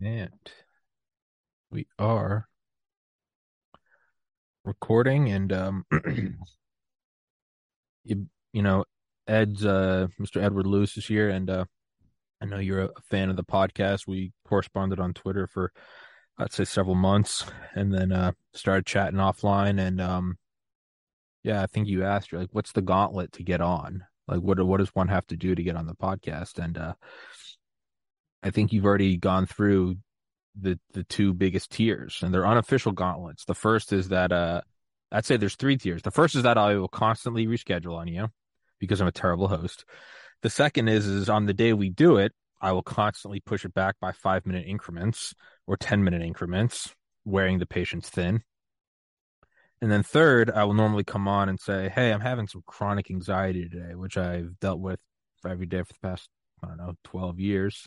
And 0.00 0.50
we 1.70 1.86
are 1.98 2.48
recording 4.64 5.30
and 5.30 5.52
um 5.52 5.86
you, 8.04 8.26
you 8.52 8.62
know 8.62 8.84
Ed's 9.26 9.64
uh 9.64 10.08
Mr. 10.20 10.42
Edward 10.42 10.66
Loose 10.66 10.98
is 10.98 11.06
here 11.06 11.30
and 11.30 11.48
uh 11.48 11.64
I 12.42 12.44
know 12.44 12.58
you're 12.58 12.82
a 12.82 12.90
fan 13.08 13.30
of 13.30 13.36
the 13.36 13.44
podcast. 13.44 14.06
We 14.06 14.32
corresponded 14.46 15.00
on 15.00 15.14
Twitter 15.14 15.46
for 15.46 15.72
I'd 16.36 16.52
say 16.52 16.64
several 16.64 16.96
months 16.96 17.46
and 17.74 17.90
then 17.94 18.12
uh 18.12 18.32
started 18.52 18.84
chatting 18.84 19.18
offline 19.18 19.80
and 19.80 19.98
um 20.00 20.36
yeah, 21.42 21.62
I 21.62 21.66
think 21.66 21.88
you 21.88 22.04
asked 22.04 22.34
like 22.34 22.50
what's 22.52 22.72
the 22.72 22.82
gauntlet 22.82 23.32
to 23.32 23.42
get 23.42 23.62
on? 23.62 24.04
Like 24.28 24.40
what 24.40 24.62
what 24.66 24.78
does 24.78 24.94
one 24.94 25.08
have 25.08 25.26
to 25.28 25.36
do 25.36 25.54
to 25.54 25.62
get 25.62 25.76
on 25.76 25.86
the 25.86 25.94
podcast? 25.94 26.58
And 26.58 26.76
uh 26.76 26.94
I 28.46 28.50
think 28.50 28.72
you've 28.72 28.84
already 28.84 29.16
gone 29.16 29.46
through 29.46 29.96
the 30.58 30.78
the 30.92 31.02
two 31.02 31.34
biggest 31.34 31.70
tiers 31.70 32.20
and 32.22 32.32
they're 32.32 32.46
unofficial 32.46 32.92
gauntlets. 32.92 33.44
The 33.44 33.54
first 33.54 33.92
is 33.92 34.08
that 34.08 34.32
uh 34.32 34.60
I'd 35.10 35.24
say 35.24 35.36
there's 35.36 35.56
three 35.56 35.76
tiers. 35.76 36.02
The 36.02 36.10
first 36.10 36.36
is 36.36 36.44
that 36.44 36.56
I 36.56 36.76
will 36.76 36.88
constantly 36.88 37.46
reschedule 37.46 37.96
on 37.96 38.08
you 38.08 38.28
because 38.78 39.00
I'm 39.00 39.08
a 39.08 39.12
terrible 39.12 39.48
host. 39.48 39.84
The 40.42 40.50
second 40.50 40.88
is 40.88 41.06
is 41.06 41.28
on 41.28 41.46
the 41.46 41.54
day 41.54 41.72
we 41.72 41.90
do 41.90 42.18
it, 42.18 42.32
I 42.60 42.70
will 42.72 42.82
constantly 42.82 43.40
push 43.40 43.64
it 43.64 43.74
back 43.74 43.96
by 44.00 44.12
5 44.12 44.46
minute 44.46 44.66
increments 44.66 45.34
or 45.66 45.76
10 45.76 46.04
minute 46.04 46.22
increments, 46.22 46.94
wearing 47.24 47.58
the 47.58 47.66
patience 47.66 48.08
thin. 48.08 48.42
And 49.82 49.90
then 49.90 50.04
third, 50.04 50.50
I 50.50 50.64
will 50.64 50.74
normally 50.74 51.04
come 51.04 51.26
on 51.28 51.48
and 51.48 51.60
say, 51.60 51.88
"Hey, 51.88 52.12
I'm 52.12 52.20
having 52.20 52.46
some 52.46 52.62
chronic 52.64 53.10
anxiety 53.10 53.68
today, 53.68 53.94
which 53.94 54.16
I've 54.16 54.58
dealt 54.60 54.80
with 54.80 55.00
every 55.46 55.66
day 55.66 55.82
for 55.82 55.92
the 55.92 56.08
past 56.08 56.28
I 56.62 56.68
don't 56.68 56.78
know, 56.78 56.94
12 57.04 57.40
years." 57.40 57.86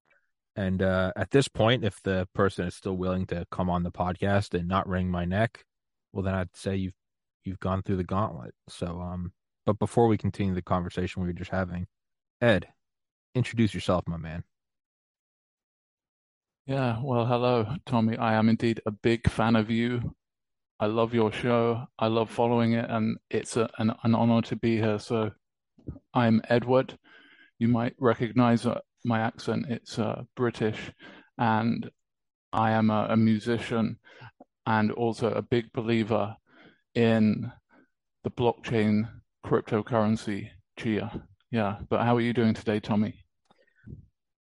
And 0.55 0.81
uh, 0.81 1.13
at 1.15 1.31
this 1.31 1.47
point, 1.47 1.85
if 1.85 2.01
the 2.03 2.27
person 2.33 2.67
is 2.67 2.75
still 2.75 2.97
willing 2.97 3.25
to 3.27 3.45
come 3.51 3.69
on 3.69 3.83
the 3.83 3.91
podcast 3.91 4.53
and 4.53 4.67
not 4.67 4.87
wring 4.87 5.09
my 5.09 5.25
neck, 5.25 5.63
well, 6.11 6.23
then 6.23 6.35
I'd 6.35 6.55
say 6.55 6.75
you've 6.75 6.93
you've 7.43 7.59
gone 7.59 7.81
through 7.81 7.97
the 7.97 8.03
gauntlet. 8.03 8.53
So, 8.67 8.99
um, 8.99 9.31
but 9.65 9.79
before 9.79 10.07
we 10.07 10.17
continue 10.17 10.53
the 10.53 10.61
conversation 10.61 11.21
we 11.21 11.29
were 11.29 11.33
just 11.33 11.51
having, 11.51 11.87
Ed, 12.41 12.67
introduce 13.33 13.73
yourself, 13.73 14.03
my 14.07 14.17
man. 14.17 14.43
Yeah, 16.67 16.99
well, 17.01 17.25
hello, 17.25 17.75
Tommy. 17.85 18.17
I 18.17 18.35
am 18.35 18.49
indeed 18.49 18.81
a 18.85 18.91
big 18.91 19.29
fan 19.29 19.55
of 19.55 19.71
you. 19.71 20.15
I 20.79 20.87
love 20.87 21.13
your 21.13 21.31
show. 21.31 21.85
I 21.97 22.07
love 22.07 22.29
following 22.29 22.73
it, 22.73 22.85
and 22.89 23.17
it's 23.29 23.57
a, 23.57 23.69
an, 23.77 23.93
an 24.03 24.15
honor 24.15 24.41
to 24.43 24.55
be 24.55 24.77
here. 24.77 24.99
So, 24.99 25.31
I'm 26.13 26.41
Edward. 26.49 26.97
You 27.57 27.67
might 27.67 27.95
recognize 27.99 28.65
uh, 28.65 28.79
my 29.03 29.19
accent, 29.19 29.65
it's 29.69 29.99
uh, 29.99 30.23
British, 30.35 30.91
and 31.37 31.89
I 32.53 32.71
am 32.71 32.89
a, 32.89 33.07
a 33.09 33.17
musician 33.17 33.97
and 34.65 34.91
also 34.91 35.31
a 35.31 35.41
big 35.41 35.71
believer 35.73 36.35
in 36.93 37.51
the 38.23 38.29
blockchain 38.29 39.09
cryptocurrency 39.45 40.49
Chia. 40.77 41.11
Yeah, 41.49 41.77
but 41.89 42.01
how 42.01 42.15
are 42.15 42.21
you 42.21 42.33
doing 42.33 42.53
today, 42.53 42.79
Tommy? 42.79 43.23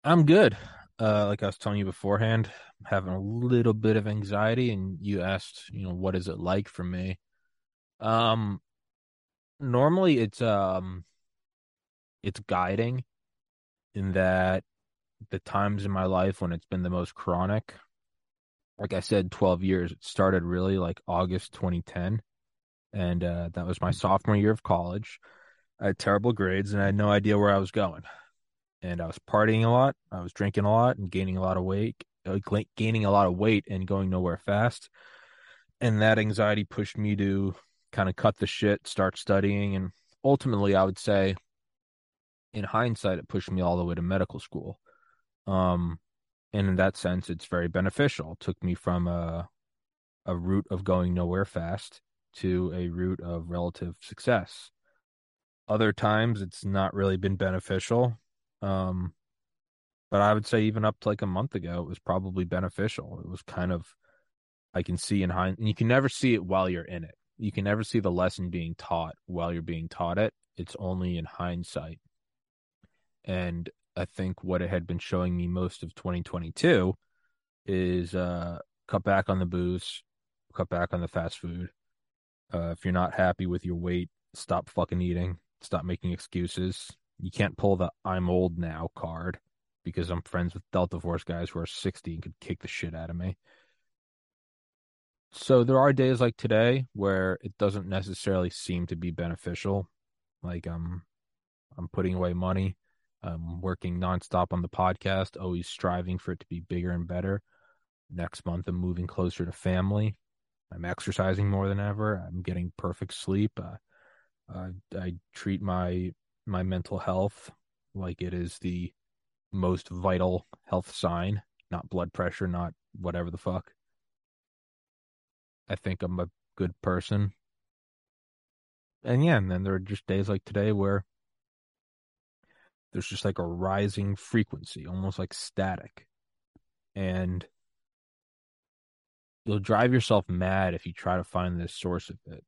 I'm 0.04 0.26
good. 0.26 0.58
Uh, 1.00 1.28
like 1.28 1.42
I 1.42 1.48
was 1.48 1.58
telling 1.58 1.80
you 1.80 1.86
beforehand, 1.86 2.50
having 2.86 3.14
a 3.14 3.20
little 3.20 3.74
bit 3.74 3.96
of 3.96 4.08
anxiety, 4.08 4.72
and 4.72 4.98
you 5.02 5.22
asked, 5.22 5.64
you 5.72 5.84
know, 5.84 5.94
what 5.94 6.16
is 6.16 6.28
it 6.28 6.38
like 6.38 6.68
for 6.68 6.84
me? 6.84 7.20
Um, 8.00 8.62
normally 9.60 10.20
it's 10.20 10.42
um, 10.42 11.06
it's 12.24 12.40
guiding 12.42 13.04
in 13.96 14.14
that 14.14 14.64
the 15.30 15.40
times 15.40 15.86
in 15.86 15.92
my 15.92 16.06
life 16.06 16.42
when 16.42 16.52
it's 16.52 16.66
been 16.66 16.84
the 16.84 16.90
most 16.90 17.14
chronic, 17.14 17.74
like 18.78 18.94
I 18.94 19.00
said, 19.00 19.32
12 19.32 19.64
years, 19.64 19.92
it 19.92 20.04
started 20.04 20.44
really 20.44 20.78
like 20.78 21.00
August 21.08 21.54
2010. 21.54 22.22
And 22.94 23.24
uh, 23.24 23.50
that 23.54 23.68
was 23.68 23.80
my 23.80 23.92
sophomore 23.92 24.36
year 24.36 24.52
of 24.52 24.64
college. 24.64 25.20
I 25.80 25.88
had 25.88 26.00
terrible 26.00 26.34
grades 26.34 26.74
and 26.74 26.82
I 26.82 26.88
had 26.88 26.96
no 26.96 27.10
idea 27.10 27.38
where 27.38 27.54
I 27.54 27.60
was 27.60 27.72
going. 27.72 28.02
And 28.82 29.00
I 29.00 29.06
was 29.06 29.20
partying 29.30 29.64
a 29.64 29.70
lot. 29.70 29.96
I 30.12 30.22
was 30.22 30.34
drinking 30.34 30.66
a 30.66 30.72
lot 30.72 30.98
and 30.98 31.12
gaining 31.12 31.38
a 31.38 31.42
lot 31.42 31.58
of 31.58 31.64
weight, 31.64 32.04
gaining 32.76 33.06
a 33.06 33.12
lot 33.12 33.28
of 33.28 33.38
weight 33.38 33.66
and 33.70 33.88
going 33.88 34.10
nowhere 34.10 34.42
fast. 34.46 34.90
And 35.80 36.02
that 36.02 36.20
anxiety 36.20 36.64
pushed 36.64 36.98
me 36.98 37.16
to 37.16 37.56
kind 37.92 38.10
of 38.10 38.16
cut 38.16 38.38
the 38.38 38.48
shit, 38.48 38.88
start 38.88 39.18
studying. 39.18 39.76
And 39.76 39.92
ultimately, 40.24 40.76
I 40.76 40.84
would 40.84 41.00
say 41.00 41.36
in 42.54 42.64
hindsight, 42.64 43.20
it 43.20 43.28
pushed 43.28 43.52
me 43.52 43.62
all 43.62 43.78
the 43.78 43.86
way 43.86 43.96
to 43.96 44.02
medical 44.02 44.40
school. 44.40 44.80
Um, 45.48 46.00
and 46.54 46.68
in 46.68 46.76
that 46.76 46.98
sense, 46.98 47.30
it's 47.30 47.46
very 47.46 47.68
beneficial. 47.68 48.34
It 48.34 48.40
took 48.40 48.64
me 48.64 48.76
from 48.76 49.08
a 49.08 49.50
a 50.26 50.38
route 50.38 50.68
of 50.70 50.84
going 50.84 51.16
nowhere 51.16 51.46
fast 51.46 52.00
to 52.34 52.72
a 52.76 52.90
route 52.90 53.20
of 53.22 53.50
relative 53.50 53.96
success. 54.00 54.70
Other 55.68 55.92
times, 55.92 56.42
it's 56.42 56.64
not 56.64 56.94
really 56.94 57.18
been 57.18 57.38
beneficial. 57.38 58.20
Um, 58.62 59.14
but 60.12 60.22
I 60.22 60.34
would 60.34 60.46
say 60.46 60.64
even 60.64 60.86
up 60.86 61.00
to 61.02 61.10
like 61.10 61.22
a 61.22 61.28
month 61.28 61.56
ago, 61.56 61.80
it 61.80 61.88
was 61.88 62.00
probably 62.00 62.44
beneficial. 62.44 63.20
It 63.24 63.30
was 63.30 63.42
kind 63.42 63.72
of 63.72 63.96
I 64.74 64.84
can 64.84 64.98
see 64.98 65.24
in 65.24 65.30
hindsight, 65.30 65.60
and 65.60 65.68
you 65.68 65.76
can 65.76 65.88
never 65.88 66.10
see 66.10 66.34
it 66.34 66.46
while 66.46 66.70
you're 66.70 66.84
in 66.84 67.04
it. 67.04 67.16
You 67.38 67.52
can 67.52 67.64
never 67.64 67.84
see 67.84 68.00
the 68.00 68.12
lesson 68.12 68.50
being 68.50 68.76
taught 68.78 69.16
while 69.26 69.52
you're 69.52 69.62
being 69.62 69.90
taught 69.90 70.18
it. 70.18 70.34
It's 70.58 70.76
only 70.78 71.18
in 71.18 71.26
hindsight 71.26 72.00
and 73.26 73.70
I 73.96 74.06
think 74.06 74.44
what 74.44 74.62
it 74.62 74.70
had 74.70 74.88
been 74.88 75.00
showing 75.00 75.36
me 75.36 75.48
most 75.48 75.84
of 75.84 75.94
2022 75.96 76.96
is 77.66 78.16
uh, 78.16 78.60
cut 78.88 79.04
back 79.04 79.30
on 79.30 79.40
the 79.40 79.46
booze, 79.46 80.04
cut 80.54 80.70
back 80.70 80.94
on 80.94 81.02
the 81.02 81.08
fast 81.08 81.40
food. 81.40 81.70
Uh, 82.54 82.70
if 82.78 82.84
you're 82.84 82.94
not 82.94 83.14
happy 83.14 83.46
with 83.46 83.66
your 83.66 83.76
weight, 83.76 84.10
stop 84.34 84.70
fucking 84.70 85.02
eating, 85.02 85.38
stop 85.62 85.84
making 85.84 86.12
excuses. 86.12 86.90
You 87.20 87.32
can't 87.32 87.58
pull 87.58 87.76
the 87.76 87.92
I'm 88.04 88.30
old 88.30 88.58
now 88.58 88.90
card 88.96 89.40
because 89.84 90.10
I'm 90.10 90.22
friends 90.24 90.54
with 90.54 90.64
Delta 90.72 91.00
Force 91.00 91.24
guys 91.24 91.50
who 91.50 91.60
are 91.60 91.66
60 91.66 92.14
and 92.14 92.24
could 92.24 92.40
kick 92.40 92.62
the 92.62 92.68
shit 92.68 92.96
out 92.96 93.10
of 93.10 93.16
me. 93.16 93.38
So 95.34 95.64
there 95.64 95.80
are 95.80 95.94
days 95.94 96.20
like 96.20 96.36
today 96.36 96.88
where 96.94 97.38
it 97.42 97.58
doesn't 97.58 97.88
necessarily 97.88 98.50
seem 98.50 98.88
to 98.88 98.96
be 98.96 99.12
beneficial. 99.12 99.90
Like 100.44 100.68
I'm 100.68 101.04
I'm 101.78 101.88
putting 101.88 102.16
away 102.16 102.34
money 102.34 102.76
I'm 103.24 103.62
working 103.62 104.00
nonstop 104.00 104.48
on 104.52 104.62
the 104.62 104.70
podcast, 104.70 105.40
always 105.40 105.68
striving 105.68 106.18
for 106.18 106.32
it 106.32 106.40
to 106.40 106.46
be 106.48 106.62
bigger 106.62 106.92
and 106.92 107.08
better. 107.08 107.42
Next 108.10 108.46
month, 108.46 108.68
I'm 108.68 108.76
moving 108.76 109.08
closer 109.08 109.46
to 109.46 109.52
family. 109.52 110.16
I'm 110.74 110.86
exercising 110.86 111.50
more 111.50 111.68
than 111.68 111.80
ever. 111.80 112.24
I'm 112.28 112.42
getting 112.42 112.72
perfect 112.78 113.14
sleep. 113.14 113.52
Uh, 113.62 113.78
uh, 114.54 114.70
I 115.00 115.16
treat 115.34 115.62
my 115.62 116.12
my 116.46 116.64
mental 116.64 116.98
health 116.98 117.52
like 117.94 118.22
it 118.22 118.34
is 118.34 118.58
the 118.60 118.92
most 119.52 119.90
vital 119.90 120.48
health 120.66 120.94
sign, 120.94 121.42
not 121.70 121.90
blood 121.90 122.14
pressure, 122.14 122.48
not 122.48 122.74
whatever 123.00 123.30
the 123.30 123.38
fuck. 123.38 123.74
I 125.70 125.76
think 125.76 126.02
I'm 126.02 126.20
a 126.20 126.30
good 126.58 126.74
person. 126.82 127.34
And 129.04 129.24
yeah, 129.24 129.38
and 129.38 129.50
then 129.50 129.64
there 129.64 129.74
are 129.74 129.80
just 129.80 130.06
days 130.06 130.30
like 130.30 130.46
today 130.46 130.72
where 130.72 131.06
there's 132.92 133.08
just 133.08 133.26
like 133.26 133.40
a 133.40 133.46
rising 133.46 134.16
frequency, 134.16 134.86
almost 134.86 135.20
like 135.20 135.34
static. 135.34 136.06
And 136.96 137.46
you'll 139.46 139.60
drive 139.60 139.94
yourself 139.94 140.30
mad 140.30 140.74
if 140.74 140.86
you 140.86 140.94
try 140.94 141.18
to 141.18 141.24
find 141.24 141.60
the 141.60 141.68
source 141.68 142.10
of 142.10 142.18
it. 142.28 142.44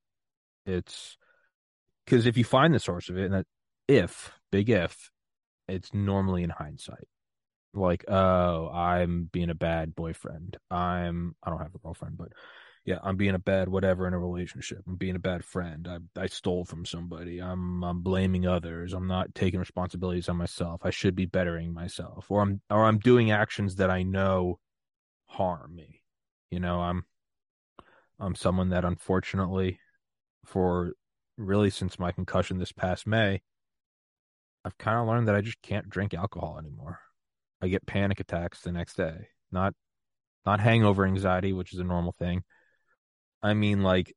It's 0.66 1.18
because 2.06 2.26
if 2.26 2.38
you 2.38 2.44
find 2.44 2.74
the 2.74 2.80
source 2.80 3.10
of 3.10 3.18
it, 3.18 3.26
and 3.26 3.34
that 3.34 3.48
if, 3.88 4.32
big 4.52 4.70
if, 4.70 5.12
it's 5.68 5.94
normally 5.94 6.44
in 6.44 6.50
hindsight. 6.50 7.08
Like, 7.74 8.06
oh, 8.08 8.70
I'm 8.70 9.30
being 9.32 9.50
a 9.50 9.56
bad 9.56 9.96
boyfriend. 9.96 10.58
I'm, 10.70 11.36
I 11.42 11.50
don't 11.50 11.62
have 11.62 11.74
a 11.74 11.80
girlfriend, 11.80 12.18
but 12.18 12.34
yeah, 12.86 13.00
I'm 13.02 13.16
being 13.16 13.36
a 13.36 13.40
bad 13.40 13.70
whatever 13.70 14.08
in 14.08 14.14
a 14.14 14.20
relationship. 14.20 14.80
I'm 14.88 14.98
being 14.98 15.16
a 15.16 15.20
bad 15.20 15.46
friend. 15.46 15.88
I 15.88 16.22
I 16.22 16.28
stole 16.28 16.66
from 16.66 16.86
somebody. 16.86 17.42
I'm 17.42 17.84
I'm 17.84 18.02
blaming 18.02 18.46
others. 18.46 18.94
I'm 18.94 19.08
not 19.08 19.34
taking 19.34 19.60
responsibilities 19.60 20.28
on 20.28 20.36
myself. 20.36 20.82
I 20.84 20.90
should 20.90 21.16
be 21.16 21.26
bettering 21.26 21.74
myself. 21.74 22.26
Or 22.30 22.42
I'm 22.42 22.62
or 22.70 22.84
I'm 22.84 23.00
doing 23.00 23.32
actions 23.32 23.78
that 23.78 23.90
I 23.90 24.04
know 24.04 24.60
harm 25.26 25.76
me. 25.76 26.02
You 26.52 26.60
know, 26.60 26.82
I'm 26.82 27.06
I'm 28.20 28.36
someone 28.36 28.70
that 28.70 28.84
unfortunately 28.84 29.80
for 30.46 30.94
really 31.38 31.70
since 31.70 31.98
my 31.98 32.12
concussion 32.12 32.58
this 32.58 32.74
past 32.74 33.08
May, 33.08 33.42
I've 34.66 34.78
kind 34.78 35.00
of 35.00 35.08
learned 35.08 35.30
that 35.30 35.36
I 35.36 35.42
just 35.42 35.62
can't 35.62 35.90
drink 35.90 36.14
alcohol 36.14 36.58
anymore. 36.60 37.00
I 37.62 37.70
get 37.70 37.86
panic 37.86 38.20
attacks 38.20 38.60
the 38.60 38.74
next 38.74 38.98
day. 38.98 39.30
Not 39.54 39.74
not 40.46 40.60
hangover 40.60 41.06
anxiety, 41.06 41.54
which 41.54 41.74
is 41.74 41.80
a 41.80 41.86
normal 41.86 42.12
thing. 42.12 42.44
I 43.44 43.54
mean 43.54 43.84
like 43.84 44.16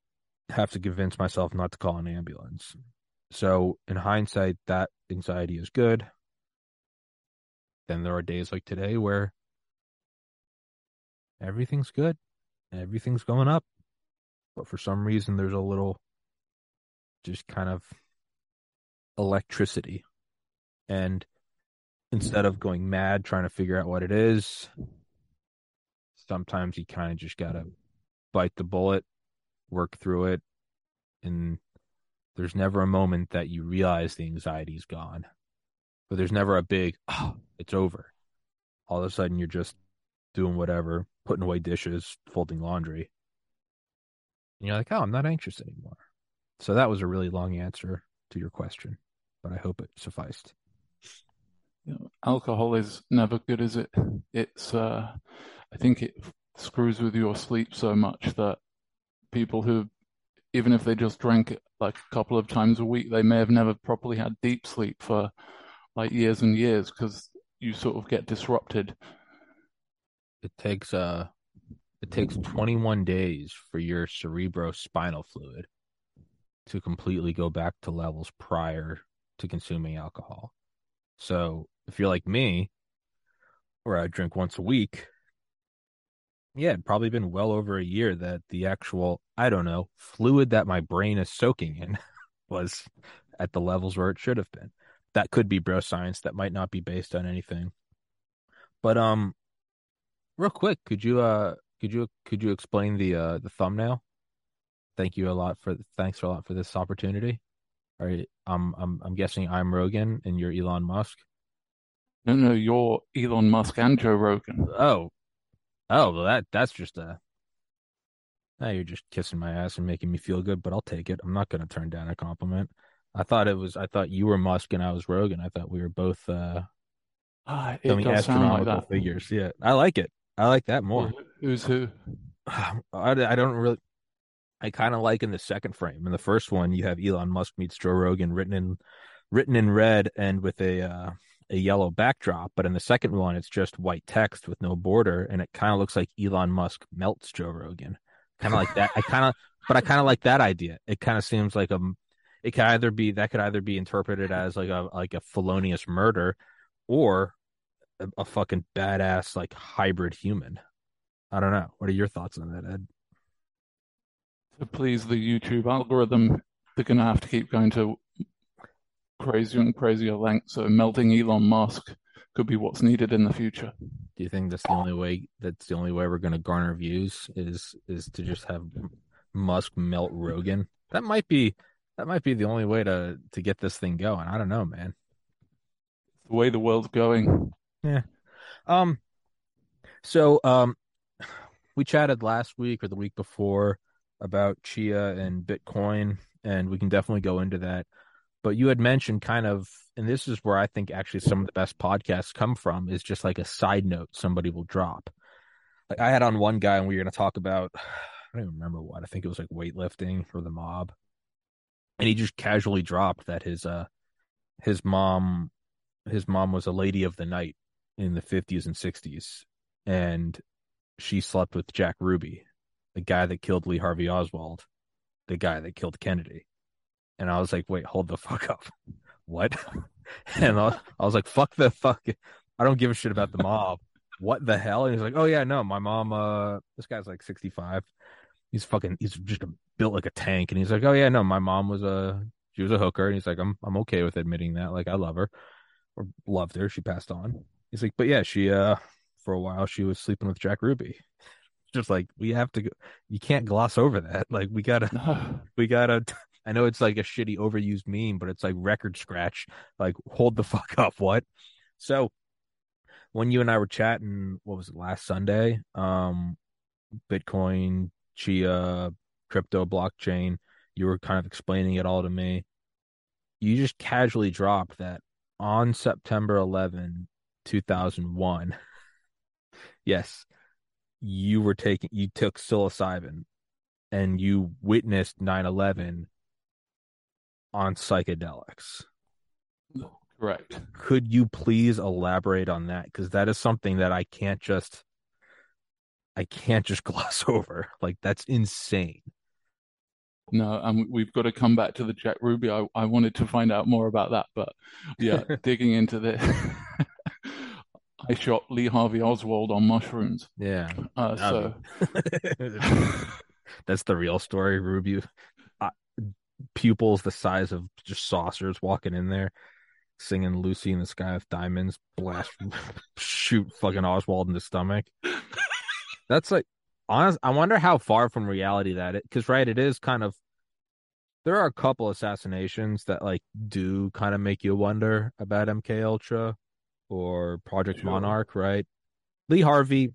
have 0.50 0.70
to 0.70 0.78
convince 0.78 1.18
myself 1.18 1.52
not 1.52 1.72
to 1.72 1.78
call 1.78 1.98
an 1.98 2.06
ambulance. 2.06 2.76
So 3.32 3.78
in 3.88 3.96
hindsight, 3.96 4.56
that 4.68 4.90
anxiety 5.10 5.56
is 5.58 5.68
good. 5.68 6.06
Then 7.88 8.04
there 8.04 8.14
are 8.14 8.22
days 8.22 8.52
like 8.52 8.64
today 8.64 8.96
where 8.96 9.32
everything's 11.40 11.90
good, 11.90 12.16
everything's 12.72 13.24
going 13.24 13.48
up. 13.48 13.64
But 14.54 14.68
for 14.68 14.78
some 14.78 15.04
reason, 15.04 15.36
there's 15.36 15.52
a 15.52 15.58
little 15.58 15.98
just 17.24 17.46
kind 17.46 17.68
of 17.68 17.82
electricity. 19.18 20.04
And 20.88 21.26
instead 22.12 22.46
of 22.46 22.60
going 22.60 22.88
mad 22.88 23.24
trying 23.24 23.42
to 23.42 23.50
figure 23.50 23.78
out 23.78 23.88
what 23.88 24.02
it 24.04 24.12
is, 24.12 24.68
sometimes 26.28 26.78
you 26.78 26.86
kind 26.86 27.12
of 27.12 27.18
just 27.18 27.36
got 27.36 27.52
to 27.52 27.64
bite 28.32 28.52
the 28.56 28.64
bullet, 28.64 29.04
work 29.70 29.98
through 29.98 30.26
it, 30.26 30.42
and 31.22 31.58
there's 32.36 32.54
never 32.54 32.82
a 32.82 32.86
moment 32.86 33.30
that 33.30 33.48
you 33.48 33.64
realize 33.64 34.14
the 34.14 34.26
anxiety's 34.26 34.84
gone. 34.84 35.26
But 36.08 36.18
there's 36.18 36.32
never 36.32 36.56
a 36.56 36.62
big, 36.62 36.96
oh, 37.08 37.34
it's 37.58 37.74
over. 37.74 38.12
All 38.88 38.98
of 38.98 39.04
a 39.04 39.10
sudden, 39.10 39.38
you're 39.38 39.48
just 39.48 39.74
doing 40.34 40.56
whatever, 40.56 41.06
putting 41.24 41.42
away 41.42 41.58
dishes, 41.58 42.16
folding 42.32 42.60
laundry. 42.60 43.10
And 44.60 44.68
you're 44.68 44.76
like, 44.76 44.92
oh, 44.92 45.00
I'm 45.00 45.10
not 45.10 45.26
anxious 45.26 45.60
anymore. 45.60 45.96
So 46.60 46.74
that 46.74 46.88
was 46.88 47.00
a 47.00 47.06
really 47.06 47.28
long 47.28 47.58
answer 47.58 48.04
to 48.30 48.38
your 48.38 48.50
question, 48.50 48.98
but 49.42 49.52
I 49.52 49.56
hope 49.56 49.80
it 49.80 49.90
sufficed. 49.96 50.54
You 51.84 51.94
know, 51.94 52.10
alcohol 52.24 52.74
is 52.74 53.02
never 53.10 53.38
good, 53.38 53.60
is 53.60 53.76
it? 53.76 53.90
It's, 54.32 54.74
uh, 54.74 55.08
I 55.72 55.76
think 55.76 56.02
it 56.02 56.14
screws 56.56 57.00
with 57.00 57.14
your 57.14 57.36
sleep 57.36 57.74
so 57.74 57.94
much 57.94 58.34
that 58.36 58.58
people 59.36 59.60
who, 59.60 59.84
even 60.54 60.72
if 60.72 60.82
they 60.82 60.94
just 60.94 61.18
drank 61.18 61.54
like 61.78 61.98
a 61.98 62.14
couple 62.14 62.38
of 62.38 62.46
times 62.46 62.80
a 62.80 62.84
week, 62.86 63.10
they 63.10 63.22
may 63.22 63.36
have 63.36 63.50
never 63.50 63.74
properly 63.74 64.16
had 64.16 64.32
deep 64.40 64.66
sleep 64.66 64.96
for 65.02 65.28
like 65.94 66.10
years 66.10 66.40
and 66.40 66.56
years 66.56 66.90
because 66.90 67.28
you 67.60 67.74
sort 67.74 67.96
of 67.96 68.08
get 68.08 68.24
disrupted. 68.24 68.96
It 70.42 70.52
takes 70.56 70.94
uh 70.94 71.26
it 72.00 72.10
takes 72.10 72.36
21 72.36 73.04
days 73.04 73.52
for 73.70 73.78
your 73.78 74.06
cerebrospinal 74.06 75.24
fluid 75.30 75.66
to 76.68 76.80
completely 76.80 77.34
go 77.34 77.50
back 77.50 77.74
to 77.82 77.90
levels 77.90 78.30
prior 78.40 79.00
to 79.38 79.48
consuming 79.48 79.96
alcohol. 79.96 80.52
So 81.18 81.66
if 81.88 81.98
you're 81.98 82.08
like 82.08 82.26
me, 82.26 82.70
where 83.84 83.98
I 83.98 84.06
drink 84.06 84.34
once 84.34 84.56
a 84.56 84.62
week, 84.62 85.06
yeah, 86.56 86.70
it'd 86.70 86.86
probably 86.86 87.10
been 87.10 87.30
well 87.30 87.52
over 87.52 87.78
a 87.78 87.84
year 87.84 88.14
that 88.14 88.40
the 88.48 88.66
actual, 88.66 89.20
I 89.36 89.50
don't 89.50 89.66
know, 89.66 89.88
fluid 89.98 90.50
that 90.50 90.66
my 90.66 90.80
brain 90.80 91.18
is 91.18 91.28
soaking 91.28 91.76
in 91.76 91.98
was 92.48 92.84
at 93.38 93.52
the 93.52 93.60
levels 93.60 93.96
where 93.96 94.10
it 94.10 94.18
should 94.18 94.38
have 94.38 94.50
been. 94.52 94.70
That 95.14 95.30
could 95.30 95.48
be 95.48 95.58
bro 95.58 95.80
science. 95.80 96.20
That 96.20 96.34
might 96.34 96.52
not 96.52 96.70
be 96.70 96.80
based 96.80 97.14
on 97.14 97.26
anything. 97.26 97.72
But 98.82 98.96
um, 98.96 99.34
real 100.38 100.50
quick, 100.50 100.78
could 100.84 101.04
you 101.04 101.20
uh, 101.20 101.54
could 101.80 101.92
you 101.92 102.08
could 102.24 102.42
you 102.42 102.50
explain 102.50 102.96
the 102.96 103.14
uh 103.14 103.38
the 103.38 103.50
thumbnail? 103.50 104.02
Thank 104.96 105.16
you 105.16 105.30
a 105.30 105.32
lot 105.32 105.58
for 105.60 105.76
thanks 105.96 106.22
a 106.22 106.28
lot 106.28 106.46
for 106.46 106.54
this 106.54 106.74
opportunity. 106.76 107.40
All 108.00 108.06
right, 108.06 108.28
I'm 108.46 108.74
I'm 108.78 109.00
I'm 109.04 109.14
guessing 109.14 109.48
I'm 109.48 109.74
Rogan 109.74 110.20
and 110.24 110.38
you're 110.38 110.52
Elon 110.52 110.82
Musk. 110.82 111.18
No, 112.24 112.34
no, 112.34 112.52
you're 112.52 113.00
Elon 113.16 113.50
Musk 113.50 113.78
and 113.78 113.98
Joe 113.98 114.14
Rogan. 114.14 114.66
Oh, 114.78 115.10
oh, 115.90 116.12
well 116.12 116.24
that 116.24 116.46
that's 116.52 116.72
just 116.72 116.98
a. 116.98 117.18
Now 118.58 118.70
you're 118.70 118.84
just 118.84 119.04
kissing 119.10 119.38
my 119.38 119.52
ass 119.52 119.76
and 119.76 119.86
making 119.86 120.10
me 120.10 120.18
feel 120.18 120.40
good, 120.40 120.62
but 120.62 120.72
I'll 120.72 120.80
take 120.80 121.10
it. 121.10 121.20
I'm 121.22 121.34
not 121.34 121.50
going 121.50 121.60
to 121.60 121.66
turn 121.66 121.90
down 121.90 122.08
a 122.08 122.14
compliment. 122.14 122.70
I 123.14 123.22
thought 123.22 123.48
it 123.48 123.56
was. 123.56 123.76
I 123.76 123.86
thought 123.86 124.10
you 124.10 124.26
were 124.26 124.38
Musk 124.38 124.72
and 124.72 124.82
I 124.82 124.92
was 124.92 125.08
Rogan. 125.08 125.40
I 125.40 125.48
thought 125.48 125.70
we 125.70 125.80
were 125.80 125.88
both 125.88 126.28
uh, 126.28 126.62
ah, 127.46 127.78
it 127.82 127.88
does 127.88 128.06
astronomical 128.06 128.74
like 128.74 128.88
figures. 128.88 129.30
Yeah, 129.30 129.50
I 129.62 129.72
like 129.72 129.98
it. 129.98 130.10
I 130.38 130.48
like 130.48 130.66
that 130.66 130.84
more. 130.84 131.12
Who's 131.40 131.64
who? 131.64 131.88
I, 132.46 132.80
I 132.92 133.34
don't 133.34 133.54
really. 133.54 133.78
I 134.60 134.70
kind 134.70 134.94
of 134.94 135.02
like 135.02 135.22
in 135.22 135.30
the 135.30 135.38
second 135.38 135.76
frame. 135.76 136.06
In 136.06 136.12
the 136.12 136.18
first 136.18 136.50
one, 136.50 136.72
you 136.72 136.84
have 136.84 136.98
Elon 137.04 137.28
Musk 137.28 137.52
meets 137.58 137.76
Joe 137.76 137.90
Rogan 137.90 138.32
written 138.32 138.54
in 138.54 138.78
written 139.30 139.56
in 139.56 139.70
red 139.70 140.10
and 140.16 140.40
with 140.42 140.60
a 140.60 140.82
uh, 140.82 141.10
a 141.50 141.56
yellow 141.56 141.90
backdrop. 141.90 142.52
But 142.56 142.66
in 142.66 142.72
the 142.72 142.80
second 142.80 143.12
one, 143.12 143.36
it's 143.36 143.48
just 143.48 143.78
white 143.78 144.04
text 144.06 144.48
with 144.48 144.60
no 144.60 144.76
border, 144.76 145.24
and 145.24 145.40
it 145.40 145.50
kind 145.52 145.72
of 145.72 145.78
looks 145.78 145.96
like 145.96 146.10
Elon 146.20 146.50
Musk 146.50 146.84
melts 146.94 147.32
Joe 147.32 147.48
Rogan. 147.48 147.98
Kind 148.40 148.54
of 148.54 148.60
like 148.60 148.74
that. 148.74 148.90
I 148.96 149.00
kind 149.00 149.24
of, 149.24 149.34
but 149.68 149.76
I 149.76 149.80
kind 149.80 150.00
of 150.00 150.06
like 150.06 150.22
that 150.22 150.40
idea. 150.40 150.78
It 150.86 151.00
kind 151.00 151.18
of 151.18 151.24
seems 151.24 151.54
like 151.54 151.70
a. 151.70 151.78
It 152.42 152.52
could 152.52 152.64
either 152.64 152.90
be 152.90 153.12
that 153.12 153.30
could 153.30 153.40
either 153.40 153.60
be 153.60 153.78
interpreted 153.78 154.30
as 154.30 154.56
like 154.56 154.68
a 154.68 154.88
like 154.92 155.14
a 155.14 155.20
felonious 155.20 155.88
murder, 155.88 156.36
or 156.86 157.34
a, 157.98 158.08
a 158.18 158.24
fucking 158.24 158.64
badass 158.74 159.34
like 159.36 159.54
hybrid 159.54 160.14
human. 160.14 160.60
I 161.32 161.40
don't 161.40 161.52
know. 161.52 161.68
What 161.78 161.90
are 161.90 161.94
your 161.94 162.08
thoughts 162.08 162.38
on 162.38 162.52
that, 162.52 162.70
Ed? 162.70 162.86
To 164.60 164.66
please 164.66 165.06
the 165.06 165.16
YouTube 165.16 165.66
algorithm, 165.66 166.42
they're 166.76 166.84
gonna 166.84 167.04
have 167.04 167.20
to 167.20 167.28
keep 167.28 167.50
going 167.50 167.70
to 167.70 167.98
crazier 169.18 169.60
and 169.60 169.74
crazier 169.74 170.16
lengths. 170.16 170.54
So 170.54 170.68
melting 170.68 171.12
Elon 171.18 171.42
Musk 171.44 171.94
could 172.34 172.46
be 172.46 172.56
what's 172.56 172.82
needed 172.82 173.12
in 173.12 173.24
the 173.24 173.32
future. 173.32 173.72
Do 173.80 174.22
you 174.24 174.28
think 174.28 174.50
that's 174.50 174.62
the 174.62 174.72
only 174.72 174.92
way? 174.92 175.28
That's 175.40 175.66
the 175.66 175.74
only 175.74 175.92
way 175.92 176.06
we're 176.06 176.18
going 176.18 176.32
to 176.32 176.38
garner 176.38 176.74
views 176.74 177.28
is 177.36 177.74
is 177.88 178.06
to 178.14 178.22
just 178.22 178.44
have 178.46 178.64
Musk 179.34 179.72
melt 179.76 180.10
Rogan. 180.12 180.68
That 180.90 181.04
might 181.04 181.28
be 181.28 181.54
that 181.96 182.06
might 182.06 182.22
be 182.22 182.34
the 182.34 182.44
only 182.44 182.64
way 182.64 182.84
to 182.84 183.18
to 183.32 183.42
get 183.42 183.58
this 183.58 183.78
thing 183.78 183.96
going. 183.96 184.26
I 184.28 184.38
don't 184.38 184.48
know, 184.48 184.64
man. 184.64 184.94
the 186.28 186.34
way 186.36 186.50
the 186.50 186.58
world's 186.58 186.88
going. 186.88 187.52
Yeah. 187.82 188.02
Um. 188.66 188.98
So 190.02 190.40
um, 190.44 190.76
we 191.76 191.84
chatted 191.84 192.22
last 192.22 192.54
week 192.58 192.82
or 192.84 192.88
the 192.88 192.96
week 192.96 193.14
before 193.16 193.78
about 194.20 194.62
Chia 194.62 195.08
and 195.16 195.42
Bitcoin, 195.44 196.18
and 196.44 196.68
we 196.68 196.78
can 196.78 196.88
definitely 196.88 197.20
go 197.20 197.40
into 197.40 197.58
that. 197.58 197.86
But 198.46 198.56
you 198.56 198.68
had 198.68 198.78
mentioned 198.78 199.22
kind 199.22 199.44
of, 199.44 199.68
and 199.96 200.08
this 200.08 200.28
is 200.28 200.38
where 200.44 200.56
I 200.56 200.68
think 200.68 200.92
actually 200.92 201.18
some 201.18 201.40
of 201.40 201.46
the 201.46 201.52
best 201.52 201.78
podcasts 201.78 202.32
come 202.32 202.54
from 202.54 202.88
is 202.88 203.02
just 203.02 203.24
like 203.24 203.40
a 203.40 203.44
side 203.44 203.84
note 203.84 204.10
somebody 204.12 204.50
will 204.50 204.62
drop. 204.62 205.10
Like 205.90 205.98
I 205.98 206.10
had 206.10 206.22
on 206.22 206.38
one 206.38 206.60
guy 206.60 206.76
and 206.76 206.86
we 206.86 206.94
were 206.94 207.02
going 207.02 207.10
to 207.10 207.16
talk 207.16 207.36
about, 207.36 207.72
I 207.74 207.80
don't 208.32 208.42
even 208.42 208.54
remember 208.54 208.80
what. 208.80 209.02
I 209.02 209.06
think 209.06 209.24
it 209.24 209.28
was 209.28 209.40
like 209.40 209.48
weightlifting 209.52 210.28
for 210.28 210.40
the 210.40 210.50
mob, 210.50 210.92
and 211.98 212.06
he 212.06 212.14
just 212.14 212.36
casually 212.36 212.82
dropped 212.82 213.26
that 213.26 213.42
his 213.42 213.66
uh 213.66 213.86
his 214.62 214.84
mom 214.84 215.50
his 216.08 216.28
mom 216.28 216.52
was 216.52 216.66
a 216.66 216.72
lady 216.72 217.02
of 217.02 217.16
the 217.16 217.26
night 217.26 217.56
in 217.98 218.14
the 218.14 218.22
50s 218.22 218.66
and 218.66 218.76
60s 218.76 219.42
and 219.86 220.40
she 221.00 221.20
slept 221.20 221.56
with 221.56 221.72
Jack 221.72 221.96
Ruby, 221.98 222.44
the 222.94 223.00
guy 223.00 223.26
that 223.26 223.42
killed 223.42 223.66
Lee 223.66 223.78
Harvey 223.78 224.08
Oswald, 224.08 224.66
the 225.26 225.36
guy 225.36 225.58
that 225.58 225.74
killed 225.74 225.98
Kennedy. 225.98 226.46
And 227.18 227.30
I 227.30 227.40
was 227.40 227.52
like, 227.52 227.64
wait, 227.68 227.84
hold 227.84 228.08
the 228.08 228.16
fuck 228.16 228.50
up. 228.50 228.64
What? 229.28 229.56
and 230.36 230.56
I, 230.56 230.78
I 231.00 231.04
was 231.04 231.12
like, 231.12 231.26
fuck 231.26 231.56
the 231.56 231.68
fuck. 231.68 232.00
I 232.60 232.64
don't 232.64 232.78
give 232.78 232.92
a 232.92 232.94
shit 232.94 233.10
about 233.10 233.32
the 233.32 233.42
mob. 233.42 233.80
What 234.20 234.46
the 234.46 234.56
hell? 234.56 234.86
And 234.86 234.94
he's 234.94 235.02
like, 235.02 235.14
oh 235.16 235.24
yeah, 235.24 235.42
no, 235.42 235.64
my 235.64 235.80
mom, 235.80 236.12
uh, 236.12 236.60
this 236.76 236.86
guy's 236.86 237.08
like 237.08 237.24
65. 237.24 237.82
He's 238.52 238.62
fucking, 238.62 238.98
he's 239.00 239.14
just 239.14 239.42
a, 239.42 239.48
built 239.78 239.94
like 239.94 240.06
a 240.06 240.10
tank. 240.10 240.52
And 240.52 240.58
he's 240.58 240.70
like, 240.70 240.84
oh 240.84 240.92
yeah, 240.92 241.08
no, 241.08 241.24
my 241.24 241.40
mom 241.40 241.68
was 241.68 241.82
a, 241.82 242.24
she 242.52 242.62
was 242.62 242.70
a 242.70 242.78
hooker. 242.78 243.06
And 243.06 243.14
he's 243.14 243.26
like, 243.26 243.40
I'm, 243.40 243.58
I'm 243.64 243.76
okay 243.78 244.04
with 244.04 244.16
admitting 244.16 244.54
that. 244.54 244.72
Like, 244.72 244.86
I 244.86 244.94
love 244.94 245.16
her 245.16 245.28
or 245.96 246.06
loved 246.24 246.54
her. 246.54 246.68
She 246.68 246.82
passed 246.82 247.10
on. 247.10 247.44
He's 247.72 247.82
like, 247.82 247.94
but 247.98 248.06
yeah, 248.06 248.22
she, 248.22 248.48
uh, 248.48 248.76
for 249.24 249.34
a 249.34 249.40
while, 249.40 249.66
she 249.66 249.82
was 249.82 249.98
sleeping 249.98 250.28
with 250.28 250.38
Jack 250.38 250.62
Ruby 250.62 250.96
just 251.74 251.90
like 251.90 252.06
we 252.16 252.30
have 252.30 252.50
to 252.52 252.62
go 252.62 252.70
you 253.08 253.18
can't 253.18 253.44
gloss 253.44 253.76
over 253.76 254.00
that 254.00 254.26
like 254.30 254.48
we 254.50 254.62
gotta 254.62 255.40
we 255.56 255.66
gotta 255.66 256.02
I 256.46 256.52
know 256.52 256.66
it's 256.66 256.80
like 256.80 256.96
a 256.96 257.02
shitty 257.02 257.36
overused 257.38 257.86
meme, 257.86 258.18
but 258.18 258.28
it's 258.28 258.44
like 258.44 258.54
record 258.56 258.96
scratch. 258.96 259.46
Like, 259.78 259.96
hold 260.08 260.36
the 260.36 260.44
fuck 260.44 260.74
up. 260.78 260.94
What? 260.98 261.24
So 261.78 262.10
when 263.12 263.30
you 263.30 263.40
and 263.40 263.50
I 263.50 263.58
were 263.58 263.66
chatting, 263.66 264.38
what 264.44 264.56
was 264.56 264.68
it 264.68 264.76
last 264.76 265.04
Sunday? 265.04 265.60
Um, 265.74 266.36
Bitcoin, 267.10 267.90
Chia, 268.14 268.90
crypto, 269.28 269.64
blockchain. 269.64 270.36
You 270.76 270.86
were 270.86 270.98
kind 270.98 271.18
of 271.18 271.26
explaining 271.26 271.74
it 271.74 271.86
all 271.86 272.02
to 272.02 272.10
me. 272.10 272.44
You 273.40 273.56
just 273.56 273.76
casually 273.78 274.30
dropped 274.30 274.78
that 274.78 275.00
on 275.40 275.74
September 275.74 276.36
11, 276.36 277.08
2001. 277.44 278.56
yes, 279.84 280.24
you 281.00 281.42
were 281.42 281.54
taking 281.54 281.90
you 281.92 282.08
took 282.14 282.38
psilocybin 282.38 283.24
and 283.92 284.20
you 284.20 284.52
witnessed 284.62 285.18
9/11 285.20 286.06
on 287.56 287.74
psychedelics. 287.74 288.84
Correct. 290.20 290.60
Could 290.72 291.12
you 291.12 291.26
please 291.26 291.78
elaborate 291.78 292.48
on 292.48 292.68
that 292.68 292.92
cuz 292.92 293.10
that 293.10 293.28
is 293.28 293.38
something 293.38 293.78
that 293.78 293.92
I 293.92 294.04
can't 294.04 294.40
just 294.40 294.84
I 296.16 296.24
can't 296.24 296.64
just 296.64 296.84
gloss 296.90 297.24
over. 297.26 297.68
Like 297.82 297.96
that's 298.02 298.24
insane. 298.24 299.02
No, 300.32 300.60
and 300.62 300.86
we've 300.90 301.12
got 301.12 301.22
to 301.22 301.32
come 301.32 301.54
back 301.54 301.74
to 301.74 301.84
the 301.84 301.92
Jack 301.92 302.16
Ruby. 302.20 302.50
I, 302.50 302.66
I 302.74 302.86
wanted 302.86 303.14
to 303.16 303.26
find 303.26 303.52
out 303.52 303.68
more 303.68 303.86
about 303.86 304.10
that, 304.10 304.26
but 304.34 304.48
yeah, 304.98 305.22
digging 305.42 305.72
into 305.72 306.00
this. 306.00 306.20
I 308.08 308.14
shot 308.14 308.42
Lee 308.50 308.66
Harvey 308.66 309.00
Oswald 309.00 309.52
on 309.52 309.66
mushrooms. 309.66 310.28
Yeah. 310.36 310.70
Uh, 310.96 311.16
so 311.16 311.54
that's 313.66 313.84
the 313.84 313.96
real 313.96 314.18
story, 314.18 314.58
Ruby. 314.58 315.02
Pupils 316.54 317.02
the 317.02 317.10
size 317.10 317.52
of 317.52 317.64
just 317.84 318.06
saucers 318.08 318.60
walking 318.62 318.94
in 318.94 319.08
there, 319.08 319.30
singing 319.98 320.40
"Lucy 320.40 320.72
in 320.72 320.80
the 320.80 320.86
Sky 320.86 321.14
with 321.14 321.28
Diamonds," 321.28 321.78
blast, 321.96 322.30
shoot 322.96 323.52
fucking 323.60 323.84
Oswald 323.84 324.28
in 324.28 324.34
the 324.34 324.40
stomach. 324.40 324.86
That's 326.08 326.30
like 326.30 326.46
honest. 326.88 327.18
I 327.22 327.30
wonder 327.30 327.58
how 327.58 327.78
far 327.78 328.08
from 328.08 328.26
reality 328.26 328.74
that 328.74 328.94
it 328.94 329.02
because 329.04 329.28
right, 329.28 329.46
it 329.48 329.58
is 329.58 329.78
kind 329.78 330.02
of. 330.02 330.14
There 331.24 331.36
are 331.36 331.46
a 331.46 331.52
couple 331.52 331.88
assassinations 331.88 332.84
that 332.84 333.02
like 333.02 333.22
do 333.48 333.90
kind 333.90 334.14
of 334.14 334.20
make 334.20 334.44
you 334.44 334.54
wonder 334.54 335.12
about 335.18 335.48
MK 335.48 335.82
Ultra 335.82 336.36
or 336.88 337.38
Project 337.44 337.80
sure. 337.80 337.90
Monarch, 337.90 338.34
right? 338.34 338.64
Lee 339.28 339.40
Harvey. 339.40 339.92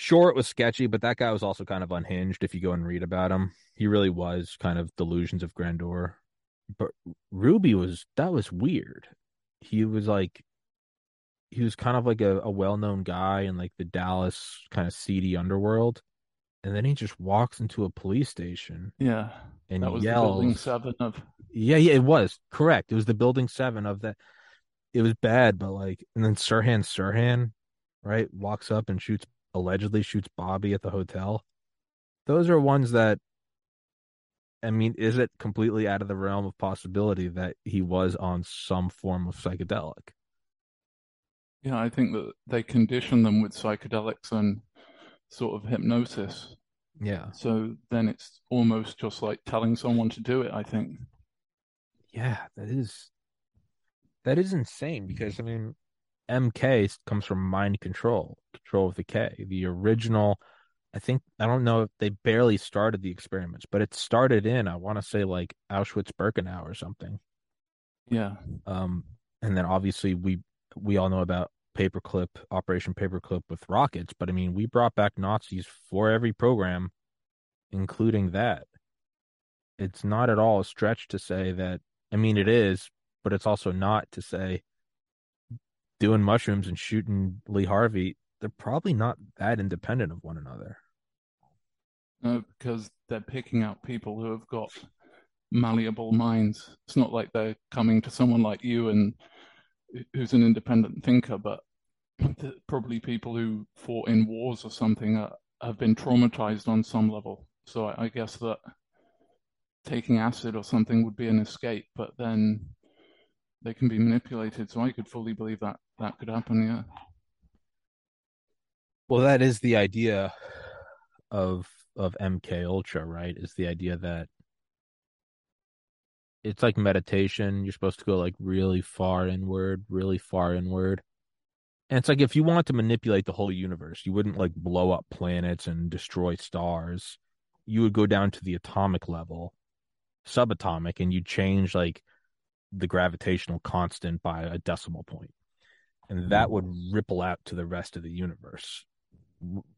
Sure, 0.00 0.30
it 0.30 0.36
was 0.36 0.46
sketchy, 0.46 0.86
but 0.86 1.02
that 1.02 1.16
guy 1.16 1.32
was 1.32 1.42
also 1.42 1.64
kind 1.64 1.82
of 1.82 1.90
unhinged. 1.90 2.44
If 2.44 2.54
you 2.54 2.60
go 2.60 2.70
and 2.70 2.86
read 2.86 3.02
about 3.02 3.32
him, 3.32 3.50
he 3.74 3.88
really 3.88 4.10
was 4.10 4.56
kind 4.60 4.78
of 4.78 4.94
delusions 4.94 5.42
of 5.42 5.52
grandeur. 5.54 6.16
But 6.78 6.92
Ruby 7.32 7.74
was 7.74 8.06
that 8.16 8.32
was 8.32 8.52
weird. 8.52 9.08
He 9.60 9.84
was 9.84 10.06
like 10.06 10.44
he 11.50 11.64
was 11.64 11.74
kind 11.74 11.96
of 11.96 12.06
like 12.06 12.20
a, 12.20 12.40
a 12.42 12.50
well-known 12.50 13.02
guy 13.02 13.40
in 13.42 13.56
like 13.56 13.72
the 13.76 13.84
Dallas 13.84 14.60
kind 14.70 14.86
of 14.86 14.94
seedy 14.94 15.36
underworld, 15.36 16.00
and 16.62 16.76
then 16.76 16.84
he 16.84 16.94
just 16.94 17.18
walks 17.18 17.58
into 17.58 17.84
a 17.84 17.90
police 17.90 18.28
station. 18.28 18.92
Yeah, 19.00 19.30
and 19.68 19.82
that 19.82 19.90
was 19.90 20.04
yells. 20.04 20.22
the 20.22 20.32
building 20.32 20.54
seven 20.54 20.94
of. 21.00 21.20
Yeah, 21.50 21.78
yeah, 21.78 21.94
it 21.94 22.04
was 22.04 22.38
correct. 22.52 22.92
It 22.92 22.94
was 22.94 23.06
the 23.06 23.14
building 23.14 23.48
seven 23.48 23.84
of 23.84 24.02
that. 24.02 24.16
It 24.94 25.02
was 25.02 25.14
bad, 25.14 25.58
but 25.58 25.72
like, 25.72 26.04
and 26.14 26.24
then 26.24 26.36
Sirhan 26.36 26.84
Sirhan, 26.84 27.50
right, 28.04 28.32
walks 28.32 28.70
up 28.70 28.88
and 28.88 29.02
shoots 29.02 29.26
allegedly 29.54 30.02
shoots 30.02 30.28
Bobby 30.36 30.72
at 30.72 30.82
the 30.82 30.90
hotel. 30.90 31.42
Those 32.26 32.48
are 32.50 32.60
ones 32.60 32.92
that. 32.92 33.18
I 34.62 34.70
mean, 34.70 34.94
is 34.98 35.18
it 35.18 35.30
completely 35.38 35.86
out 35.86 36.02
of 36.02 36.08
the 36.08 36.16
realm 36.16 36.44
of 36.44 36.58
possibility 36.58 37.28
that 37.28 37.54
he 37.64 37.80
was 37.80 38.16
on 38.16 38.42
some 38.44 38.90
form 38.90 39.28
of 39.28 39.36
psychedelic? 39.36 40.10
Yeah, 41.62 41.78
I 41.78 41.88
think 41.88 42.12
that 42.12 42.32
they 42.46 42.64
condition 42.64 43.22
them 43.22 43.40
with 43.40 43.52
psychedelics 43.52 44.32
and 44.32 44.60
sort 45.28 45.54
of 45.62 45.68
hypnosis. 45.68 46.56
Yeah. 47.00 47.30
So 47.32 47.76
then 47.90 48.08
it's 48.08 48.40
almost 48.50 48.98
just 48.98 49.22
like 49.22 49.38
telling 49.46 49.76
someone 49.76 50.08
to 50.10 50.20
do 50.20 50.42
it, 50.42 50.52
I 50.52 50.62
think. 50.62 50.98
Yeah, 52.12 52.38
that 52.56 52.68
is 52.68 53.10
that 54.24 54.38
is 54.38 54.52
insane 54.52 55.06
because 55.06 55.38
I 55.38 55.42
mean 55.42 55.74
MK 56.28 56.98
comes 57.06 57.24
from 57.24 57.48
mind 57.48 57.80
control, 57.80 58.38
control 58.52 58.88
of 58.88 58.94
the 58.94 59.04
K. 59.04 59.44
The 59.48 59.66
original 59.66 60.38
I 60.94 60.98
think 61.00 61.22
I 61.38 61.46
don't 61.46 61.64
know 61.64 61.82
if 61.82 61.90
they 62.00 62.08
barely 62.08 62.56
started 62.56 63.02
the 63.02 63.10
experiments, 63.10 63.66
but 63.70 63.82
it 63.82 63.94
started 63.94 64.46
in 64.46 64.68
I 64.68 64.76
want 64.76 64.96
to 64.96 65.02
say 65.02 65.24
like 65.24 65.54
Auschwitz 65.70 66.10
Birkenau 66.18 66.64
or 66.64 66.74
something. 66.74 67.18
Yeah. 68.10 68.32
Um 68.66 69.04
and 69.42 69.56
then 69.56 69.64
obviously 69.64 70.14
we 70.14 70.40
we 70.76 70.96
all 70.96 71.08
know 71.08 71.20
about 71.20 71.50
paperclip 71.76 72.28
operation 72.50 72.92
paperclip 72.92 73.42
with 73.48 73.64
rockets 73.68 74.12
but 74.18 74.28
i 74.28 74.32
mean 74.32 74.52
we 74.52 74.66
brought 74.66 74.94
back 74.96 75.12
nazis 75.16 75.66
for 75.88 76.10
every 76.10 76.32
program 76.32 76.90
including 77.70 78.30
that 78.32 78.64
it's 79.78 80.02
not 80.02 80.28
at 80.28 80.40
all 80.40 80.58
a 80.58 80.64
stretch 80.64 81.06
to 81.06 81.18
say 81.18 81.52
that 81.52 81.80
i 82.12 82.16
mean 82.16 82.36
it 82.36 82.48
is 82.48 82.90
but 83.22 83.32
it's 83.32 83.46
also 83.46 83.70
not 83.70 84.08
to 84.10 84.20
say 84.20 84.60
doing 86.00 86.22
mushrooms 86.22 86.68
and 86.68 86.78
shooting 86.78 87.40
lee 87.48 87.64
harvey 87.64 88.16
they're 88.40 88.50
probably 88.58 88.94
not 88.94 89.16
that 89.38 89.60
independent 89.60 90.12
of 90.12 90.18
one 90.22 90.38
another 90.38 90.76
no 92.22 92.42
because 92.58 92.90
they're 93.08 93.20
picking 93.20 93.62
out 93.62 93.82
people 93.82 94.20
who 94.20 94.30
have 94.30 94.46
got 94.48 94.70
malleable 95.50 96.12
minds 96.12 96.76
it's 96.86 96.96
not 96.96 97.12
like 97.12 97.30
they're 97.32 97.56
coming 97.70 98.02
to 98.02 98.10
someone 98.10 98.42
like 98.42 98.62
you 98.62 98.90
and 98.90 99.14
who's 100.14 100.32
an 100.32 100.44
independent 100.44 101.04
thinker, 101.04 101.38
but 101.38 101.60
probably 102.66 103.00
people 103.00 103.36
who 103.36 103.66
fought 103.74 104.08
in 104.08 104.26
wars 104.26 104.64
or 104.64 104.70
something 104.70 105.16
are, 105.16 105.34
have 105.62 105.78
been 105.78 105.94
traumatized 105.94 106.68
on 106.68 106.84
some 106.84 107.10
level. 107.10 107.46
So 107.66 107.86
I, 107.86 108.04
I 108.04 108.08
guess 108.08 108.36
that 108.36 108.58
taking 109.84 110.18
acid 110.18 110.56
or 110.56 110.64
something 110.64 111.04
would 111.04 111.16
be 111.16 111.28
an 111.28 111.38
escape, 111.38 111.86
but 111.96 112.10
then 112.18 112.60
they 113.62 113.74
can 113.74 113.88
be 113.88 113.98
manipulated. 113.98 114.70
So 114.70 114.80
I 114.80 114.92
could 114.92 115.08
fully 115.08 115.32
believe 115.32 115.60
that 115.60 115.76
that 115.98 116.18
could 116.18 116.28
happen. 116.28 116.66
Yeah. 116.66 116.82
Well, 119.08 119.22
that 119.22 119.42
is 119.42 119.60
the 119.60 119.76
idea 119.76 120.32
of 121.30 121.68
of 121.96 122.16
MK 122.20 122.64
Ultra, 122.64 123.04
right? 123.04 123.36
Is 123.36 123.54
the 123.54 123.66
idea 123.66 123.96
that 123.96 124.28
it's 126.44 126.62
like 126.62 126.76
meditation. 126.76 127.64
You're 127.64 127.72
supposed 127.72 127.98
to 127.98 128.04
go 128.04 128.16
like 128.16 128.34
really 128.38 128.80
far 128.80 129.26
inward, 129.26 129.84
really 129.88 130.18
far 130.18 130.54
inward. 130.54 131.02
And 131.90 131.98
it's 131.98 132.08
like 132.08 132.20
if 132.20 132.36
you 132.36 132.44
want 132.44 132.66
to 132.66 132.72
manipulate 132.72 133.26
the 133.26 133.32
whole 133.32 133.50
universe, 133.50 134.02
you 134.04 134.12
wouldn't 134.12 134.36
like 134.36 134.54
blow 134.54 134.92
up 134.92 135.06
planets 135.10 135.66
and 135.66 135.90
destroy 135.90 136.36
stars. 136.36 137.18
You 137.66 137.82
would 137.82 137.92
go 137.92 138.06
down 138.06 138.30
to 138.32 138.44
the 138.44 138.54
atomic 138.54 139.08
level, 139.08 139.52
subatomic, 140.26 141.00
and 141.00 141.12
you 141.12 141.22
change 141.22 141.74
like 141.74 142.02
the 142.72 142.86
gravitational 142.86 143.60
constant 143.60 144.22
by 144.22 144.42
a 144.42 144.58
decimal 144.58 145.02
point. 145.04 145.32
And 146.08 146.20
mm-hmm. 146.20 146.28
that 146.30 146.50
would 146.50 146.66
ripple 146.92 147.22
out 147.22 147.40
to 147.46 147.54
the 147.54 147.66
rest 147.66 147.96
of 147.96 148.02
the 148.02 148.10
universe. 148.10 148.84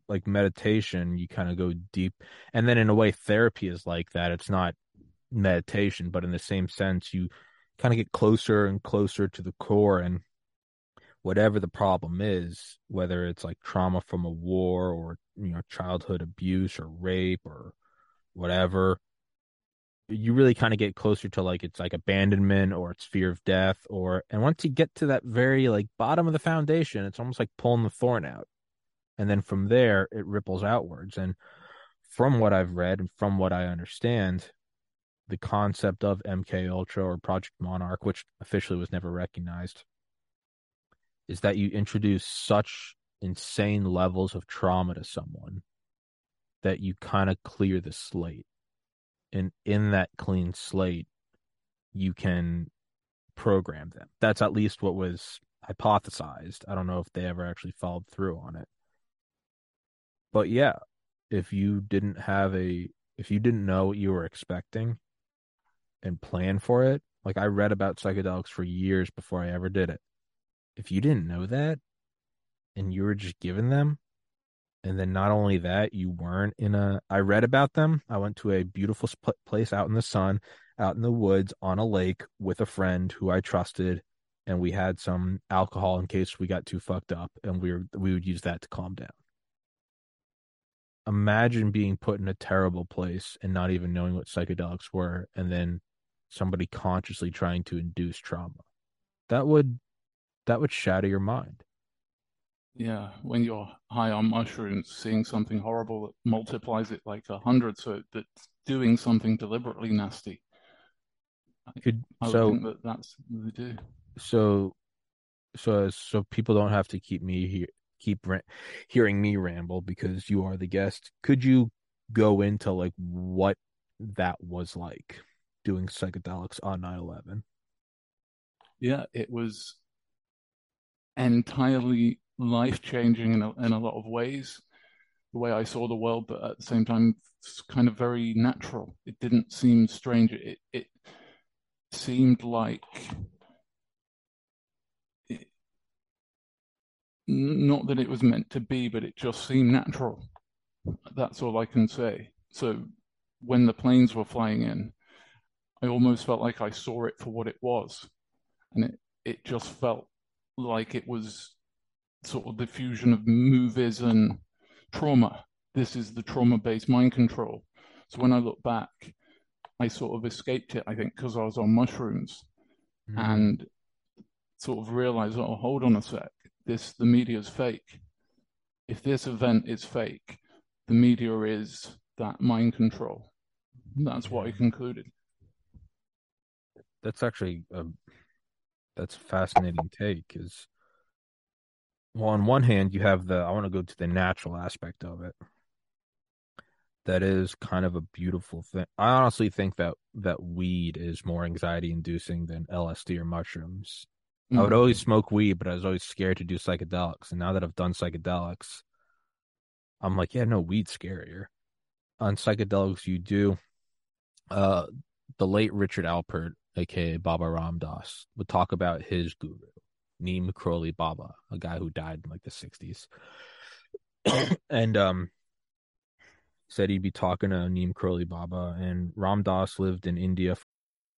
Like 0.09 0.27
meditation, 0.27 1.19
you 1.19 1.29
kind 1.29 1.51
of 1.51 1.57
go 1.57 1.73
deep. 1.93 2.15
And 2.53 2.69
then 2.69 2.79
in 2.79 2.89
a 2.89 2.95
way, 2.95 3.11
therapy 3.13 3.69
is 3.69 3.87
like 3.87 4.11
that. 4.13 4.33
It's 4.33 4.49
not 4.49 4.75
meditation, 5.31 6.11
but 6.11 6.25
in 6.25 6.33
the 6.33 6.39
same 6.39 6.69
sense, 6.69 7.13
you 7.13 7.29
kind 7.79 7.93
of 7.93 7.97
get 7.97 8.13
closer 8.13 8.67
and 8.67 8.83
closer 8.83 9.29
to 9.29 9.43
the 9.43 9.55
core 9.59 9.99
and 9.99 10.21
whatever 11.23 11.61
the 11.61 11.69
problem 11.69 12.21
is, 12.21 12.79
whether 12.89 13.27
it's 13.27 13.45
like 13.45 13.59
trauma 13.63 14.01
from 14.07 14.25
a 14.25 14.31
war 14.31 14.91
or 14.91 15.19
you 15.37 15.53
know 15.53 15.61
childhood 15.69 16.23
abuse 16.23 16.79
or 16.79 16.89
rape 16.89 17.41
or 17.45 17.73
whatever, 18.35 18.99
you 20.11 20.33
really 20.33 20.55
kind 20.55 20.73
of 20.73 20.79
get 20.79 20.97
closer 20.97 21.29
to 21.29 21.43
like 21.43 21.63
it's 21.63 21.81
like 21.81 21.93
abandonment 21.93 22.73
or 22.73 22.91
it's 22.91 23.05
fear 23.05 23.31
of 23.31 23.43
death 23.45 23.79
or 23.89 24.25
and 24.31 24.43
once 24.43 24.65
you 24.65 24.71
get 24.71 24.95
to 24.97 25.07
that 25.07 25.25
very 25.25 25.69
like 25.69 25.87
bottom 25.99 26.27
of 26.27 26.33
the 26.33 26.39
foundation, 26.39 27.05
it's 27.05 27.19
almost 27.19 27.39
like 27.39 27.51
pulling 27.57 27.85
the 27.85 27.91
thorn 27.91 28.25
out. 28.25 28.49
And 29.19 29.29
then 29.29 29.43
from 29.43 29.69
there 29.69 30.09
it 30.13 30.27
ripples 30.27 30.65
outwards. 30.65 31.17
And 31.17 31.35
from 32.09 32.41
what 32.41 32.53
I've 32.53 32.73
read 32.73 33.01
and 33.01 33.11
from 33.17 33.39
what 33.39 33.53
I 33.53 33.67
understand, 33.67 34.51
the 35.29 35.39
concept 35.39 36.05
of 36.05 36.23
MK 36.27 36.69
Ultra 36.71 37.05
or 37.05 37.17
Project 37.17 37.55
Monarch, 37.61 38.05
which 38.05 38.25
officially 38.41 38.79
was 38.79 38.93
never 38.93 39.11
recognized, 39.11 39.85
is 41.29 41.41
that 41.41 41.57
you 41.57 41.69
introduce 41.69 42.25
such 42.27 42.97
insane 43.23 43.85
levels 43.85 44.35
of 44.35 44.47
trauma 44.47 44.95
to 44.95 45.05
someone 45.05 45.63
that 46.63 46.81
you 46.81 46.95
kind 47.01 47.31
of 47.31 47.43
clear 47.45 47.81
the 47.81 47.93
slate. 47.93 48.47
And 49.33 49.53
in 49.65 49.93
that 49.93 50.11
clean 50.17 50.55
slate, 50.55 51.07
you 51.93 52.15
can 52.15 52.71
program 53.37 53.91
them. 53.95 54.09
That's 54.21 54.43
at 54.43 54.53
least 54.53 54.83
what 54.83 54.95
was 54.95 55.41
hypothesized. 55.69 56.65
I 56.67 56.75
don't 56.75 56.87
know 56.87 56.99
if 57.01 57.13
they 57.13 57.25
ever 57.25 57.47
actually 57.47 57.73
followed 57.73 58.07
through 58.09 58.39
on 58.39 58.57
it. 58.57 58.69
But 60.33 60.49
yeah, 60.49 60.79
if 61.31 61.53
you 61.53 61.81
didn't 61.81 62.21
have 62.21 62.55
a 62.55 62.89
if 63.17 63.31
you 63.31 63.39
didn't 63.39 63.67
know 63.67 63.87
what 63.87 63.99
you 63.99 64.13
were 64.13 64.25
expecting 64.25 64.99
and 66.03 66.21
plan 66.21 66.59
for 66.59 66.85
it. 66.85 67.03
Like 67.25 67.37
I 67.37 67.47
read 67.47 67.73
about 67.73 67.99
psychedelics 67.99 68.49
for 68.49 68.63
years 68.63 69.11
before 69.11 69.43
I 69.43 69.51
ever 69.51 69.69
did 69.69 69.91
it. 69.91 70.01
If 70.77 70.91
you 70.91 71.01
didn't 71.01 71.29
know 71.29 71.47
that 71.47 71.79
and 72.75 72.95
you 72.95 73.03
were 73.03 73.15
just 73.15 73.39
given 73.39 73.69
them, 73.69 73.99
and 74.85 74.99
then 74.99 75.13
not 75.13 75.31
only 75.31 75.59
that, 75.59 75.95
you 75.95 76.11
weren't 76.11 76.55
in 76.59 76.75
a. 76.75 77.01
I 77.11 77.19
read 77.19 77.45
about 77.45 77.75
them. 77.75 78.03
I 78.09 78.19
went 78.19 78.37
to 78.37 78.53
a 78.53 78.63
beautiful 78.65 79.09
place 79.47 79.73
out 79.73 79.89
in 79.89 79.95
the 79.95 80.03
sun, 80.03 80.41
out 80.79 80.97
in 80.97 81.03
the 81.03 81.11
woods 81.13 81.53
on 81.63 81.79
a 81.79 81.85
lake 81.87 82.25
with 82.39 82.61
a 82.61 82.67
friend 82.67 83.13
who 83.13 83.31
I 83.31 83.41
trusted, 83.41 84.03
and 84.47 84.61
we 84.61 84.73
had 84.73 84.99
some 85.01 85.41
alcohol 85.51 85.99
in 85.99 86.07
case 86.07 86.39
we 86.39 86.47
got 86.47 86.67
too 86.67 86.81
fucked 86.81 87.13
up, 87.13 87.31
and 87.45 87.61
we 87.63 87.73
were 87.73 87.87
we 87.97 88.13
would 88.15 88.27
use 88.27 88.43
that 88.43 88.63
to 88.63 88.69
calm 88.69 88.95
down. 88.95 89.11
imagine 91.07 91.71
being 91.71 91.97
put 91.97 92.21
in 92.21 92.29
a 92.29 92.35
terrible 92.35 92.85
place 92.85 93.37
and 93.43 93.53
not 93.53 93.71
even 93.71 93.93
knowing 93.93 94.15
what 94.15 94.27
psychedelics 94.27 94.93
were, 94.93 95.29
and 95.35 95.51
then 95.51 95.81
somebody 96.29 96.67
consciously 96.67 97.31
trying 97.31 97.65
to 97.65 97.79
induce 97.79 98.19
trauma. 98.19 98.61
That 99.29 99.47
would 99.47 99.79
that 100.47 100.61
would 100.61 100.73
shatter 100.73 101.09
your 101.09 101.21
mind. 101.21 101.65
Yeah, 102.75 103.11
when 103.23 103.45
you're 103.45 103.69
high 103.91 104.11
on 104.11 104.31
mushrooms, 104.31 104.91
seeing 104.97 105.25
something 105.25 105.59
horrible 105.59 106.07
that 106.07 106.15
multiplies 106.25 106.91
it 106.91 107.01
like 107.05 107.25
a 107.29 107.39
hundred, 107.39 107.77
so 107.79 108.03
that's 108.13 108.49
doing 108.67 108.97
something 108.97 109.37
deliberately 109.37 109.91
nasty. 109.91 110.41
Could 111.83 112.05
I 112.21 112.27
so 112.31 112.41
think 112.41 112.63
that 112.63 112.83
that's 112.83 113.17
what 113.29 113.45
they 113.45 113.51
do. 113.51 113.79
so 114.19 114.75
so 115.57 115.87
uh, 115.87 115.91
so 115.91 116.25
people 116.31 116.55
don't 116.55 116.71
have 116.71 116.89
to 116.89 117.01
keep 117.01 117.23
me 117.23 117.49
here 117.49 117.67
keep 118.01 118.27
ra- 118.27 118.41
hearing 118.89 119.21
me 119.21 119.37
ramble 119.37 119.81
because 119.83 120.31
you 120.31 120.45
are 120.45 120.57
the 120.57 120.67
guest. 120.67 121.11
Could 121.23 121.45
you 121.45 121.71
go 122.13 122.41
into 122.41 122.73
like 122.73 122.95
what 122.97 123.57
that 124.01 124.37
was 124.43 124.77
like 124.77 125.21
doing 125.65 125.87
psychedelics 125.87 126.59
on 126.63 126.81
9/11? 126.83 127.43
Yeah, 128.81 129.05
it 129.13 129.31
was 129.31 129.77
entirely 131.17 132.19
life 132.41 132.81
changing 132.81 133.35
in 133.35 133.43
a, 133.43 133.53
in 133.65 133.73
a 133.73 133.79
lot 133.79 133.99
of 133.99 134.07
ways. 134.07 134.61
The 135.33 135.39
way 135.39 135.53
I 135.53 135.65
saw 135.65 135.87
the 135.87 135.95
world, 135.95 136.27
but 136.27 136.43
at 136.43 136.57
the 136.57 136.65
same 136.65 136.85
time, 136.85 137.15
it's 137.41 137.61
kind 137.63 137.87
of 137.87 137.97
very 137.97 138.35
natural. 138.35 138.97
It 139.07 139.21
didn't 139.21 139.53
seem 139.53 139.87
strange. 139.87 140.33
It 140.33 140.59
it 140.73 140.87
seemed 141.93 142.43
like 142.43 142.83
it, 145.29 145.47
not 147.29 147.87
that 147.87 148.01
it 148.01 148.09
was 148.09 148.23
meant 148.23 148.51
to 148.51 148.61
be, 148.61 148.89
but 148.89 149.05
it 149.05 149.17
just 149.17 149.47
seemed 149.47 149.71
natural. 149.71 150.21
That's 151.15 151.43
all 151.43 151.59
I 151.59 151.67
can 151.67 151.87
say. 151.87 152.31
So 152.49 152.83
when 153.43 153.67
the 153.67 153.73
planes 153.73 154.15
were 154.15 154.25
flying 154.25 154.63
in, 154.63 154.93
I 155.83 155.87
almost 155.87 156.27
felt 156.27 156.41
like 156.41 156.61
I 156.61 156.71
saw 156.71 157.05
it 157.05 157.15
for 157.19 157.31
what 157.31 157.47
it 157.47 157.57
was, 157.63 158.09
and 158.75 158.85
it 158.85 158.99
it 159.25 159.45
just 159.45 159.71
felt 159.81 160.09
like 160.57 160.97
it 160.97 161.07
was 161.07 161.55
sort 162.23 162.47
of 162.47 162.57
the 162.57 162.67
fusion 162.67 163.13
of 163.13 163.27
movies 163.27 164.01
and 164.01 164.39
trauma. 164.93 165.45
This 165.75 165.97
is 165.97 166.13
the 166.13 166.23
trauma-based 166.23 166.89
mind 166.89 167.13
control. 167.13 167.65
So 168.09 168.21
when 168.21 168.33
I 168.33 168.39
look 168.39 168.63
back, 168.63 168.89
I 169.79 169.89
sort 169.89 170.17
of 170.17 170.27
escaped 170.27 170.75
it, 170.75 170.85
I 170.87 170.95
think, 170.95 171.15
because 171.17 171.37
I 171.37 171.43
was 171.43 171.59
on 171.59 171.75
mushrooms 171.75 172.45
Mm-hmm. 173.11 173.21
and 173.21 173.67
sort 174.59 174.79
of 174.79 174.93
realized, 174.93 175.39
oh, 175.39 175.57
hold 175.57 175.83
on 175.83 175.97
a 175.97 176.03
sec, 176.03 176.31
this 176.67 176.93
the 176.93 177.05
media 177.05 177.39
is 177.39 177.49
fake. 177.49 177.99
If 178.89 179.03
this 179.03 179.27
event 179.27 179.69
is 179.69 179.85
fake, 179.85 180.39
the 180.87 180.95
media 180.95 181.37
is 181.41 181.97
that 182.19 182.41
mind 182.41 182.75
control. 182.75 183.33
That's 183.97 184.31
what 184.31 184.47
I 184.47 184.53
concluded. 184.53 185.07
That's 187.03 187.23
actually 187.23 187.65
a 187.73 187.85
that's 188.97 189.17
a 189.17 189.21
fascinating 189.21 189.91
take 189.97 190.25
because 190.29 190.67
well 192.15 192.31
on 192.31 192.45
one 192.45 192.63
hand 192.63 192.95
you 192.95 193.01
have 193.01 193.27
the 193.27 193.37
I 193.37 193.51
want 193.53 193.65
to 193.65 193.71
go 193.71 193.83
to 193.83 193.97
the 193.97 194.07
natural 194.07 194.57
aspect 194.57 195.05
of 195.05 195.23
it. 195.23 195.35
That 197.07 197.23
is 197.23 197.55
kind 197.55 197.85
of 197.85 197.97
a 197.97 198.03
beautiful 198.03 198.63
thing. 198.63 198.85
I 198.99 199.09
honestly 199.11 199.49
think 199.49 199.77
that 199.77 199.95
that 200.15 200.43
weed 200.43 200.97
is 200.97 201.25
more 201.25 201.45
anxiety 201.45 201.91
inducing 201.91 202.47
than 202.47 202.67
LSD 202.71 203.19
or 203.19 203.25
mushrooms. 203.25 204.07
I 204.53 204.63
would 204.63 204.73
Mm. 204.73 204.77
always 204.77 204.99
smoke 204.99 205.31
weed, 205.31 205.55
but 205.55 205.69
I 205.69 205.75
was 205.75 205.85
always 205.85 206.03
scared 206.03 206.37
to 206.39 206.45
do 206.45 206.57
psychedelics. 206.57 207.31
And 207.31 207.39
now 207.39 207.53
that 207.53 207.65
I've 207.65 207.75
done 207.77 207.95
psychedelics, 207.95 208.83
I'm 210.01 210.17
like, 210.17 210.35
yeah, 210.35 210.45
no, 210.45 210.61
weed's 210.61 210.97
scarier. 210.97 211.47
On 212.19 212.37
psychedelics, 212.37 213.07
you 213.07 213.19
do. 213.19 213.59
Uh, 214.51 214.87
the 215.39 215.47
late 215.47 215.73
Richard 215.73 216.05
Alpert, 216.05 216.53
aka 216.77 217.17
Baba 217.17 217.45
Ramdas, 217.45 218.27
would 218.37 218.49
talk 218.49 218.73
about 218.73 219.03
his 219.03 219.35
guru, 219.35 219.59
Neem 220.21 220.51
Karoli 220.53 220.97
Baba, 220.97 221.35
a 221.51 221.59
guy 221.59 221.79
who 221.79 221.91
died 221.91 222.21
in 222.25 222.31
like 222.31 222.43
the 222.43 222.51
60s. 222.51 223.07
and 224.71 224.97
um 224.97 225.31
said 226.69 226.89
he'd 226.89 227.03
be 227.03 227.11
talking 227.11 227.51
to 227.51 227.69
Neem 227.69 227.93
Karoli 227.93 228.29
Baba, 228.29 228.77
and 228.79 229.13
Ramdas 229.15 229.79
lived 229.79 230.07
in 230.07 230.17
India 230.17 230.57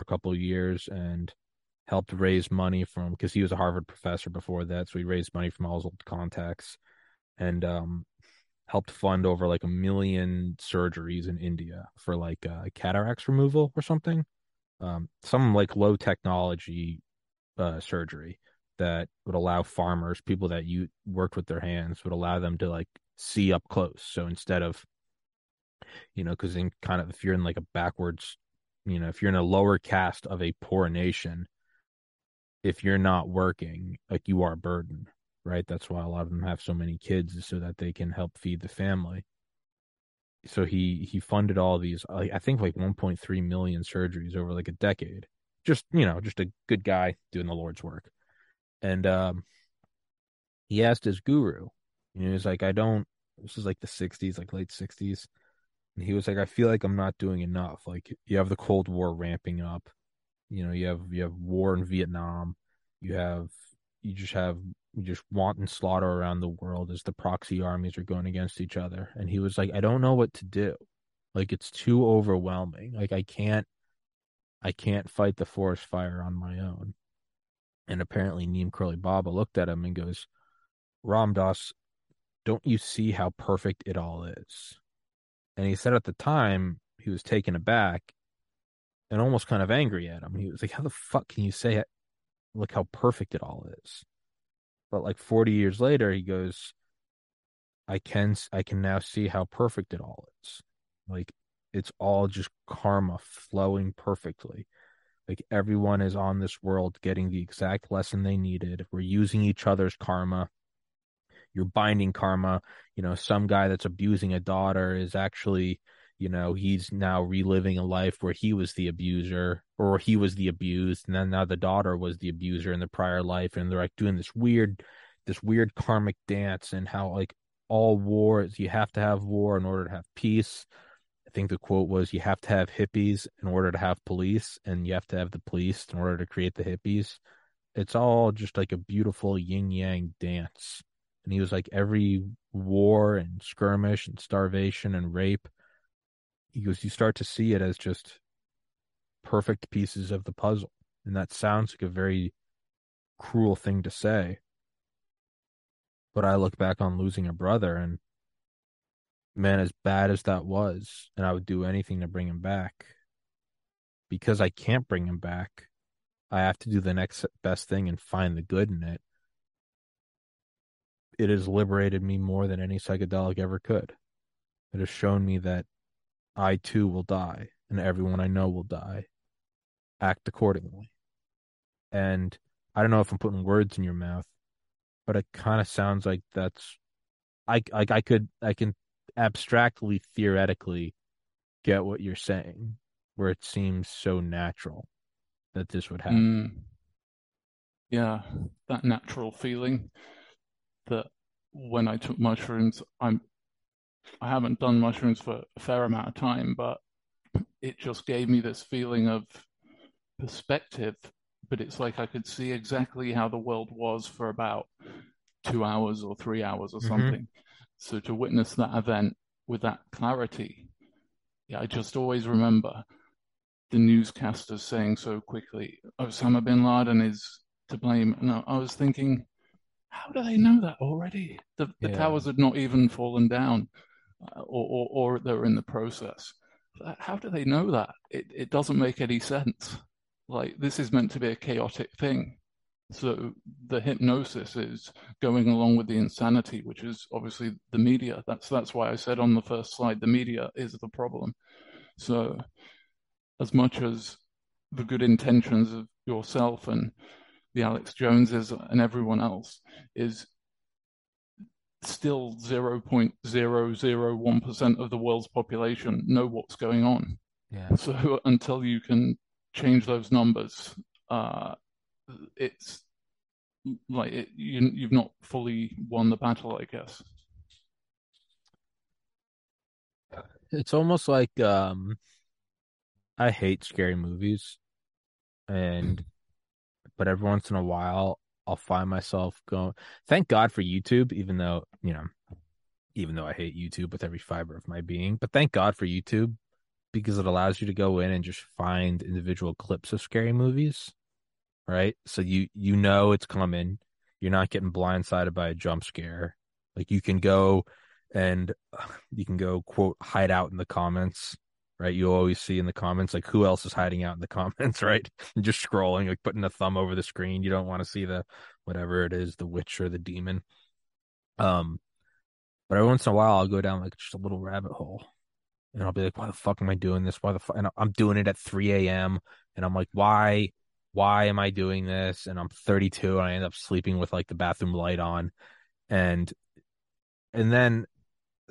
A 0.00 0.04
couple 0.04 0.32
of 0.32 0.38
years 0.38 0.88
and 0.90 1.32
helped 1.86 2.12
raise 2.12 2.50
money 2.50 2.84
from 2.84 3.10
because 3.10 3.32
he 3.32 3.42
was 3.42 3.52
a 3.52 3.56
Harvard 3.56 3.86
professor 3.86 4.30
before 4.30 4.64
that, 4.64 4.88
so 4.88 4.98
he 4.98 5.04
raised 5.04 5.34
money 5.34 5.50
from 5.50 5.66
all 5.66 5.76
his 5.76 5.84
old 5.84 6.04
contacts 6.04 6.76
and 7.38 7.64
um 7.64 8.06
helped 8.66 8.90
fund 8.90 9.26
over 9.26 9.46
like 9.46 9.64
a 9.64 9.68
million 9.68 10.56
surgeries 10.58 11.28
in 11.28 11.38
India 11.38 11.86
for 11.96 12.16
like 12.16 12.46
uh, 12.46 12.64
cataracts 12.74 13.28
removal 13.28 13.72
or 13.76 13.82
something. 13.82 14.24
Um, 14.80 15.08
some 15.22 15.54
like 15.54 15.76
low 15.76 15.96
technology 15.96 17.00
uh, 17.58 17.80
surgery 17.80 18.40
that 18.78 19.08
would 19.26 19.34
allow 19.34 19.62
farmers, 19.62 20.20
people 20.20 20.48
that 20.48 20.64
you 20.64 20.88
worked 21.06 21.36
with 21.36 21.46
their 21.46 21.60
hands, 21.60 22.02
would 22.04 22.12
allow 22.12 22.38
them 22.38 22.58
to 22.58 22.68
like 22.68 22.88
see 23.16 23.52
up 23.52 23.62
close. 23.68 24.02
So 24.04 24.26
instead 24.26 24.62
of, 24.62 24.82
you 26.14 26.24
know, 26.24 26.32
because 26.32 26.56
in 26.56 26.70
kind 26.82 27.00
of 27.00 27.10
if 27.10 27.22
you're 27.22 27.34
in 27.34 27.44
like 27.44 27.58
a 27.58 27.66
backwards 27.74 28.38
you 28.84 28.98
know, 28.98 29.08
if 29.08 29.22
you're 29.22 29.30
in 29.30 29.34
a 29.34 29.42
lower 29.42 29.78
caste 29.78 30.26
of 30.26 30.42
a 30.42 30.52
poor 30.60 30.88
nation, 30.88 31.46
if 32.62 32.82
you're 32.82 32.98
not 32.98 33.28
working, 33.28 33.98
like 34.10 34.26
you 34.26 34.42
are 34.42 34.52
a 34.52 34.56
burden, 34.56 35.08
right? 35.44 35.66
That's 35.66 35.90
why 35.90 36.02
a 36.02 36.08
lot 36.08 36.22
of 36.22 36.30
them 36.30 36.42
have 36.42 36.60
so 36.60 36.74
many 36.74 36.98
kids, 36.98 37.46
so 37.46 37.58
that 37.60 37.78
they 37.78 37.92
can 37.92 38.10
help 38.10 38.38
feed 38.38 38.60
the 38.60 38.68
family. 38.68 39.24
So 40.46 40.64
he 40.64 41.08
he 41.10 41.20
funded 41.20 41.56
all 41.56 41.78
these, 41.78 42.04
I 42.08 42.38
think 42.38 42.60
like 42.60 42.74
1.3 42.76 43.42
million 43.42 43.82
surgeries 43.82 44.36
over 44.36 44.52
like 44.52 44.68
a 44.68 44.72
decade. 44.72 45.26
Just 45.64 45.84
you 45.92 46.04
know, 46.04 46.20
just 46.20 46.40
a 46.40 46.50
good 46.68 46.84
guy 46.84 47.16
doing 47.32 47.46
the 47.46 47.54
Lord's 47.54 47.82
work. 47.82 48.10
And 48.82 49.06
um, 49.06 49.44
he 50.68 50.84
asked 50.84 51.04
his 51.04 51.20
guru, 51.20 51.68
you 52.14 52.26
know, 52.26 52.32
he's 52.32 52.46
like, 52.46 52.62
I 52.62 52.72
don't. 52.72 53.06
This 53.38 53.58
is 53.58 53.66
like 53.66 53.80
the 53.80 53.86
60s, 53.86 54.38
like 54.38 54.52
late 54.52 54.70
60s. 54.72 55.26
And 55.96 56.04
he 56.04 56.12
was 56.12 56.26
like, 56.26 56.38
I 56.38 56.44
feel 56.44 56.68
like 56.68 56.84
I'm 56.84 56.96
not 56.96 57.18
doing 57.18 57.40
enough. 57.40 57.82
Like 57.86 58.12
you 58.26 58.36
have 58.38 58.48
the 58.48 58.56
Cold 58.56 58.88
War 58.88 59.14
ramping 59.14 59.60
up. 59.60 59.88
You 60.50 60.66
know, 60.66 60.72
you 60.72 60.86
have 60.86 61.00
you 61.10 61.22
have 61.22 61.34
war 61.34 61.74
in 61.74 61.84
Vietnam. 61.84 62.56
You 63.00 63.14
have 63.14 63.50
you 64.02 64.12
just 64.12 64.32
have 64.32 64.58
you 64.92 65.02
just 65.02 65.22
wanton 65.32 65.66
slaughter 65.66 66.06
around 66.06 66.40
the 66.40 66.48
world 66.48 66.90
as 66.90 67.02
the 67.02 67.12
proxy 67.12 67.60
armies 67.60 67.98
are 67.98 68.04
going 68.04 68.26
against 68.26 68.60
each 68.60 68.76
other. 68.76 69.10
And 69.14 69.28
he 69.28 69.38
was 69.38 69.58
like, 69.58 69.70
I 69.74 69.80
don't 69.80 70.00
know 70.00 70.14
what 70.14 70.32
to 70.34 70.44
do. 70.44 70.76
Like 71.34 71.52
it's 71.52 71.70
too 71.70 72.06
overwhelming. 72.06 72.92
Like 72.92 73.12
I 73.12 73.22
can't 73.22 73.66
I 74.62 74.72
can't 74.72 75.10
fight 75.10 75.36
the 75.36 75.46
forest 75.46 75.84
fire 75.84 76.22
on 76.22 76.34
my 76.34 76.58
own. 76.58 76.94
And 77.86 78.00
apparently 78.00 78.46
Neem 78.46 78.70
Karoli 78.70 79.00
Baba 79.00 79.28
looked 79.30 79.58
at 79.58 79.68
him 79.68 79.84
and 79.84 79.94
goes, 79.94 80.26
Ramdas, 81.04 81.72
don't 82.44 82.66
you 82.66 82.78
see 82.78 83.12
how 83.12 83.30
perfect 83.30 83.82
it 83.86 83.96
all 83.96 84.24
is? 84.24 84.78
And 85.56 85.66
he 85.66 85.74
said 85.74 85.94
at 85.94 86.04
the 86.04 86.12
time 86.14 86.80
he 87.00 87.10
was 87.10 87.22
taken 87.22 87.54
aback 87.54 88.12
and 89.10 89.20
almost 89.20 89.46
kind 89.46 89.62
of 89.62 89.70
angry 89.70 90.08
at 90.08 90.22
him. 90.22 90.34
He 90.34 90.50
was 90.50 90.62
like, 90.62 90.72
How 90.72 90.82
the 90.82 90.90
fuck 90.90 91.28
can 91.28 91.44
you 91.44 91.52
say 91.52 91.74
it? 91.74 91.86
Look 92.54 92.72
how 92.72 92.86
perfect 92.92 93.34
it 93.34 93.42
all 93.42 93.66
is. 93.82 94.04
But 94.90 95.02
like 95.02 95.18
40 95.18 95.52
years 95.52 95.80
later, 95.80 96.12
he 96.12 96.22
goes, 96.22 96.72
I 97.86 97.98
can 97.98 98.36
I 98.52 98.62
can 98.62 98.80
now 98.80 98.98
see 98.98 99.28
how 99.28 99.44
perfect 99.44 99.92
it 99.92 100.00
all 100.00 100.28
is. 100.42 100.60
Like 101.08 101.32
it's 101.72 101.92
all 101.98 102.28
just 102.28 102.48
karma 102.66 103.18
flowing 103.20 103.92
perfectly. 103.96 104.66
Like 105.28 105.42
everyone 105.50 106.00
is 106.00 106.16
on 106.16 106.38
this 106.38 106.62
world 106.62 106.98
getting 107.02 107.30
the 107.30 107.42
exact 107.42 107.90
lesson 107.90 108.22
they 108.22 108.36
needed. 108.36 108.86
We're 108.92 109.00
using 109.00 109.42
each 109.42 109.66
other's 109.66 109.96
karma. 109.96 110.50
You're 111.54 111.64
binding 111.64 112.12
karma. 112.12 112.60
You 112.96 113.02
know, 113.02 113.14
some 113.14 113.46
guy 113.46 113.68
that's 113.68 113.84
abusing 113.84 114.34
a 114.34 114.40
daughter 114.40 114.96
is 114.96 115.14
actually, 115.14 115.80
you 116.18 116.28
know, 116.28 116.54
he's 116.54 116.90
now 116.92 117.22
reliving 117.22 117.78
a 117.78 117.84
life 117.84 118.16
where 118.20 118.32
he 118.32 118.52
was 118.52 118.74
the 118.74 118.88
abuser 118.88 119.62
or 119.78 119.98
he 119.98 120.16
was 120.16 120.34
the 120.34 120.48
abused, 120.48 121.04
and 121.06 121.14
then 121.14 121.30
now 121.30 121.44
the 121.44 121.56
daughter 121.56 121.96
was 121.96 122.18
the 122.18 122.28
abuser 122.28 122.72
in 122.72 122.80
the 122.80 122.88
prior 122.88 123.22
life, 123.22 123.56
and 123.56 123.70
they're 123.70 123.78
like 123.78 123.96
doing 123.96 124.16
this 124.16 124.34
weird, 124.34 124.82
this 125.26 125.42
weird 125.42 125.74
karmic 125.74 126.16
dance, 126.28 126.72
and 126.72 126.88
how 126.88 127.08
like 127.08 127.34
all 127.68 127.96
wars 127.96 128.58
you 128.58 128.68
have 128.68 128.92
to 128.92 129.00
have 129.00 129.22
war 129.22 129.56
in 129.56 129.64
order 129.64 129.84
to 129.84 129.90
have 129.90 130.04
peace. 130.14 130.66
I 131.26 131.30
think 131.30 131.50
the 131.50 131.58
quote 131.58 131.88
was 131.88 132.12
you 132.12 132.20
have 132.20 132.40
to 132.42 132.48
have 132.50 132.70
hippies 132.70 133.26
in 133.42 133.48
order 133.48 133.72
to 133.72 133.78
have 133.78 134.04
police, 134.04 134.58
and 134.64 134.86
you 134.86 134.94
have 134.94 135.06
to 135.08 135.18
have 135.18 135.32
the 135.32 135.40
police 135.40 135.86
in 135.92 135.98
order 135.98 136.18
to 136.18 136.26
create 136.26 136.54
the 136.54 136.64
hippies. 136.64 137.18
It's 137.74 137.96
all 137.96 138.30
just 138.30 138.56
like 138.56 138.70
a 138.70 138.76
beautiful 138.76 139.36
yin 139.36 139.72
yang 139.72 140.14
dance. 140.20 140.82
And 141.24 141.32
he 141.32 141.40
was 141.40 141.52
like 141.52 141.68
every 141.72 142.22
war 142.52 143.16
and 143.16 143.42
skirmish 143.42 144.06
and 144.06 144.20
starvation 144.20 144.94
and 144.94 145.14
rape. 145.14 145.48
He 146.50 146.60
goes, 146.60 146.84
you 146.84 146.90
start 146.90 147.14
to 147.16 147.24
see 147.24 147.54
it 147.54 147.62
as 147.62 147.76
just 147.76 148.20
perfect 149.22 149.70
pieces 149.70 150.10
of 150.10 150.24
the 150.24 150.32
puzzle. 150.32 150.70
And 151.04 151.16
that 151.16 151.32
sounds 151.32 151.72
like 151.72 151.82
a 151.82 151.92
very 151.92 152.32
cruel 153.18 153.56
thing 153.56 153.82
to 153.82 153.90
say. 153.90 154.38
But 156.14 156.24
I 156.24 156.36
look 156.36 156.56
back 156.56 156.80
on 156.80 156.98
losing 156.98 157.26
a 157.26 157.32
brother 157.32 157.76
and 157.76 157.98
man, 159.36 159.60
as 159.60 159.72
bad 159.82 160.10
as 160.10 160.22
that 160.22 160.44
was, 160.44 161.10
and 161.16 161.26
I 161.26 161.32
would 161.32 161.46
do 161.46 161.64
anything 161.64 162.00
to 162.00 162.08
bring 162.08 162.28
him 162.28 162.40
back. 162.40 162.86
Because 164.08 164.40
I 164.40 164.48
can't 164.48 164.86
bring 164.86 165.06
him 165.06 165.18
back, 165.18 165.68
I 166.30 166.40
have 166.40 166.58
to 166.60 166.70
do 166.70 166.80
the 166.80 166.94
next 166.94 167.26
best 167.42 167.68
thing 167.68 167.88
and 167.88 168.00
find 168.00 168.36
the 168.36 168.42
good 168.42 168.70
in 168.70 168.82
it. 168.82 169.00
It 171.18 171.30
has 171.30 171.48
liberated 171.48 172.02
me 172.02 172.18
more 172.18 172.46
than 172.46 172.60
any 172.60 172.78
psychedelic 172.78 173.38
ever 173.38 173.58
could. 173.58 173.92
It 174.72 174.80
has 174.80 174.88
shown 174.88 175.24
me 175.24 175.38
that 175.38 175.66
I 176.36 176.56
too 176.56 176.88
will 176.88 177.04
die, 177.04 177.48
and 177.70 177.78
everyone 177.78 178.20
I 178.20 178.26
know 178.26 178.48
will 178.48 178.64
die. 178.64 179.06
Act 180.00 180.26
accordingly. 180.26 180.90
And 181.92 182.36
I 182.74 182.82
don't 182.82 182.90
know 182.90 183.00
if 183.00 183.12
I'm 183.12 183.18
putting 183.18 183.44
words 183.44 183.78
in 183.78 183.84
your 183.84 183.94
mouth, 183.94 184.26
but 185.06 185.16
it 185.16 185.26
kind 185.32 185.60
of 185.60 185.68
sounds 185.68 186.04
like 186.06 186.22
that's 186.34 186.76
I 187.46 187.62
like 187.72 187.90
I 187.90 188.00
could 188.00 188.28
I 188.42 188.54
can 188.54 188.74
abstractly 189.16 190.02
theoretically 190.16 190.94
get 191.62 191.84
what 191.84 192.00
you're 192.00 192.16
saying 192.16 192.76
where 193.16 193.30
it 193.30 193.44
seems 193.44 193.88
so 193.88 194.18
natural 194.20 194.88
that 195.54 195.68
this 195.68 195.90
would 195.90 196.00
happen. 196.00 196.18
Mm. 196.18 196.62
Yeah, 197.90 198.22
that 198.68 198.82
natural 198.82 199.30
feeling 199.30 199.90
that 200.86 201.06
when 201.52 201.88
I 201.88 201.96
took 201.96 202.18
mushrooms, 202.18 202.82
I'm 203.00 203.20
I 204.20 204.28
haven't 204.28 204.60
done 204.60 204.80
mushrooms 204.80 205.20
for 205.20 205.42
a 205.56 205.60
fair 205.60 205.84
amount 205.84 206.08
of 206.08 206.14
time, 206.14 206.54
but 206.56 206.78
it 207.62 207.78
just 207.78 208.06
gave 208.06 208.28
me 208.28 208.40
this 208.40 208.62
feeling 208.62 209.08
of 209.08 209.24
perspective 210.18 210.94
but 211.48 211.60
it's 211.60 211.80
like 211.80 211.98
I 211.98 212.06
could 212.06 212.26
see 212.26 212.52
exactly 212.52 213.12
how 213.12 213.28
the 213.28 213.38
world 213.38 213.68
was 213.70 214.06
for 214.06 214.28
about 214.28 214.66
two 215.44 215.64
hours 215.64 216.02
or 216.02 216.16
three 216.16 216.42
hours 216.42 216.74
or 216.74 216.80
mm-hmm. 216.80 216.88
something. 216.88 217.28
So 217.76 218.00
to 218.00 218.14
witness 218.14 218.54
that 218.54 218.74
event 218.74 219.16
with 219.46 219.62
that 219.62 219.80
clarity, 219.92 220.68
yeah, 221.48 221.60
I 221.60 221.66
just 221.66 221.96
always 221.96 222.26
remember 222.26 222.84
the 223.70 223.78
newscasters 223.78 224.60
saying 224.60 224.96
so 224.96 225.20
quickly, 225.20 225.78
Osama 226.00 226.42
bin 226.42 226.64
Laden 226.64 227.00
is 227.00 227.40
to 227.68 227.78
blame. 227.78 228.16
And 228.20 228.30
I 228.46 228.58
was 228.58 228.74
thinking, 228.74 229.26
how 229.94 230.10
do 230.10 230.22
they 230.22 230.36
know 230.36 230.60
that 230.60 230.76
already? 230.80 231.38
The, 231.56 231.66
the 231.80 231.90
yeah. 231.90 231.96
towers 231.96 232.26
had 232.26 232.38
not 232.38 232.56
even 232.56 232.88
fallen 232.88 233.28
down 233.28 233.68
uh, 234.36 234.40
or, 234.40 234.66
or, 234.68 234.88
or 234.90 235.18
they're 235.20 235.44
in 235.44 235.54
the 235.54 235.62
process. 235.62 236.32
How 236.98 237.16
do 237.16 237.30
they 237.30 237.44
know 237.44 237.70
that? 237.70 237.90
It, 238.10 238.26
it 238.34 238.50
doesn't 238.50 238.78
make 238.78 239.00
any 239.00 239.20
sense 239.20 239.76
like 240.28 240.56
this 240.58 240.78
is 240.78 240.92
meant 240.92 241.10
to 241.12 241.20
be 241.20 241.28
a 241.28 241.36
chaotic 241.36 241.90
thing. 241.98 242.36
So 242.90 243.32
the 243.68 243.80
hypnosis 243.80 244.56
is 244.56 244.92
going 245.22 245.48
along 245.48 245.76
with 245.76 245.86
the 245.86 245.96
insanity, 245.96 246.62
which 246.64 246.82
is 246.82 247.06
obviously 247.12 247.52
the 247.72 247.78
media. 247.78 248.22
That's 248.26 248.48
that's 248.48 248.74
why 248.74 248.90
I 248.90 248.96
said 248.96 249.18
on 249.18 249.34
the 249.34 249.42
first 249.42 249.76
slide, 249.76 250.00
the 250.00 250.06
media 250.06 250.50
is 250.54 250.72
the 250.72 250.88
problem. 250.88 251.34
So 251.98 252.38
as 253.40 253.54
much 253.54 253.80
as 253.80 254.16
the 254.72 254.84
good 254.84 255.02
intentions 255.02 255.72
of 255.72 255.86
yourself 256.06 256.68
and 256.68 256.90
the 257.54 257.62
Alex 257.62 257.94
Joneses 257.94 258.52
and 258.52 258.80
everyone 258.80 259.20
else 259.20 259.60
is 259.94 260.26
still 261.82 262.34
0.001% 262.40 264.78
of 264.78 264.90
the 264.90 264.98
world's 264.98 265.28
population 265.28 266.02
know 266.06 266.26
what's 266.26 266.56
going 266.56 266.82
on. 266.84 267.16
Yeah. 267.50 267.74
So 267.76 268.20
until 268.24 268.64
you 268.64 268.80
can 268.80 269.16
change 269.52 269.86
those 269.86 270.10
numbers, 270.10 270.74
uh, 271.10 271.54
it's 272.36 272.82
like 273.88 274.12
it, 274.12 274.28
you, 274.34 274.70
you've 274.74 274.92
not 274.92 275.12
fully 275.22 275.76
won 275.88 276.10
the 276.10 276.16
battle, 276.16 276.58
I 276.60 276.64
guess. 276.64 277.00
It's 280.50 280.74
almost 280.74 281.08
like 281.08 281.38
um, 281.40 281.96
I 283.18 283.30
hate 283.30 283.64
scary 283.64 283.96
movies, 283.96 284.58
and 285.48 286.04
but 286.98 287.08
every 287.08 287.28
once 287.28 287.50
in 287.50 287.56
a 287.56 287.62
while 287.62 288.18
I'll 288.46 288.56
find 288.56 288.90
myself 288.90 289.40
going. 289.48 289.72
Thank 290.06 290.28
God 290.28 290.52
for 290.52 290.62
YouTube, 290.62 291.12
even 291.12 291.38
though 291.38 291.64
you 291.82 291.94
know, 291.94 292.04
even 292.94 293.14
though 293.14 293.26
I 293.26 293.32
hate 293.32 293.56
YouTube 293.56 293.92
with 293.92 294.04
every 294.04 294.18
fiber 294.18 294.56
of 294.56 294.68
my 294.68 294.80
being, 294.80 295.16
but 295.16 295.32
thank 295.32 295.52
God 295.52 295.76
for 295.76 295.86
YouTube 295.86 296.36
because 296.92 297.18
it 297.18 297.26
allows 297.26 297.60
you 297.60 297.66
to 297.66 297.74
go 297.74 297.98
in 297.98 298.12
and 298.12 298.22
just 298.22 298.40
find 298.56 299.02
individual 299.02 299.54
clips 299.54 299.92
of 299.92 300.00
scary 300.00 300.32
movies, 300.32 300.92
right? 301.66 301.96
So 302.06 302.22
you 302.22 302.48
you 302.54 302.76
know 302.76 303.12
it's 303.12 303.26
coming. 303.26 303.78
You're 304.20 304.30
not 304.30 304.50
getting 304.50 304.72
blindsided 304.72 305.34
by 305.34 305.48
a 305.48 305.54
jump 305.54 305.84
scare. 305.84 306.36
Like 306.76 306.90
you 306.90 307.00
can 307.00 307.18
go 307.18 307.64
and 308.14 308.52
you 309.10 309.24
can 309.24 309.36
go 309.36 309.62
quote 309.62 309.96
hide 310.02 310.30
out 310.30 310.50
in 310.50 310.56
the 310.56 310.66
comments, 310.66 311.36
right? 311.78 311.94
You 311.94 312.12
always 312.12 312.40
see 312.40 312.58
in 312.58 312.66
the 312.66 312.72
comments 312.72 313.14
like 313.14 313.26
who 313.26 313.44
else 313.44 313.66
is 313.66 313.72
hiding 313.72 314.04
out 314.04 314.14
in 314.14 314.20
the 314.20 314.26
comments, 314.28 314.82
right? 314.82 315.08
And 315.36 315.44
just 315.44 315.64
scrolling, 315.64 316.08
like 316.08 316.22
putting 316.22 316.44
a 316.44 316.50
thumb 316.50 316.76
over 316.76 316.94
the 316.94 317.02
screen. 317.02 317.42
You 317.42 317.50
don't 317.50 317.66
want 317.66 317.82
to 317.82 317.88
see 317.88 318.04
the 318.04 318.24
whatever 318.64 319.04
it 319.04 319.12
is, 319.12 319.36
the 319.36 319.46
witch 319.46 319.80
or 319.80 319.88
the 319.88 319.98
demon. 319.98 320.42
Um, 321.38 321.80
but 322.68 322.78
every 322.78 322.88
once 322.88 323.06
in 323.06 323.12
a 323.12 323.14
while, 323.14 323.38
I'll 323.38 323.48
go 323.48 323.60
down 323.60 323.82
like 323.82 323.96
just 323.96 324.14
a 324.14 324.18
little 324.18 324.40
rabbit 324.40 324.72
hole 324.72 325.04
and 325.74 325.82
I'll 325.82 325.92
be 325.92 326.02
like, 326.02 326.16
why 326.16 326.26
the 326.26 326.32
fuck 326.32 326.62
am 326.62 326.70
I 326.70 326.74
doing 326.74 327.02
this? 327.04 327.16
Why 327.16 327.32
the 327.32 327.40
fuck? 327.40 327.56
And 327.56 327.68
I'm 327.76 327.90
doing 327.90 328.16
it 328.16 328.28
at 328.28 328.38
3 328.38 328.72
a.m. 328.72 329.18
And 329.56 329.64
I'm 329.64 329.74
like, 329.74 329.88
why? 329.92 330.50
Why 330.92 331.24
am 331.24 331.40
I 331.40 331.50
doing 331.50 331.86
this? 331.86 332.26
And 332.26 332.38
I'm 332.38 332.48
32 332.48 333.18
and 333.18 333.26
I 333.26 333.32
end 333.32 333.44
up 333.44 333.54
sleeping 333.54 333.98
with 333.98 334.12
like 334.12 334.28
the 334.28 334.36
bathroom 334.36 334.72
light 334.72 335.00
on. 335.00 335.32
And, 335.90 336.32
and 337.32 337.52
then 337.52 337.86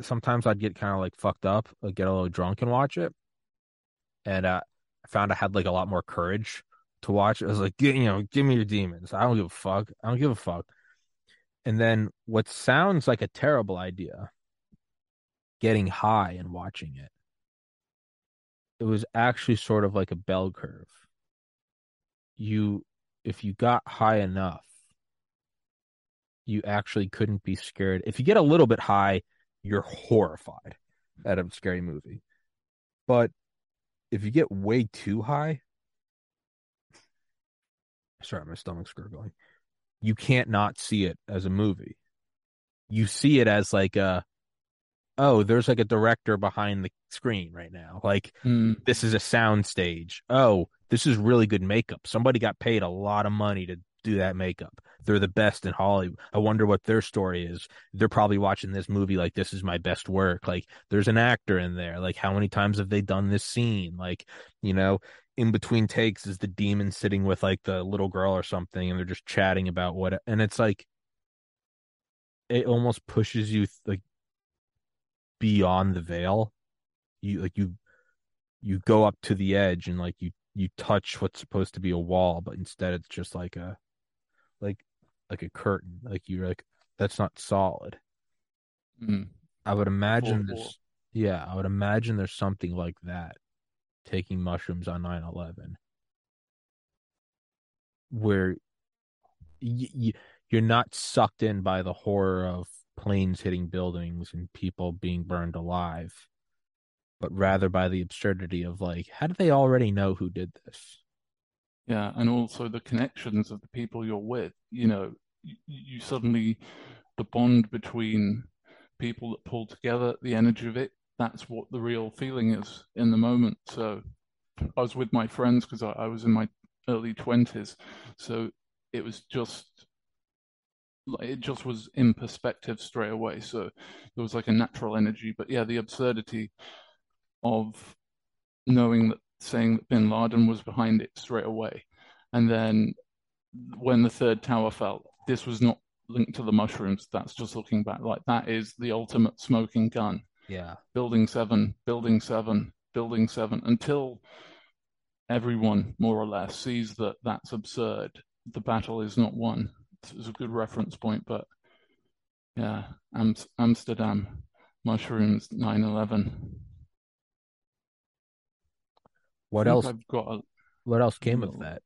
sometimes 0.06 0.46
I'd 0.46 0.60
get 0.60 0.76
kind 0.76 0.94
of 0.94 1.00
like 1.00 1.16
fucked 1.18 1.46
up, 1.46 1.70
like 1.82 1.96
get 1.96 2.08
a 2.08 2.12
little 2.12 2.30
drunk 2.30 2.62
and 2.62 2.72
watch 2.72 2.98
it. 2.98 3.13
And 4.26 4.46
uh, 4.46 4.62
I 5.06 5.08
found 5.08 5.32
I 5.32 5.36
had 5.36 5.56
like 5.56 5.66
a 5.66 5.72
lot 5.72 5.88
more 5.88 6.02
courage 6.02 6.63
to 7.04 7.12
watch. 7.12 7.42
It 7.42 7.46
I 7.46 7.50
was 7.50 7.60
like, 7.60 7.74
you 7.82 8.06
know, 8.06 8.24
give 8.32 8.46
me 8.46 8.56
your 8.56 8.66
demons. 8.66 9.13
I 9.13 9.22
don't 9.24 9.38
give 9.38 9.46
a 9.46 9.50
fuck. 9.50 9.92
I 10.04 10.10
don't 10.10 10.20
give 10.20 10.32
a 10.32 10.36
fuck. 10.36 10.66
And 11.66 11.80
then 11.80 12.10
what 12.26 12.48
sounds 12.50 13.08
like 13.08 13.22
a 13.22 13.28
terrible 13.28 13.78
idea 13.78 14.32
getting 15.63 15.88
high 15.88 16.36
and 16.38 16.52
watching 16.52 16.94
it. 16.98 17.10
It 18.82 18.84
was 18.84 19.06
actually 19.16 19.56
sort 19.56 19.86
of 19.86 19.96
like 19.96 20.12
a 20.12 20.16
bell 20.16 20.52
curve. 20.52 20.89
You, 22.36 22.84
if 23.24 23.46
you 23.46 23.54
got 23.54 23.82
high 23.88 24.18
enough, 24.18 24.66
you 26.46 26.62
actually 26.66 27.08
couldn't 27.08 27.44
be 27.44 27.56
scared. 27.56 28.04
If 28.06 28.20
you 28.20 28.26
get 28.26 28.36
a 28.36 28.42
little 28.42 28.68
bit 28.68 28.82
high, 28.82 29.22
you're 29.63 29.82
horrified 29.82 30.76
at 31.26 31.39
a 31.39 31.47
scary 31.52 31.82
movie. 31.82 32.21
But 33.08 33.32
if 34.12 34.23
you 34.23 34.32
get 34.32 34.52
way 34.52 34.88
too 34.91 35.21
high, 35.21 35.62
sorry, 38.21 38.45
my 38.45 38.56
stomach's 38.56 38.93
gurgling. 38.93 39.32
You 40.02 40.15
can't 40.15 40.49
not 40.49 40.78
see 40.78 41.06
it 41.06 41.17
as 41.28 41.45
a 41.45 41.49
movie. 41.49 41.97
You 42.89 43.08
see 43.08 43.39
it 43.39 43.47
as 43.47 43.73
like 43.73 43.95
a 43.95 44.23
oh, 45.17 45.43
there's 45.43 45.67
like 45.67 45.80
a 45.80 45.86
director 45.86 46.38
behind 46.38 46.84
the 46.84 46.91
screen 47.10 47.52
right 47.54 47.71
now. 47.71 48.02
Like 48.04 48.34
mm. 48.43 48.76
this 48.86 49.04
is 49.04 49.13
a 49.13 49.19
sound 49.19 49.65
stage. 49.65 50.23
Oh, 50.30 50.69
this 50.89 51.08
is 51.08 51.17
really 51.17 51.47
good 51.47 51.62
makeup. 51.62 52.02
Somebody 52.06 52.39
got 52.39 52.60
paid 52.60 52.84
a 52.84 52.89
lot 52.89 53.26
of 53.26 53.32
money 53.32 53.65
to 53.67 53.78
do 54.04 54.17
that 54.17 54.36
makeup. 54.36 54.73
They're 55.06 55.20
the 55.20 55.28
best 55.28 55.66
in 55.66 55.74
Hollywood. 55.74 56.20
I 56.34 56.39
wonder 56.39 56.66
what 56.66 56.84
their 56.84 57.02
story 57.02 57.46
is. 57.46 57.68
They're 57.94 58.10
probably 58.10 58.38
watching 58.38 58.72
this 58.72 58.89
movie 58.89 59.18
like 59.18 59.34
this 59.34 59.54
is 59.54 59.63
my 59.63 59.78
best 59.78 60.10
work. 60.10 60.48
Like 60.48 60.66
there's 60.89 61.08
an 61.08 61.18
actor 61.18 61.60
in 61.60 61.76
there. 61.76 62.00
Like 62.00 62.16
how 62.16 62.34
many 62.34 62.50
times 62.50 62.78
have 62.78 62.89
they 62.89 63.02
done 63.02 63.30
this 63.30 63.44
scene? 63.44 63.96
Like, 63.98 64.26
you 64.62 64.74
know, 64.74 65.00
in 65.38 65.52
between 65.52 65.88
takes 65.88 66.28
is 66.28 66.38
the 66.38 66.48
demon 66.48 66.92
sitting 66.92 67.24
with 67.24 67.44
like 67.44 67.62
the 67.63 67.84
little 67.84 68.10
girl 68.10 68.34
or 68.34 68.44
something 68.44 68.89
and 68.89 69.00
they're 69.00 69.06
just 69.06 69.26
chatting 69.26 69.68
about 69.68 69.96
what 69.96 70.22
and 70.28 70.42
it's 70.42 70.60
like 70.60 70.86
it 72.50 72.68
almost 72.68 73.06
pushes 73.08 73.52
you 73.52 73.66
like 73.88 74.02
beyond 75.39 75.96
the 75.96 76.02
veil. 76.02 76.54
You 77.22 77.42
like 77.42 77.58
you 77.58 77.76
you 78.62 78.80
go 78.86 79.06
up 79.06 79.18
to 79.24 79.36
the 79.36 79.56
edge 79.56 79.88
and 79.88 80.00
like 80.00 80.16
you 80.20 80.32
you 80.56 80.70
touch 80.78 81.22
what's 81.22 81.39
supposed 81.39 81.74
to 81.74 81.80
be 81.80 81.92
a 81.92 81.98
wall, 81.98 82.42
but 82.42 82.56
instead 82.56 82.94
it's 82.94 83.08
just 83.08 83.34
like 83.36 83.56
a 83.56 83.78
like 84.62 84.78
like 85.34 85.41
a 85.41 85.50
curtain. 85.50 86.00
Like 86.04 86.24
you're 86.28 86.48
like 86.48 86.63
that's 86.98 87.17
not 87.17 87.39
solid. 87.39 87.98
Mm. 89.02 89.30
I 89.65 89.74
would 89.74 89.88
imagine 89.88 90.46
Four, 90.46 90.56
there's 90.56 90.80
yeah, 91.13 91.43
I 91.48 91.56
would 91.56 91.65
imagine 91.65 92.17
there's 92.17 92.34
something 92.34 92.76
like 92.76 92.96
that 93.04 93.38
taking 94.06 94.41
mushrooms 94.41 94.88
on 94.88 95.02
9/11 95.02 95.76
where 98.12 98.56
y- 99.62 99.89
y- 99.96 100.13
you're 100.50 100.62
not 100.62 100.93
sucked 100.93 101.41
in 101.41 101.62
by 101.62 101.82
the 101.82 101.93
horror 101.93 102.46
of 102.48 102.67
planes 102.96 103.41
hitting 103.41 103.67
buildings 103.67 104.32
and 104.34 104.54
people 104.54 104.91
being 104.91 105.24
burned 105.24 105.56
alive, 105.56 106.28
but 107.19 107.32
rather 107.32 107.69
by 107.69 107.89
the 107.89 108.02
absurdity 108.02 108.63
of 108.63 108.80
like, 108.82 109.08
how 109.10 109.26
do 109.26 109.34
they 109.34 109.50
already 109.50 109.91
know 109.91 110.13
who 110.13 110.30
did 110.30 110.52
this? 110.65 111.00
Yeah, 111.88 112.13
and 112.15 112.30
also 112.30 112.69
the 112.69 112.80
connections 112.80 113.52
of 113.52 113.62
the 113.62 113.67
people 113.69 114.06
you're 114.06 114.17
with. 114.17 114.54
You 114.72 114.88
know, 114.88 115.13
you, 115.68 116.00
suddenly 116.00 116.58
the 117.18 117.24
bond 117.26 117.70
between 117.72 118.44
people 119.00 119.32
that 119.32 119.44
pull 119.46 119.66
together, 119.66 120.16
the 120.22 120.36
energy 120.36 120.68
of 120.68 120.78
it, 120.78 120.92
that's 121.20 121.50
what 121.50 121.66
the 121.72 121.80
real 121.80 122.10
feeling 122.12 122.54
is 122.54 122.86
in 122.96 123.12
the 123.12 123.18
moment. 123.18 123.58
So 123.68 124.02
I 124.78 124.82
was 124.82 124.96
with 124.96 125.12
my 125.14 125.28
friends 125.28 125.66
because 125.66 125.84
I, 125.84 125.92
I 125.92 126.08
was 126.08 126.24
in 126.24 126.32
my 126.32 126.48
early 126.90 127.14
20s. 127.14 127.76
So 128.18 128.50
it 128.92 129.04
was 129.04 129.22
just 129.22 129.66
it 131.20 131.42
just 131.42 131.66
was 131.66 131.90
in 131.96 132.14
perspective 132.14 132.80
straight 132.80 133.12
away. 133.12 133.42
So 133.42 133.70
there 134.16 134.24
was 134.24 134.34
like 134.34 134.48
a 134.48 134.54
natural 134.54 134.96
energy. 134.96 135.34
But 135.38 135.50
yeah, 135.50 135.66
the 135.66 135.78
absurdity 135.78 136.52
of 137.44 137.76
knowing 138.66 139.10
that 139.10 139.18
saying 139.42 139.76
that 139.76 139.90
bin 139.90 140.10
Laden 140.10 140.48
was 140.48 140.62
behind 140.62 141.02
it 141.02 141.12
straight 141.16 141.46
away. 141.46 141.84
And 142.32 142.50
then 142.50 142.94
when 143.78 144.02
the 144.02 144.10
third 144.10 144.42
tower 144.42 144.72
fell, 144.72 145.12
this 145.28 145.46
was 145.46 145.62
not 145.62 145.80
linked 146.10 146.36
to 146.36 146.44
the 146.44 146.52
mushrooms. 146.52 147.08
That's 147.12 147.34
just 147.34 147.56
looking 147.56 147.84
back. 147.84 148.00
Like 148.02 148.22
that 148.28 148.50
is 148.50 148.74
the 148.78 148.92
ultimate 148.92 149.40
smoking 149.40 149.90
gun. 149.90 150.22
Yeah. 150.48 150.76
Building 150.94 151.28
seven, 151.28 151.76
building 151.86 152.20
seven, 152.20 152.74
building 152.94 153.28
seven, 153.28 153.62
until 153.66 154.22
everyone 155.30 155.96
more 156.00 156.18
or 156.18 156.26
less 156.28 156.56
sees 156.56 156.96
that 156.96 157.16
that's 157.24 157.54
absurd. 157.54 158.12
The 158.52 158.62
battle 158.62 159.02
is 159.02 159.18
not 159.18 159.34
won. 159.34 159.72
It's 160.16 160.28
a 160.28 160.34
good 160.34 160.50
reference 160.50 160.98
point, 160.98 161.24
but 161.26 161.46
yeah, 162.58 162.84
Am- 163.16 163.36
Amsterdam, 163.58 164.44
mushrooms, 164.84 165.48
9 165.52 165.84
11. 165.84 166.60
What 169.50 169.68
else? 169.68 169.86
I've 169.86 170.06
got 170.08 170.28
a, 170.28 170.40
What 170.84 171.02
else 171.02 171.18
came 171.18 171.44
of 171.44 171.60
that? 171.60 171.82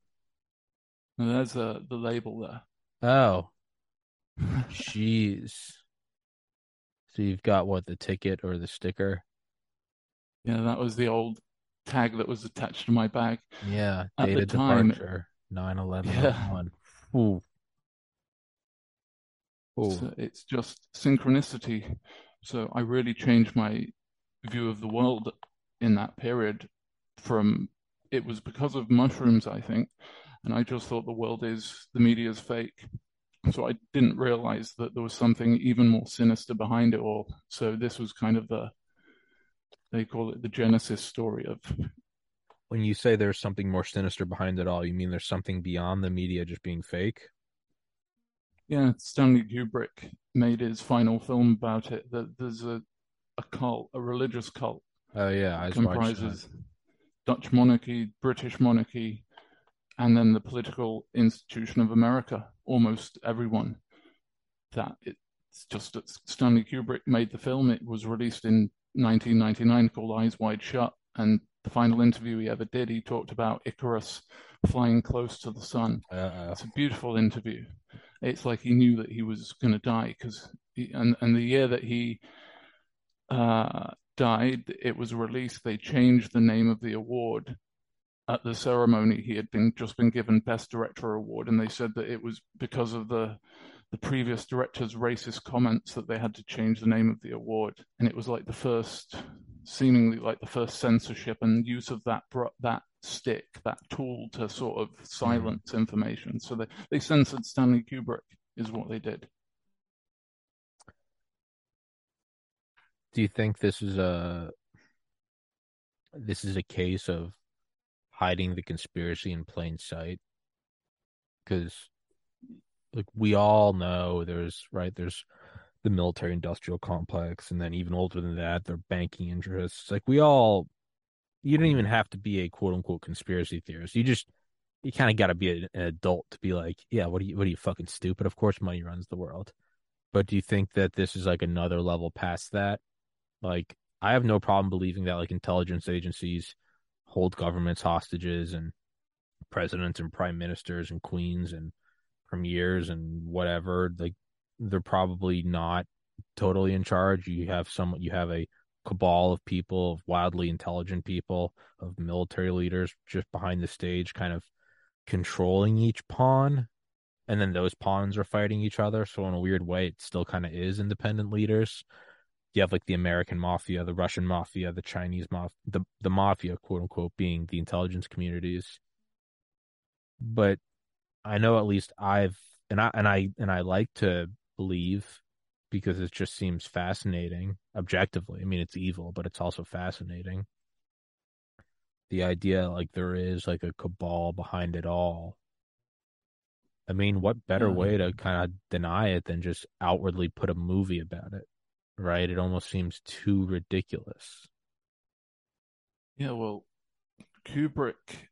there's 1.17 1.56
a, 1.56 1.82
the 1.88 1.95
label 1.95 2.39
there. 2.39 2.62
Oh, 3.01 3.49
jeez. 4.69 5.53
So 7.13 7.21
you've 7.23 7.43
got 7.43 7.67
what 7.67 7.86
the 7.86 7.95
ticket 7.95 8.41
or 8.43 8.57
the 8.57 8.67
sticker? 8.67 9.23
Yeah, 10.43 10.62
that 10.62 10.77
was 10.79 10.95
the 10.95 11.07
old 11.07 11.39
tag 11.86 12.17
that 12.17 12.27
was 12.27 12.45
attached 12.45 12.86
to 12.86 12.91
my 12.91 13.07
bag. 13.07 13.39
Yeah, 13.67 14.05
At 14.17 14.27
the 14.33 14.45
time- 14.45 14.89
departure, 14.89 15.27
9/11. 15.53 16.05
Yeah. 16.05 16.51
one. 16.51 16.71
Ooh. 17.15 17.43
Ooh. 19.79 19.91
So 19.91 20.13
it's 20.17 20.43
just 20.43 20.79
synchronicity. 20.95 21.97
So 22.43 22.71
I 22.73 22.81
really 22.81 23.13
changed 23.13 23.55
my 23.55 23.86
view 24.49 24.69
of 24.69 24.79
the 24.81 24.88
world 24.88 25.31
in 25.81 25.95
that 25.95 26.17
period 26.17 26.67
from 27.19 27.69
it 28.12 28.25
was 28.25 28.39
because 28.39 28.75
of 28.75 28.89
mushrooms, 28.89 29.47
I 29.47 29.60
think. 29.62 29.89
And 30.47 30.55
I 30.55 30.63
just 30.63 30.88
thought 30.88 31.05
the 31.05 31.12
world 31.12 31.43
is 31.43 31.89
the 31.93 31.99
media 31.99 32.29
is 32.29 32.39
fake. 32.39 32.86
So 33.51 33.67
I 33.67 33.73
didn't 33.91 34.17
realize 34.17 34.73
that 34.77 34.93
there 34.93 35.03
was 35.03 35.12
something 35.12 35.57
even 35.57 35.89
more 35.89 36.07
sinister 36.07 36.53
behind 36.53 36.93
it 36.93 37.01
all. 37.01 37.27
So 37.49 37.75
this 37.75 37.99
was 37.99 38.13
kind 38.13 38.38
of 38.38 38.47
the 38.47 38.71
they 39.91 40.05
call 40.05 40.31
it 40.31 40.41
the 40.41 40.47
genesis 40.47 41.01
story 41.01 41.45
of 41.45 41.60
When 42.69 42.81
you 42.81 42.93
say 42.93 43.17
there's 43.17 43.41
something 43.41 43.69
more 43.69 43.83
sinister 43.83 44.23
behind 44.23 44.57
it 44.57 44.69
all, 44.69 44.86
you 44.86 44.93
mean 44.93 45.12
there's 45.12 45.27
something 45.27 45.62
beyond 45.62 46.01
the 46.01 46.10
media 46.10 46.45
just 46.45 46.63
being 46.63 46.81
fake? 46.81 47.19
Yeah, 48.69 48.93
Stanley 48.99 49.43
Kubrick 49.43 50.12
made 50.33 50.62
his 50.62 50.79
final 50.79 51.19
film 51.19 51.57
about 51.57 51.91
it. 51.91 52.10
That 52.12 52.38
there's 52.38 52.63
a 52.63 52.81
a 53.38 53.43
cult, 53.51 53.89
a 53.93 53.99
religious 53.99 54.49
cult, 54.49 54.81
Oh 55.13 55.27
yeah, 55.27 55.62
I 55.62 55.71
comprises 55.71 56.47
Dutch 57.25 57.51
monarchy, 57.51 58.12
British 58.21 58.62
monarchy, 58.62 59.25
and 59.97 60.15
then 60.15 60.33
the 60.33 60.39
political 60.39 61.05
institution 61.15 61.81
of 61.81 61.91
America. 61.91 62.47
Almost 62.65 63.17
everyone. 63.23 63.77
That 64.73 64.95
it's 65.03 65.65
just 65.71 65.93
that 65.93 66.10
Stanley 66.25 66.63
Kubrick 66.63 67.01
made 67.07 67.31
the 67.31 67.38
film. 67.38 67.71
It 67.71 67.81
was 67.83 68.05
released 68.05 68.45
in 68.45 68.69
1999 68.93 69.89
called 69.89 70.19
Eyes 70.19 70.39
Wide 70.39 70.62
Shut, 70.62 70.93
and 71.15 71.39
the 71.63 71.69
final 71.69 72.01
interview 72.01 72.38
he 72.39 72.49
ever 72.49 72.65
did, 72.65 72.89
he 72.89 73.01
talked 73.01 73.31
about 73.31 73.62
Icarus 73.65 74.21
flying 74.67 75.01
close 75.01 75.39
to 75.39 75.51
the 75.51 75.62
sun. 75.62 76.01
that. 76.12 76.33
Uh, 76.33 76.51
It's 76.51 76.63
a 76.63 76.71
beautiful 76.75 77.17
interview. 77.17 77.65
It's 78.21 78.45
like 78.45 78.62
he 78.62 78.73
knew 78.73 78.97
that 78.97 79.12
he 79.12 79.21
was 79.21 79.53
going 79.62 79.73
to 79.73 79.79
die 79.79 80.15
because, 80.17 80.49
and 80.75 81.15
and 81.21 81.36
the 81.36 81.41
year 81.41 81.67
that 81.67 81.83
he 81.83 82.19
uh, 83.29 83.91
died, 84.15 84.63
it 84.81 84.97
was 84.97 85.13
released. 85.13 85.63
They 85.63 85.77
changed 85.77 86.33
the 86.33 86.41
name 86.41 86.69
of 86.69 86.79
the 86.81 86.93
award 86.93 87.55
at 88.29 88.43
the 88.43 88.55
ceremony. 88.55 89.21
He 89.21 89.35
had 89.35 89.49
been 89.51 89.73
just 89.75 89.97
been 89.97 90.09
given 90.09 90.39
Best 90.39 90.71
Director 90.71 91.13
award, 91.13 91.47
and 91.47 91.59
they 91.59 91.67
said 91.67 91.91
that 91.95 92.09
it 92.09 92.21
was 92.23 92.41
because 92.57 92.93
of 92.93 93.07
the 93.07 93.37
the 93.91 93.97
previous 93.97 94.45
director's 94.45 94.95
racist 94.95 95.43
comments 95.45 95.93
that 95.93 96.09
they 96.09 96.17
had 96.17 96.35
to 96.35 96.43
change 96.43 96.81
the 96.81 96.89
name 96.89 97.09
of 97.09 97.21
the 97.21 97.31
award. 97.31 97.73
And 97.99 98.07
it 98.07 98.15
was 98.15 98.27
like 98.27 98.45
the 98.45 98.51
first, 98.51 99.15
seemingly 99.63 100.17
like 100.17 100.41
the 100.41 100.45
first 100.45 100.79
censorship 100.79 101.37
and 101.41 101.65
use 101.65 101.89
of 101.89 102.03
that 102.03 102.23
that 102.59 102.81
stick, 103.01 103.45
that 103.63 103.77
tool 103.89 104.27
to 104.33 104.49
sort 104.49 104.79
of 104.79 104.89
silence 105.03 105.73
information. 105.73 106.39
So 106.41 106.55
they, 106.55 106.67
they 106.91 106.99
censored 106.99 107.45
Stanley 107.45 107.85
Kubrick, 107.89 108.19
is 108.57 108.71
what 108.71 108.89
they 108.89 108.99
did. 108.99 109.29
do 113.17 113.23
you 113.23 113.27
think 113.27 113.57
this 113.57 113.81
is 113.81 113.97
a 113.97 114.51
this 116.13 116.45
is 116.45 116.55
a 116.55 116.61
case 116.61 117.09
of 117.09 117.31
hiding 118.17 118.56
the 118.56 118.63
conspiracy 118.63 119.32
in 119.32 119.45
plain 119.45 119.77
sight? 119.77 120.19
Because 121.43 121.73
like 122.93 123.06
we 123.13 123.36
all 123.36 123.73
know 123.73 124.25
there's 124.25 124.65
right 124.71 124.95
there's 124.95 125.23
the 125.84 125.89
military 125.89 126.34
industrial 126.34 126.80
complex 126.80 127.51
and 127.51 127.62
then 127.62 127.73
even 127.73 127.93
older 127.93 128.19
than 128.19 128.36
that 128.36 128.65
their 128.65 128.77
banking 128.89 129.30
interests. 129.30 129.91
Like 129.91 130.03
we 130.08 130.19
all 130.19 130.67
you 131.43 131.58
don't 131.58 131.67
even 131.67 131.86
have 131.86 132.10
to 132.10 132.17
be 132.17 132.41
a 132.41 132.49
quote 132.49 132.73
unquote 132.73 133.01
conspiracy 133.01 133.62
theorist. 133.65 133.95
You 133.95 134.03
just 134.03 134.27
you 134.84 134.91
kind 134.91 135.10
of 135.10 135.15
got 135.15 135.27
to 135.27 135.36
be 135.36 135.49
a, 135.49 135.69
an 135.73 135.82
adult 135.84 136.25
to 136.32 136.39
be 136.39 136.53
like 136.53 136.77
yeah 136.91 137.06
what 137.06 137.21
are 137.21 137.25
you 137.25 137.38
what 137.38 137.45
are 137.45 137.51
you 137.51 137.58
fucking 137.58 137.88
stupid? 137.88 138.25
Of 138.25 138.36
course 138.36 138.62
money 138.62 138.84
runs 138.84 139.08
the 139.08 139.15
world. 139.15 139.51
But 140.12 140.25
do 140.25 140.36
you 140.36 140.41
think 140.41 140.73
that 140.73 140.93
this 140.93 141.15
is 141.15 141.25
like 141.25 141.41
another 141.43 141.82
level 141.82 142.12
past 142.12 142.51
that? 142.53 142.80
Like 143.41 143.75
i 144.01 144.13
have 144.13 144.23
no 144.23 144.39
problem 144.39 144.69
believing 144.69 145.06
that 145.06 145.15
like 145.15 145.32
intelligence 145.32 145.89
agencies 145.89 146.56
hold 147.17 147.36
governments 147.36 147.82
hostages 147.82 148.53
and 148.53 148.71
presidents 149.49 149.99
and 149.99 150.13
prime 150.13 150.38
ministers 150.38 150.91
and 150.91 151.01
queens 151.01 151.51
and 151.51 151.71
premiers 152.27 152.89
and 152.89 153.25
whatever 153.25 153.91
like 153.97 154.13
they're 154.60 154.82
probably 154.82 155.41
not 155.41 155.88
totally 156.36 156.75
in 156.75 156.84
charge. 156.84 157.25
You 157.25 157.47
have 157.47 157.69
some 157.69 157.95
you 157.97 158.12
have 158.12 158.30
a 158.30 158.47
cabal 158.86 159.32
of 159.32 159.43
people 159.45 159.93
of 159.93 160.01
wildly 160.06 160.47
intelligent 160.47 161.06
people 161.06 161.53
of 161.80 161.97
military 161.97 162.51
leaders 162.51 162.93
just 163.08 163.25
behind 163.32 163.63
the 163.63 163.67
stage 163.67 164.13
kind 164.13 164.32
of 164.32 164.43
controlling 165.08 165.75
each 165.75 166.08
pawn. 166.08 166.67
And 167.27 167.41
then 167.41 167.51
those 167.51 167.73
pawns 167.73 168.15
are 168.19 168.25
fighting 168.25 168.62
each 168.62 168.80
other. 168.80 169.08
So 169.08 169.27
in 169.27 169.34
a 169.34 169.39
weird 169.39 169.65
way 169.65 169.88
it 169.88 169.95
still 169.97 170.23
kind 170.23 170.45
of 170.45 170.53
is 170.53 170.80
independent 170.80 171.32
leaders 171.32 171.84
you 172.58 172.62
have 172.62 172.72
like 172.72 172.86
the 172.86 172.93
american 172.93 173.39
mafia 173.39 173.84
the 173.84 173.93
russian 173.93 174.26
mafia 174.26 174.72
the 174.72 174.82
chinese 174.82 175.28
mafia 175.32 175.56
the, 175.65 175.82
the 176.02 176.10
mafia 176.10 176.58
quote 176.58 176.82
unquote 176.82 177.12
being 177.17 177.48
the 177.50 177.60
intelligence 177.60 178.08
communities 178.08 178.80
but 180.20 180.60
I 181.24 181.38
know 181.38 181.58
at 181.58 181.65
least 181.65 181.91
I've 181.98 182.38
and 182.70 182.82
I 182.82 182.91
and 182.93 183.08
I 183.08 183.30
and 183.38 183.52
I 183.52 183.62
like 183.62 183.89
to 183.96 184.28
believe 184.56 185.22
because 185.70 186.00
it 186.00 186.12
just 186.12 186.36
seems 186.36 186.65
fascinating 186.65 187.58
objectively. 187.76 188.41
I 188.41 188.46
mean, 188.46 188.62
it's 188.62 188.78
evil, 188.78 189.12
but 189.12 189.26
it's 189.26 189.41
also 189.41 189.63
fascinating. 189.63 190.46
The 192.10 192.24
idea 192.24 192.70
like 192.70 192.91
there 192.93 193.15
is 193.15 193.48
like 193.48 193.63
a 193.63 193.74
cabal 193.74 194.32
behind 194.32 194.76
it 194.76 194.86
all. 194.86 195.36
I 196.89 196.93
mean, 196.93 197.20
what 197.20 197.46
better 197.48 197.70
way 197.70 197.98
to 197.98 198.13
kind 198.13 198.46
of 198.46 198.52
deny 198.72 199.10
it 199.10 199.26
than 199.26 199.41
just 199.41 199.65
outwardly 199.82 200.30
put 200.30 200.50
a 200.50 200.56
movie 200.56 201.00
about 201.00 201.34
it, 201.34 201.43
right? 201.97 202.29
It 202.29 202.38
almost 202.38 202.69
seems 202.69 202.99
too 203.05 203.45
ridiculous. 203.45 204.47
Yeah, 206.17 206.31
well, 206.31 206.65
Kubrick 207.45 208.29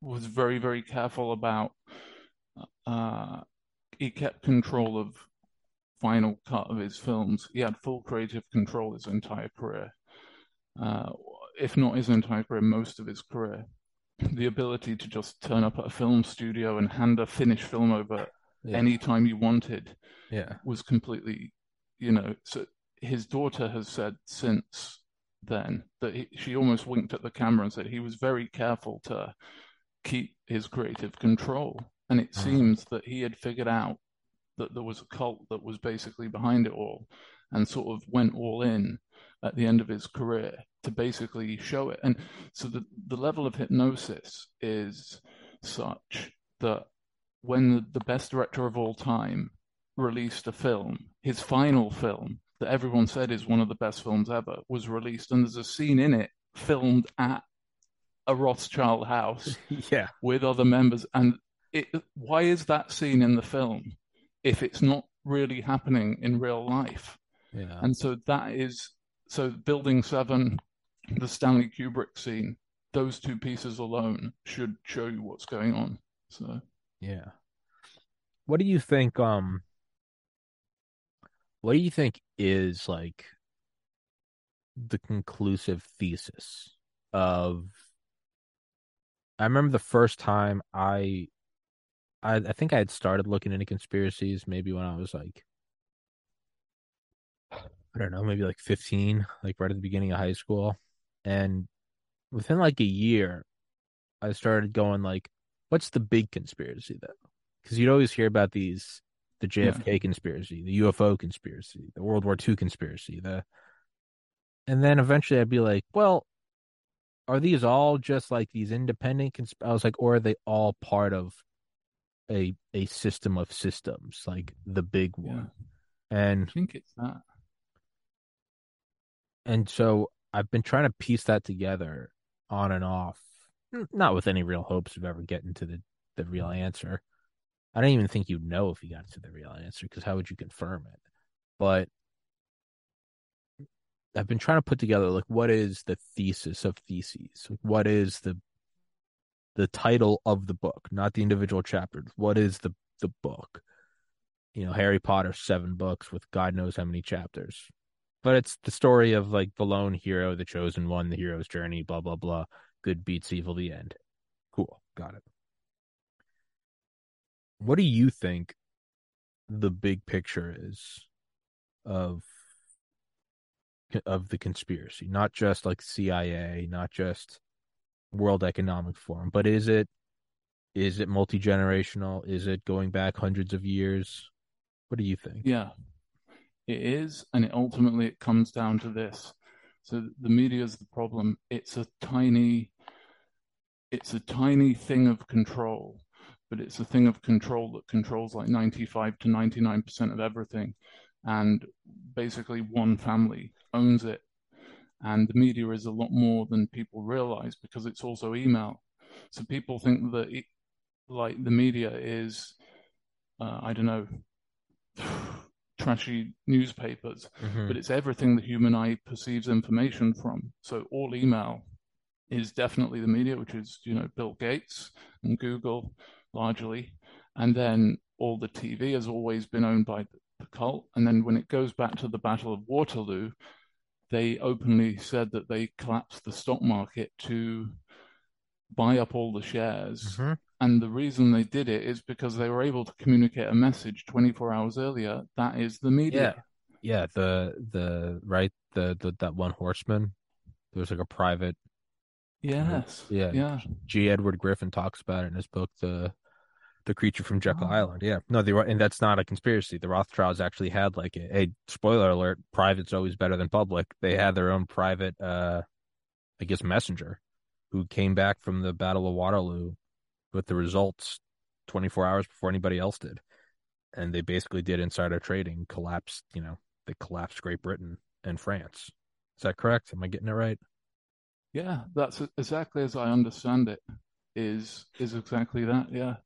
was 0.00 0.26
very, 0.26 0.58
very 0.58 0.82
careful 0.82 1.32
about. 1.32 1.72
Uh, 2.86 3.40
he 3.98 4.10
kept 4.10 4.42
control 4.42 4.98
of 4.98 5.16
final 6.00 6.38
cut 6.46 6.70
of 6.70 6.78
his 6.78 6.96
films, 6.96 7.48
he 7.52 7.60
had 7.60 7.76
full 7.76 8.00
creative 8.02 8.42
control 8.50 8.94
his 8.94 9.06
entire 9.06 9.50
career. 9.58 9.92
Uh, 10.80 11.10
if 11.60 11.76
not 11.76 11.96
his 11.96 12.08
entire 12.08 12.42
career, 12.42 12.62
most 12.62 12.98
of 12.98 13.06
his 13.06 13.20
career. 13.20 13.66
The 14.18 14.46
ability 14.46 14.96
to 14.96 15.08
just 15.08 15.42
turn 15.42 15.62
up 15.64 15.78
at 15.78 15.86
a 15.86 15.90
film 15.90 16.24
studio 16.24 16.78
and 16.78 16.90
hand 16.92 17.20
a 17.20 17.26
finished 17.26 17.64
film 17.64 17.92
over 17.92 18.26
Yeah. 18.62 18.76
anytime 18.78 19.26
you 19.26 19.36
wanted 19.36 19.96
Yeah. 20.30 20.56
was 20.64 20.80
completely, 20.82 21.52
you 22.00 22.12
know. 22.12 22.34
So 22.44 22.66
his 23.00 23.26
daughter 23.26 23.68
has 23.68 23.88
said 23.88 24.16
since 24.26 25.02
then 25.42 25.84
that 26.00 26.14
he, 26.14 26.28
she 26.32 26.56
almost 26.56 26.86
winked 26.86 27.14
at 27.14 27.22
the 27.22 27.30
camera 27.30 27.64
and 27.64 27.72
said 27.72 27.86
he 27.86 28.00
was 28.00 28.16
very 28.16 28.48
careful 28.48 29.00
to 29.04 29.34
keep 30.04 30.34
his 30.46 30.66
creative 30.66 31.12
control. 31.18 31.80
And 32.08 32.20
it 32.20 32.32
Mhm. 32.32 32.42
seems 32.42 32.84
that 32.90 33.04
he 33.04 33.22
had 33.22 33.36
figured 33.36 33.68
out 33.68 33.98
that 34.58 34.74
there 34.74 34.82
was 34.82 35.00
a 35.00 35.16
cult 35.16 35.48
that 35.48 35.62
was 35.62 35.78
basically 35.78 36.28
behind 36.28 36.66
it 36.66 36.72
all 36.72 37.06
and 37.52 37.66
sort 37.66 37.88
of 37.88 38.06
went 38.08 38.34
all 38.34 38.62
in 38.62 38.98
at 39.42 39.56
the 39.56 39.66
end 39.66 39.80
of 39.80 39.88
his 39.88 40.06
career 40.06 40.52
to 40.82 40.90
basically 40.90 41.56
show 41.56 41.90
it. 41.90 42.00
And 42.02 42.16
so 42.52 42.68
the, 42.68 42.84
the 43.06 43.16
level 43.16 43.46
of 43.46 43.54
hypnosis 43.54 44.48
is 44.60 45.20
such 45.62 46.32
that 46.60 46.86
when 47.42 47.74
the, 47.74 47.86
the 47.92 48.04
best 48.04 48.30
director 48.30 48.66
of 48.66 48.76
all 48.76 48.94
time 48.94 49.50
released 49.96 50.46
a 50.46 50.52
film, 50.52 50.98
his 51.22 51.40
final 51.40 51.90
film 51.90 52.40
that 52.60 52.68
everyone 52.70 53.06
said 53.06 53.30
is 53.30 53.46
one 53.46 53.60
of 53.60 53.68
the 53.68 53.74
best 53.76 54.02
films 54.02 54.30
ever 54.30 54.58
was 54.68 54.88
released, 54.88 55.32
and 55.32 55.42
there's 55.44 55.56
a 55.56 55.64
scene 55.64 55.98
in 55.98 56.14
it 56.14 56.30
filmed 56.54 57.06
at 57.18 57.42
a 58.26 58.34
Rothschild 58.34 59.06
house 59.06 59.56
Yeah. 59.90 60.08
with 60.22 60.44
other 60.44 60.64
members. 60.64 61.06
And 61.14 61.34
it, 61.72 61.86
why 62.14 62.42
is 62.42 62.66
that 62.66 62.92
scene 62.92 63.22
in 63.22 63.34
the 63.34 63.42
film 63.42 63.96
if 64.44 64.62
it's 64.62 64.82
not 64.82 65.04
really 65.24 65.60
happening 65.60 66.18
in 66.22 66.38
real 66.40 66.66
life? 66.68 67.16
Yeah. 67.52 67.78
And 67.82 67.96
so 67.96 68.16
that 68.26 68.52
is 68.52 68.90
so 69.28 69.50
Building 69.50 70.02
Seven, 70.02 70.58
the 71.16 71.28
Stanley 71.28 71.70
Kubrick 71.76 72.16
scene. 72.18 72.56
Those 72.92 73.20
two 73.20 73.36
pieces 73.38 73.78
alone 73.78 74.32
should 74.44 74.74
show 74.82 75.06
you 75.06 75.22
what's 75.22 75.44
going 75.46 75.74
on. 75.74 75.98
So 76.28 76.60
Yeah. 77.00 77.26
What 78.46 78.58
do 78.60 78.66
you 78.66 78.80
think 78.80 79.18
um 79.20 79.62
what 81.60 81.74
do 81.74 81.78
you 81.78 81.90
think 81.90 82.20
is 82.38 82.88
like 82.88 83.26
the 84.76 84.98
conclusive 84.98 85.82
thesis 85.98 86.76
of 87.12 87.66
I 89.38 89.44
remember 89.44 89.72
the 89.72 89.78
first 89.78 90.18
time 90.18 90.62
I 90.72 91.28
I 92.22 92.36
I 92.36 92.52
think 92.52 92.72
I 92.72 92.78
had 92.78 92.90
started 92.90 93.26
looking 93.26 93.52
into 93.52 93.66
conspiracies 93.66 94.46
maybe 94.46 94.72
when 94.72 94.84
I 94.84 94.96
was 94.96 95.14
like 95.14 95.44
I 97.94 97.98
don't 97.98 98.12
know, 98.12 98.22
maybe 98.22 98.42
like 98.42 98.58
15, 98.58 99.26
like 99.42 99.56
right 99.58 99.70
at 99.70 99.76
the 99.76 99.80
beginning 99.80 100.12
of 100.12 100.18
high 100.18 100.32
school. 100.32 100.76
And 101.24 101.66
within 102.30 102.58
like 102.58 102.80
a 102.80 102.84
year, 102.84 103.44
I 104.22 104.32
started 104.32 104.72
going 104.72 105.02
like, 105.02 105.28
what's 105.70 105.90
the 105.90 106.00
big 106.00 106.30
conspiracy 106.30 106.98
though? 107.00 107.14
Because 107.62 107.78
you'd 107.78 107.90
always 107.90 108.12
hear 108.12 108.26
about 108.26 108.52
these 108.52 109.02
the 109.40 109.48
JFK 109.48 110.00
conspiracy, 110.00 110.62
the 110.64 110.80
UFO 110.80 111.18
conspiracy, 111.18 111.92
the 111.94 112.02
World 112.02 112.24
War 112.24 112.36
II 112.46 112.56
conspiracy, 112.56 113.20
the 113.22 113.44
and 114.66 114.84
then 114.84 114.98
eventually 114.98 115.40
I'd 115.40 115.48
be 115.48 115.60
like, 115.60 115.84
well, 115.94 116.26
are 117.26 117.40
these 117.40 117.64
all 117.64 117.98
just 117.98 118.30
like 118.30 118.50
these 118.52 118.72
independent 118.72 119.34
consp 119.34 119.54
I 119.64 119.72
was 119.72 119.84
like, 119.84 119.96
or 119.98 120.16
are 120.16 120.20
they 120.20 120.34
all 120.46 120.76
part 120.80 121.12
of 121.12 121.32
a 122.30 122.54
a 122.74 122.86
system 122.86 123.38
of 123.38 123.52
systems, 123.52 124.22
like 124.26 124.52
the 124.66 124.82
big 124.82 125.14
yeah, 125.18 125.30
one? 125.30 125.50
And 126.10 126.48
I 126.48 126.52
think 126.52 126.74
it's 126.74 126.92
that. 126.96 127.22
and 129.46 129.68
so 129.68 130.10
I've 130.32 130.50
been 130.50 130.62
trying 130.62 130.84
to 130.84 130.94
piece 130.98 131.24
that 131.24 131.44
together 131.44 132.10
on 132.48 132.72
and 132.72 132.84
off, 132.84 133.18
not 133.92 134.14
with 134.14 134.26
any 134.26 134.42
real 134.42 134.62
hopes 134.62 134.96
of 134.96 135.04
ever 135.04 135.22
getting 135.22 135.54
to 135.54 135.66
the 135.66 135.82
the 136.16 136.24
real 136.24 136.48
answer. 136.48 137.00
I 137.74 137.80
don't 137.80 137.90
even 137.90 138.08
think 138.08 138.28
you'd 138.28 138.44
know 138.44 138.70
if 138.70 138.82
you 138.82 138.90
got 138.90 139.08
to 139.12 139.20
the 139.20 139.30
real 139.30 139.52
answer 139.52 139.86
because 139.88 140.02
how 140.02 140.16
would 140.16 140.28
you 140.28 140.36
confirm 140.36 140.84
it? 140.92 141.00
But 141.58 141.88
I've 144.16 144.26
been 144.26 144.38
trying 144.38 144.58
to 144.58 144.62
put 144.62 144.78
together 144.78 145.08
like 145.08 145.24
what 145.28 145.50
is 145.50 145.82
the 145.86 145.96
thesis 146.16 146.64
of 146.64 146.76
theses? 146.88 147.48
What 147.62 147.86
is 147.86 148.20
the 148.20 148.36
the 149.56 149.66
title 149.68 150.22
of 150.24 150.46
the 150.46 150.54
book, 150.54 150.88
not 150.90 151.14
the 151.14 151.22
individual 151.22 151.62
chapters. 151.62 152.08
What 152.16 152.38
is 152.38 152.58
the 152.58 152.74
the 153.00 153.12
book? 153.22 153.62
You 154.54 154.66
know, 154.66 154.72
Harry 154.72 154.98
Potter, 154.98 155.32
seven 155.32 155.74
books 155.74 156.10
with 156.10 156.30
God 156.30 156.54
knows 156.54 156.76
how 156.76 156.84
many 156.84 157.02
chapters. 157.02 157.66
But 158.22 158.36
it's 158.36 158.58
the 158.64 158.70
story 158.70 159.12
of 159.12 159.30
like 159.30 159.50
the 159.56 159.64
lone 159.64 159.94
hero, 159.94 160.34
the 160.34 160.44
chosen 160.44 160.88
one, 160.88 161.10
the 161.10 161.16
hero's 161.16 161.48
journey, 161.48 161.82
blah 161.82 162.00
blah 162.00 162.16
blah. 162.16 162.44
Good 162.82 163.04
beats 163.04 163.32
evil, 163.32 163.54
the 163.54 163.72
end. 163.72 163.94
Cool, 164.52 164.80
got 164.96 165.14
it. 165.14 165.22
What 167.60 167.76
do 167.76 167.84
you 167.84 168.10
think 168.10 168.54
the 169.48 169.70
big 169.70 170.04
picture 170.06 170.54
is 170.58 171.06
of 171.84 172.22
of 174.06 174.28
the 174.28 174.38
conspiracy? 174.38 175.06
Not 175.08 175.32
just 175.32 175.66
like 175.66 175.82
CIA, 175.82 176.66
not 176.70 176.90
just 176.90 177.40
World 178.12 178.44
Economic 178.44 178.96
Forum, 178.96 179.30
but 179.32 179.46
is 179.46 179.68
it 179.68 179.88
is 180.74 181.00
it 181.00 181.08
multi 181.08 181.38
generational? 181.38 182.26
Is 182.26 182.46
it 182.46 182.64
going 182.64 182.90
back 182.90 183.16
hundreds 183.16 183.52
of 183.52 183.64
years? 183.64 184.30
What 184.88 184.98
do 184.98 185.04
you 185.04 185.16
think? 185.16 185.42
Yeah, 185.44 185.70
it 186.66 186.80
is, 186.80 187.24
and 187.34 187.44
it 187.44 187.52
ultimately 187.52 188.06
it 188.06 188.18
comes 188.20 188.52
down 188.52 188.78
to 188.80 188.88
this. 188.88 189.34
So 189.82 190.08
the 190.20 190.28
media 190.28 190.64
is 190.64 190.76
the 190.76 190.86
problem. 190.92 191.36
It's 191.50 191.76
a 191.76 191.86
tiny, 192.00 192.70
it's 193.90 194.14
a 194.14 194.20
tiny 194.20 194.74
thing 194.74 195.08
of 195.08 195.26
control, 195.26 196.00
but 196.50 196.60
it's 196.60 196.80
a 196.80 196.84
thing 196.84 197.06
of 197.06 197.22
control 197.22 197.72
that 197.72 197.86
controls 197.88 198.34
like 198.34 198.48
95 198.48 199.18
to 199.20 199.28
99% 199.28 200.12
of 200.12 200.20
everything. 200.20 200.74
And 201.24 201.64
basically 202.14 202.60
one 202.60 202.96
family 202.96 203.52
owns 203.72 204.04
it. 204.04 204.22
And 205.02 205.28
the 205.28 205.34
media 205.38 205.68
is 205.70 205.86
a 205.86 205.90
lot 205.90 206.10
more 206.10 206.46
than 206.50 206.66
people 206.66 207.02
realize 207.02 207.54
because 207.56 207.86
it's 207.86 208.02
also 208.04 208.34
email. 208.34 208.82
So 209.30 209.44
people 209.44 209.78
think 209.78 210.12
that 210.12 210.28
it, 210.30 210.44
like 211.08 211.42
the 211.42 211.50
media 211.50 211.90
is, 211.96 212.54
uh, 213.40 213.60
I 213.62 213.72
don't 213.72 213.86
know, 213.86 214.06
trashy 215.78 216.34
newspapers, 216.46 217.30
Mhm. 217.42 217.68
but 217.68 217.76
it's 217.76 217.90
everything 217.90 218.36
the 218.36 218.42
human 218.42 218.74
eye 218.74 218.96
perceives 219.06 219.48
information 219.48 220.12
from. 220.12 220.52
So 220.60 220.86
all 220.90 221.14
email 221.14 221.62
is 222.28 222.52
definitely 222.52 223.00
the 223.00 223.06
media, 223.08 223.36
which 223.36 223.54
is, 223.54 223.80
you 223.84 223.94
know, 223.94 224.08
Bill 224.16 224.34
Gates 224.38 224.92
and 225.22 225.38
Google 225.38 225.94
largely. 226.32 226.92
And 227.36 227.54
then 227.54 227.98
all 228.18 228.38
the 228.38 228.48
TV 228.48 228.92
has 228.92 229.08
always 229.08 229.46
been 229.46 229.64
owned 229.64 229.86
by 229.86 230.06
the 230.38 230.46
cult. 230.52 230.86
And 230.96 231.06
then 231.06 231.24
when 231.24 231.36
it 231.36 231.48
goes 231.48 231.72
back 231.72 231.96
to 231.96 232.08
the 232.08 232.18
Battle 232.18 232.52
of 232.52 232.60
Waterloo, 232.66 233.30
they 234.10 234.38
openly 234.38 234.96
said 234.96 235.30
that 235.32 235.48
they 235.48 235.70
collapsed 235.78 236.24
the 236.24 236.32
stock 236.32 236.60
market 236.60 237.12
to 237.18 237.68
buy 238.74 238.98
up 238.98 239.14
all 239.14 239.32
the 239.32 239.42
shares. 239.42 240.16
Mhm. 240.16 240.38
And 240.60 240.82
the 240.82 240.90
reason 240.90 241.32
they 241.32 241.44
did 241.44 241.68
it 241.68 241.84
is 241.84 242.02
because 242.02 242.36
they 242.36 242.50
were 242.50 242.62
able 242.62 242.84
to 242.84 242.92
communicate 242.98 243.48
a 243.48 243.54
message 243.54 244.04
24 244.06 244.52
hours 244.52 244.76
earlier. 244.76 245.22
That 245.36 245.58
is 245.58 245.78
the 245.78 245.90
media. 245.90 246.44
Yeah, 246.82 247.06
the 247.14 247.54
the 247.72 248.20
right 248.24 248.52
the, 248.74 248.96
the 248.98 249.12
that 249.18 249.34
one 249.34 249.52
horseman. 249.52 250.14
There 250.72 250.80
was 250.80 250.90
like 250.90 251.00
a 251.00 251.04
private 251.04 251.56
Yes. 252.42 253.04
Yeah. 253.10 253.32
Yeah. 253.32 253.60
G. 253.86 254.08
Edward 254.08 254.38
Griffin 254.38 254.70
talks 254.70 255.00
about 255.00 255.24
it 255.24 255.28
in 255.28 255.34
his 255.34 255.46
book, 255.46 255.70
the 255.80 256.12
the 256.90 256.94
creature 256.94 257.22
from 257.22 257.38
Jekyll 257.38 257.68
Oh. 257.68 257.72
Island. 257.72 258.02
Yeah, 258.02 258.18
no, 258.28 258.42
the 258.42 258.58
and 258.58 258.80
that's 258.80 259.00
not 259.00 259.20
a 259.20 259.24
conspiracy. 259.24 259.78
The 259.78 259.88
Rothschilds 259.88 260.40
actually 260.40 260.70
had 260.70 260.96
like 260.96 261.16
a, 261.16 261.38
a 261.42 261.50
spoiler 261.68 262.10
alert: 262.10 262.40
private's 262.52 262.92
always 262.92 263.14
better 263.14 263.36
than 263.36 263.48
public. 263.48 263.86
They 264.02 264.16
had 264.16 264.34
their 264.34 264.50
own 264.50 264.66
private, 264.66 265.14
uh, 265.20 265.62
I 266.40 266.44
guess, 266.44 266.64
messenger 266.64 267.20
who 267.70 267.86
came 267.86 268.16
back 268.16 268.38
from 268.40 268.62
the 268.62 268.72
Battle 268.72 269.06
of 269.06 269.14
Waterloo 269.14 269.74
with 270.32 270.46
the 270.46 270.56
results 270.56 271.20
24 271.68 272.06
hours 272.06 272.26
before 272.26 272.48
anybody 272.50 272.80
else 272.80 272.98
did, 272.98 273.20
and 273.94 274.12
they 274.12 274.20
basically 274.20 274.62
did 274.62 274.80
insider 274.80 275.20
trading, 275.20 275.66
collapsed. 275.68 276.24
You 276.34 276.42
know, 276.42 276.58
they 276.88 276.94
collapsed 276.98 277.40
Great 277.40 277.62
Britain 277.62 277.98
and 278.24 278.40
France. 278.40 278.90
Is 279.38 279.42
that 279.42 279.56
correct? 279.56 279.92
Am 279.94 280.02
I 280.02 280.08
getting 280.08 280.26
it 280.28 280.32
right? 280.32 280.58
Yeah, 281.52 281.82
that's 281.94 282.20
exactly 282.36 282.82
as 282.82 282.96
I 282.96 283.12
understand 283.12 283.68
it. 283.68 283.78
Is 284.34 284.86
is 284.98 285.14
exactly 285.14 285.64
that, 285.66 285.86
yeah. 285.92 286.16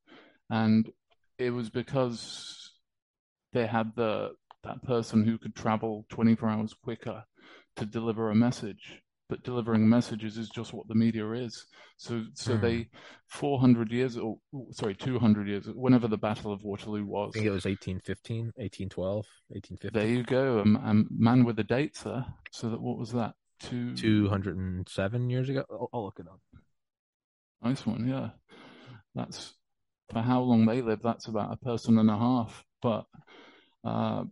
And 0.50 0.88
it 1.38 1.50
was 1.50 1.70
because 1.70 2.70
they 3.52 3.66
had 3.66 3.92
the 3.96 4.32
that 4.62 4.82
person 4.82 5.24
who 5.24 5.36
could 5.38 5.54
travel 5.54 6.06
24 6.08 6.48
hours 6.48 6.74
quicker 6.74 7.24
to 7.76 7.84
deliver 7.86 8.30
a 8.30 8.34
message. 8.34 9.00
but 9.30 9.42
delivering 9.42 9.88
messages 9.88 10.36
is 10.36 10.50
just 10.50 10.74
what 10.74 10.86
the 10.86 10.94
media 10.94 11.30
is. 11.32 11.64
So, 11.96 12.24
so 12.34 12.56
Hmm. 12.56 12.60
they, 12.60 12.88
400 13.28 13.90
years, 13.90 14.18
or 14.18 14.38
sorry, 14.70 14.94
200 14.94 15.48
years, 15.48 15.66
whenever 15.66 16.08
the 16.08 16.18
Battle 16.18 16.52
of 16.52 16.62
Waterloo 16.62 17.06
was. 17.06 17.30
I 17.34 17.38
think 17.38 17.46
it 17.46 17.50
was 17.50 17.64
1815, 17.64 18.52
1812, 18.56 19.26
1815. 19.48 19.90
There 19.92 20.06
you 20.14 20.24
go, 20.24 20.60
um, 20.60 20.76
um, 20.76 21.08
man 21.10 21.44
with 21.44 21.56
the 21.56 21.64
dates 21.64 22.02
there. 22.02 22.26
So 22.52 22.68
that 22.68 22.82
what 22.82 22.98
was 22.98 23.12
that? 23.12 23.34
Two, 23.60 23.96
207 23.96 25.30
years 25.30 25.48
ago. 25.48 25.64
I'll, 25.70 25.88
I'll 25.94 26.04
look 26.04 26.20
it 26.20 26.28
up. 26.28 26.40
Nice 27.62 27.86
one, 27.86 28.06
yeah. 28.06 28.28
That's 29.14 29.54
for 30.10 30.20
how 30.20 30.40
long 30.40 30.66
they 30.66 30.82
live. 30.82 31.00
That's 31.02 31.26
about 31.26 31.52
a 31.52 31.64
person 31.64 31.98
and 31.98 32.10
a 32.10 32.16
half. 32.16 32.64
But 32.82 33.06
uh, 33.84 34.24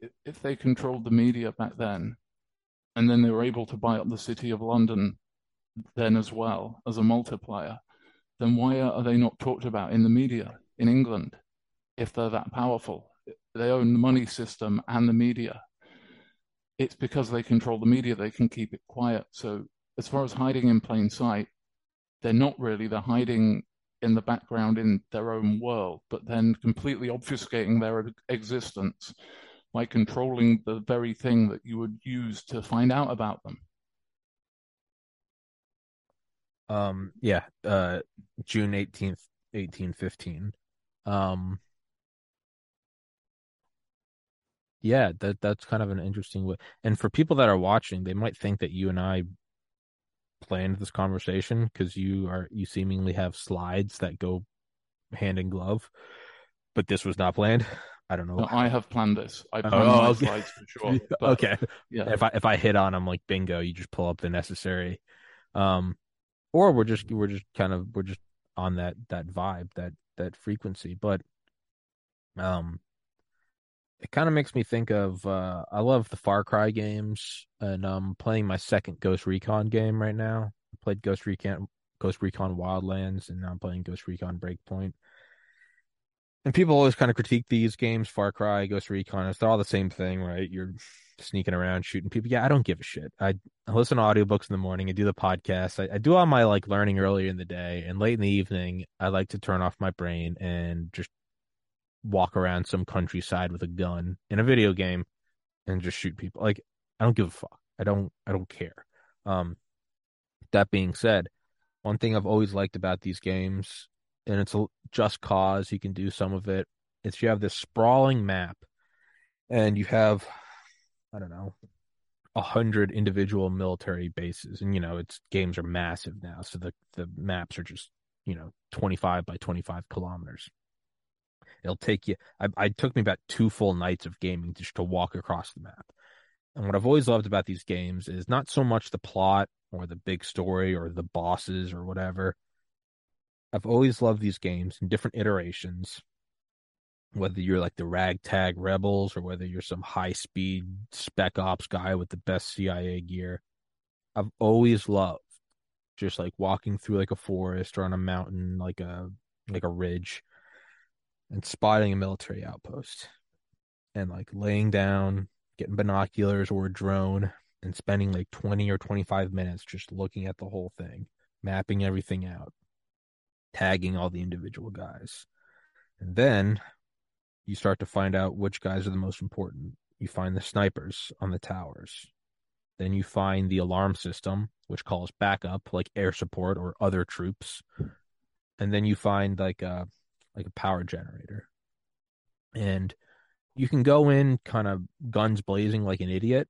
if, 0.00 0.10
if 0.24 0.42
they 0.42 0.56
controlled 0.56 1.04
the 1.04 1.10
media 1.10 1.52
back 1.52 1.76
then, 1.76 2.16
and 2.96 3.08
then 3.08 3.22
they 3.22 3.30
were 3.30 3.44
able 3.44 3.66
to 3.66 3.76
buy 3.76 3.98
up 3.98 4.08
the 4.08 4.18
city 4.18 4.50
of 4.50 4.60
London 4.60 5.18
then 5.94 6.16
as 6.16 6.32
well 6.32 6.82
as 6.86 6.96
a 6.96 7.02
multiplier, 7.02 7.78
then 8.40 8.56
why 8.56 8.80
are 8.80 9.02
they 9.02 9.16
not 9.16 9.38
talked 9.38 9.64
about 9.64 9.92
in 9.92 10.02
the 10.02 10.08
media 10.08 10.58
in 10.78 10.88
England 10.88 11.34
if 11.96 12.12
they're 12.12 12.30
that 12.30 12.52
powerful? 12.52 13.10
They 13.54 13.70
own 13.70 13.92
the 13.92 13.98
money 13.98 14.26
system 14.26 14.82
and 14.88 15.08
the 15.08 15.12
media. 15.12 15.62
It's 16.78 16.94
because 16.94 17.30
they 17.30 17.42
control 17.42 17.78
the 17.78 17.86
media, 17.86 18.14
they 18.14 18.30
can 18.30 18.48
keep 18.48 18.72
it 18.72 18.80
quiet. 18.88 19.24
So, 19.32 19.64
as 19.98 20.06
far 20.06 20.22
as 20.22 20.32
hiding 20.32 20.68
in 20.68 20.80
plain 20.80 21.10
sight, 21.10 21.48
they're 22.22 22.32
not 22.32 22.58
really, 22.58 22.86
they're 22.86 23.00
hiding 23.00 23.62
in 24.02 24.14
the 24.14 24.22
background 24.22 24.78
in 24.78 25.00
their 25.10 25.32
own 25.32 25.58
world, 25.60 26.00
but 26.08 26.26
then 26.26 26.54
completely 26.56 27.08
obfuscating 27.08 27.80
their 27.80 28.06
existence 28.28 29.12
by 29.72 29.84
controlling 29.84 30.62
the 30.64 30.80
very 30.80 31.14
thing 31.14 31.48
that 31.48 31.60
you 31.64 31.78
would 31.78 31.98
use 32.04 32.42
to 32.44 32.62
find 32.62 32.92
out 32.92 33.10
about 33.10 33.42
them. 33.42 33.58
Um, 36.68 37.12
yeah, 37.20 37.44
uh, 37.64 38.00
June 38.44 38.72
18th, 38.72 39.24
1815. 39.52 40.52
Um, 41.06 41.60
yeah, 44.82 45.12
that 45.20 45.40
that's 45.40 45.64
kind 45.64 45.82
of 45.82 45.90
an 45.90 45.98
interesting 45.98 46.44
way. 46.44 46.56
And 46.84 46.98
for 46.98 47.10
people 47.10 47.36
that 47.36 47.48
are 47.48 47.58
watching, 47.58 48.04
they 48.04 48.14
might 48.14 48.36
think 48.36 48.60
that 48.60 48.70
you 48.70 48.88
and 48.90 49.00
I 49.00 49.24
planned 50.40 50.78
this 50.78 50.90
conversation 50.90 51.70
because 51.72 51.96
you 51.96 52.28
are 52.28 52.48
you 52.50 52.66
seemingly 52.66 53.12
have 53.14 53.36
slides 53.36 53.98
that 53.98 54.18
go 54.18 54.44
hand 55.12 55.38
in 55.38 55.48
glove, 55.50 55.90
but 56.74 56.88
this 56.88 57.04
was 57.04 57.18
not 57.18 57.34
planned. 57.34 57.66
I 58.10 58.16
don't 58.16 58.26
know. 58.26 58.36
No, 58.36 58.48
I 58.50 58.68
have 58.68 58.88
planned 58.88 59.16
this. 59.18 59.44
I 59.52 59.60
planned 59.60 59.74
Oh, 59.84 60.02
my 60.02 60.08
okay. 60.08 60.26
slides 60.26 60.50
for 60.50 60.64
sure. 60.66 61.00
But, 61.20 61.30
okay. 61.30 61.56
Yeah. 61.90 62.10
If 62.10 62.22
I 62.22 62.30
if 62.34 62.44
I 62.44 62.56
hit 62.56 62.76
on 62.76 62.92
them 62.92 63.06
like 63.06 63.20
bingo, 63.26 63.60
you 63.60 63.72
just 63.74 63.90
pull 63.90 64.08
up 64.08 64.20
the 64.20 64.30
necessary. 64.30 65.00
Um, 65.54 65.96
or 66.52 66.72
we're 66.72 66.84
just 66.84 67.10
we're 67.10 67.26
just 67.26 67.44
kind 67.56 67.72
of 67.72 67.88
we're 67.94 68.02
just 68.02 68.20
on 68.56 68.76
that 68.76 68.94
that 69.10 69.26
vibe 69.26 69.72
that 69.76 69.92
that 70.16 70.36
frequency. 70.36 70.94
But 70.94 71.20
um, 72.38 72.80
it 74.00 74.10
kind 74.10 74.28
of 74.28 74.34
makes 74.34 74.54
me 74.54 74.62
think 74.62 74.90
of 74.90 75.24
uh, 75.26 75.64
I 75.70 75.80
love 75.80 76.08
the 76.08 76.16
Far 76.16 76.44
Cry 76.44 76.70
games, 76.70 77.46
and 77.60 77.84
I'm 77.84 78.14
playing 78.14 78.46
my 78.46 78.56
second 78.56 79.00
Ghost 79.00 79.26
Recon 79.26 79.66
game 79.66 80.00
right 80.00 80.14
now. 80.14 80.52
I 80.72 80.76
played 80.82 81.02
Ghost 81.02 81.26
Recon 81.26 81.66
Ghost 82.00 82.22
Recon 82.22 82.56
Wildlands, 82.56 83.28
and 83.28 83.40
now 83.40 83.50
I'm 83.50 83.58
playing 83.58 83.82
Ghost 83.82 84.06
Recon 84.06 84.38
Breakpoint. 84.38 84.92
And 86.44 86.54
people 86.54 86.76
always 86.76 86.94
kind 86.94 87.10
of 87.10 87.16
critique 87.16 87.46
these 87.48 87.76
games, 87.76 88.08
Far 88.08 88.30
Cry, 88.30 88.66
Ghost 88.66 88.88
Recon. 88.88 89.26
It's 89.26 89.42
all 89.42 89.58
the 89.58 89.64
same 89.64 89.90
thing, 89.90 90.22
right? 90.22 90.48
You're 90.48 90.72
sneaking 91.18 91.54
around 91.54 91.84
shooting 91.84 92.10
people. 92.10 92.30
Yeah, 92.30 92.44
I 92.44 92.48
don't 92.48 92.64
give 92.64 92.80
a 92.80 92.84
shit. 92.84 93.12
I, 93.18 93.34
I 93.66 93.72
listen 93.72 93.98
to 93.98 94.02
audiobooks 94.04 94.48
in 94.48 94.54
the 94.54 94.58
morning. 94.58 94.88
I 94.88 94.92
do 94.92 95.04
the 95.04 95.12
podcast. 95.12 95.80
I, 95.80 95.96
I 95.96 95.98
do 95.98 96.14
all 96.14 96.26
my 96.26 96.44
like 96.44 96.68
learning 96.68 97.00
earlier 97.00 97.28
in 97.28 97.36
the 97.36 97.44
day 97.44 97.84
and 97.86 97.98
late 97.98 98.14
in 98.14 98.20
the 98.20 98.30
evening. 98.30 98.84
I 99.00 99.08
like 99.08 99.30
to 99.30 99.40
turn 99.40 99.62
off 99.62 99.74
my 99.80 99.90
brain 99.90 100.36
and 100.40 100.92
just 100.92 101.10
walk 102.04 102.36
around 102.36 102.66
some 102.66 102.84
countryside 102.84 103.52
with 103.52 103.62
a 103.62 103.66
gun 103.66 104.16
in 104.30 104.38
a 104.38 104.44
video 104.44 104.72
game 104.72 105.04
and 105.66 105.82
just 105.82 105.98
shoot 105.98 106.16
people. 106.16 106.42
Like 106.42 106.60
I 106.98 107.04
don't 107.04 107.16
give 107.16 107.28
a 107.28 107.30
fuck. 107.30 107.58
I 107.78 107.84
don't. 107.84 108.12
I 108.26 108.32
don't 108.32 108.48
care. 108.48 108.74
Um, 109.24 109.56
that 110.52 110.70
being 110.70 110.94
said, 110.94 111.28
one 111.82 111.98
thing 111.98 112.16
I've 112.16 112.26
always 112.26 112.54
liked 112.54 112.76
about 112.76 113.00
these 113.00 113.20
games, 113.20 113.88
and 114.26 114.40
it's 114.40 114.54
just 114.90 115.20
cause 115.20 115.70
you 115.70 115.78
can 115.78 115.92
do 115.92 116.10
some 116.10 116.32
of 116.32 116.48
it. 116.48 116.66
It's 117.04 117.22
you 117.22 117.28
have 117.28 117.40
this 117.40 117.54
sprawling 117.54 118.26
map, 118.26 118.56
and 119.50 119.78
you 119.78 119.84
have 119.86 120.26
I 121.12 121.18
don't 121.18 121.30
know, 121.30 121.54
a 122.34 122.42
hundred 122.42 122.90
individual 122.90 123.50
military 123.50 124.08
bases, 124.08 124.60
and 124.60 124.74
you 124.74 124.80
know, 124.80 124.98
it's 124.98 125.20
games 125.30 125.58
are 125.58 125.62
massive 125.62 126.14
now, 126.22 126.40
so 126.42 126.58
the 126.58 126.72
the 126.96 127.08
maps 127.16 127.58
are 127.58 127.64
just 127.64 127.90
you 128.26 128.34
know 128.34 128.52
twenty 128.72 128.96
five 128.96 129.24
by 129.24 129.36
twenty 129.36 129.62
five 129.62 129.88
kilometers. 129.88 130.48
It'll 131.64 131.76
take 131.76 132.08
you. 132.08 132.16
I, 132.40 132.48
I 132.56 132.68
took 132.68 132.94
me 132.94 133.02
about 133.02 133.18
two 133.28 133.50
full 133.50 133.74
nights 133.74 134.06
of 134.06 134.18
gaming 134.20 134.54
just 134.54 134.74
to 134.76 134.82
walk 134.82 135.14
across 135.14 135.52
the 135.52 135.60
map. 135.60 135.86
And 136.56 136.66
what 136.66 136.74
I've 136.74 136.86
always 136.86 137.08
loved 137.08 137.26
about 137.26 137.46
these 137.46 137.64
games 137.64 138.08
is 138.08 138.28
not 138.28 138.48
so 138.50 138.64
much 138.64 138.90
the 138.90 138.98
plot 138.98 139.48
or 139.70 139.86
the 139.86 139.96
big 139.96 140.24
story 140.24 140.74
or 140.74 140.90
the 140.90 141.02
bosses 141.02 141.72
or 141.72 141.84
whatever. 141.84 142.36
I've 143.52 143.66
always 143.66 144.02
loved 144.02 144.20
these 144.20 144.38
games 144.38 144.78
in 144.80 144.88
different 144.88 145.16
iterations 145.16 146.02
whether 147.12 147.40
you're 147.40 147.58
like 147.58 147.76
the 147.76 147.86
ragtag 147.86 148.54
rebels 148.56 149.16
or 149.16 149.22
whether 149.22 149.44
you're 149.44 149.62
some 149.62 149.82
high 149.82 150.12
speed 150.12 150.64
spec 150.92 151.38
ops 151.38 151.66
guy 151.66 151.94
with 151.94 152.10
the 152.10 152.16
best 152.16 152.52
CIA 152.54 153.00
gear. 153.00 153.42
I've 154.14 154.30
always 154.38 154.88
loved 154.88 155.20
just 155.96 156.18
like 156.18 156.34
walking 156.38 156.78
through 156.78 156.98
like 156.98 157.10
a 157.10 157.16
forest 157.16 157.78
or 157.78 157.84
on 157.84 157.92
a 157.92 157.98
mountain, 157.98 158.58
like 158.58 158.80
a 158.80 159.10
like 159.50 159.64
a 159.64 159.68
ridge, 159.68 160.22
and 161.30 161.44
spotting 161.44 161.92
a 161.92 161.96
military 161.96 162.44
outpost, 162.44 163.08
and 163.94 164.10
like 164.10 164.30
laying 164.32 164.70
down, 164.70 165.28
getting 165.58 165.76
binoculars 165.76 166.50
or 166.50 166.66
a 166.66 166.72
drone, 166.72 167.32
and 167.62 167.74
spending 167.74 168.12
like 168.12 168.30
twenty 168.30 168.70
or 168.70 168.78
twenty 168.78 169.02
five 169.02 169.32
minutes 169.32 169.64
just 169.64 169.92
looking 169.92 170.26
at 170.26 170.38
the 170.38 170.46
whole 170.46 170.72
thing, 170.78 171.06
mapping 171.42 171.84
everything 171.84 172.24
out, 172.24 172.52
tagging 173.52 173.96
all 173.96 174.10
the 174.10 174.22
individual 174.22 174.70
guys, 174.70 175.26
and 176.00 176.16
then 176.16 176.60
you 177.46 177.54
start 177.54 177.78
to 177.78 177.86
find 177.86 178.14
out 178.14 178.36
which 178.36 178.60
guys 178.60 178.86
are 178.86 178.90
the 178.90 178.96
most 178.96 179.22
important. 179.22 179.72
You 179.98 180.06
find 180.06 180.36
the 180.36 180.40
snipers 180.40 181.10
on 181.20 181.30
the 181.30 181.38
towers. 181.38 182.06
Then 182.78 182.92
you 182.92 183.02
find 183.02 183.50
the 183.50 183.58
alarm 183.58 183.94
system, 183.96 184.50
which 184.68 184.84
calls 184.84 185.10
backup, 185.18 185.72
like 185.72 185.90
air 185.96 186.12
support 186.12 186.58
or 186.58 186.74
other 186.80 187.04
troops. 187.04 187.62
And 188.58 188.72
then 188.72 188.84
you 188.84 188.94
find 188.94 189.38
like 189.38 189.62
a 189.62 189.88
like 190.38 190.46
a 190.46 190.52
power 190.52 190.84
generator. 190.84 191.48
And 192.54 192.94
you 193.56 193.68
can 193.68 193.82
go 193.82 194.08
in 194.08 194.38
kind 194.44 194.68
of 194.68 194.82
guns 195.10 195.42
blazing 195.42 195.84
like 195.84 196.00
an 196.00 196.08
idiot, 196.08 196.48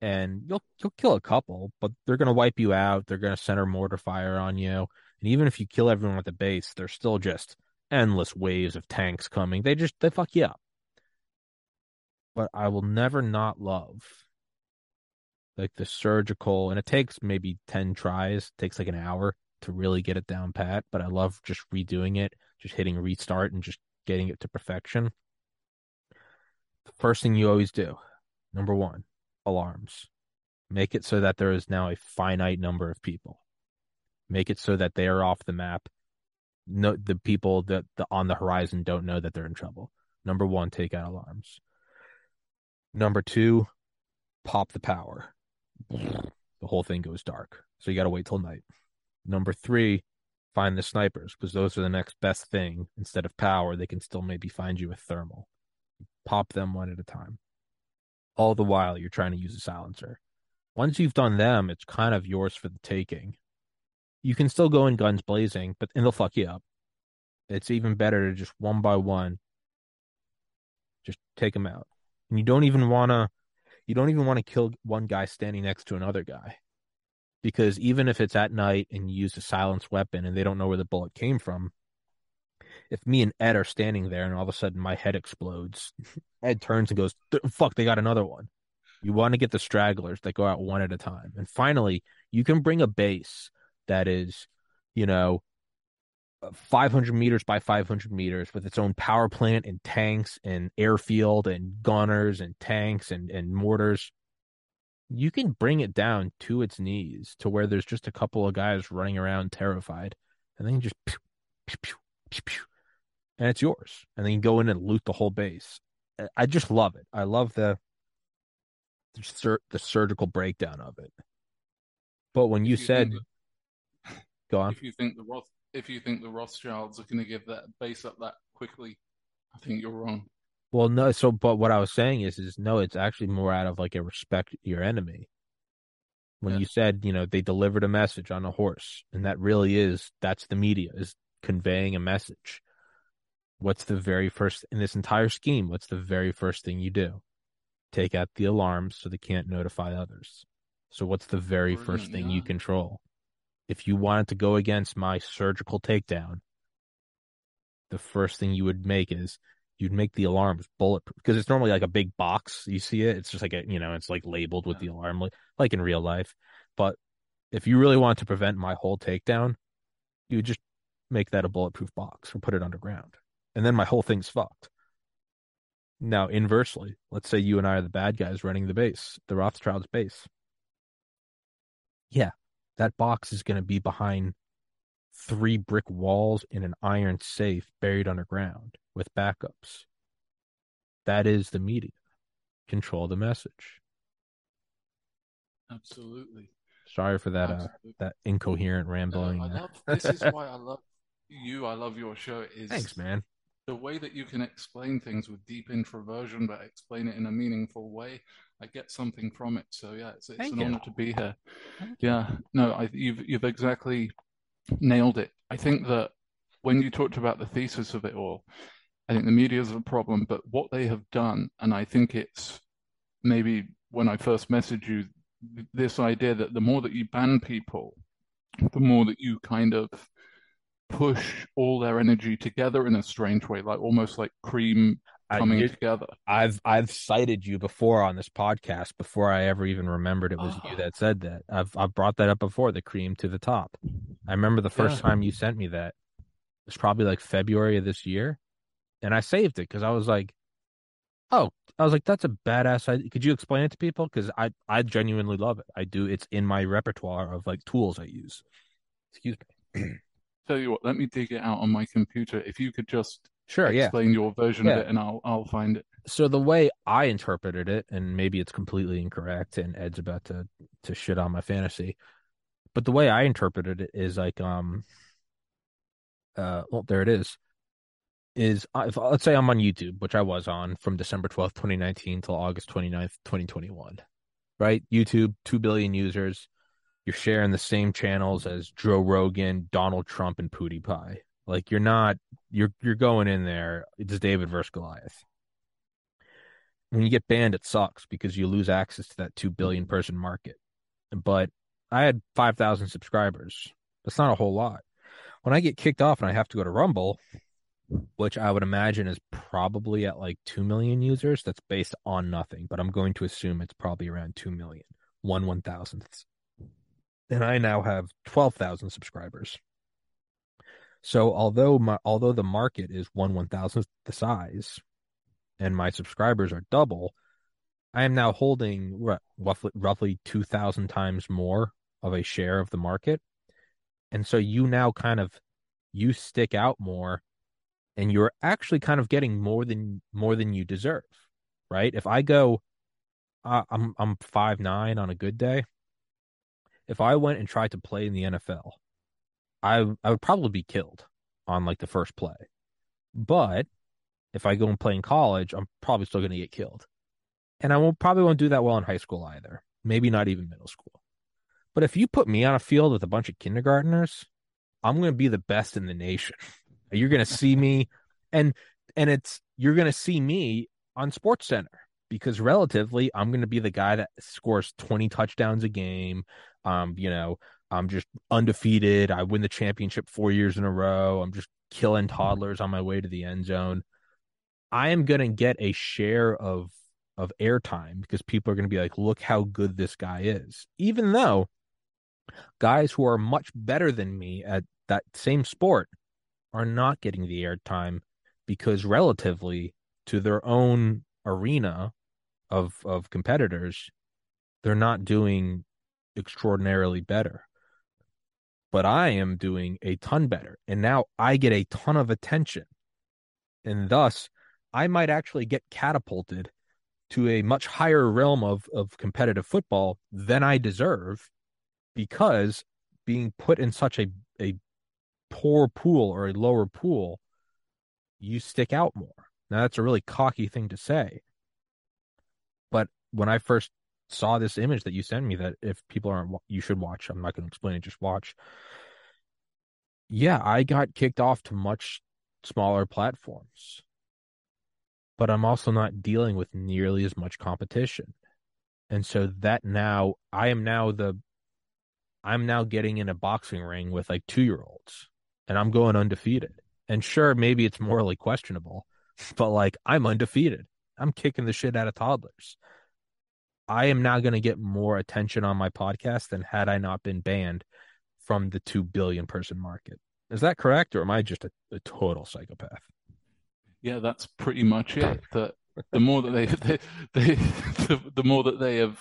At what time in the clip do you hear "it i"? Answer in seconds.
116.96-117.24, 215.18-215.56, 255.58-255.84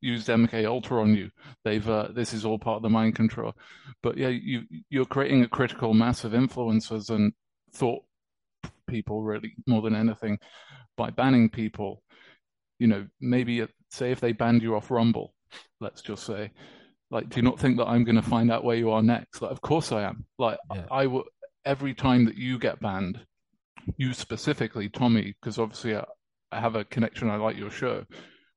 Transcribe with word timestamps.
used 0.00 0.28
MK 0.28 0.66
Ultra 0.66 1.02
on 1.02 1.14
you, 1.14 1.30
they've 1.64 1.88
uh, 1.88 2.08
this 2.12 2.32
is 2.32 2.44
all 2.44 2.58
part 2.58 2.76
of 2.76 2.82
the 2.82 2.90
mind 2.90 3.16
control. 3.16 3.54
But 4.02 4.16
yeah, 4.16 4.28
you 4.28 4.62
you're 4.90 5.04
creating 5.04 5.42
a 5.42 5.48
critical 5.48 5.94
mass 5.94 6.24
of 6.24 6.32
influencers 6.32 7.10
and 7.10 7.32
thought 7.72 8.02
people 8.88 9.22
really 9.22 9.54
more 9.66 9.82
than 9.82 9.94
anything 9.94 10.38
by 10.96 11.10
banning 11.10 11.48
people. 11.48 12.02
You 12.78 12.86
know, 12.86 13.06
maybe 13.20 13.66
say 13.90 14.12
if 14.12 14.20
they 14.20 14.32
banned 14.32 14.62
you 14.62 14.76
off 14.76 14.90
Rumble, 14.90 15.34
let's 15.80 16.02
just 16.02 16.24
say, 16.24 16.50
like, 17.10 17.28
do 17.28 17.36
you 17.36 17.42
not 17.42 17.58
think 17.58 17.78
that 17.78 17.86
I'm 17.86 18.04
going 18.04 18.16
to 18.16 18.22
find 18.22 18.52
out 18.52 18.64
where 18.64 18.76
you 18.76 18.90
are 18.90 19.02
next? 19.02 19.40
Like, 19.40 19.50
of 19.50 19.60
course 19.60 19.92
I 19.92 20.02
am. 20.02 20.24
Like, 20.38 20.58
yeah. 20.74 20.84
I 20.90 21.06
will 21.06 21.24
every 21.64 21.94
time 21.94 22.24
that 22.26 22.36
you 22.36 22.58
get 22.58 22.80
banned, 22.80 23.20
you 23.96 24.12
specifically, 24.12 24.88
Tommy, 24.88 25.34
because 25.40 25.58
obviously 25.58 25.96
I, 25.96 26.04
I, 26.52 26.60
have 26.60 26.76
a 26.76 26.84
connection. 26.84 27.30
I 27.30 27.36
like 27.36 27.56
your 27.56 27.70
show. 27.70 28.04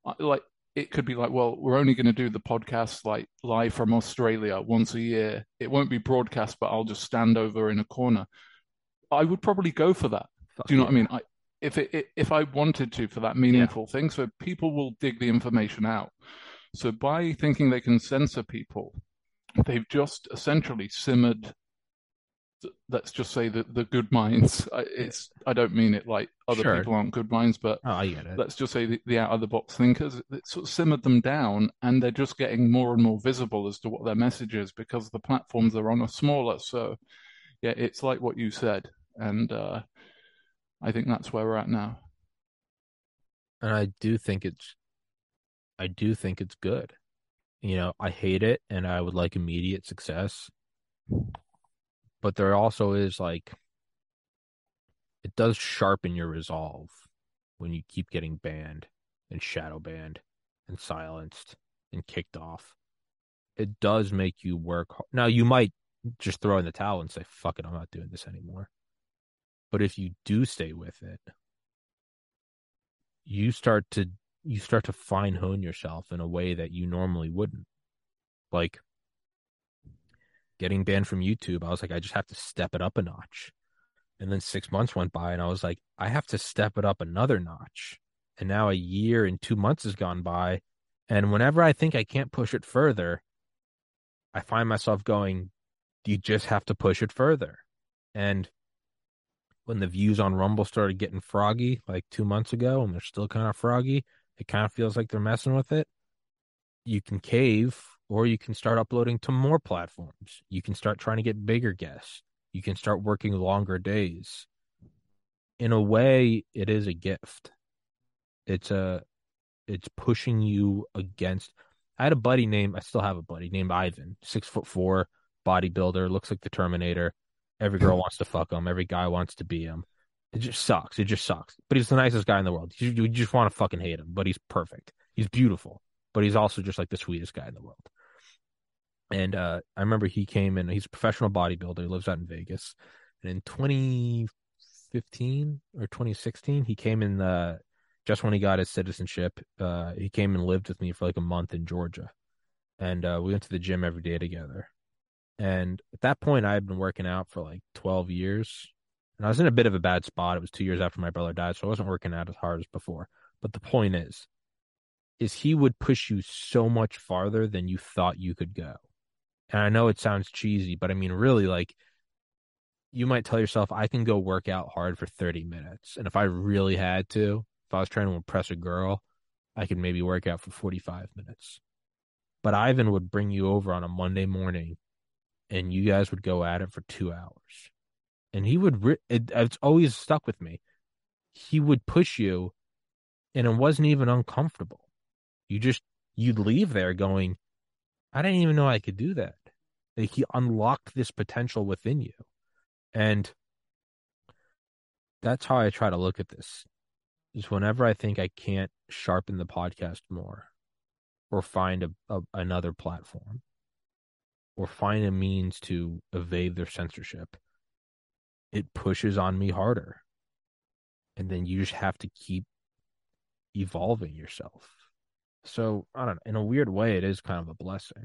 I, 0.05 0.13
like, 0.19 0.43
it 0.75 0.91
could 0.91 1.05
be 1.05 1.15
like, 1.15 1.31
well, 1.31 1.55
we're 1.57 1.77
only 1.77 1.93
going 1.93 2.05
to 2.05 2.13
do 2.13 2.29
the 2.29 2.39
podcast 2.39 3.03
like 3.05 3.27
live 3.43 3.73
from 3.73 3.93
Australia 3.93 4.61
once 4.61 4.93
a 4.93 5.01
year. 5.01 5.45
It 5.59 5.69
won't 5.69 5.89
be 5.89 5.97
broadcast, 5.97 6.57
but 6.59 6.67
I'll 6.67 6.85
just 6.85 7.03
stand 7.03 7.37
over 7.37 7.69
in 7.69 7.79
a 7.79 7.83
corner. 7.83 8.25
I 9.11 9.23
would 9.23 9.41
probably 9.41 9.71
go 9.71 9.93
for 9.93 10.07
that. 10.09 10.27
Fuck 10.55 10.67
Do 10.67 10.73
you 10.73 10.79
know 10.79 10.85
yeah. 10.85 10.89
what 10.89 10.91
I 10.91 10.95
mean? 10.95 11.07
I, 11.11 11.19
if 11.61 11.77
it, 11.77 12.07
if 12.15 12.31
I 12.31 12.43
wanted 12.43 12.91
to 12.93 13.07
for 13.07 13.19
that 13.19 13.35
meaningful 13.35 13.85
yeah. 13.87 13.91
thing, 13.91 14.09
so 14.09 14.27
people 14.39 14.73
will 14.73 14.91
dig 14.99 15.19
the 15.19 15.29
information 15.29 15.85
out. 15.85 16.11
So 16.73 16.91
by 16.91 17.33
thinking 17.33 17.69
they 17.69 17.81
can 17.81 17.99
censor 17.99 18.43
people, 18.43 18.93
they've 19.65 19.87
just 19.89 20.27
essentially 20.31 20.87
simmered. 20.87 21.53
Let's 22.89 23.11
just 23.11 23.31
say 23.31 23.49
that 23.49 23.73
the 23.73 23.85
good 23.85 24.11
minds. 24.11 24.67
It's 24.73 25.29
I 25.45 25.53
don't 25.53 25.73
mean 25.73 25.93
it 25.93 26.07
like 26.07 26.29
other 26.47 26.63
sure. 26.63 26.77
people 26.77 26.93
aren't 26.93 27.11
good 27.11 27.31
minds, 27.31 27.57
but 27.57 27.79
oh, 27.85 27.91
I 27.91 28.07
get 28.07 28.25
it. 28.25 28.37
let's 28.37 28.55
just 28.55 28.73
say 28.73 28.85
the, 28.85 29.01
the 29.05 29.19
out 29.19 29.31
of 29.31 29.41
the 29.41 29.47
box 29.47 29.75
thinkers. 29.75 30.21
It 30.31 30.47
sort 30.47 30.65
of 30.65 30.69
simmered 30.69 31.03
them 31.03 31.21
down, 31.21 31.71
and 31.81 32.01
they're 32.01 32.11
just 32.11 32.37
getting 32.37 32.71
more 32.71 32.93
and 32.93 33.01
more 33.01 33.19
visible 33.19 33.67
as 33.67 33.79
to 33.79 33.89
what 33.89 34.05
their 34.05 34.15
message 34.15 34.55
is 34.55 34.71
because 34.71 35.09
the 35.09 35.19
platforms 35.19 35.73
they're 35.73 35.91
on 35.91 36.01
are 36.01 36.07
smaller. 36.07 36.59
So 36.59 36.97
yeah, 37.61 37.73
it's 37.77 38.03
like 38.03 38.21
what 38.21 38.37
you 38.37 38.51
said, 38.51 38.89
and 39.15 39.51
uh, 39.51 39.81
I 40.81 40.91
think 40.91 41.07
that's 41.07 41.31
where 41.31 41.45
we're 41.45 41.57
at 41.57 41.69
now. 41.69 41.99
And 43.61 43.71
I 43.71 43.89
do 43.99 44.17
think 44.17 44.45
it's 44.45 44.75
I 45.77 45.87
do 45.87 46.15
think 46.15 46.41
it's 46.41 46.55
good. 46.55 46.93
You 47.61 47.75
know, 47.75 47.93
I 47.99 48.09
hate 48.09 48.43
it 48.43 48.61
and 48.69 48.87
I 48.87 49.01
would 49.01 49.13
like 49.13 49.35
immediate 49.35 49.85
success. 49.85 50.49
But 52.21 52.35
there 52.35 52.55
also 52.55 52.93
is 52.93 53.19
like 53.19 53.53
it 55.23 55.35
does 55.35 55.57
sharpen 55.57 56.15
your 56.15 56.27
resolve 56.27 56.89
when 57.57 57.73
you 57.73 57.81
keep 57.87 58.09
getting 58.09 58.37
banned 58.37 58.87
and 59.29 59.41
shadow 59.41 59.79
banned 59.79 60.19
and 60.67 60.79
silenced 60.79 61.55
and 61.93 62.05
kicked 62.07 62.37
off. 62.37 62.73
It 63.55 63.79
does 63.79 64.11
make 64.11 64.43
you 64.43 64.57
work. 64.57 64.89
Now 65.13 65.25
you 65.25 65.45
might 65.45 65.73
just 66.19 66.41
throw 66.41 66.57
in 66.57 66.65
the 66.65 66.71
towel 66.71 67.01
and 67.01 67.11
say, 67.11 67.23
"Fuck 67.27 67.59
it, 67.59 67.65
I'm 67.65 67.73
not 67.73 67.91
doing 67.91 68.09
this 68.09 68.27
anymore." 68.27 68.69
But 69.71 69.81
if 69.81 69.97
you 69.97 70.11
do 70.25 70.45
stay 70.45 70.73
with 70.73 71.01
it, 71.01 71.21
you 73.25 73.51
start 73.51 73.85
to 73.91 74.11
you 74.43 74.59
start 74.59 74.83
to 74.85 74.93
fine 74.93 75.35
hone 75.35 75.61
yourself 75.61 76.11
in 76.11 76.19
a 76.19 76.27
way 76.27 76.53
that 76.53 76.71
you 76.71 76.87
normally 76.87 77.29
wouldn't. 77.29 77.67
Like 78.51 78.79
getting 80.61 80.83
banned 80.83 81.07
from 81.07 81.21
YouTube, 81.21 81.63
I 81.63 81.69
was 81.69 81.81
like, 81.81 81.91
I 81.91 81.99
just 81.99 82.13
have 82.13 82.27
to 82.27 82.35
step 82.35 82.75
it 82.75 82.83
up 82.83 82.95
a 82.97 83.01
notch. 83.01 83.51
And 84.19 84.31
then 84.31 84.39
six 84.39 84.71
months 84.71 84.95
went 84.95 85.11
by, 85.11 85.33
and 85.33 85.41
I 85.41 85.47
was 85.47 85.63
like, 85.63 85.79
I 85.97 86.07
have 86.07 86.27
to 86.27 86.37
step 86.37 86.77
it 86.77 86.85
up 86.85 87.01
another 87.01 87.39
notch. 87.39 87.99
And 88.37 88.47
now 88.47 88.69
a 88.69 88.73
year 88.73 89.25
and 89.25 89.41
two 89.41 89.55
months 89.55 89.85
has 89.85 89.95
gone 89.95 90.21
by. 90.21 90.61
And 91.09 91.31
whenever 91.31 91.63
I 91.63 91.73
think 91.73 91.95
I 91.95 92.03
can't 92.03 92.31
push 92.31 92.53
it 92.53 92.63
further, 92.63 93.23
I 94.35 94.41
find 94.41 94.69
myself 94.69 95.03
going, 95.03 95.49
you 96.05 96.19
just 96.19 96.45
have 96.45 96.63
to 96.65 96.75
push 96.75 97.01
it 97.01 97.11
further. 97.11 97.57
And 98.13 98.47
when 99.65 99.79
the 99.79 99.87
views 99.87 100.19
on 100.19 100.35
Rumble 100.35 100.65
started 100.65 100.99
getting 100.99 101.21
froggy 101.21 101.81
like 101.87 102.05
two 102.11 102.23
months 102.23 102.53
ago, 102.53 102.83
and 102.83 102.93
they're 102.93 103.01
still 103.01 103.27
kind 103.27 103.47
of 103.47 103.57
froggy, 103.57 104.05
it 104.37 104.47
kind 104.47 104.65
of 104.65 104.73
feels 104.73 104.95
like 104.95 105.09
they're 105.09 105.19
messing 105.19 105.55
with 105.55 105.71
it. 105.71 105.87
You 106.85 107.01
can 107.01 107.19
cave, 107.19 107.83
or 108.11 108.25
you 108.25 108.37
can 108.37 108.53
start 108.53 108.77
uploading 108.77 109.17
to 109.19 109.31
more 109.31 109.57
platforms. 109.57 110.43
You 110.49 110.61
can 110.61 110.75
start 110.75 110.99
trying 110.99 111.17
to 111.17 111.23
get 111.23 111.45
bigger 111.45 111.71
guests. 111.71 112.23
You 112.51 112.61
can 112.61 112.75
start 112.75 113.01
working 113.01 113.31
longer 113.31 113.79
days. 113.79 114.47
In 115.59 115.71
a 115.71 115.81
way, 115.81 116.43
it 116.53 116.69
is 116.69 116.87
a 116.87 116.93
gift. 116.93 117.51
It's 118.45 118.69
a, 118.69 119.03
it's 119.65 119.87
pushing 119.95 120.41
you 120.41 120.87
against. 120.93 121.53
I 121.97 122.03
had 122.03 122.11
a 122.11 122.17
buddy 122.17 122.47
named, 122.47 122.75
I 122.75 122.81
still 122.81 123.01
have 123.01 123.15
a 123.15 123.21
buddy 123.21 123.49
named 123.49 123.71
Ivan, 123.71 124.17
six 124.23 124.45
foot 124.45 124.67
four, 124.67 125.07
bodybuilder, 125.45 126.09
looks 126.09 126.29
like 126.29 126.41
the 126.41 126.49
Terminator 126.49 127.13
Every 127.61 127.77
girl 127.77 127.97
wants 127.99 128.17
to 128.17 128.25
fuck 128.25 128.51
him. 128.51 128.67
Every 128.67 128.85
guy 128.85 129.07
wants 129.07 129.35
to 129.35 129.45
be 129.45 129.63
him. 129.63 129.83
It 130.33 130.39
just 130.39 130.65
sucks. 130.65 130.97
It 130.97 131.03
just 131.03 131.23
sucks. 131.23 131.55
But 131.69 131.77
he's 131.77 131.89
the 131.89 131.95
nicest 131.95 132.25
guy 132.25 132.39
in 132.39 132.45
the 132.45 132.51
world. 132.51 132.73
You, 132.75 132.89
you 132.89 133.07
just 133.07 133.33
want 133.33 133.51
to 133.51 133.55
fucking 133.55 133.79
hate 133.79 133.99
him, 133.99 134.07
but 134.09 134.25
he's 134.25 134.39
perfect. 134.49 134.91
He's 135.13 135.27
beautiful, 135.27 135.79
but 136.11 136.23
he's 136.23 136.35
also 136.35 136.63
just 136.63 136.79
like 136.79 136.89
the 136.89 136.97
sweetest 136.97 137.35
guy 137.35 137.47
in 137.47 137.53
the 137.53 137.61
world. 137.61 137.77
And 139.11 139.35
uh, 139.35 139.59
I 139.75 139.81
remember 139.81 140.07
he 140.07 140.25
came 140.25 140.57
in. 140.57 140.69
He's 140.69 140.85
a 140.85 140.89
professional 140.89 141.29
bodybuilder. 141.29 141.79
He 141.79 141.87
lives 141.87 142.07
out 142.07 142.19
in 142.19 142.25
Vegas. 142.25 142.73
And 143.21 143.31
in 143.31 143.41
2015 143.45 145.61
or 145.77 145.87
2016, 145.87 146.63
he 146.65 146.75
came 146.75 147.03
in 147.03 147.21
uh, 147.21 147.57
just 148.05 148.23
when 148.23 148.33
he 148.33 148.39
got 148.39 148.59
his 148.59 148.69
citizenship. 148.69 149.39
Uh, 149.59 149.93
he 149.97 150.09
came 150.09 150.35
and 150.35 150.45
lived 150.45 150.69
with 150.69 150.81
me 150.81 150.91
for 150.91 151.05
like 151.05 151.17
a 151.17 151.21
month 151.21 151.53
in 151.53 151.65
Georgia, 151.65 152.11
and 152.79 153.05
uh, 153.05 153.19
we 153.23 153.31
went 153.31 153.43
to 153.43 153.49
the 153.49 153.59
gym 153.59 153.83
every 153.83 154.01
day 154.01 154.17
together. 154.17 154.67
And 155.37 155.81
at 155.93 156.01
that 156.01 156.19
point, 156.19 156.45
I 156.45 156.53
had 156.53 156.67
been 156.67 156.77
working 156.77 157.07
out 157.07 157.29
for 157.29 157.41
like 157.41 157.61
12 157.75 158.11
years. 158.11 158.67
And 159.17 159.25
I 159.25 159.29
was 159.29 159.39
in 159.39 159.47
a 159.47 159.51
bit 159.51 159.65
of 159.65 159.73
a 159.73 159.79
bad 159.79 160.05
spot. 160.05 160.37
It 160.37 160.41
was 160.41 160.51
two 160.51 160.63
years 160.63 160.81
after 160.81 161.01
my 161.01 161.09
brother 161.09 161.33
died, 161.33 161.55
so 161.55 161.67
I 161.67 161.69
wasn't 161.69 161.89
working 161.89 162.13
out 162.13 162.29
as 162.29 162.35
hard 162.35 162.59
as 162.59 162.67
before. 162.71 163.07
But 163.41 163.53
the 163.53 163.59
point 163.59 163.95
is, 163.95 164.27
is 165.19 165.33
he 165.33 165.53
would 165.53 165.79
push 165.79 166.09
you 166.09 166.21
so 166.23 166.69
much 166.69 166.97
farther 166.97 167.47
than 167.47 167.67
you 167.67 167.77
thought 167.77 168.19
you 168.19 168.33
could 168.33 168.55
go. 168.55 168.75
And 169.51 169.61
I 169.61 169.69
know 169.69 169.89
it 169.89 169.99
sounds 169.99 170.31
cheesy, 170.31 170.75
but 170.75 170.91
I 170.91 170.93
mean, 170.93 171.11
really, 171.11 171.45
like, 171.45 171.75
you 172.93 173.05
might 173.05 173.25
tell 173.25 173.39
yourself, 173.39 173.71
I 173.71 173.87
can 173.87 174.03
go 174.03 174.17
work 174.17 174.47
out 174.49 174.69
hard 174.73 174.97
for 174.97 175.05
30 175.05 175.43
minutes. 175.43 175.97
And 175.97 176.07
if 176.07 176.15
I 176.15 176.23
really 176.23 176.75
had 176.75 177.09
to, 177.09 177.45
if 177.69 177.73
I 177.73 177.79
was 177.79 177.89
trying 177.89 178.07
to 178.07 178.13
impress 178.13 178.51
a 178.51 178.55
girl, 178.55 179.01
I 179.55 179.65
could 179.65 179.77
maybe 179.77 180.01
work 180.01 180.27
out 180.27 180.41
for 180.41 180.51
45 180.51 181.07
minutes. 181.15 181.59
But 182.43 182.53
Ivan 182.53 182.91
would 182.91 183.11
bring 183.11 183.29
you 183.29 183.49
over 183.49 183.73
on 183.73 183.83
a 183.83 183.89
Monday 183.89 184.25
morning 184.25 184.77
and 185.49 185.71
you 185.71 185.83
guys 185.83 186.11
would 186.11 186.23
go 186.23 186.43
at 186.43 186.61
it 186.61 186.71
for 186.71 186.81
two 186.81 187.11
hours. 187.11 187.69
And 188.33 188.45
he 188.45 188.57
would, 188.57 188.97
it, 189.09 189.31
it's 189.33 189.57
always 189.61 189.95
stuck 189.95 190.25
with 190.25 190.39
me. 190.41 190.61
He 191.33 191.59
would 191.59 191.85
push 191.85 192.19
you 192.19 192.53
and 193.35 193.45
it 193.45 193.55
wasn't 193.55 193.87
even 193.87 194.09
uncomfortable. 194.09 194.81
You 195.49 195.59
just, 195.59 195.81
you'd 196.15 196.39
leave 196.39 196.73
there 196.73 196.93
going, 196.93 197.37
I 198.13 198.21
didn't 198.21 198.37
even 198.37 198.55
know 198.55 198.67
I 198.67 198.79
could 198.79 198.97
do 198.97 199.13
that. 199.15 199.35
He 199.95 200.23
unlocked 200.33 200.95
this 200.95 201.11
potential 201.11 201.65
within 201.65 201.99
you. 201.99 202.13
And 202.93 203.31
that's 205.21 205.45
how 205.45 205.57
I 205.57 205.69
try 205.69 205.89
to 205.89 205.97
look 205.97 206.19
at 206.19 206.29
this. 206.29 206.65
Is 207.33 207.49
whenever 207.49 207.85
I 207.85 207.93
think 207.93 208.19
I 208.19 208.29
can't 208.35 208.71
sharpen 208.89 209.37
the 209.37 209.45
podcast 209.45 210.01
more 210.09 210.47
or 211.29 211.41
find 211.41 211.83
a, 211.83 211.91
a 212.09 212.21
another 212.33 212.73
platform 212.73 213.41
or 214.57 214.67
find 214.67 215.05
a 215.05 215.11
means 215.11 215.59
to 215.61 216.01
evade 216.11 216.55
their 216.55 216.65
censorship, 216.65 217.37
it 218.51 218.73
pushes 218.73 219.17
on 219.17 219.39
me 219.39 219.49
harder. 219.49 220.01
And 221.15 221.29
then 221.29 221.45
you 221.45 221.59
just 221.59 221.73
have 221.73 221.97
to 221.99 222.09
keep 222.09 222.43
evolving 223.55 224.13
yourself. 224.13 224.75
So, 225.43 225.85
I 225.95 226.05
don't 226.05 226.15
know. 226.15 226.21
In 226.25 226.35
a 226.35 226.43
weird 226.43 226.69
way, 226.69 226.97
it 226.97 227.03
is 227.03 227.21
kind 227.21 227.39
of 227.39 227.49
a 227.49 227.53
blessing. 227.53 228.03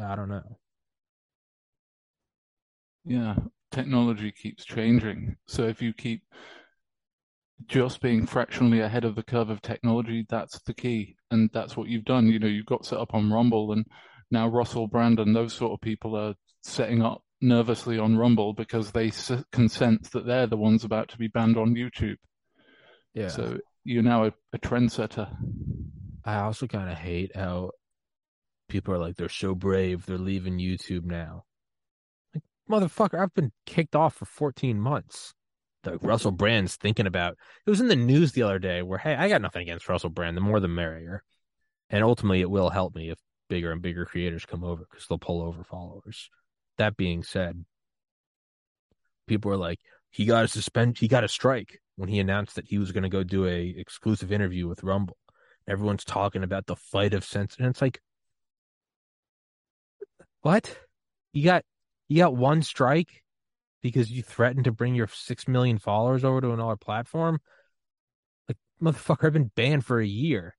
I 0.00 0.16
don't 0.16 0.28
know. 0.28 0.58
Yeah, 3.04 3.36
technology 3.70 4.32
keeps 4.32 4.64
changing. 4.64 5.36
So 5.46 5.64
if 5.64 5.80
you 5.80 5.92
keep 5.92 6.22
just 7.66 8.00
being 8.00 8.26
fractionally 8.26 8.80
ahead 8.80 9.04
of 9.04 9.14
the 9.14 9.22
curve 9.22 9.50
of 9.50 9.62
technology, 9.62 10.26
that's 10.28 10.60
the 10.62 10.74
key. 10.74 11.16
And 11.30 11.50
that's 11.52 11.76
what 11.76 11.88
you've 11.88 12.04
done. 12.04 12.26
You 12.26 12.38
know, 12.38 12.46
you've 12.46 12.66
got 12.66 12.84
set 12.84 12.98
up 12.98 13.14
on 13.14 13.32
Rumble 13.32 13.72
and 13.72 13.86
now 14.30 14.48
Russell 14.48 14.86
Brand 14.86 15.20
and 15.20 15.34
those 15.34 15.52
sort 15.52 15.72
of 15.72 15.80
people 15.80 16.16
are 16.16 16.34
setting 16.62 17.02
up 17.02 17.22
nervously 17.40 17.98
on 17.98 18.16
Rumble 18.16 18.52
because 18.52 18.90
they 18.92 19.10
can 19.52 19.68
sense 19.68 20.10
that 20.10 20.26
they're 20.26 20.46
the 20.46 20.56
ones 20.56 20.84
about 20.84 21.08
to 21.10 21.18
be 21.18 21.28
banned 21.28 21.56
on 21.56 21.74
YouTube. 21.74 22.16
Yeah. 23.14 23.28
So 23.28 23.58
you're 23.84 24.02
now 24.02 24.26
a, 24.26 24.32
a 24.52 24.58
trendsetter. 24.58 25.34
I 26.24 26.40
also 26.40 26.66
kind 26.66 26.90
of 26.90 26.98
hate 26.98 27.34
how 27.34 27.70
people 28.68 28.94
are 28.94 28.98
like, 28.98 29.16
they're 29.16 29.28
so 29.28 29.54
brave, 29.54 30.06
they're 30.06 30.18
leaving 30.18 30.58
YouTube 30.58 31.04
now. 31.04 31.44
Like, 32.34 32.44
motherfucker, 32.70 33.20
I've 33.20 33.34
been 33.34 33.52
kicked 33.66 33.96
off 33.96 34.14
for 34.14 34.24
14 34.24 34.80
months. 34.80 35.34
Like 35.84 36.02
Russell 36.02 36.32
Brand's 36.32 36.76
thinking 36.76 37.06
about 37.06 37.36
it 37.66 37.70
was 37.70 37.80
in 37.80 37.88
the 37.88 37.96
news 37.96 38.32
the 38.32 38.42
other 38.42 38.58
day 38.58 38.82
where, 38.82 38.98
hey, 38.98 39.14
I 39.14 39.28
got 39.28 39.40
nothing 39.40 39.62
against 39.62 39.88
Russell 39.88 40.10
Brand. 40.10 40.36
The 40.36 40.40
more 40.40 40.60
the 40.60 40.68
merrier. 40.68 41.22
And 41.88 42.04
ultimately, 42.04 42.40
it 42.40 42.50
will 42.50 42.68
help 42.68 42.94
me 42.94 43.10
if 43.10 43.18
bigger 43.48 43.72
and 43.72 43.80
bigger 43.80 44.04
creators 44.04 44.44
come 44.44 44.64
over 44.64 44.84
because 44.88 45.06
they'll 45.06 45.18
pull 45.18 45.40
over 45.42 45.64
followers. 45.64 46.30
That 46.76 46.96
being 46.96 47.22
said, 47.22 47.64
people 49.26 49.50
are 49.50 49.56
like, 49.56 49.78
he 50.10 50.26
got 50.26 50.44
a 50.44 50.48
suspend, 50.48 50.98
he 50.98 51.08
got 51.08 51.24
a 51.24 51.28
strike 51.28 51.80
when 51.96 52.08
he 52.08 52.18
announced 52.18 52.56
that 52.56 52.68
he 52.68 52.78
was 52.78 52.92
going 52.92 53.02
to 53.02 53.08
go 53.08 53.22
do 53.22 53.46
a 53.46 53.74
exclusive 53.76 54.32
interview 54.32 54.68
with 54.68 54.82
Rumble. 54.82 55.16
Everyone's 55.66 56.04
talking 56.04 56.42
about 56.42 56.66
the 56.66 56.76
fight 56.76 57.14
of 57.14 57.24
sense, 57.24 57.56
and 57.58 57.66
it's 57.66 57.82
like, 57.82 58.00
what? 60.42 60.76
You 61.32 61.44
got 61.44 61.64
you 62.08 62.18
got 62.18 62.36
one 62.36 62.62
strike 62.62 63.22
because 63.82 64.10
you 64.10 64.22
threatened 64.22 64.64
to 64.64 64.72
bring 64.72 64.94
your 64.94 65.08
six 65.08 65.46
million 65.46 65.78
followers 65.78 66.24
over 66.24 66.40
to 66.40 66.52
another 66.52 66.76
platform? 66.76 67.40
Like, 68.48 68.58
motherfucker, 68.82 69.26
I've 69.26 69.32
been 69.32 69.50
banned 69.54 69.84
for 69.84 70.00
a 70.00 70.06
year. 70.06 70.56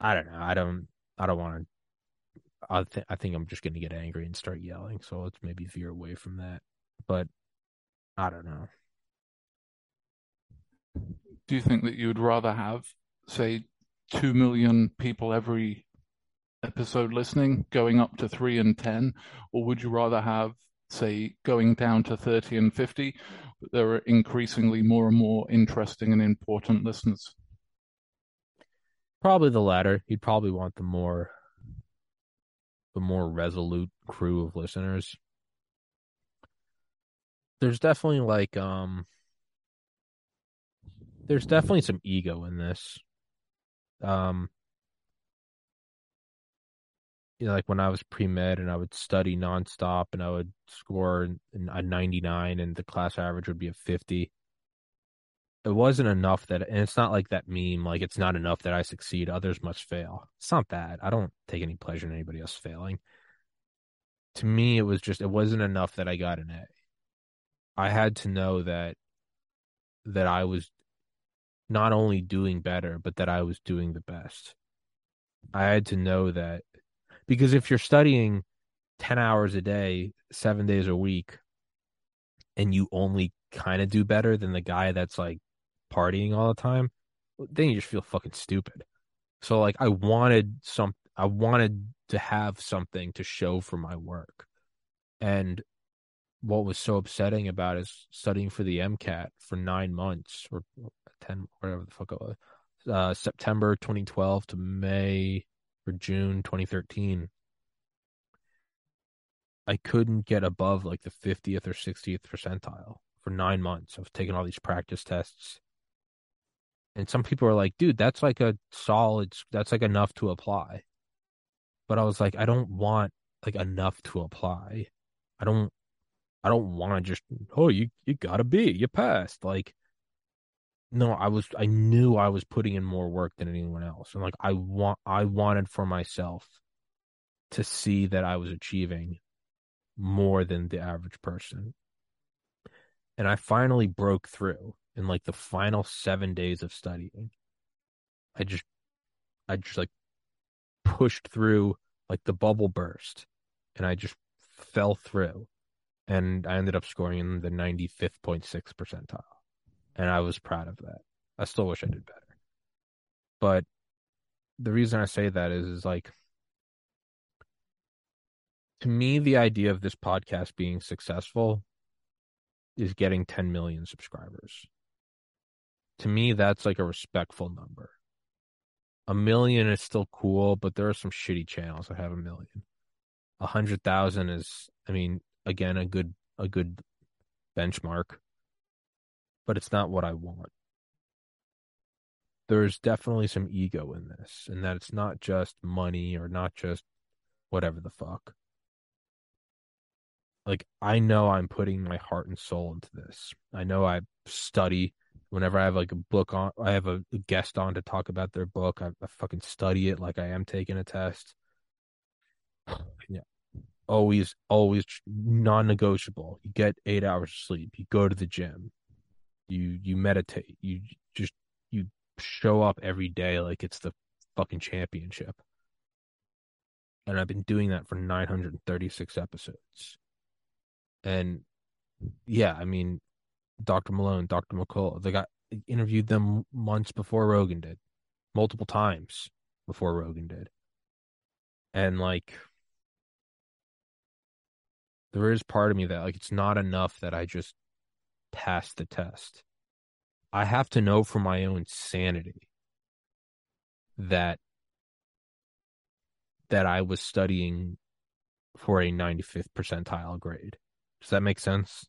I 0.00 0.14
don't 0.14 0.26
know. 0.26 0.38
I 0.38 0.54
don't. 0.54 0.88
I 1.18 1.26
don't 1.26 1.38
want 1.38 1.62
to. 1.62 1.66
I 2.68 2.84
think 2.84 3.06
I 3.08 3.16
think 3.16 3.34
I'm 3.34 3.46
just 3.46 3.62
going 3.62 3.74
to 3.74 3.80
get 3.80 3.92
angry 3.92 4.26
and 4.26 4.36
start 4.36 4.60
yelling. 4.60 5.00
So 5.02 5.20
let's 5.20 5.38
maybe 5.42 5.64
veer 5.64 5.90
away 5.90 6.14
from 6.14 6.38
that. 6.38 6.60
But 7.06 7.28
I 8.16 8.30
don't 8.30 8.44
know. 8.44 8.68
Do 11.48 11.54
you 11.54 11.60
think 11.60 11.84
that 11.84 11.94
you 11.94 12.08
would 12.08 12.18
rather 12.18 12.52
have, 12.52 12.84
say, 13.26 13.64
two 14.12 14.34
million 14.34 14.90
people 14.98 15.32
every 15.32 15.84
episode 16.62 17.12
listening 17.12 17.66
going 17.70 18.00
up 18.00 18.16
to 18.18 18.28
three 18.28 18.58
and 18.58 18.76
ten, 18.76 19.14
or 19.52 19.64
would 19.64 19.82
you 19.82 19.90
rather 19.90 20.20
have, 20.20 20.52
say, 20.88 21.36
going 21.44 21.74
down 21.74 22.02
to 22.04 22.16
thirty 22.16 22.56
and 22.56 22.72
fifty? 22.72 23.14
There 23.72 23.94
are 23.94 23.98
increasingly 23.98 24.82
more 24.82 25.08
and 25.08 25.16
more 25.16 25.50
interesting 25.50 26.12
and 26.12 26.22
important 26.22 26.84
listeners. 26.84 27.34
Probably 29.20 29.50
the 29.50 29.60
latter. 29.60 30.02
You'd 30.06 30.22
probably 30.22 30.50
want 30.50 30.76
the 30.76 30.82
more 30.82 31.30
the 32.94 33.00
more 33.00 33.28
resolute 33.28 33.90
crew 34.08 34.44
of 34.44 34.56
listeners. 34.56 35.14
There's 37.60 37.78
definitely 37.78 38.20
like 38.20 38.56
um 38.56 39.06
there's 41.26 41.46
definitely 41.46 41.82
some 41.82 42.00
ego 42.02 42.44
in 42.44 42.56
this. 42.56 42.98
Um 44.02 44.48
you 47.40 47.46
know, 47.46 47.54
like 47.54 47.68
when 47.68 47.80
I 47.80 47.88
was 47.88 48.02
pre 48.02 48.26
med 48.26 48.58
and 48.58 48.70
I 48.70 48.76
would 48.76 48.92
study 48.92 49.36
nonstop 49.36 50.06
and 50.12 50.22
I 50.22 50.30
would 50.30 50.52
score 50.66 51.28
a 51.54 51.82
99 51.82 52.60
and 52.60 52.76
the 52.76 52.84
class 52.84 53.18
average 53.18 53.48
would 53.48 53.58
be 53.58 53.68
a 53.68 53.72
50 53.72 54.30
it 55.64 55.70
wasn't 55.70 56.08
enough 56.08 56.46
that 56.46 56.66
and 56.66 56.78
it's 56.78 56.96
not 56.96 57.12
like 57.12 57.28
that 57.28 57.46
meme 57.46 57.84
like 57.84 58.00
it's 58.00 58.16
not 58.16 58.34
enough 58.34 58.62
that 58.62 58.72
i 58.72 58.82
succeed 58.82 59.28
others 59.28 59.62
must 59.62 59.84
fail. 59.84 60.28
It's 60.38 60.52
not 60.52 60.68
that 60.68 61.00
i 61.02 61.10
don't 61.10 61.32
take 61.48 61.62
any 61.62 61.76
pleasure 61.76 62.06
in 62.06 62.12
anybody 62.12 62.40
else 62.40 62.54
failing. 62.54 62.98
To 64.36 64.46
me 64.46 64.78
it 64.78 64.82
was 64.82 65.00
just 65.00 65.20
it 65.20 65.30
wasn't 65.30 65.62
enough 65.62 65.96
that 65.96 66.08
i 66.08 66.16
got 66.16 66.38
an 66.38 66.50
a. 66.50 66.66
I 67.76 67.88
had 67.88 68.16
to 68.16 68.28
know 68.28 68.62
that 68.62 68.96
that 70.06 70.26
i 70.26 70.44
was 70.44 70.70
not 71.68 71.92
only 71.92 72.20
doing 72.20 72.60
better 72.60 72.98
but 72.98 73.16
that 73.16 73.28
i 73.28 73.42
was 73.42 73.60
doing 73.60 73.92
the 73.92 74.00
best. 74.00 74.54
I 75.54 75.64
had 75.64 75.86
to 75.86 75.96
know 75.96 76.30
that 76.30 76.62
because 77.30 77.54
if 77.54 77.70
you're 77.70 77.78
studying 77.78 78.42
10 78.98 79.16
hours 79.16 79.54
a 79.54 79.62
day 79.62 80.10
7 80.32 80.66
days 80.66 80.88
a 80.88 80.96
week 80.96 81.38
and 82.56 82.74
you 82.74 82.88
only 82.90 83.32
kind 83.52 83.80
of 83.80 83.88
do 83.88 84.04
better 84.04 84.36
than 84.36 84.52
the 84.52 84.60
guy 84.60 84.90
that's 84.90 85.16
like 85.16 85.38
partying 85.92 86.36
all 86.36 86.48
the 86.48 86.60
time, 86.60 86.90
then 87.38 87.68
you 87.68 87.76
just 87.76 87.86
feel 87.86 88.02
fucking 88.02 88.32
stupid. 88.32 88.82
So 89.42 89.60
like 89.60 89.76
I 89.78 89.86
wanted 89.86 90.56
some 90.62 90.92
I 91.16 91.26
wanted 91.26 91.86
to 92.08 92.18
have 92.18 92.60
something 92.60 93.12
to 93.12 93.22
show 93.22 93.60
for 93.60 93.76
my 93.76 93.94
work. 93.94 94.46
And 95.20 95.62
what 96.42 96.64
was 96.64 96.78
so 96.78 96.96
upsetting 96.96 97.46
about 97.46 97.76
is 97.76 98.08
studying 98.10 98.50
for 98.50 98.64
the 98.64 98.78
MCAT 98.78 99.28
for 99.38 99.54
nine 99.54 99.94
months 99.94 100.48
or 100.50 100.64
10, 101.20 101.46
whatever 101.60 101.84
the 101.84 101.94
fuck 101.94 102.10
it 102.10 102.20
was, 102.20 102.34
uh, 102.92 103.14
September 103.14 103.76
2012 103.76 104.48
to 104.48 104.56
May 104.56 105.44
June 105.92 106.42
2013. 106.42 107.28
I 109.66 109.76
couldn't 109.76 110.26
get 110.26 110.42
above 110.42 110.84
like 110.84 111.02
the 111.02 111.10
50th 111.10 111.66
or 111.66 111.72
60th 111.72 112.22
percentile 112.22 112.96
for 113.20 113.30
nine 113.30 113.62
months. 113.62 113.98
Was 113.98 114.08
taking 114.12 114.34
all 114.34 114.44
these 114.44 114.58
practice 114.58 115.04
tests 115.04 115.60
and 116.96 117.08
some 117.08 117.22
people 117.22 117.46
are 117.48 117.54
like, 117.54 117.74
dude, 117.78 117.96
that's 117.96 118.22
like 118.22 118.40
a 118.40 118.56
solid, 118.72 119.34
that's 119.52 119.72
like 119.72 119.82
enough 119.82 120.12
to 120.14 120.30
apply. 120.30 120.82
But 121.88 121.98
I 121.98 122.04
was 122.04 122.20
like, 122.20 122.36
I 122.36 122.44
don't 122.44 122.68
want 122.70 123.12
like 123.44 123.54
enough 123.54 124.02
to 124.04 124.20
apply. 124.20 124.86
I 125.38 125.44
don't, 125.44 125.70
I 126.42 126.48
don't 126.48 126.76
want 126.76 126.94
to 126.94 127.00
just, 127.00 127.22
oh, 127.56 127.68
you, 127.68 127.88
you 128.06 128.14
gotta 128.14 128.44
be, 128.44 128.72
you 128.72 128.88
passed. 128.88 129.44
Like, 129.44 129.74
no, 130.92 131.12
I 131.12 131.28
was, 131.28 131.46
I 131.56 131.66
knew 131.66 132.16
I 132.16 132.28
was 132.28 132.44
putting 132.44 132.74
in 132.74 132.84
more 132.84 133.08
work 133.08 133.32
than 133.36 133.48
anyone 133.48 133.82
else. 133.84 134.14
And 134.14 134.22
like, 134.22 134.34
I 134.40 134.52
want, 134.52 134.98
I 135.06 135.24
wanted 135.24 135.68
for 135.68 135.86
myself 135.86 136.48
to 137.52 137.64
see 137.64 138.06
that 138.06 138.24
I 138.24 138.36
was 138.36 138.50
achieving 138.50 139.18
more 139.96 140.44
than 140.44 140.68
the 140.68 140.80
average 140.80 141.20
person. 141.22 141.74
And 143.18 143.28
I 143.28 143.36
finally 143.36 143.86
broke 143.86 144.28
through 144.28 144.74
in 144.96 145.06
like 145.06 145.24
the 145.24 145.32
final 145.32 145.84
seven 145.84 146.34
days 146.34 146.62
of 146.62 146.72
studying. 146.72 147.30
I 148.36 148.44
just, 148.44 148.64
I 149.48 149.56
just 149.56 149.76
like 149.78 149.90
pushed 150.84 151.28
through 151.28 151.76
like 152.08 152.24
the 152.24 152.32
bubble 152.32 152.68
burst 152.68 153.26
and 153.76 153.86
I 153.86 153.94
just 153.94 154.16
fell 154.52 154.94
through. 154.94 155.46
and 156.08 156.46
I 156.46 156.56
ended 156.56 156.76
up 156.76 156.84
scoring 156.84 157.18
in 157.20 157.40
the 157.40 157.50
95th.6 157.50 158.74
percentile. 158.74 159.39
And 159.96 160.08
I 160.08 160.20
was 160.20 160.38
proud 160.38 160.68
of 160.68 160.76
that. 160.78 161.00
I 161.38 161.44
still 161.44 161.66
wish 161.66 161.82
I 161.84 161.88
did 161.88 162.06
better. 162.06 162.20
But 163.40 163.64
the 164.58 164.72
reason 164.72 165.00
I 165.00 165.06
say 165.06 165.28
that 165.28 165.50
is, 165.50 165.66
is 165.66 165.84
like, 165.84 166.12
to 168.80 168.88
me, 168.88 169.18
the 169.18 169.36
idea 169.36 169.70
of 169.70 169.80
this 169.80 169.94
podcast 169.94 170.56
being 170.56 170.80
successful 170.80 171.64
is 172.76 172.94
getting 172.94 173.24
10 173.24 173.52
million 173.52 173.86
subscribers. 173.86 174.66
To 175.98 176.08
me, 176.08 176.32
that's 176.32 176.64
like 176.64 176.78
a 176.78 176.84
respectful 176.84 177.50
number. 177.50 177.90
A 179.06 179.14
million 179.14 179.68
is 179.68 179.82
still 179.82 180.08
cool, 180.12 180.56
but 180.56 180.74
there 180.74 180.88
are 180.88 180.94
some 180.94 181.10
shitty 181.10 181.46
channels 181.46 181.88
that 181.88 181.98
have 181.98 182.12
a 182.12 182.16
million. 182.16 182.62
A 183.40 183.46
hundred 183.46 183.82
thousand 183.82 184.28
is, 184.30 184.68
I 184.88 184.92
mean, 184.92 185.20
again, 185.44 185.76
a 185.76 185.84
good 185.84 186.14
a 186.38 186.48
good 186.48 186.80
benchmark, 187.58 188.16
but 189.50 189.56
it's 189.56 189.72
not 189.72 189.90
what 189.90 190.04
I 190.04 190.12
want. 190.12 190.52
There's 192.48 192.78
definitely 192.78 193.26
some 193.26 193.48
ego 193.50 193.92
in 193.94 194.06
this, 194.06 194.46
and 194.48 194.62
that 194.62 194.76
it's 194.76 194.92
not 194.92 195.20
just 195.20 195.56
money 195.60 196.16
or 196.16 196.28
not 196.28 196.54
just 196.54 196.84
whatever 197.48 197.80
the 197.80 197.90
fuck 197.90 198.34
like 200.46 200.66
I 200.80 200.98
know 200.98 201.30
I'm 201.30 201.48
putting 201.48 201.82
my 201.82 201.98
heart 201.98 202.26
and 202.26 202.38
soul 202.38 202.72
into 202.72 202.88
this. 202.92 203.32
I 203.54 203.64
know 203.64 203.84
I 203.84 204.00
study 204.26 204.94
whenever 205.28 205.58
I 205.58 205.64
have 205.64 205.76
like 205.76 205.92
a 205.92 205.96
book 205.96 206.34
on, 206.34 206.50
I 206.60 206.72
have 206.72 206.86
a, 206.86 207.02
guest 207.26 207.56
on 207.56 207.74
to 207.74 207.82
talk 207.82 208.08
about 208.08 208.32
their 208.32 208.46
book. 208.46 208.80
I, 208.82 208.88
I 208.88 209.06
fucking 209.06 209.42
study 209.42 209.88
it 209.90 210.00
like 210.00 210.18
I 210.18 210.26
am 210.26 210.44
taking 210.44 210.76
a 210.76 210.84
test. 210.84 211.34
yeah, 213.08 213.20
always, 213.86 214.34
always 214.48 214.84
non-negotiable. 215.06 216.40
You 216.42 216.50
get 216.52 216.78
eight 216.86 217.04
hours 217.04 217.30
of 217.30 217.46
sleep. 217.46 217.74
You 217.76 217.84
go 217.90 218.08
to 218.08 218.16
the 218.16 218.26
gym. 218.26 218.72
You 219.50 219.78
you 219.82 219.96
meditate. 219.96 220.56
You 220.60 220.80
just 221.14 221.32
you 221.70 221.86
show 222.18 222.62
up 222.62 222.78
every 222.82 223.08
day 223.08 223.40
like 223.40 223.62
it's 223.64 223.78
the 223.78 223.92
fucking 224.36 224.60
championship. 224.60 225.36
And 227.06 227.18
I've 227.18 227.26
been 227.26 227.42
doing 227.42 227.70
that 227.70 227.88
for 227.88 227.96
936 227.96 229.18
episodes. 229.18 229.98
And 231.02 231.40
yeah, 232.26 232.54
I 232.58 232.64
mean, 232.64 233.00
Dr. 233.62 233.92
Malone, 233.92 234.26
Dr. 234.26 234.56
McCullough, 234.56 235.02
they 235.02 235.10
got 235.10 235.28
interviewed 235.66 236.06
them 236.06 236.44
months 236.52 236.92
before 236.92 237.26
Rogan 237.26 237.60
did, 237.60 237.78
multiple 238.34 238.66
times 238.66 239.30
before 239.66 239.94
Rogan 239.94 240.28
did. 240.28 240.48
And 241.74 241.98
like, 241.98 242.34
there 245.12 245.32
is 245.32 245.42
part 245.42 245.70
of 245.70 245.76
me 245.76 245.86
that 245.86 246.00
like 246.00 246.16
it's 246.16 246.32
not 246.32 246.56
enough 246.56 247.00
that 247.00 247.14
I 247.14 247.26
just 247.26 247.54
pass 248.32 248.72
the 248.72 248.86
test. 248.86 249.42
I 250.32 250.44
have 250.44 250.70
to 250.70 250.80
know 250.80 251.04
for 251.04 251.18
my 251.18 251.44
own 251.44 251.64
sanity 251.66 252.48
that 253.98 254.38
that 256.48 256.66
I 256.66 256.82
was 256.82 257.00
studying 257.00 257.76
for 258.56 258.80
a 258.80 258.90
95th 258.90 259.46
percentile 259.56 260.18
grade. 260.18 260.56
Does 261.00 261.10
that 261.10 261.22
make 261.22 261.38
sense? 261.38 261.86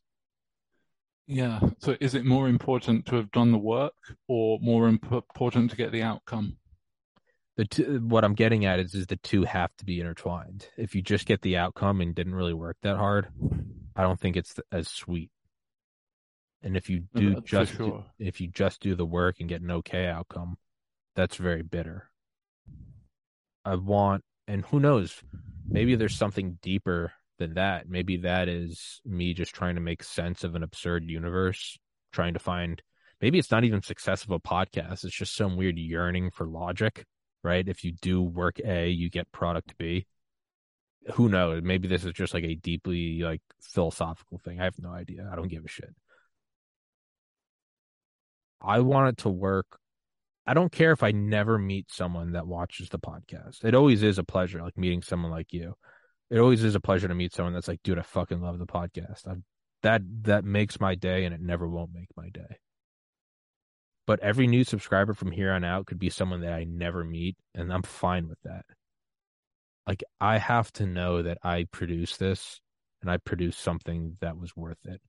Yeah. 1.26 1.60
So 1.78 1.96
is 2.00 2.14
it 2.14 2.24
more 2.24 2.48
important 2.48 3.06
to 3.06 3.16
have 3.16 3.30
done 3.30 3.52
the 3.52 3.58
work 3.58 3.94
or 4.28 4.58
more 4.60 4.88
important 4.88 5.70
to 5.70 5.76
get 5.76 5.92
the 5.92 6.02
outcome? 6.02 6.58
The 7.56 7.64
two, 7.66 8.00
what 8.06 8.24
I'm 8.24 8.34
getting 8.34 8.64
at 8.64 8.80
is, 8.80 8.94
is 8.94 9.06
the 9.06 9.16
two 9.16 9.42
have 9.44 9.74
to 9.76 9.84
be 9.84 10.00
intertwined. 10.00 10.68
If 10.78 10.94
you 10.94 11.02
just 11.02 11.26
get 11.26 11.42
the 11.42 11.58
outcome 11.58 12.00
and 12.00 12.14
didn't 12.14 12.34
really 12.34 12.54
work 12.54 12.78
that 12.82 12.96
hard, 12.96 13.28
I 13.94 14.02
don't 14.02 14.18
think 14.18 14.36
it's 14.36 14.54
as 14.70 14.88
sweet. 14.88 15.30
And 16.62 16.76
if 16.76 16.88
you 16.88 17.04
do 17.14 17.34
That's 17.34 17.46
just 17.46 17.72
sure. 17.74 18.04
if 18.18 18.40
you 18.40 18.46
just 18.48 18.80
do 18.80 18.94
the 18.94 19.06
work 19.06 19.36
and 19.40 19.48
get 19.48 19.62
an 19.62 19.70
okay 19.70 20.06
outcome, 20.06 20.56
that's 21.16 21.36
very 21.36 21.62
bitter. 21.62 22.08
I 23.64 23.74
want, 23.76 24.22
and 24.46 24.64
who 24.66 24.80
knows, 24.80 25.22
maybe 25.68 25.94
there's 25.94 26.16
something 26.16 26.58
deeper 26.62 27.12
than 27.38 27.54
that. 27.54 27.88
Maybe 27.88 28.18
that 28.18 28.48
is 28.48 29.00
me 29.04 29.34
just 29.34 29.54
trying 29.54 29.74
to 29.74 29.80
make 29.80 30.02
sense 30.02 30.44
of 30.44 30.54
an 30.54 30.62
absurd 30.62 31.04
universe, 31.08 31.78
trying 32.12 32.34
to 32.34 32.38
find 32.40 32.82
maybe 33.20 33.38
it's 33.38 33.50
not 33.50 33.64
even 33.64 33.82
success 33.82 34.24
of 34.24 34.30
a 34.30 34.40
podcast. 34.40 35.04
It's 35.04 35.16
just 35.16 35.34
some 35.34 35.56
weird 35.56 35.78
yearning 35.78 36.30
for 36.30 36.46
logic, 36.46 37.04
right? 37.42 37.66
If 37.66 37.84
you 37.84 37.92
do 37.92 38.22
work 38.22 38.60
A, 38.64 38.88
you 38.88 39.10
get 39.10 39.30
product 39.32 39.74
B. 39.78 40.06
Who 41.14 41.28
knows? 41.28 41.62
Maybe 41.64 41.88
this 41.88 42.04
is 42.04 42.12
just 42.12 42.34
like 42.34 42.44
a 42.44 42.54
deeply 42.54 43.22
like 43.22 43.42
philosophical 43.60 44.38
thing. 44.38 44.60
I 44.60 44.64
have 44.64 44.78
no 44.78 44.90
idea. 44.90 45.28
I 45.30 45.34
don't 45.34 45.48
give 45.48 45.64
a 45.64 45.68
shit. 45.68 45.92
I 48.62 48.80
want 48.80 49.08
it 49.08 49.22
to 49.22 49.28
work. 49.28 49.78
I 50.46 50.54
don't 50.54 50.72
care 50.72 50.92
if 50.92 51.02
I 51.02 51.12
never 51.12 51.58
meet 51.58 51.90
someone 51.90 52.32
that 52.32 52.46
watches 52.46 52.88
the 52.88 52.98
podcast. 52.98 53.64
It 53.64 53.74
always 53.74 54.02
is 54.02 54.18
a 54.18 54.24
pleasure, 54.24 54.62
like 54.62 54.76
meeting 54.76 55.02
someone 55.02 55.30
like 55.30 55.52
you 55.52 55.74
it 56.32 56.38
always 56.38 56.64
is 56.64 56.74
a 56.74 56.80
pleasure 56.80 57.08
to 57.08 57.14
meet 57.14 57.34
someone 57.34 57.52
that's 57.52 57.68
like, 57.68 57.82
dude, 57.82 57.98
I 57.98 58.02
fucking 58.02 58.40
love 58.40 58.58
the 58.58 58.64
podcast. 58.64 59.28
I, 59.28 59.34
that 59.82 60.00
that 60.22 60.46
makes 60.46 60.80
my 60.80 60.94
day, 60.94 61.26
and 61.26 61.34
it 61.34 61.42
never 61.42 61.68
won't 61.68 61.92
make 61.92 62.08
my 62.16 62.30
day. 62.30 62.56
But 64.06 64.20
every 64.20 64.46
new 64.46 64.64
subscriber 64.64 65.12
from 65.12 65.30
here 65.30 65.52
on 65.52 65.62
out 65.62 65.84
could 65.84 65.98
be 65.98 66.08
someone 66.08 66.40
that 66.40 66.54
I 66.54 66.64
never 66.64 67.04
meet, 67.04 67.36
and 67.54 67.70
I'm 67.70 67.82
fine 67.82 68.28
with 68.28 68.38
that. 68.44 68.64
Like 69.86 70.02
I 70.22 70.38
have 70.38 70.72
to 70.74 70.86
know 70.86 71.20
that 71.20 71.36
I 71.42 71.66
produced 71.70 72.18
this, 72.18 72.62
and 73.02 73.10
I 73.10 73.18
produced 73.18 73.60
something 73.60 74.16
that 74.22 74.38
was 74.38 74.56
worth 74.56 74.86
it, 74.86 75.02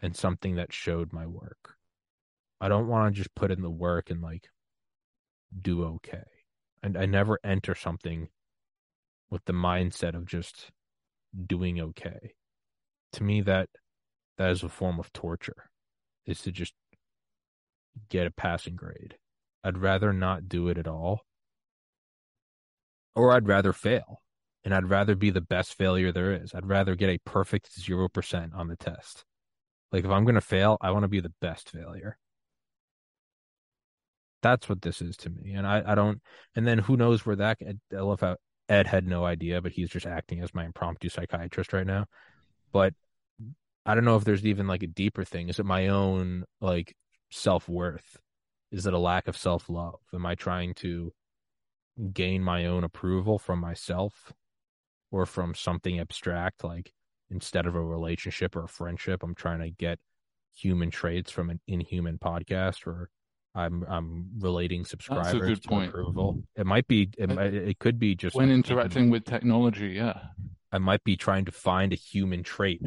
and 0.00 0.14
something 0.14 0.56
that 0.56 0.70
showed 0.70 1.14
my 1.14 1.26
work. 1.26 1.77
I 2.60 2.68
don't 2.68 2.88
want 2.88 3.14
to 3.14 3.18
just 3.18 3.34
put 3.34 3.50
in 3.50 3.62
the 3.62 3.70
work 3.70 4.10
and 4.10 4.20
like 4.20 4.48
do 5.60 5.84
okay. 5.84 6.24
And 6.82 6.96
I 6.96 7.06
never 7.06 7.38
enter 7.44 7.74
something 7.74 8.28
with 9.30 9.44
the 9.44 9.52
mindset 9.52 10.14
of 10.14 10.26
just 10.26 10.70
doing 11.46 11.80
okay. 11.80 12.34
To 13.12 13.22
me, 13.22 13.40
that 13.42 13.68
that 14.36 14.50
is 14.50 14.62
a 14.62 14.68
form 14.68 14.98
of 14.98 15.12
torture. 15.12 15.70
Is 16.26 16.42
to 16.42 16.52
just 16.52 16.74
get 18.08 18.26
a 18.26 18.30
passing 18.30 18.76
grade. 18.76 19.16
I'd 19.64 19.78
rather 19.78 20.12
not 20.12 20.48
do 20.48 20.68
it 20.68 20.78
at 20.78 20.86
all. 20.86 21.20
Or 23.14 23.32
I'd 23.32 23.48
rather 23.48 23.72
fail. 23.72 24.22
And 24.64 24.74
I'd 24.74 24.90
rather 24.90 25.14
be 25.14 25.30
the 25.30 25.40
best 25.40 25.74
failure 25.74 26.12
there 26.12 26.32
is. 26.32 26.54
I'd 26.54 26.68
rather 26.68 26.94
get 26.94 27.08
a 27.08 27.18
perfect 27.24 27.70
0% 27.80 28.54
on 28.54 28.68
the 28.68 28.76
test. 28.76 29.24
Like 29.90 30.04
if 30.04 30.10
I'm 30.10 30.24
going 30.24 30.34
to 30.34 30.40
fail, 30.40 30.76
I 30.80 30.90
want 30.90 31.04
to 31.04 31.08
be 31.08 31.20
the 31.20 31.32
best 31.40 31.70
failure. 31.70 32.18
That's 34.42 34.68
what 34.68 34.82
this 34.82 35.02
is 35.02 35.16
to 35.18 35.30
me. 35.30 35.52
And 35.52 35.66
I, 35.66 35.82
I 35.86 35.94
don't, 35.94 36.20
and 36.54 36.66
then 36.66 36.78
who 36.78 36.96
knows 36.96 37.26
where 37.26 37.36
that, 37.36 37.58
I 37.92 38.00
love 38.00 38.20
how 38.20 38.36
Ed 38.68 38.86
had 38.86 39.06
no 39.06 39.24
idea, 39.24 39.60
but 39.60 39.72
he's 39.72 39.90
just 39.90 40.06
acting 40.06 40.40
as 40.40 40.54
my 40.54 40.64
impromptu 40.64 41.08
psychiatrist 41.08 41.72
right 41.72 41.86
now. 41.86 42.06
But 42.72 42.94
I 43.86 43.94
don't 43.94 44.04
know 44.04 44.16
if 44.16 44.24
there's 44.24 44.44
even 44.44 44.66
like 44.66 44.82
a 44.82 44.88
deeper 44.88 45.24
thing. 45.24 45.48
Is 45.48 45.58
it 45.58 45.66
my 45.66 45.88
own 45.88 46.44
like 46.60 46.94
self 47.30 47.68
worth? 47.68 48.18
Is 48.70 48.86
it 48.86 48.92
a 48.92 48.98
lack 48.98 49.28
of 49.28 49.36
self 49.36 49.70
love? 49.70 50.00
Am 50.12 50.26
I 50.26 50.34
trying 50.34 50.74
to 50.74 51.12
gain 52.12 52.42
my 52.42 52.66
own 52.66 52.84
approval 52.84 53.38
from 53.38 53.60
myself 53.60 54.32
or 55.10 55.24
from 55.24 55.54
something 55.54 55.98
abstract? 55.98 56.64
Like 56.64 56.92
instead 57.30 57.66
of 57.66 57.74
a 57.74 57.82
relationship 57.82 58.54
or 58.54 58.64
a 58.64 58.68
friendship, 58.68 59.22
I'm 59.22 59.34
trying 59.34 59.60
to 59.60 59.70
get 59.70 59.98
human 60.54 60.90
traits 60.90 61.30
from 61.30 61.48
an 61.48 61.60
inhuman 61.66 62.18
podcast 62.18 62.86
or 62.86 63.08
I'm 63.58 63.84
I'm 63.88 64.30
relating 64.38 64.84
subscribers 64.84 65.58
to 65.60 65.68
point. 65.68 65.88
approval. 65.88 66.44
It 66.54 66.64
might 66.64 66.86
be 66.86 67.10
it, 67.18 67.28
might, 67.28 67.52
it 67.52 67.78
could 67.80 67.98
be 67.98 68.14
just 68.14 68.36
when 68.36 68.52
interacting 68.52 69.10
with 69.10 69.24
technology. 69.24 69.88
Yeah, 69.88 70.20
I 70.70 70.78
might 70.78 71.02
be 71.02 71.16
trying 71.16 71.44
to 71.46 71.52
find 71.52 71.92
a 71.92 71.96
human 71.96 72.44
trait 72.44 72.80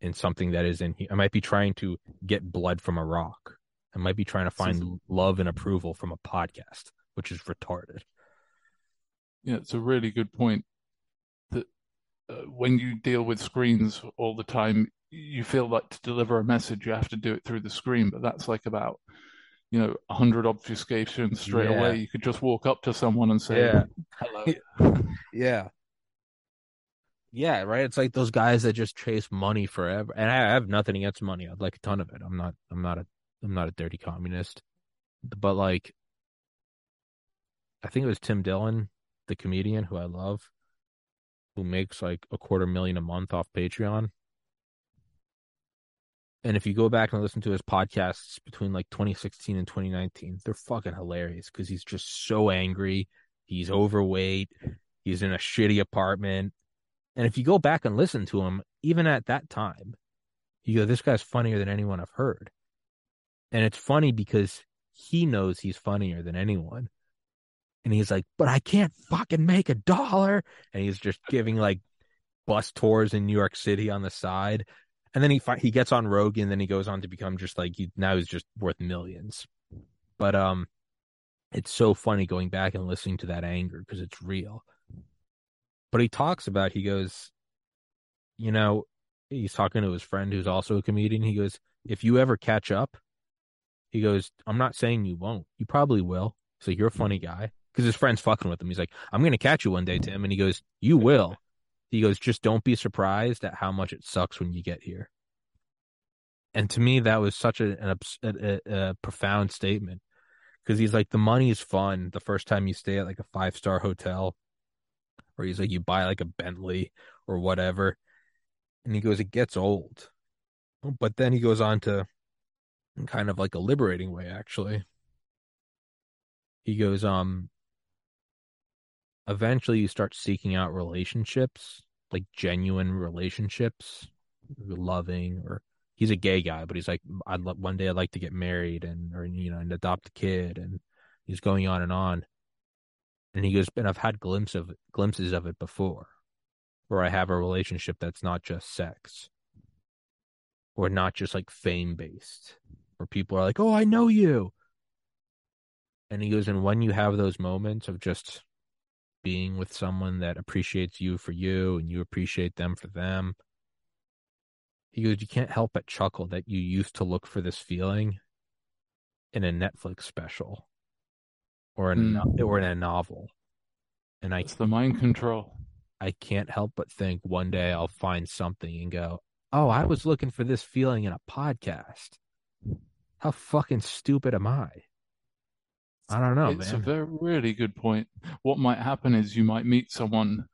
in 0.00 0.12
something 0.12 0.52
that 0.52 0.64
is 0.64 0.80
in. 0.80 0.94
I 1.10 1.14
might 1.14 1.32
be 1.32 1.40
trying 1.40 1.74
to 1.74 1.98
get 2.24 2.52
blood 2.52 2.80
from 2.80 2.96
a 2.96 3.04
rock. 3.04 3.56
I 3.96 3.98
might 3.98 4.14
be 4.14 4.24
trying 4.24 4.44
to 4.44 4.52
find 4.52 5.00
love 5.08 5.40
and 5.40 5.48
approval 5.48 5.94
from 5.94 6.12
a 6.12 6.16
podcast, 6.16 6.92
which 7.14 7.32
is 7.32 7.40
retarded. 7.42 8.02
Yeah, 9.42 9.56
it's 9.56 9.74
a 9.74 9.80
really 9.80 10.12
good 10.12 10.32
point. 10.32 10.64
That 11.50 11.66
uh, 12.28 12.42
when 12.46 12.78
you 12.78 13.00
deal 13.00 13.24
with 13.24 13.40
screens 13.40 14.00
all 14.16 14.36
the 14.36 14.44
time, 14.44 14.92
you 15.10 15.42
feel 15.42 15.68
like 15.68 15.88
to 15.90 16.00
deliver 16.02 16.38
a 16.38 16.44
message, 16.44 16.86
you 16.86 16.92
have 16.92 17.08
to 17.08 17.16
do 17.16 17.34
it 17.34 17.42
through 17.44 17.60
the 17.60 17.70
screen. 17.70 18.10
But 18.10 18.22
that's 18.22 18.46
like 18.46 18.66
about 18.66 19.00
you 19.74 19.80
know, 19.80 19.96
100 20.06 20.44
obfuscations 20.44 21.38
straight 21.38 21.68
yeah. 21.68 21.76
away. 21.76 21.96
You 21.96 22.06
could 22.06 22.22
just 22.22 22.40
walk 22.40 22.64
up 22.64 22.82
to 22.82 22.94
someone 22.94 23.32
and 23.32 23.42
say, 23.42 23.58
yeah. 23.58 23.82
hello. 24.20 25.02
yeah. 25.32 25.68
Yeah, 27.32 27.62
right. 27.62 27.84
It's 27.84 27.96
like 27.96 28.12
those 28.12 28.30
guys 28.30 28.62
that 28.62 28.74
just 28.74 28.96
chase 28.96 29.26
money 29.32 29.66
forever. 29.66 30.14
And 30.16 30.30
I 30.30 30.52
have 30.52 30.68
nothing 30.68 30.94
against 30.94 31.22
money. 31.22 31.48
I'd 31.48 31.60
like 31.60 31.74
a 31.74 31.80
ton 31.80 32.00
of 32.00 32.10
it. 32.10 32.22
I'm 32.24 32.36
not 32.36 32.54
I'm 32.70 32.82
not 32.82 32.98
a 32.98 33.06
I'm 33.42 33.52
not 33.52 33.66
a 33.66 33.72
dirty 33.72 33.98
communist. 33.98 34.62
But 35.24 35.54
like 35.54 35.92
I 37.82 37.88
think 37.88 38.04
it 38.04 38.08
was 38.08 38.20
Tim 38.20 38.42
Dillon, 38.42 38.90
the 39.26 39.34
comedian 39.34 39.82
who 39.82 39.96
I 39.96 40.04
love, 40.04 40.50
who 41.56 41.64
makes 41.64 42.00
like 42.00 42.24
a 42.30 42.38
quarter 42.38 42.68
million 42.68 42.96
a 42.96 43.00
month 43.00 43.34
off 43.34 43.48
Patreon. 43.52 44.10
And 46.44 46.58
if 46.58 46.66
you 46.66 46.74
go 46.74 46.90
back 46.90 47.12
and 47.12 47.22
listen 47.22 47.40
to 47.42 47.50
his 47.50 47.62
podcasts 47.62 48.38
between 48.44 48.72
like 48.72 48.88
2016 48.90 49.56
and 49.56 49.66
2019, 49.66 50.40
they're 50.44 50.52
fucking 50.52 50.94
hilarious 50.94 51.50
because 51.50 51.68
he's 51.68 51.84
just 51.84 52.26
so 52.26 52.50
angry. 52.50 53.08
He's 53.46 53.70
overweight. 53.70 54.50
He's 55.04 55.22
in 55.22 55.32
a 55.32 55.38
shitty 55.38 55.80
apartment. 55.80 56.52
And 57.16 57.26
if 57.26 57.38
you 57.38 57.44
go 57.44 57.58
back 57.58 57.86
and 57.86 57.96
listen 57.96 58.26
to 58.26 58.42
him, 58.42 58.62
even 58.82 59.06
at 59.06 59.26
that 59.26 59.48
time, 59.48 59.94
you 60.64 60.80
go, 60.80 60.84
this 60.84 61.02
guy's 61.02 61.22
funnier 61.22 61.58
than 61.58 61.68
anyone 61.68 62.00
I've 62.00 62.10
heard. 62.10 62.50
And 63.50 63.64
it's 63.64 63.78
funny 63.78 64.12
because 64.12 64.62
he 64.92 65.24
knows 65.24 65.60
he's 65.60 65.76
funnier 65.76 66.22
than 66.22 66.36
anyone. 66.36 66.88
And 67.84 67.94
he's 67.94 68.10
like, 68.10 68.24
but 68.38 68.48
I 68.48 68.58
can't 68.58 68.92
fucking 69.08 69.44
make 69.44 69.68
a 69.68 69.74
dollar. 69.74 70.42
And 70.72 70.82
he's 70.82 70.98
just 70.98 71.20
giving 71.28 71.56
like 71.56 71.80
bus 72.46 72.72
tours 72.72 73.14
in 73.14 73.26
New 73.26 73.36
York 73.36 73.56
City 73.56 73.90
on 73.90 74.02
the 74.02 74.10
side. 74.10 74.66
And 75.14 75.22
then 75.22 75.30
he 75.30 75.40
he 75.58 75.70
gets 75.70 75.92
on 75.92 76.08
Rogan, 76.08 76.48
then 76.48 76.60
he 76.60 76.66
goes 76.66 76.88
on 76.88 77.00
to 77.02 77.08
become 77.08 77.38
just 77.38 77.56
like 77.56 77.76
he 77.76 77.90
now 77.96 78.16
he's 78.16 78.26
just 78.26 78.46
worth 78.58 78.80
millions. 78.80 79.46
But 80.18 80.34
um, 80.34 80.66
it's 81.52 81.70
so 81.70 81.94
funny 81.94 82.26
going 82.26 82.48
back 82.48 82.74
and 82.74 82.86
listening 82.86 83.18
to 83.18 83.26
that 83.26 83.44
anger 83.44 83.78
because 83.78 84.00
it's 84.00 84.20
real. 84.22 84.64
But 85.92 86.00
he 86.00 86.08
talks 86.08 86.48
about 86.48 86.72
he 86.72 86.82
goes, 86.82 87.30
you 88.36 88.50
know, 88.50 88.84
he's 89.30 89.52
talking 89.52 89.82
to 89.82 89.92
his 89.92 90.02
friend 90.02 90.32
who's 90.32 90.48
also 90.48 90.78
a 90.78 90.82
comedian. 90.82 91.22
He 91.22 91.34
goes, 91.34 91.60
if 91.84 92.02
you 92.02 92.18
ever 92.18 92.36
catch 92.36 92.72
up, 92.72 92.96
he 93.90 94.00
goes, 94.00 94.32
I'm 94.46 94.58
not 94.58 94.74
saying 94.74 95.04
you 95.04 95.16
won't. 95.16 95.46
You 95.58 95.66
probably 95.66 96.00
will. 96.00 96.34
So 96.60 96.72
you're 96.72 96.88
a 96.88 96.92
funny 96.92 97.18
guy 97.18 97.52
because 97.72 97.84
his 97.84 97.94
friend's 97.94 98.20
fucking 98.20 98.50
with 98.50 98.60
him. 98.60 98.68
He's 98.68 98.78
like, 98.78 98.92
I'm 99.12 99.22
to 99.22 99.38
catch 99.38 99.64
you 99.64 99.70
one 99.70 99.84
day, 99.84 99.98
Tim. 99.98 100.24
And 100.24 100.32
he 100.32 100.38
goes, 100.38 100.62
You 100.80 100.96
will. 100.96 101.36
He 101.94 102.00
goes, 102.00 102.18
Just 102.18 102.42
don't 102.42 102.64
be 102.64 102.74
surprised 102.74 103.44
at 103.44 103.54
how 103.54 103.70
much 103.70 103.92
it 103.92 104.04
sucks 104.04 104.40
when 104.40 104.52
you 104.52 104.64
get 104.64 104.82
here. 104.82 105.10
And 106.52 106.68
to 106.70 106.80
me, 106.80 106.98
that 106.98 107.20
was 107.20 107.36
such 107.36 107.60
a, 107.60 107.92
a, 107.92 107.96
a, 108.24 108.60
a 108.66 108.94
profound 109.00 109.52
statement 109.52 110.02
because 110.64 110.76
he's 110.76 110.92
like, 110.92 111.10
The 111.10 111.18
money 111.18 111.50
is 111.50 111.60
fun 111.60 112.10
the 112.12 112.18
first 112.18 112.48
time 112.48 112.66
you 112.66 112.74
stay 112.74 112.98
at 112.98 113.06
like 113.06 113.20
a 113.20 113.26
five 113.32 113.56
star 113.56 113.78
hotel, 113.78 114.34
or 115.38 115.44
he's 115.44 115.60
like, 115.60 115.70
You 115.70 115.78
buy 115.78 116.04
like 116.04 116.20
a 116.20 116.24
Bentley 116.24 116.90
or 117.28 117.38
whatever. 117.38 117.96
And 118.84 118.92
he 118.92 119.00
goes, 119.00 119.20
It 119.20 119.30
gets 119.30 119.56
old. 119.56 120.10
But 120.98 121.14
then 121.14 121.32
he 121.32 121.38
goes 121.38 121.60
on 121.60 121.78
to 121.82 122.08
kind 123.06 123.30
of 123.30 123.38
like 123.38 123.54
a 123.54 123.60
liberating 123.60 124.10
way, 124.10 124.26
actually. 124.26 124.82
He 126.64 126.74
goes, 126.74 127.04
um, 127.04 127.50
eventually 129.28 129.78
you 129.78 129.86
start 129.88 130.14
seeking 130.14 130.56
out 130.56 130.74
relationships, 130.74 131.83
like 132.14 132.24
genuine 132.32 132.92
relationships, 132.92 134.06
loving 134.66 135.42
or 135.44 135.62
he's 135.96 136.10
a 136.10 136.16
gay 136.16 136.42
guy, 136.42 136.64
but 136.64 136.76
he's 136.76 136.88
like, 136.88 137.02
I'd 137.26 137.44
one 137.44 137.76
day 137.76 137.88
I'd 137.88 137.96
like 137.96 138.12
to 138.12 138.20
get 138.20 138.32
married 138.32 138.84
and 138.84 139.14
or 139.14 139.26
you 139.26 139.50
know 139.50 139.58
and 139.58 139.72
adopt 139.72 140.08
a 140.08 140.12
kid, 140.12 140.58
and 140.58 140.80
he's 141.26 141.40
going 141.40 141.68
on 141.68 141.82
and 141.82 141.92
on. 141.92 142.24
And 143.34 143.44
he 143.44 143.52
goes, 143.52 143.66
and 143.76 143.88
I've 143.88 143.98
had 143.98 144.20
glimpses 144.20 144.54
of 144.54 144.70
glimpses 144.92 145.32
of 145.32 145.46
it 145.46 145.58
before, 145.58 146.06
where 146.88 147.02
I 147.02 147.08
have 147.08 147.30
a 147.30 147.36
relationship 147.36 147.96
that's 148.00 148.22
not 148.22 148.42
just 148.44 148.72
sex, 148.72 149.28
or 150.76 150.88
not 150.88 151.14
just 151.14 151.34
like 151.34 151.50
fame 151.50 151.96
based, 151.96 152.56
where 152.96 153.08
people 153.08 153.36
are 153.38 153.44
like, 153.44 153.58
"Oh, 153.60 153.72
I 153.74 153.84
know 153.84 154.08
you," 154.08 154.52
and 156.10 156.22
he 156.22 156.30
goes, 156.30 156.46
and 156.46 156.62
when 156.62 156.80
you 156.80 156.92
have 156.92 157.16
those 157.16 157.40
moments 157.40 157.88
of 157.88 157.98
just 157.98 158.44
being 159.24 159.56
with 159.56 159.72
someone 159.72 160.20
that 160.20 160.36
appreciates 160.36 161.00
you 161.00 161.18
for 161.18 161.32
you 161.32 161.78
and 161.78 161.90
you 161.90 162.00
appreciate 162.00 162.54
them 162.54 162.76
for 162.76 162.86
them. 162.86 163.34
He 164.92 165.02
goes, 165.02 165.20
You 165.20 165.26
can't 165.26 165.50
help 165.50 165.72
but 165.74 165.88
chuckle 165.88 166.26
that 166.26 166.44
you 166.46 166.60
used 166.60 166.94
to 166.96 167.04
look 167.04 167.26
for 167.26 167.40
this 167.40 167.58
feeling 167.58 168.18
in 169.32 169.42
a 169.42 169.50
Netflix 169.50 170.02
special 170.02 170.68
or 171.74 171.90
in, 171.90 172.12
mm. 172.12 172.40
or 172.40 172.58
in 172.58 172.64
a 172.64 172.76
novel. 172.76 173.28
And 174.22 174.32
I, 174.32 174.40
it's 174.40 174.54
the 174.54 174.68
mind 174.68 175.00
control. 175.00 175.56
I 176.00 176.12
can't 176.12 176.50
help 176.50 176.72
but 176.76 176.92
think 176.92 177.22
one 177.24 177.50
day 177.50 177.72
I'll 177.72 177.88
find 177.88 178.28
something 178.28 178.80
and 178.82 178.92
go, 178.92 179.22
Oh, 179.52 179.68
I 179.68 179.84
was 179.84 180.06
looking 180.06 180.30
for 180.30 180.44
this 180.44 180.62
feeling 180.62 181.04
in 181.04 181.12
a 181.12 181.20
podcast. 181.28 182.18
How 183.18 183.30
fucking 183.30 183.80
stupid 183.80 184.34
am 184.34 184.46
I? 184.46 184.68
I 186.08 186.20
don't 186.20 186.34
know. 186.34 186.50
It's 186.50 186.72
man. 186.72 186.80
a 186.80 186.84
very 186.84 187.06
really 187.08 187.52
good 187.54 187.74
point. 187.74 188.08
What 188.42 188.58
might 188.58 188.78
happen 188.78 189.14
is 189.14 189.36
you 189.36 189.44
might 189.44 189.64
meet 189.64 189.90
someone 189.90 190.46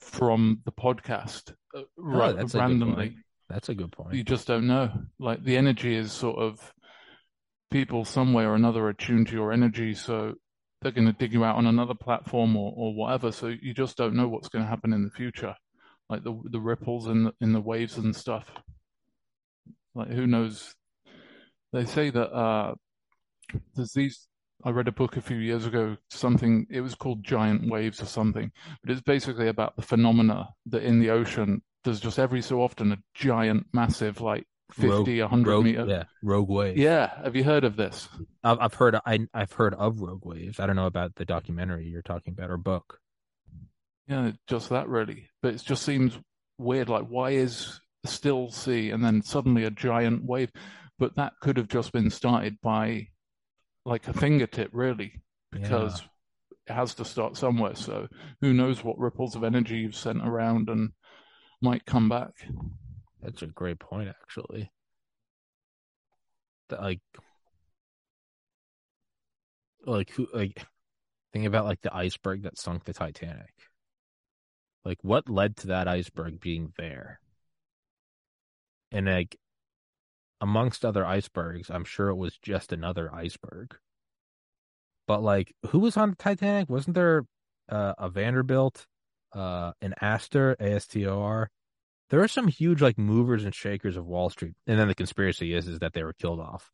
from 0.00 0.60
the 0.64 0.72
podcast 0.72 1.52
uh, 1.74 1.82
oh, 1.98 2.32
that's 2.32 2.54
randomly. 2.54 3.16
That's 3.48 3.68
a 3.68 3.74
good 3.74 3.92
point. 3.92 4.14
You 4.14 4.24
just 4.24 4.46
don't 4.46 4.66
know. 4.66 4.90
Like 5.18 5.44
the 5.44 5.56
energy 5.56 5.94
is 5.94 6.12
sort 6.12 6.38
of 6.38 6.72
people 7.70 8.04
some 8.04 8.32
way 8.32 8.44
or 8.44 8.54
another 8.54 8.88
attuned 8.88 9.28
to 9.28 9.34
your 9.34 9.52
energy, 9.52 9.94
so 9.94 10.34
they're 10.80 10.92
going 10.92 11.06
to 11.06 11.12
dig 11.12 11.32
you 11.32 11.44
out 11.44 11.56
on 11.56 11.66
another 11.66 11.94
platform 11.94 12.56
or, 12.56 12.72
or 12.76 12.94
whatever. 12.94 13.30
So 13.30 13.48
you 13.48 13.74
just 13.74 13.96
don't 13.96 14.14
know 14.14 14.28
what's 14.28 14.48
going 14.48 14.64
to 14.64 14.68
happen 14.68 14.92
in 14.92 15.04
the 15.04 15.10
future, 15.10 15.54
like 16.08 16.24
the 16.24 16.38
the 16.50 16.60
ripples 16.60 17.06
in 17.06 17.24
the, 17.24 17.32
in 17.40 17.52
the 17.52 17.60
waves 17.60 17.98
and 17.98 18.16
stuff. 18.16 18.46
Like 19.94 20.08
who 20.08 20.26
knows? 20.26 20.74
They 21.72 21.84
say 21.84 22.10
that 22.10 22.30
uh, 22.32 22.74
there's 23.74 23.92
these 23.92 24.26
I 24.64 24.70
read 24.70 24.88
a 24.88 24.92
book 24.92 25.16
a 25.16 25.20
few 25.20 25.36
years 25.36 25.66
ago, 25.66 25.96
something, 26.10 26.66
it 26.70 26.80
was 26.80 26.94
called 26.94 27.24
Giant 27.24 27.70
Waves 27.70 28.00
or 28.00 28.06
something, 28.06 28.52
but 28.82 28.92
it's 28.92 29.00
basically 29.00 29.48
about 29.48 29.76
the 29.76 29.82
phenomena 29.82 30.50
that 30.66 30.82
in 30.82 31.00
the 31.00 31.10
ocean, 31.10 31.62
there's 31.84 32.00
just 32.00 32.18
every 32.18 32.42
so 32.42 32.62
often 32.62 32.92
a 32.92 32.98
giant, 33.14 33.66
massive, 33.72 34.20
like 34.20 34.46
50, 34.72 35.20
rogue, 35.20 35.30
100 35.32 35.50
rogue, 35.50 35.64
meter. 35.64 35.86
Yeah, 35.86 36.04
rogue 36.22 36.48
wave. 36.48 36.76
Yeah. 36.76 37.10
Have 37.22 37.36
you 37.36 37.44
heard 37.44 37.64
of 37.64 37.76
this? 37.76 38.08
I've, 38.44 38.58
I've 38.60 38.74
heard, 38.74 38.96
I, 39.04 39.20
I've 39.34 39.52
heard 39.52 39.74
of 39.74 40.00
rogue 40.00 40.24
waves. 40.24 40.60
I 40.60 40.66
don't 40.66 40.76
know 40.76 40.86
about 40.86 41.16
the 41.16 41.24
documentary 41.24 41.86
you're 41.86 42.02
talking 42.02 42.32
about 42.32 42.50
or 42.50 42.56
book. 42.56 42.98
Yeah, 44.08 44.32
just 44.46 44.68
that 44.70 44.88
really. 44.88 45.28
But 45.42 45.54
it 45.54 45.62
just 45.64 45.82
seems 45.82 46.18
weird. 46.58 46.88
Like, 46.88 47.06
why 47.06 47.30
is 47.30 47.80
still 48.04 48.50
sea 48.50 48.90
and 48.90 49.04
then 49.04 49.22
suddenly 49.22 49.64
a 49.64 49.70
giant 49.70 50.24
wave? 50.24 50.50
But 50.98 51.16
that 51.16 51.34
could 51.40 51.56
have 51.56 51.68
just 51.68 51.92
been 51.92 52.10
started 52.10 52.58
by 52.62 53.08
like 53.84 54.08
a 54.08 54.12
fingertip, 54.12 54.70
really, 54.72 55.20
because 55.50 56.00
yeah. 56.00 56.74
it 56.74 56.78
has 56.78 56.94
to 56.94 57.04
start 57.04 57.36
somewhere. 57.36 57.74
So 57.74 58.08
who 58.40 58.52
knows 58.52 58.84
what 58.84 58.98
ripples 58.98 59.34
of 59.34 59.44
energy 59.44 59.78
you've 59.78 59.96
sent 59.96 60.26
around 60.26 60.68
and 60.68 60.90
might 61.60 61.84
come 61.84 62.08
back. 62.08 62.32
That's 63.22 63.42
a 63.42 63.46
great 63.46 63.78
point, 63.78 64.08
actually. 64.08 64.70
That, 66.68 66.80
like, 66.80 67.00
like 69.84 70.10
who, 70.10 70.28
like, 70.32 70.64
think 71.32 71.46
about 71.46 71.64
like 71.64 71.80
the 71.82 71.94
iceberg 71.94 72.42
that 72.42 72.58
sunk 72.58 72.84
the 72.84 72.92
Titanic. 72.92 73.52
Like, 74.84 74.98
what 75.02 75.28
led 75.28 75.56
to 75.58 75.68
that 75.68 75.88
iceberg 75.88 76.40
being 76.40 76.72
there? 76.76 77.20
And 78.90 79.06
like, 79.06 79.38
amongst 80.42 80.84
other 80.84 81.06
icebergs, 81.06 81.70
I'm 81.70 81.84
sure 81.84 82.08
it 82.08 82.16
was 82.16 82.36
just 82.36 82.72
another 82.72 83.14
iceberg. 83.14 83.76
But 85.06 85.22
like, 85.22 85.54
who 85.68 85.78
was 85.78 85.96
on 85.96 86.10
the 86.10 86.16
Titanic? 86.16 86.68
Wasn't 86.68 86.94
there 86.94 87.24
uh, 87.68 87.94
a 87.96 88.10
Vanderbilt, 88.10 88.86
uh, 89.32 89.72
an 89.80 89.94
Astor, 90.00 90.56
A 90.58 90.74
S 90.74 90.86
T 90.86 91.06
O 91.06 91.22
R? 91.22 91.48
There 92.10 92.20
are 92.20 92.28
some 92.28 92.48
huge 92.48 92.82
like 92.82 92.98
movers 92.98 93.44
and 93.44 93.54
shakers 93.54 93.96
of 93.96 94.04
Wall 94.04 94.30
Street, 94.30 94.54
and 94.66 94.78
then 94.78 94.88
the 94.88 94.94
conspiracy 94.94 95.54
is 95.54 95.68
is 95.68 95.78
that 95.78 95.92
they 95.92 96.02
were 96.02 96.12
killed 96.12 96.40
off. 96.40 96.70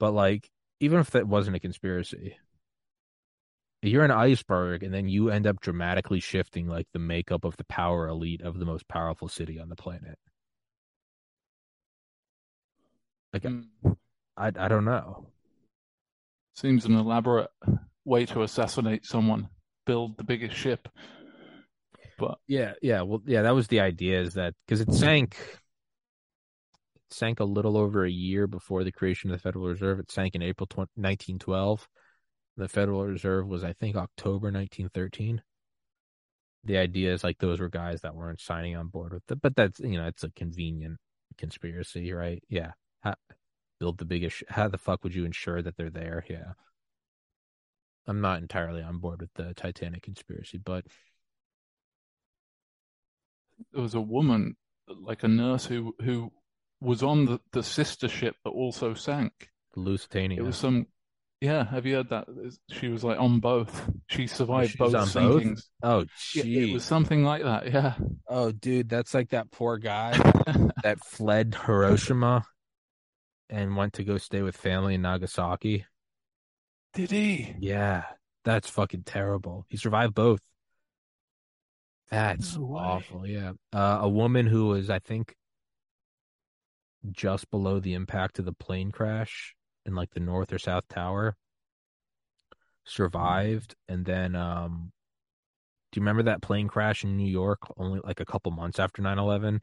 But 0.00 0.10
like, 0.12 0.50
even 0.80 0.98
if 0.98 1.10
that 1.12 1.28
wasn't 1.28 1.56
a 1.56 1.60
conspiracy, 1.60 2.36
you're 3.80 4.04
an 4.04 4.10
iceberg, 4.10 4.82
and 4.82 4.92
then 4.92 5.08
you 5.08 5.30
end 5.30 5.46
up 5.46 5.60
dramatically 5.60 6.18
shifting 6.18 6.66
like 6.66 6.88
the 6.92 6.98
makeup 6.98 7.44
of 7.44 7.56
the 7.58 7.64
power 7.64 8.08
elite 8.08 8.42
of 8.42 8.58
the 8.58 8.66
most 8.66 8.88
powerful 8.88 9.28
city 9.28 9.60
on 9.60 9.68
the 9.68 9.76
planet. 9.76 10.18
Like, 13.34 13.42
mm. 13.42 13.64
I 14.36 14.52
I 14.56 14.68
don't 14.68 14.84
know. 14.84 15.26
Seems 16.54 16.84
an 16.84 16.94
elaborate 16.94 17.50
way 18.04 18.26
to 18.26 18.42
assassinate 18.42 19.04
someone. 19.04 19.48
Build 19.86 20.16
the 20.16 20.24
biggest 20.24 20.56
ship. 20.56 20.88
But 22.16 22.38
yeah, 22.46 22.74
yeah, 22.80 23.02
well, 23.02 23.22
yeah, 23.26 23.42
that 23.42 23.54
was 23.54 23.66
the 23.66 23.80
idea. 23.80 24.20
Is 24.20 24.34
that 24.34 24.54
because 24.66 24.80
it 24.80 24.92
sank, 24.92 25.36
it 26.94 27.12
sank 27.12 27.40
a 27.40 27.44
little 27.44 27.76
over 27.76 28.04
a 28.04 28.10
year 28.10 28.46
before 28.46 28.84
the 28.84 28.92
creation 28.92 29.30
of 29.30 29.36
the 29.36 29.42
Federal 29.42 29.66
Reserve. 29.66 29.98
It 29.98 30.12
sank 30.12 30.36
in 30.36 30.42
April 30.42 30.68
20, 30.68 30.92
1912. 30.94 31.88
The 32.56 32.68
Federal 32.68 33.04
Reserve 33.04 33.48
was, 33.48 33.64
I 33.64 33.72
think, 33.72 33.96
October 33.96 34.52
1913 34.52 35.42
the 36.64 36.78
idea 36.78 37.12
is 37.12 37.22
like 37.22 37.38
those 37.38 37.60
were 37.60 37.68
guys 37.68 38.00
that 38.00 38.14
weren't 38.14 38.40
signing 38.40 38.76
on 38.76 38.88
board 38.88 39.12
with 39.12 39.30
it, 39.30 39.40
but 39.40 39.54
that's 39.54 39.80
you 39.80 39.98
know 39.98 40.06
it's 40.06 40.24
a 40.24 40.30
convenient 40.30 40.98
conspiracy, 41.36 42.12
right? 42.12 42.42
Yeah, 42.48 42.72
how, 43.04 43.14
build 43.78 43.98
the 43.98 44.04
biggest. 44.04 44.42
How 44.48 44.68
the 44.68 44.78
fuck 44.78 45.04
would 45.04 45.14
you 45.14 45.24
ensure 45.24 45.62
that 45.62 45.76
they're 45.76 45.90
there? 45.90 46.24
Yeah, 46.28 46.54
I'm 48.06 48.20
not 48.20 48.40
entirely 48.40 48.82
on 48.82 48.98
board 48.98 49.20
with 49.20 49.34
the 49.34 49.54
Titanic 49.54 50.02
conspiracy, 50.02 50.58
but 50.58 50.86
there 53.72 53.82
was 53.82 53.94
a 53.94 54.00
woman, 54.00 54.56
like 54.88 55.22
a 55.22 55.28
nurse, 55.28 55.66
who 55.66 55.94
who 56.02 56.32
was 56.80 57.02
on 57.02 57.26
the, 57.26 57.40
the 57.52 57.62
sister 57.62 58.08
ship 58.08 58.36
that 58.44 58.50
also 58.50 58.94
sank. 58.94 59.50
The 59.74 59.80
Lusitania. 59.80 60.38
It 60.38 60.44
was 60.44 60.56
some, 60.56 60.86
yeah. 61.40 61.64
Have 61.64 61.86
you 61.86 61.96
heard 61.96 62.10
that? 62.10 62.28
She 62.70 62.88
was 62.88 63.02
like 63.02 63.18
on 63.18 63.40
both. 63.40 63.90
She 64.08 64.24
oh, 64.24 64.26
survived 64.26 64.70
She's 64.72 64.78
both 64.78 64.92
sinkings. 64.92 65.62
Oh, 65.82 66.04
Yeah, 66.34 66.44
it 66.44 66.72
was 66.72 66.84
something 66.84 67.24
like 67.24 67.42
that. 67.42 67.72
Yeah. 67.72 67.94
Oh, 68.28 68.52
dude, 68.52 68.88
that's 68.88 69.14
like 69.14 69.30
that 69.30 69.50
poor 69.50 69.78
guy 69.78 70.12
that 70.82 71.00
fled 71.04 71.56
Hiroshima 71.66 72.44
and 73.48 73.76
went 73.76 73.94
to 73.94 74.04
go 74.04 74.18
stay 74.18 74.42
with 74.42 74.56
family 74.56 74.94
in 74.94 75.02
Nagasaki. 75.02 75.86
Did 76.92 77.10
he? 77.10 77.54
Yeah, 77.58 78.04
that's 78.44 78.70
fucking 78.70 79.02
terrible. 79.04 79.66
He 79.68 79.76
survived 79.76 80.14
both. 80.14 80.40
That's 82.10 82.56
No 82.56 82.76
awful. 82.76 83.26
Yeah. 83.26 83.52
Uh, 83.72 83.98
a 84.02 84.08
woman 84.08 84.46
who 84.46 84.66
was, 84.68 84.90
I 84.90 84.98
think, 84.98 85.34
just 87.10 87.50
below 87.50 87.80
the 87.80 87.94
impact 87.94 88.38
of 88.38 88.44
the 88.44 88.52
plane 88.52 88.90
crash 88.90 89.54
in 89.84 89.94
like 89.94 90.10
the 90.10 90.20
North 90.20 90.52
or 90.52 90.58
South 90.58 90.86
Tower 90.88 91.36
survived. 92.84 93.74
And 93.88 94.04
then, 94.04 94.36
um, 94.36 94.92
do 95.90 96.00
you 96.00 96.02
remember 96.02 96.24
that 96.24 96.42
plane 96.42 96.68
crash 96.68 97.04
in 97.04 97.16
New 97.16 97.30
York 97.30 97.60
only 97.76 98.00
like 98.04 98.20
a 98.20 98.24
couple 98.24 98.52
months 98.52 98.78
after 98.78 99.02
9 99.02 99.18
11? 99.18 99.60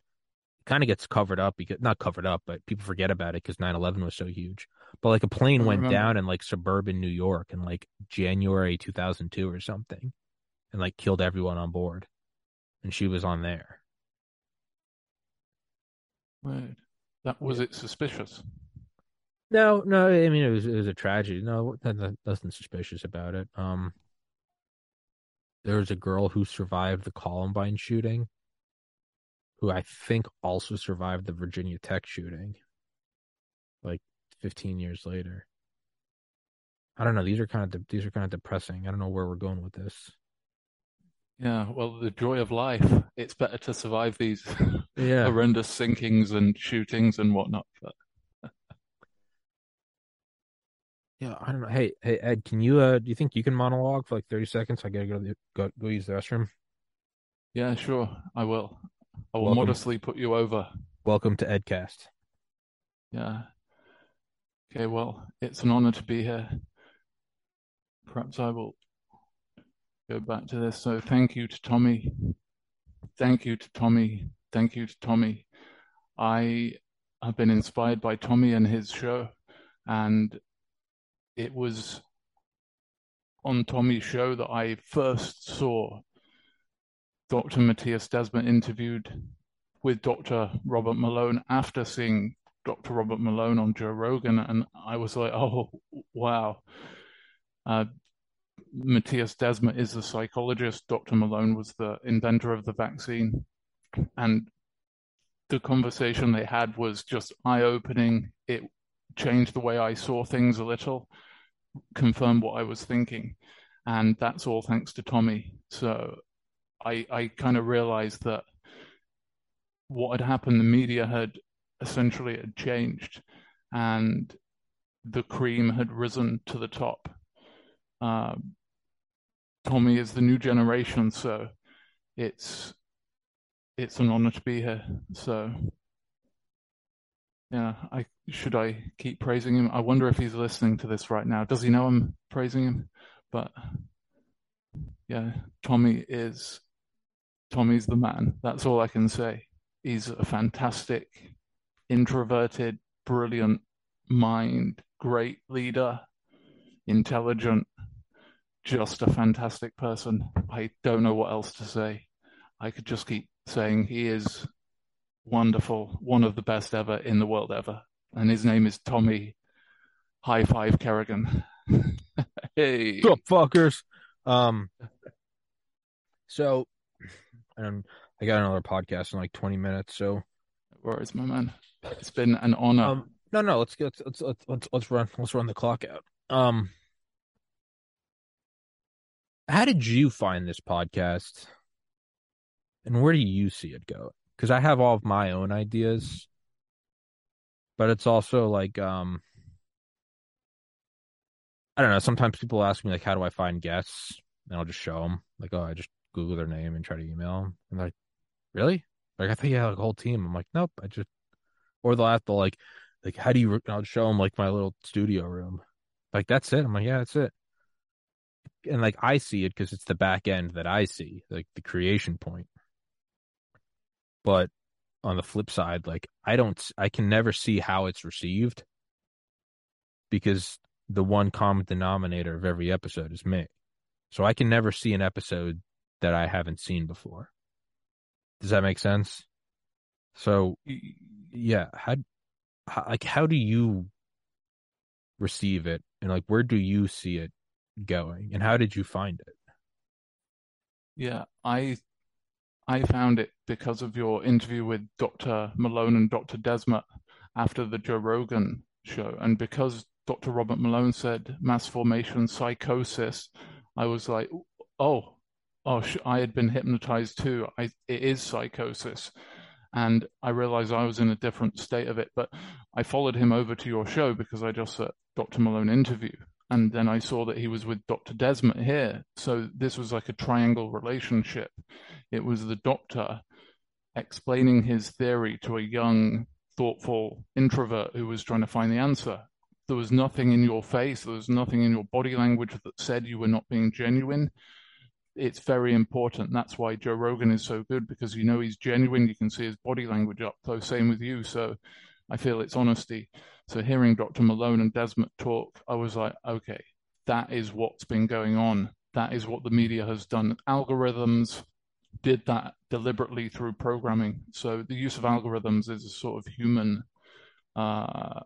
Kind 0.66 0.84
of 0.84 0.88
gets 0.88 1.08
covered 1.08 1.40
up 1.40 1.56
because 1.58 1.82
not 1.82 2.00
covered 2.00 2.26
up, 2.26 2.44
but 2.46 2.66
people 2.66 2.86
forget 2.86 3.12
about 3.12 3.36
it 3.36 3.44
because 3.44 3.60
9 3.60 3.76
11 3.76 4.04
was 4.04 4.16
so 4.16 4.26
huge. 4.26 4.68
But 5.02 5.10
like 5.10 5.24
a 5.24 5.28
plane 5.28 5.66
went 5.66 5.90
down 5.90 6.18
in 6.18 6.26
like 6.26 6.44
suburban 6.44 7.00
New 7.00 7.08
York 7.08 7.52
in 7.52 7.64
like 7.64 7.88
January 8.10 8.78
2002 8.78 9.50
or 9.50 9.60
something 9.60 10.14
and 10.72 10.82
like 10.82 10.98
killed 10.98 11.22
everyone 11.22 11.58
on 11.58 11.72
board. 11.72 12.08
And 12.84 12.94
she 12.94 13.08
was 13.08 13.24
on 13.24 13.42
there. 13.42 13.80
Right. 16.44 16.76
That 17.24 17.42
was 17.42 17.60
it 17.60 17.76
suspicious. 17.76 18.42
No, 19.52 19.84
no, 19.86 20.08
I 20.08 20.30
mean 20.30 20.44
it 20.44 20.50
was 20.50 20.66
it 20.66 20.74
was 20.74 20.88
a 20.88 20.94
tragedy. 20.94 21.42
No, 21.42 21.76
nothing 21.84 22.52
suspicious 22.52 23.04
about 23.04 23.36
it. 23.36 23.50
Um, 23.56 23.94
there 25.64 25.78
was 25.78 25.92
a 25.92 25.96
girl 25.96 26.30
who 26.30 26.46
survived 26.46 27.04
the 27.04 27.12
Columbine 27.12 27.76
shooting, 27.76 28.28
who 29.62 29.70
I 29.72 29.84
think 29.84 30.26
also 30.42 30.76
survived 30.76 31.28
the 31.28 31.34
Virginia 31.34 31.78
Tech 31.78 32.06
shooting, 32.06 32.56
like 33.84 34.02
15 34.42 34.80
years 34.80 35.04
later. 35.06 35.46
I 36.98 37.04
don't 37.04 37.16
know. 37.16 37.24
These 37.24 37.40
are 37.40 37.48
kind 37.48 37.64
of 37.64 37.72
de- 37.72 37.86
these 37.90 38.06
are 38.06 38.12
kind 38.12 38.24
of 38.26 38.32
depressing. 38.32 38.88
I 38.88 38.90
don't 38.92 39.00
know 39.00 39.08
where 39.08 39.26
we're 39.28 39.36
going 39.36 39.62
with 39.62 39.74
this. 39.74 40.12
Yeah, 41.40 41.68
well, 41.72 42.00
the 42.00 42.12
joy 42.12 42.40
of 42.40 42.52
life. 42.52 42.86
It's 43.16 43.34
better 43.34 43.58
to 43.60 43.74
survive 43.74 44.18
these 44.18 44.44
Yeah. 44.98 45.26
horrendous 45.26 45.68
sinkings 45.68 46.32
and 46.34 46.58
shootings 46.58 47.18
and 47.18 47.34
whatnot. 47.34 47.66
But 47.82 47.94
Yeah, 51.20 51.36
I 51.40 51.52
don't 51.52 51.62
know. 51.62 51.68
Hey, 51.68 51.94
hey, 52.02 52.18
Ed, 52.18 52.46
can 52.46 52.62
you 52.62 52.80
uh 52.80 53.00
do 53.00 53.10
you 53.10 53.16
think 53.16 53.36
you 53.36 53.44
can 53.44 53.54
monologue 53.54 54.08
for 54.08 54.16
like 54.16 54.26
30 54.30 54.46
seconds? 54.46 54.82
I 54.84 54.90
gotta 54.90 55.06
go 55.08 55.20
to 55.20 55.24
the, 55.24 55.36
go 55.56 55.70
go 55.80 55.88
use 55.88 56.08
the 56.08 56.14
restroom. 56.14 56.48
yeah, 57.54 57.74
sure, 57.76 58.10
I 58.36 58.44
will. 58.44 58.78
I 59.34 59.38
will 59.38 59.46
Welcome. 59.46 59.66
modestly 59.66 59.98
put 59.98 60.18
you 60.18 60.36
over. 60.36 60.68
Welcome 61.06 61.38
to 61.38 61.46
Edcast. 61.46 62.08
Yeah. 63.12 63.44
Okay, 64.74 64.88
well, 64.88 65.26
it's 65.42 65.64
an 65.64 65.72
honor 65.72 65.92
to 65.92 66.04
be 66.04 66.24
here. 66.24 66.50
Perhaps 68.08 68.40
I 68.40 68.50
will 68.50 68.76
go 70.10 70.20
back 70.20 70.48
to 70.48 70.58
this. 70.58 70.78
So, 70.78 71.00
thank 71.00 71.36
you 71.36 71.48
to 71.48 71.62
Tommy. 71.62 72.12
Thank 73.18 73.46
you 73.46 73.56
to 73.56 73.72
Tommy. 73.74 74.30
Thank 74.52 74.76
you 74.76 74.86
to 74.88 75.00
Tommy. 75.00 75.46
I 76.18 76.74
have 77.24 77.38
been 77.38 77.50
inspired 77.50 78.02
by 78.02 78.16
Tommy 78.16 78.54
and 78.54 78.68
his 78.68 78.90
show, 78.92 79.30
and 79.88 80.40
it 81.36 81.54
was 81.54 82.02
on 83.44 83.66
Tommy's 83.66 84.04
show 84.04 84.36
that 84.36 84.50
I 84.50 84.76
first 84.76 85.48
saw 85.48 86.00
Dr. 87.32 87.62
Mattias 87.62 88.10
Desmet 88.10 88.46
interviewed 88.46 89.08
with 89.84 90.02
Dr. 90.02 90.52
Robert 90.66 90.96
Malone 90.96 91.42
after 91.50 91.86
seeing 91.86 92.36
Dr. 92.66 92.94
Robert 92.94 93.22
Malone 93.22 93.58
on 93.58 93.74
Joe 93.74 93.88
Rogan, 93.88 94.38
and 94.38 94.66
I 94.86 94.98
was 94.98 95.16
like, 95.16 95.32
oh, 95.32 95.72
wow. 96.14 96.62
Uh, 97.66 97.86
Mattias 98.78 99.38
Desmet 99.38 99.80
is 99.80 99.94
the 99.94 100.04
psychologist. 100.04 100.86
Dr. 100.90 101.16
Malone 101.16 101.56
was 101.56 101.74
the 101.80 102.00
inventor 102.04 102.52
of 102.52 102.66
the 102.66 102.74
vaccine. 102.74 103.46
And 104.18 104.50
the 105.48 105.62
conversation 105.62 106.34
they 106.34 106.44
had 106.44 106.76
was 106.76 107.06
just 107.06 107.32
eye 107.46 107.62
opening. 107.62 108.34
It 108.50 108.64
changed 109.16 109.54
the 109.54 109.62
way 109.62 109.78
I 109.78 109.94
saw 109.94 110.26
things 110.26 110.60
a 110.60 110.66
little, 110.66 111.08
confirmed 111.96 112.44
what 112.44 112.60
I 112.60 112.64
was 112.64 112.84
thinking. 112.84 113.36
And 113.86 114.18
that's 114.20 114.48
all 114.48 114.62
thanks 114.62 114.92
to 114.94 115.02
Tommy. 115.02 115.54
So 115.70 116.18
I, 116.86 117.06
I 117.12 117.28
kind 117.28 117.58
of 117.58 117.68
realized 117.68 118.24
that 118.24 118.44
what 119.88 120.20
had 120.20 120.28
happened, 120.28 120.60
the 120.60 120.66
media 120.66 121.06
had 121.06 121.34
essentially 121.82 122.38
had 122.38 122.56
changed 122.56 123.22
and 123.74 124.34
the 125.06 125.24
cream 125.24 125.70
had 125.70 125.92
risen 125.92 126.40
to 126.46 126.58
the 126.58 126.68
top. 126.68 127.10
Uh, 128.00 128.36
Tommy 129.66 129.98
is 129.98 130.14
the 130.14 130.22
new 130.22 130.38
generation, 130.38 131.12
so 131.12 131.50
it's 132.18 132.74
it's 133.78 134.00
an 134.00 134.10
honor 134.10 134.32
to 134.32 134.42
be 134.42 134.62
here. 134.62 134.84
So 135.14 135.52
yeah, 137.52 137.74
I 137.92 138.06
should 138.30 138.56
I 138.56 138.84
keep 138.98 139.20
praising 139.20 139.56
him? 139.56 139.70
I 139.74 139.82
wonder 139.82 140.08
if 140.08 140.18
he's 140.18 140.34
listening 140.34 140.78
to 140.78 140.88
this 140.88 141.10
right 141.10 141.26
now. 141.26 141.44
Does 141.44 141.62
he 141.62 141.70
know 141.70 141.86
I'm 141.86 142.16
praising 142.30 142.64
him? 142.64 142.90
But 143.32 143.52
yeah, 145.08 145.32
Tommy 145.64 146.04
is 146.08 146.60
Tommy's 147.52 147.86
the 147.86 147.96
man. 147.96 148.36
That's 148.42 148.66
all 148.66 148.80
I 148.80 148.88
can 148.88 149.10
say. 149.10 149.46
He's 149.84 150.10
a 150.10 150.24
fantastic, 150.24 151.08
introverted, 151.90 152.80
brilliant 153.06 153.62
mind, 154.10 154.82
great 155.00 155.40
leader, 155.50 156.00
intelligent, 156.88 157.68
just 158.64 159.02
a 159.02 159.12
fantastic 159.12 159.76
person. 159.76 160.30
I 160.50 160.70
don't 160.84 161.04
know 161.04 161.14
what 161.14 161.32
else 161.32 161.54
to 161.54 161.64
say. 161.64 162.08
I 162.60 162.72
could 162.72 162.86
just 162.86 163.08
keep 163.08 163.28
saying 163.48 163.88
he 163.88 164.08
is 164.08 164.46
wonderful, 165.26 165.98
one 166.02 166.24
of 166.24 166.36
the 166.36 166.42
best 166.42 166.74
ever 166.74 166.98
in 166.98 167.20
the 167.20 167.26
world 167.26 167.52
ever. 167.52 167.82
And 168.14 168.30
his 168.30 168.46
name 168.46 168.68
is 168.68 168.80
Tommy 168.80 169.36
High 170.22 170.44
Five 170.44 170.80
Carrigan. 170.80 171.44
hey. 172.56 173.02
What's 173.02 173.20
up, 173.20 173.20
fuckers? 173.30 173.84
Um, 174.26 174.70
so, 176.28 176.68
um, 177.62 177.84
I 178.22 178.26
got 178.26 178.40
another 178.40 178.62
podcast 178.62 179.14
in 179.14 179.20
like 179.20 179.32
20 179.34 179.58
minutes. 179.58 179.96
So, 179.96 180.22
Where 180.82 181.02
is 181.02 181.14
my 181.16 181.26
man? 181.26 181.54
It's 181.84 182.12
been 182.12 182.36
an 182.36 182.54
honor. 182.54 182.84
um, 182.84 183.10
no, 183.32 183.42
no, 183.42 183.60
let's 183.60 183.76
get 183.76 183.94
let's 184.06 184.22
let's 184.22 184.46
let's 184.48 184.68
let's 184.72 184.92
run 184.92 185.10
let's 185.18 185.34
run 185.34 185.48
the 185.48 185.54
clock 185.54 185.86
out. 185.86 186.04
Um, 186.30 186.70
how 189.48 189.66
did 189.66 189.86
you 189.86 190.10
find 190.10 190.48
this 190.48 190.60
podcast, 190.60 191.46
and 192.86 193.02
where 193.02 193.14
do 193.14 193.20
you 193.20 193.50
see 193.50 193.70
it 193.70 193.86
go? 193.86 194.12
Because 194.36 194.52
I 194.52 194.60
have 194.60 194.80
all 194.80 194.96
of 194.96 195.06
my 195.06 195.32
own 195.32 195.52
ideas, 195.52 196.28
but 197.78 197.90
it's 197.90 198.08
also 198.08 198.48
like 198.48 198.78
um. 198.80 199.22
I 201.78 201.82
don't 201.82 201.92
know. 201.92 202.00
Sometimes 202.00 202.38
people 202.38 202.64
ask 202.64 202.84
me 202.84 202.92
like, 202.92 203.04
"How 203.04 203.16
do 203.16 203.24
I 203.24 203.30
find 203.30 203.62
guests?" 203.62 204.20
And 204.50 204.58
I'll 204.58 204.66
just 204.66 204.78
show 204.80 205.02
them 205.04 205.22
like, 205.40 205.54
"Oh, 205.54 205.64
I 205.64 205.74
just 205.74 205.90
Google 206.14 206.36
their 206.36 206.48
name 206.48 206.76
and 206.76 206.84
try 206.84 206.98
to 206.98 207.04
email 207.04 207.42
them." 207.44 207.58
And 207.72 207.80
like, 207.80 207.94
"Really?" 208.54 208.86
Like 209.20 209.30
I 209.30 209.36
thought 209.36 209.50
you 209.50 209.58
had 209.58 209.68
like 209.68 209.78
a 209.78 209.82
whole 209.82 209.94
team. 209.94 210.26
I'm 210.26 210.34
like, 210.34 210.48
"Nope." 210.54 210.72
I 210.82 210.88
just 210.88 211.08
or 211.84 211.96
they'll 211.96 212.08
have 212.08 212.26
to 212.26 212.34
like, 212.34 212.58
like, 213.04 213.16
how 213.16 213.34
do 213.34 213.40
you? 213.40 213.60
I'll 213.68 213.84
show 213.84 214.08
them 214.08 214.20
like 214.20 214.38
my 214.38 214.50
little 214.50 214.76
studio 214.84 215.26
room. 215.26 215.62
Like 216.14 216.28
that's 216.28 216.54
it. 216.54 216.64
I'm 216.66 216.74
like, 216.74 216.86
yeah, 216.86 217.00
that's 217.00 217.16
it. 217.16 217.34
And 218.70 218.82
like 218.82 218.96
I 219.02 219.18
see 219.18 219.46
it 219.46 219.50
because 219.56 219.74
it's 219.74 219.86
the 219.86 219.96
back 219.96 220.28
end 220.28 220.52
that 220.52 220.68
I 220.68 220.86
see, 220.86 221.24
like 221.30 221.48
the 221.56 221.62
creation 221.62 222.18
point. 222.18 222.48
But 224.24 224.50
on 225.04 225.16
the 225.16 225.24
flip 225.24 225.50
side, 225.50 225.88
like 225.88 226.08
I 226.24 226.36
don't, 226.36 226.62
I 226.78 226.90
can 226.90 227.10
never 227.10 227.32
see 227.32 227.60
how 227.60 227.88
it's 227.88 228.06
received 228.06 228.64
because 230.12 230.60
the 230.90 231.04
one 231.04 231.32
common 231.32 231.66
denominator 231.66 232.36
of 232.36 232.46
every 232.46 232.72
episode 232.72 233.12
is 233.12 233.26
me. 233.26 233.48
So 234.12 234.26
I 234.26 234.34
can 234.34 234.50
never 234.50 234.72
see 234.72 234.94
an 234.94 235.02
episode 235.02 235.62
that 236.02 236.14
I 236.14 236.28
haven't 236.28 236.60
seen 236.60 236.86
before. 236.88 237.30
Does 238.42 238.52
that 238.52 238.64
make 238.64 238.80
sense? 238.80 239.24
So 240.16 240.56
yeah, 241.32 241.68
how, 241.74 241.96
how 242.68 242.86
like 242.90 243.04
how 243.04 243.28
do 243.28 243.36
you 243.36 243.86
receive 245.20 245.68
it 245.68 245.84
and 246.02 246.10
like 246.10 246.24
where 246.28 246.44
do 246.44 246.58
you 246.58 246.88
see 246.88 247.18
it 247.18 247.32
going 247.86 248.32
and 248.34 248.42
how 248.44 248.58
did 248.58 248.76
you 248.76 248.84
find 248.84 249.20
it? 249.20 249.36
Yeah, 250.96 251.26
I 251.44 251.78
I 252.68 252.84
found 252.84 253.20
it 253.20 253.32
because 253.48 253.82
of 253.82 253.96
your 253.96 254.24
interview 254.24 254.66
with 254.66 254.88
Dr. 254.98 255.52
Malone 255.56 255.96
and 255.96 256.10
Dr. 256.10 256.38
Desmet. 256.38 256.84
after 257.36 257.66
the 257.66 257.78
Joe 257.78 257.98
Rogan 257.98 258.64
show. 258.84 259.16
And 259.20 259.38
because 259.38 259.86
Dr. 260.08 260.32
Robert 260.32 260.60
Malone 260.60 260.94
said 260.94 261.38
mass 261.42 261.68
formation 261.68 262.28
psychosis, 262.28 263.30
I 263.78 263.86
was 263.86 264.10
like, 264.10 264.30
oh, 264.80 265.16
oh, 265.66 265.84
I 266.06 266.20
had 266.20 266.34
been 266.34 266.50
hypnotized 266.50 267.22
too. 267.22 267.48
I, 267.58 267.70
it 267.88 268.02
is 268.02 268.22
psychosis. 268.22 269.12
And 269.74 270.06
I 270.22 270.32
realized 270.32 270.74
I 270.74 270.84
was 270.84 271.00
in 271.00 271.10
a 271.10 271.16
different 271.16 271.60
state 271.60 271.88
of 271.88 271.98
it. 271.98 272.10
But 272.16 272.30
I 272.76 272.84
followed 272.84 273.16
him 273.16 273.32
over 273.32 273.56
to 273.56 273.70
your 273.70 273.86
show 273.86 274.14
because 274.14 274.44
I 274.44 274.52
just 274.52 274.76
saw 274.76 274.90
Dr. 275.16 275.40
Malone 275.40 275.70
interview. 275.70 276.12
And 276.50 276.72
then 276.72 276.90
I 276.90 277.00
saw 277.00 277.26
that 277.26 277.38
he 277.38 277.48
was 277.48 277.66
with 277.66 277.80
Dr. 277.88 278.14
Desmet 278.14 278.62
here. 278.62 279.06
So 279.16 279.50
this 279.56 279.78
was 279.78 279.94
like 279.94 280.10
a 280.10 280.14
triangle 280.14 280.70
relationship. 280.70 281.50
It 282.12 282.26
was 282.26 282.46
the 282.46 282.58
doctor 282.58 283.22
explaining 283.96 284.64
his 284.64 284.90
theory 284.90 285.40
to 285.44 285.58
a 285.58 285.62
young, 285.62 286.26
thoughtful 286.58 287.24
introvert 287.38 287.92
who 287.96 288.08
was 288.08 288.24
trying 288.24 288.42
to 288.42 288.48
find 288.48 288.72
the 288.72 288.78
answer. 288.78 289.20
There 289.68 289.78
was 289.78 289.92
nothing 289.92 290.34
in 290.34 290.44
your 290.44 290.62
face, 290.62 291.04
there 291.04 291.14
was 291.14 291.30
nothing 291.30 291.64
in 291.64 291.72
your 291.72 291.86
body 291.86 292.18
language 292.18 292.54
that 292.66 292.80
said 292.80 293.06
you 293.06 293.20
were 293.20 293.28
not 293.30 293.48
being 293.50 293.72
genuine. 293.72 294.30
It's 295.16 295.40
very 295.40 295.74
important. 295.74 296.32
That's 296.32 296.58
why 296.58 296.76
Joe 296.76 296.94
Rogan 296.94 297.32
is 297.32 297.44
so 297.44 297.64
good 297.64 297.88
because 297.88 298.16
you 298.16 298.24
know 298.24 298.40
he's 298.40 298.58
genuine. 298.58 299.08
You 299.08 299.16
can 299.16 299.30
see 299.30 299.46
his 299.46 299.58
body 299.58 299.86
language 299.86 300.22
up 300.22 300.36
close. 300.44 300.66
Same 300.66 300.90
with 300.90 301.02
you. 301.02 301.24
So 301.24 301.56
I 302.10 302.18
feel 302.18 302.42
it's 302.42 302.56
honesty. 302.56 303.10
So 303.48 303.62
hearing 303.62 303.96
Dr. 303.96 304.24
Malone 304.24 304.62
and 304.62 304.74
Desmet 304.74 305.10
talk, 305.18 305.60
I 305.68 305.76
was 305.76 305.96
like, 305.96 306.14
okay, 306.26 306.64
that 307.08 307.34
is 307.34 307.52
what's 307.52 307.84
been 307.84 308.08
going 308.08 308.38
on. 308.38 308.70
That 308.94 309.14
is 309.14 309.28
what 309.28 309.44
the 309.44 309.50
media 309.50 309.86
has 309.86 310.06
done. 310.06 310.38
Algorithms, 310.48 311.44
did 312.04 312.26
that 312.26 312.54
deliberately 312.70 313.30
through 313.30 313.54
programming. 313.54 314.22
So 314.32 314.64
the 314.64 314.76
use 314.76 314.98
of 314.98 315.04
algorithms 315.04 315.70
is 315.70 315.86
a 315.86 315.90
sort 315.90 316.26
of 316.26 316.34
human, 316.34 316.84
uh, 317.56 318.22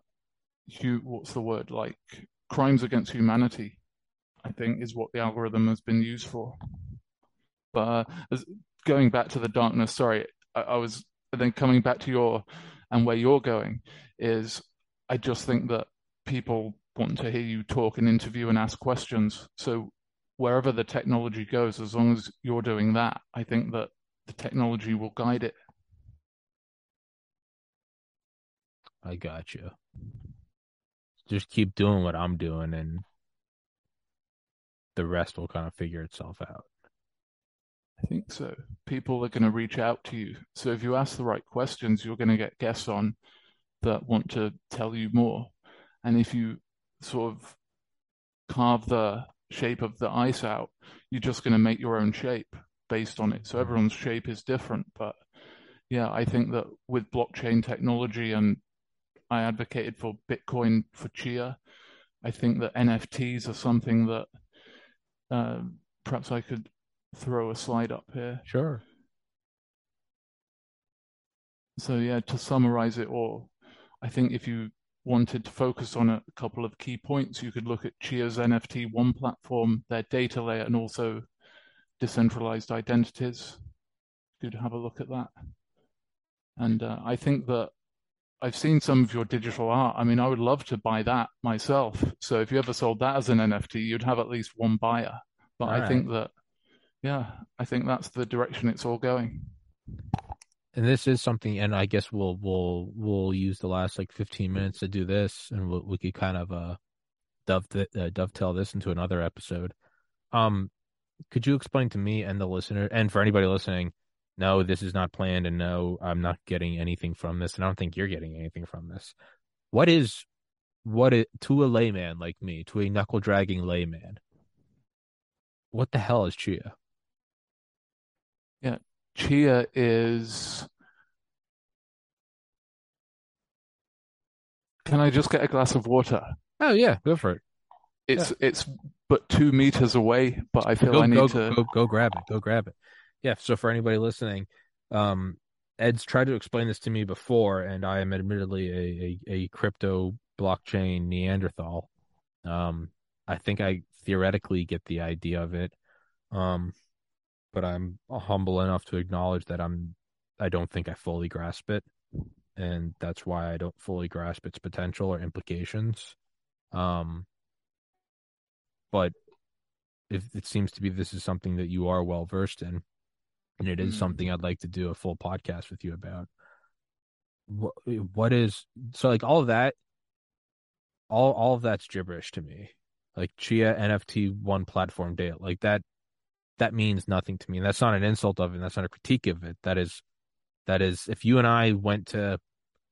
hu- 0.80 1.00
what's 1.02 1.32
the 1.32 1.40
word 1.40 1.70
like 1.70 1.98
crimes 2.48 2.82
against 2.82 3.12
humanity. 3.12 3.78
I 4.46 4.52
think 4.52 4.82
is 4.82 4.94
what 4.94 5.10
the 5.12 5.20
algorithm 5.20 5.68
has 5.68 5.80
been 5.80 6.02
used 6.02 6.26
for. 6.26 6.54
But 7.72 8.06
uh, 8.30 8.38
going 8.86 9.10
back 9.10 9.28
to 9.30 9.38
the 9.38 9.48
darkness, 9.48 9.92
sorry, 9.92 10.26
I, 10.54 10.62
I 10.62 10.76
was 10.76 11.04
then 11.36 11.52
coming 11.52 11.82
back 11.82 11.98
to 12.00 12.10
your 12.10 12.44
and 12.90 13.04
where 13.04 13.16
you're 13.16 13.40
going 13.40 13.80
is 14.18 14.62
I 15.08 15.16
just 15.16 15.44
think 15.44 15.68
that 15.70 15.88
people 16.24 16.74
want 16.96 17.18
to 17.18 17.30
hear 17.30 17.40
you 17.40 17.62
talk 17.62 17.98
and 17.98 18.08
interview 18.08 18.48
and 18.48 18.56
ask 18.56 18.78
questions. 18.78 19.48
So 19.58 19.90
wherever 20.36 20.72
the 20.72 20.84
technology 20.84 21.44
goes, 21.44 21.80
as 21.80 21.94
long 21.94 22.12
as 22.12 22.30
you're 22.42 22.62
doing 22.62 22.94
that, 22.94 23.20
I 23.34 23.44
think 23.44 23.72
that 23.72 23.88
the 24.26 24.32
technology 24.32 24.94
will 24.94 25.12
guide 25.14 25.44
it. 25.44 25.54
I 29.04 29.16
got 29.16 29.54
you. 29.54 29.70
Just 31.28 31.48
keep 31.50 31.74
doing 31.74 32.02
what 32.02 32.16
I'm 32.16 32.36
doing, 32.36 32.74
and 32.74 33.00
the 34.96 35.06
rest 35.06 35.38
will 35.38 35.48
kind 35.48 35.66
of 35.66 35.74
figure 35.74 36.02
itself 36.02 36.38
out. 36.40 36.64
I 38.02 38.06
think 38.06 38.32
so. 38.32 38.54
People 38.86 39.24
are 39.24 39.28
going 39.28 39.44
to 39.44 39.50
reach 39.50 39.78
out 39.78 40.04
to 40.04 40.16
you. 40.16 40.36
So 40.54 40.70
if 40.70 40.82
you 40.82 40.96
ask 40.96 41.16
the 41.16 41.24
right 41.24 41.44
questions, 41.46 42.04
you're 42.04 42.16
going 42.16 42.28
to 42.28 42.36
get 42.36 42.58
guests 42.58 42.88
on 42.88 43.16
that 43.82 44.06
want 44.06 44.30
to 44.32 44.52
tell 44.70 44.94
you 44.94 45.08
more. 45.12 45.46
And 46.04 46.18
if 46.18 46.34
you 46.34 46.58
sort 47.00 47.34
of 47.34 47.56
carve 48.48 48.86
the 48.86 49.24
shape 49.50 49.82
of 49.82 49.98
the 49.98 50.10
ice 50.10 50.44
out, 50.44 50.70
you're 51.10 51.20
just 51.20 51.42
going 51.42 51.52
to 51.52 51.58
make 51.58 51.78
your 51.78 51.98
own 51.98 52.12
shape 52.12 52.54
based 52.88 53.20
on 53.20 53.32
it. 53.32 53.46
So 53.46 53.58
everyone's 53.58 53.92
shape 53.92 54.28
is 54.28 54.42
different. 54.42 54.86
But 54.98 55.14
yeah, 55.88 56.10
I 56.10 56.24
think 56.24 56.52
that 56.52 56.66
with 56.88 57.10
blockchain 57.10 57.64
technology, 57.64 58.32
and 58.32 58.58
I 59.30 59.42
advocated 59.42 59.96
for 59.96 60.14
Bitcoin 60.30 60.84
for 60.92 61.08
Chia, 61.08 61.56
I 62.24 62.30
think 62.30 62.60
that 62.60 62.74
NFTs 62.74 63.48
are 63.48 63.54
something 63.54 64.06
that 64.06 64.26
uh, 65.30 65.60
perhaps 66.04 66.30
I 66.32 66.40
could 66.40 66.68
throw 67.14 67.50
a 67.50 67.56
slide 67.56 67.92
up 67.92 68.04
here. 68.12 68.40
Sure. 68.44 68.82
So 71.78 71.96
yeah, 71.96 72.20
to 72.20 72.38
summarize 72.38 72.98
it 72.98 73.08
all, 73.08 73.50
I 74.02 74.08
think 74.08 74.32
if 74.32 74.48
you 74.48 74.70
wanted 75.04 75.44
to 75.44 75.50
focus 75.50 75.94
on 75.94 76.10
a 76.10 76.22
couple 76.34 76.64
of 76.64 76.78
key 76.78 76.96
points, 76.96 77.42
you 77.42 77.52
could 77.52 77.66
look 77.66 77.84
at 77.84 77.98
Chia's 78.00 78.38
NFT 78.38 78.92
One 78.92 79.12
platform, 79.12 79.84
their 79.88 80.04
data 80.10 80.42
layer, 80.42 80.62
and 80.62 80.74
also 80.74 81.22
decentralized 82.00 82.72
identities. 82.72 83.58
Good 84.40 84.52
to 84.52 84.58
have 84.58 84.72
a 84.72 84.78
look 84.78 85.00
at 85.00 85.08
that. 85.08 85.28
And 86.58 86.82
uh, 86.82 86.98
I 87.04 87.16
think 87.16 87.46
that 87.46 87.70
I've 88.42 88.56
seen 88.56 88.80
some 88.80 89.02
of 89.02 89.14
your 89.14 89.24
digital 89.24 89.70
art. 89.70 89.96
I 89.98 90.04
mean, 90.04 90.20
I 90.20 90.28
would 90.28 90.38
love 90.38 90.64
to 90.66 90.76
buy 90.76 91.02
that 91.04 91.28
myself. 91.42 92.04
So 92.20 92.40
if 92.40 92.52
you 92.52 92.58
ever 92.58 92.72
sold 92.72 93.00
that 93.00 93.16
as 93.16 93.28
an 93.28 93.38
NFT, 93.38 93.82
you'd 93.82 94.02
have 94.02 94.18
at 94.18 94.28
least 94.28 94.52
one 94.56 94.76
buyer. 94.76 95.18
But 95.58 95.66
all 95.66 95.70
I 95.70 95.78
right. 95.80 95.88
think 95.88 96.08
that, 96.10 96.30
yeah, 97.02 97.26
I 97.58 97.64
think 97.64 97.86
that's 97.86 98.10
the 98.10 98.26
direction 98.26 98.68
it's 98.68 98.84
all 98.84 98.98
going 98.98 99.40
and 100.76 100.86
this 100.86 101.08
is 101.08 101.20
something 101.20 101.58
and 101.58 101.74
i 101.74 101.86
guess 101.86 102.12
we'll 102.12 102.36
we'll 102.40 102.90
we'll 102.94 103.34
use 103.34 103.58
the 103.58 103.66
last 103.66 103.98
like 103.98 104.12
15 104.12 104.52
minutes 104.52 104.78
to 104.80 104.88
do 104.88 105.04
this 105.04 105.48
and 105.50 105.68
we'll, 105.68 105.82
we 105.84 105.98
could 105.98 106.14
kind 106.14 106.36
of 106.36 106.52
uh, 106.52 106.76
dove, 107.46 107.66
uh 107.74 108.10
dovetail 108.12 108.52
this 108.52 108.74
into 108.74 108.90
another 108.90 109.22
episode 109.22 109.72
um 110.32 110.70
could 111.30 111.46
you 111.46 111.54
explain 111.54 111.88
to 111.88 111.98
me 111.98 112.22
and 112.22 112.40
the 112.40 112.46
listener 112.46 112.86
and 112.92 113.10
for 113.10 113.22
anybody 113.22 113.46
listening 113.46 113.92
no 114.38 114.62
this 114.62 114.82
is 114.82 114.94
not 114.94 115.12
planned 115.12 115.46
and 115.46 115.58
no 115.58 115.98
i'm 116.00 116.20
not 116.20 116.38
getting 116.46 116.78
anything 116.78 117.14
from 117.14 117.38
this 117.38 117.54
and 117.54 117.64
i 117.64 117.68
don't 117.68 117.78
think 117.78 117.96
you're 117.96 118.06
getting 118.06 118.36
anything 118.36 118.66
from 118.66 118.88
this 118.88 119.14
what 119.70 119.88
is 119.88 120.24
what 120.84 121.12
it 121.12 121.28
to 121.40 121.64
a 121.64 121.66
layman 121.66 122.18
like 122.18 122.36
me 122.40 122.62
to 122.64 122.80
a 122.80 122.88
knuckle 122.88 123.20
dragging 123.20 123.62
layman 123.62 124.18
what 125.70 125.90
the 125.90 125.98
hell 125.98 126.26
is 126.26 126.36
chia 126.36 126.74
yeah 128.62 128.76
chia 129.16 129.66
is. 129.74 130.68
Can 134.84 135.00
I 135.00 135.10
just 135.10 135.30
get 135.30 135.42
a 135.42 135.48
glass 135.48 135.74
of 135.74 135.86
water? 135.86 136.22
Oh 136.60 136.72
yeah, 136.72 136.98
go 137.04 137.16
for 137.16 137.32
it. 137.32 137.42
It's 138.06 138.30
yeah. 138.30 138.48
it's 138.48 138.68
but 139.08 139.28
two 139.28 139.50
meters 139.50 139.94
away, 139.94 140.42
but 140.52 140.66
I 140.66 140.76
feel 140.76 140.92
go, 140.92 141.02
I 141.02 141.06
need 141.06 141.16
go, 141.16 141.28
to 141.28 141.54
go, 141.54 141.64
go 141.74 141.86
grab 141.86 142.12
it. 142.16 142.22
Go 142.32 142.38
grab 142.38 142.68
it. 142.68 142.74
Yeah. 143.22 143.34
So 143.38 143.56
for 143.56 143.70
anybody 143.70 143.98
listening, 143.98 144.46
um, 144.90 145.36
Ed's 145.78 146.04
tried 146.04 146.28
to 146.28 146.34
explain 146.34 146.68
this 146.68 146.78
to 146.80 146.90
me 146.90 147.04
before, 147.04 147.62
and 147.62 147.84
I 147.84 148.00
am 148.00 148.12
admittedly 148.12 148.70
a, 148.70 149.18
a, 149.30 149.34
a 149.34 149.48
crypto 149.48 150.14
blockchain 150.38 151.06
Neanderthal. 151.06 151.90
Um, 152.44 152.90
I 153.28 153.36
think 153.36 153.60
I 153.60 153.82
theoretically 154.04 154.64
get 154.64 154.84
the 154.86 155.00
idea 155.00 155.42
of 155.42 155.54
it. 155.54 155.72
Um, 156.32 156.72
but 157.52 157.64
I'm 157.64 157.98
humble 158.10 158.60
enough 158.60 158.84
to 158.86 158.98
acknowledge 158.98 159.46
that 159.46 159.60
I'm 159.60 159.94
I 160.38 160.50
don't 160.50 160.70
think 160.70 160.88
I 160.88 160.94
fully 160.94 161.28
grasp 161.28 161.70
it, 161.70 161.82
and 162.56 162.94
that's 163.00 163.24
why 163.24 163.52
I 163.52 163.56
don't 163.56 163.74
fully 163.78 164.08
grasp 164.08 164.44
its 164.46 164.58
potential 164.58 165.08
or 165.08 165.20
implications. 165.20 166.14
Um, 166.72 167.24
but 168.92 169.12
if 170.10 170.22
it 170.34 170.46
seems 170.46 170.70
to 170.72 170.82
be 170.82 170.90
this 170.90 171.14
is 171.14 171.24
something 171.24 171.56
that 171.56 171.70
you 171.70 171.88
are 171.88 172.04
well 172.04 172.26
versed 172.26 172.60
in, 172.60 172.82
and 173.58 173.68
it 173.68 173.80
is 173.80 173.94
mm. 173.94 173.98
something 173.98 174.30
I'd 174.30 174.42
like 174.42 174.60
to 174.60 174.68
do 174.68 174.90
a 174.90 174.94
full 174.94 175.16
podcast 175.16 175.70
with 175.70 175.84
you 175.84 175.94
about. 175.94 176.28
What 177.46 177.74
what 178.14 178.32
is 178.32 178.66
so 178.94 179.08
like 179.08 179.24
all 179.24 179.40
of 179.40 179.46
that? 179.48 179.74
All 181.08 181.32
all 181.32 181.54
of 181.54 181.62
that's 181.62 181.86
gibberish 181.86 182.32
to 182.32 182.42
me. 182.42 182.70
Like 183.16 183.30
Chia 183.38 183.74
NFT 183.74 184.38
one 184.42 184.64
platform 184.64 185.14
data, 185.14 185.36
like 185.40 185.60
that 185.60 185.82
that 186.58 186.74
means 186.74 187.08
nothing 187.08 187.38
to 187.38 187.50
me. 187.50 187.58
And 187.58 187.66
that's 187.66 187.80
not 187.80 187.94
an 187.94 188.02
insult 188.02 188.40
of 188.40 188.54
it. 188.54 188.60
That's 188.60 188.76
not 188.76 188.84
a 188.84 188.90
critique 188.90 189.26
of 189.26 189.44
it. 189.44 189.56
That 189.62 189.78
is, 189.78 190.02
that 190.66 190.82
is, 190.82 191.08
if 191.08 191.24
you 191.24 191.38
and 191.38 191.46
I 191.46 191.72
went 191.72 192.08
to 192.08 192.38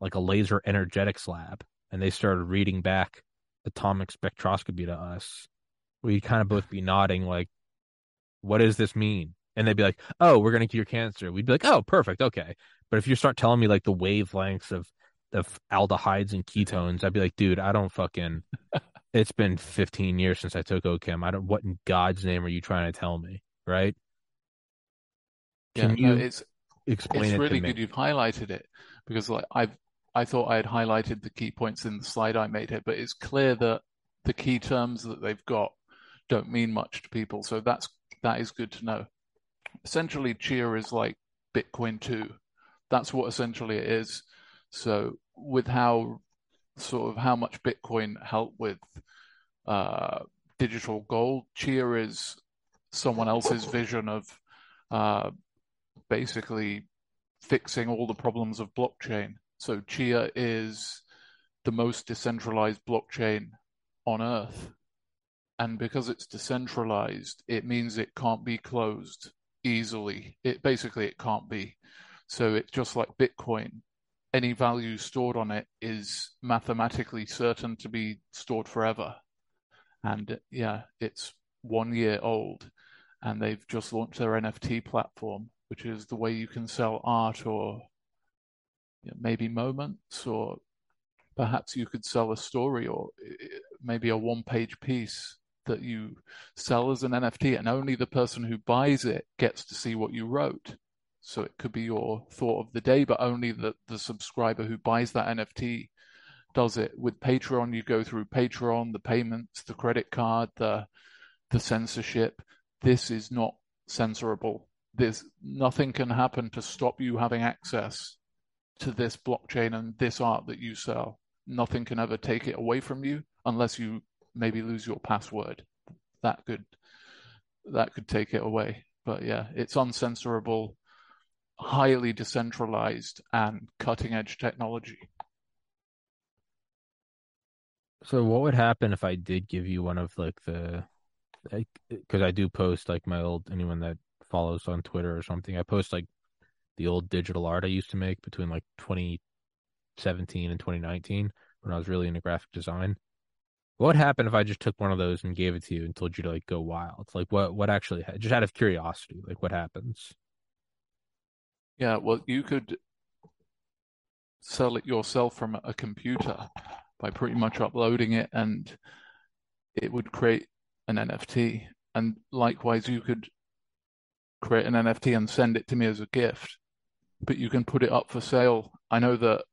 like 0.00 0.14
a 0.14 0.20
laser 0.20 0.60
energetics 0.66 1.26
lab 1.26 1.64
and 1.90 2.00
they 2.00 2.10
started 2.10 2.44
reading 2.44 2.82
back 2.82 3.22
atomic 3.64 4.12
spectroscopy 4.12 4.86
to 4.86 4.92
us, 4.92 5.48
we'd 6.02 6.22
kind 6.22 6.42
of 6.42 6.48
both 6.48 6.68
be 6.68 6.80
nodding 6.80 7.24
like, 7.24 7.48
what 8.42 8.58
does 8.58 8.76
this 8.76 8.94
mean? 8.94 9.34
And 9.56 9.66
they'd 9.66 9.76
be 9.76 9.82
like, 9.82 10.00
oh, 10.20 10.38
we're 10.38 10.50
going 10.50 10.60
to 10.60 10.68
cure 10.68 10.84
cancer. 10.84 11.30
We'd 11.30 11.46
be 11.46 11.52
like, 11.52 11.64
oh, 11.64 11.82
perfect. 11.82 12.20
Okay. 12.20 12.54
But 12.90 12.96
if 12.98 13.06
you 13.06 13.14
start 13.14 13.36
telling 13.36 13.60
me 13.60 13.68
like 13.68 13.84
the 13.84 13.94
wavelengths 13.94 14.72
of, 14.72 14.86
of 15.32 15.58
aldehydes 15.72 16.32
and 16.32 16.46
ketones, 16.46 17.04
I'd 17.04 17.12
be 17.12 17.20
like, 17.20 17.36
dude, 17.36 17.58
I 17.58 17.72
don't 17.72 17.92
fucking, 17.92 18.42
it's 19.12 19.32
been 19.32 19.56
15 19.56 20.18
years 20.18 20.40
since 20.40 20.56
I 20.56 20.62
took 20.62 20.84
OChem. 20.84 21.24
I 21.24 21.30
don't, 21.30 21.46
what 21.46 21.64
in 21.64 21.78
God's 21.86 22.24
name 22.24 22.44
are 22.44 22.48
you 22.48 22.60
trying 22.60 22.92
to 22.92 22.98
tell 22.98 23.18
me? 23.18 23.42
right? 23.66 23.94
Can 25.74 25.96
yeah, 25.96 26.08
you 26.08 26.16
no, 26.16 26.22
it's 26.22 26.42
explain 26.86 27.24
it's 27.24 27.32
it 27.34 27.38
really 27.38 27.60
good 27.60 27.78
you've 27.78 27.90
highlighted 27.90 28.50
it 28.50 28.66
because 29.06 29.30
like 29.30 29.44
I've 29.52 29.74
I 30.14 30.24
thought 30.24 30.50
I 30.50 30.56
had 30.56 30.66
highlighted 30.66 31.22
the 31.22 31.30
key 31.30 31.50
points 31.50 31.84
in 31.84 31.98
the 31.98 32.04
slide 32.04 32.36
I 32.36 32.46
made 32.46 32.70
here, 32.70 32.82
but 32.84 32.98
it's 32.98 33.14
clear 33.14 33.56
that 33.56 33.80
the 34.24 34.32
key 34.32 34.58
terms 34.58 35.02
that 35.02 35.20
they've 35.20 35.44
got 35.44 35.72
don't 36.28 36.50
mean 36.50 36.72
much 36.72 37.02
to 37.02 37.08
people. 37.08 37.42
So 37.42 37.60
that's 37.60 37.88
that 38.22 38.40
is 38.40 38.52
good 38.52 38.72
to 38.72 38.84
know. 38.84 39.06
Essentially, 39.84 40.34
Chia 40.34 40.72
is 40.74 40.92
like 40.92 41.16
Bitcoin 41.54 42.00
2. 42.00 42.28
That's 42.90 43.12
what 43.12 43.28
essentially 43.28 43.76
it 43.76 43.90
is. 43.90 44.22
So 44.70 45.18
with 45.36 45.66
how 45.66 46.20
sort 46.76 47.10
of 47.10 47.22
how 47.22 47.36
much 47.36 47.62
Bitcoin 47.62 48.14
helped 48.24 48.58
with 48.58 48.78
uh, 49.66 50.20
digital 50.58 51.04
gold, 51.08 51.44
Chia 51.54 51.92
is 51.92 52.36
someone 52.92 53.28
else's 53.28 53.64
vision 53.64 54.08
of 54.08 54.24
uh, 54.90 55.30
basically 56.08 56.86
fixing 57.42 57.88
all 57.88 58.06
the 58.06 58.14
problems 58.14 58.60
of 58.60 58.74
blockchain. 58.74 59.34
So 59.58 59.80
Chia 59.80 60.30
is 60.34 61.02
the 61.64 61.72
most 61.72 62.06
decentralized 62.06 62.80
blockchain 62.88 63.50
on 64.06 64.22
earth. 64.22 64.70
And 65.58 65.78
because 65.78 66.08
it's 66.08 66.26
decentralized, 66.26 67.42
it 67.46 67.64
means 67.64 67.96
it 67.96 68.14
can't 68.14 68.44
be 68.44 68.58
closed 68.58 69.30
easily. 69.64 70.38
It 70.44 70.62
basically 70.62 71.06
it 71.06 71.18
can't 71.18 71.48
be. 71.48 71.76
So 72.28 72.54
it's 72.54 72.70
just 72.70 72.96
like 72.96 73.08
Bitcoin. 73.18 73.70
Any 74.32 74.52
value 74.52 74.96
stored 74.96 75.36
on 75.36 75.50
it 75.50 75.66
is 75.80 76.30
mathematically 76.42 77.26
certain 77.26 77.76
to 77.76 77.88
be 77.88 78.20
stored 78.32 78.68
forever. 78.68 79.14
And 80.02 80.38
yeah, 80.50 80.82
it's 81.00 81.32
one 81.62 81.94
year 81.94 82.18
old 82.22 82.68
and 83.22 83.40
they've 83.40 83.66
just 83.68 83.92
launched 83.92 84.18
their 84.18 84.32
NFT 84.32 84.84
platform, 84.84 85.50
which 85.68 85.86
is 85.86 86.06
the 86.06 86.16
way 86.16 86.32
you 86.32 86.46
can 86.46 86.68
sell 86.68 87.00
art 87.04 87.46
or 87.46 87.80
you 89.02 89.10
know, 89.10 89.16
maybe 89.18 89.48
moments, 89.48 90.26
or 90.26 90.58
perhaps 91.36 91.74
you 91.74 91.86
could 91.86 92.04
sell 92.04 92.32
a 92.32 92.36
story 92.36 92.86
or 92.86 93.08
eh, 93.26 93.34
eh, 93.42 93.58
maybe 93.82 94.10
a 94.10 94.16
one 94.16 94.42
page 94.42 94.78
piece 94.80 95.38
that 95.66 95.82
you 95.82 96.16
sell 96.56 96.90
as 96.90 97.02
an 97.02 97.12
NFT, 97.12 97.58
and 97.58 97.68
only 97.68 97.94
the 97.94 98.06
person 98.06 98.44
who 98.44 98.58
buys 98.58 99.04
it 99.04 99.26
gets 99.38 99.64
to 99.66 99.74
see 99.74 99.94
what 99.94 100.12
you 100.12 100.26
wrote. 100.26 100.76
So 101.20 101.42
it 101.42 101.52
could 101.58 101.72
be 101.72 101.82
your 101.82 102.26
thought 102.30 102.66
of 102.66 102.72
the 102.72 102.80
day, 102.80 103.04
but 103.04 103.20
only 103.20 103.52
the, 103.52 103.74
the 103.88 103.98
subscriber 103.98 104.64
who 104.64 104.76
buys 104.76 105.12
that 105.12 105.28
NFT 105.28 105.88
does 106.54 106.76
it. 106.76 106.92
With 106.96 107.20
Patreon, 107.20 107.74
you 107.74 107.82
go 107.82 108.04
through 108.04 108.26
Patreon, 108.26 108.92
the 108.92 108.98
payments, 108.98 109.62
the 109.64 109.74
credit 109.74 110.10
card, 110.10 110.50
the 110.56 110.86
the 111.50 111.60
censorship. 111.60 112.42
This 112.82 113.10
is 113.10 113.30
not 113.30 113.54
censorable. 113.88 114.62
There's 114.94 115.24
nothing 115.42 115.92
can 115.92 116.10
happen 116.10 116.50
to 116.50 116.62
stop 116.62 117.00
you 117.00 117.16
having 117.16 117.42
access 117.42 118.16
to 118.80 118.90
this 118.90 119.16
blockchain 119.16 119.74
and 119.74 119.94
this 119.98 120.20
art 120.20 120.46
that 120.46 120.58
you 120.58 120.74
sell. 120.74 121.20
Nothing 121.46 121.84
can 121.84 121.98
ever 121.98 122.16
take 122.16 122.48
it 122.48 122.58
away 122.58 122.80
from 122.80 123.04
you 123.04 123.22
unless 123.44 123.78
you 123.78 124.02
maybe 124.34 124.62
lose 124.62 124.86
your 124.86 124.98
password. 124.98 125.62
That 126.22 126.44
could 126.46 126.64
that 127.66 127.94
could 127.94 128.08
take 128.08 128.34
it 128.34 128.42
away. 128.42 128.84
But 129.04 129.22
yeah, 129.22 129.46
it's 129.54 129.74
uncensorable, 129.74 130.74
highly 131.58 132.12
decentralized, 132.12 133.20
and 133.32 133.68
cutting 133.78 134.14
edge 134.14 134.38
technology. 134.38 134.98
So 138.04 138.22
what 138.22 138.42
would 138.42 138.54
happen 138.54 138.92
if 138.92 139.02
I 139.02 139.14
did 139.14 139.48
give 139.48 139.66
you 139.66 139.82
one 139.82 139.98
of 139.98 140.12
like 140.18 140.42
the 140.44 140.84
because 141.88 142.22
I 142.22 142.30
do 142.30 142.48
post 142.48 142.88
like 142.88 143.06
my 143.06 143.20
old 143.20 143.48
anyone 143.50 143.80
that 143.80 143.98
follows 144.30 144.66
on 144.66 144.82
Twitter 144.82 145.16
or 145.16 145.22
something. 145.22 145.56
I 145.56 145.62
post 145.62 145.92
like 145.92 146.06
the 146.76 146.86
old 146.86 147.08
digital 147.08 147.46
art 147.46 147.64
I 147.64 147.68
used 147.68 147.90
to 147.90 147.96
make 147.96 148.20
between 148.22 148.50
like 148.50 148.64
2017 148.78 150.50
and 150.50 150.58
2019 150.58 151.32
when 151.62 151.72
I 151.72 151.78
was 151.78 151.88
really 151.88 152.08
into 152.08 152.20
graphic 152.20 152.50
design. 152.52 152.96
What 153.76 153.88
would 153.88 153.96
happen 153.96 154.26
if 154.26 154.34
I 154.34 154.44
just 154.44 154.60
took 154.60 154.80
one 154.80 154.92
of 154.92 154.98
those 154.98 155.24
and 155.24 155.34
gave 155.34 155.54
it 155.54 155.64
to 155.64 155.74
you 155.74 155.84
and 155.84 155.94
told 155.94 156.16
you 156.16 156.22
to 156.22 156.30
like 156.30 156.46
go 156.46 156.60
wild? 156.60 157.08
Like 157.12 157.30
what 157.30 157.54
what 157.54 157.70
actually 157.70 158.04
just 158.18 158.32
out 158.32 158.42
of 158.42 158.54
curiosity, 158.54 159.20
like 159.26 159.42
what 159.42 159.52
happens? 159.52 160.12
Yeah, 161.78 161.96
well, 161.96 162.20
you 162.26 162.44
could 162.44 162.76
sell 164.40 164.76
it 164.76 164.86
yourself 164.86 165.36
from 165.36 165.58
a 165.64 165.74
computer 165.74 166.36
by 167.00 167.10
pretty 167.10 167.34
much 167.34 167.60
uploading 167.60 168.12
it 168.12 168.30
and 168.32 168.76
it 169.74 169.92
would 169.92 170.12
create 170.12 170.46
an 170.86 170.96
NFT. 170.96 171.66
And 171.96 172.16
likewise, 172.30 172.88
you 172.88 173.00
could 173.00 173.28
create 174.40 174.66
an 174.66 174.74
NFT 174.74 175.16
and 175.16 175.28
send 175.28 175.56
it 175.56 175.66
to 175.68 175.76
me 175.76 175.86
as 175.86 176.00
a 176.00 176.06
gift, 176.06 176.58
but 177.20 177.38
you 177.38 177.48
can 177.48 177.64
put 177.64 177.82
it 177.82 177.90
up 177.90 178.10
for 178.10 178.20
sale. 178.20 178.72
I 178.90 178.98
know 178.98 179.16
that 179.16 179.44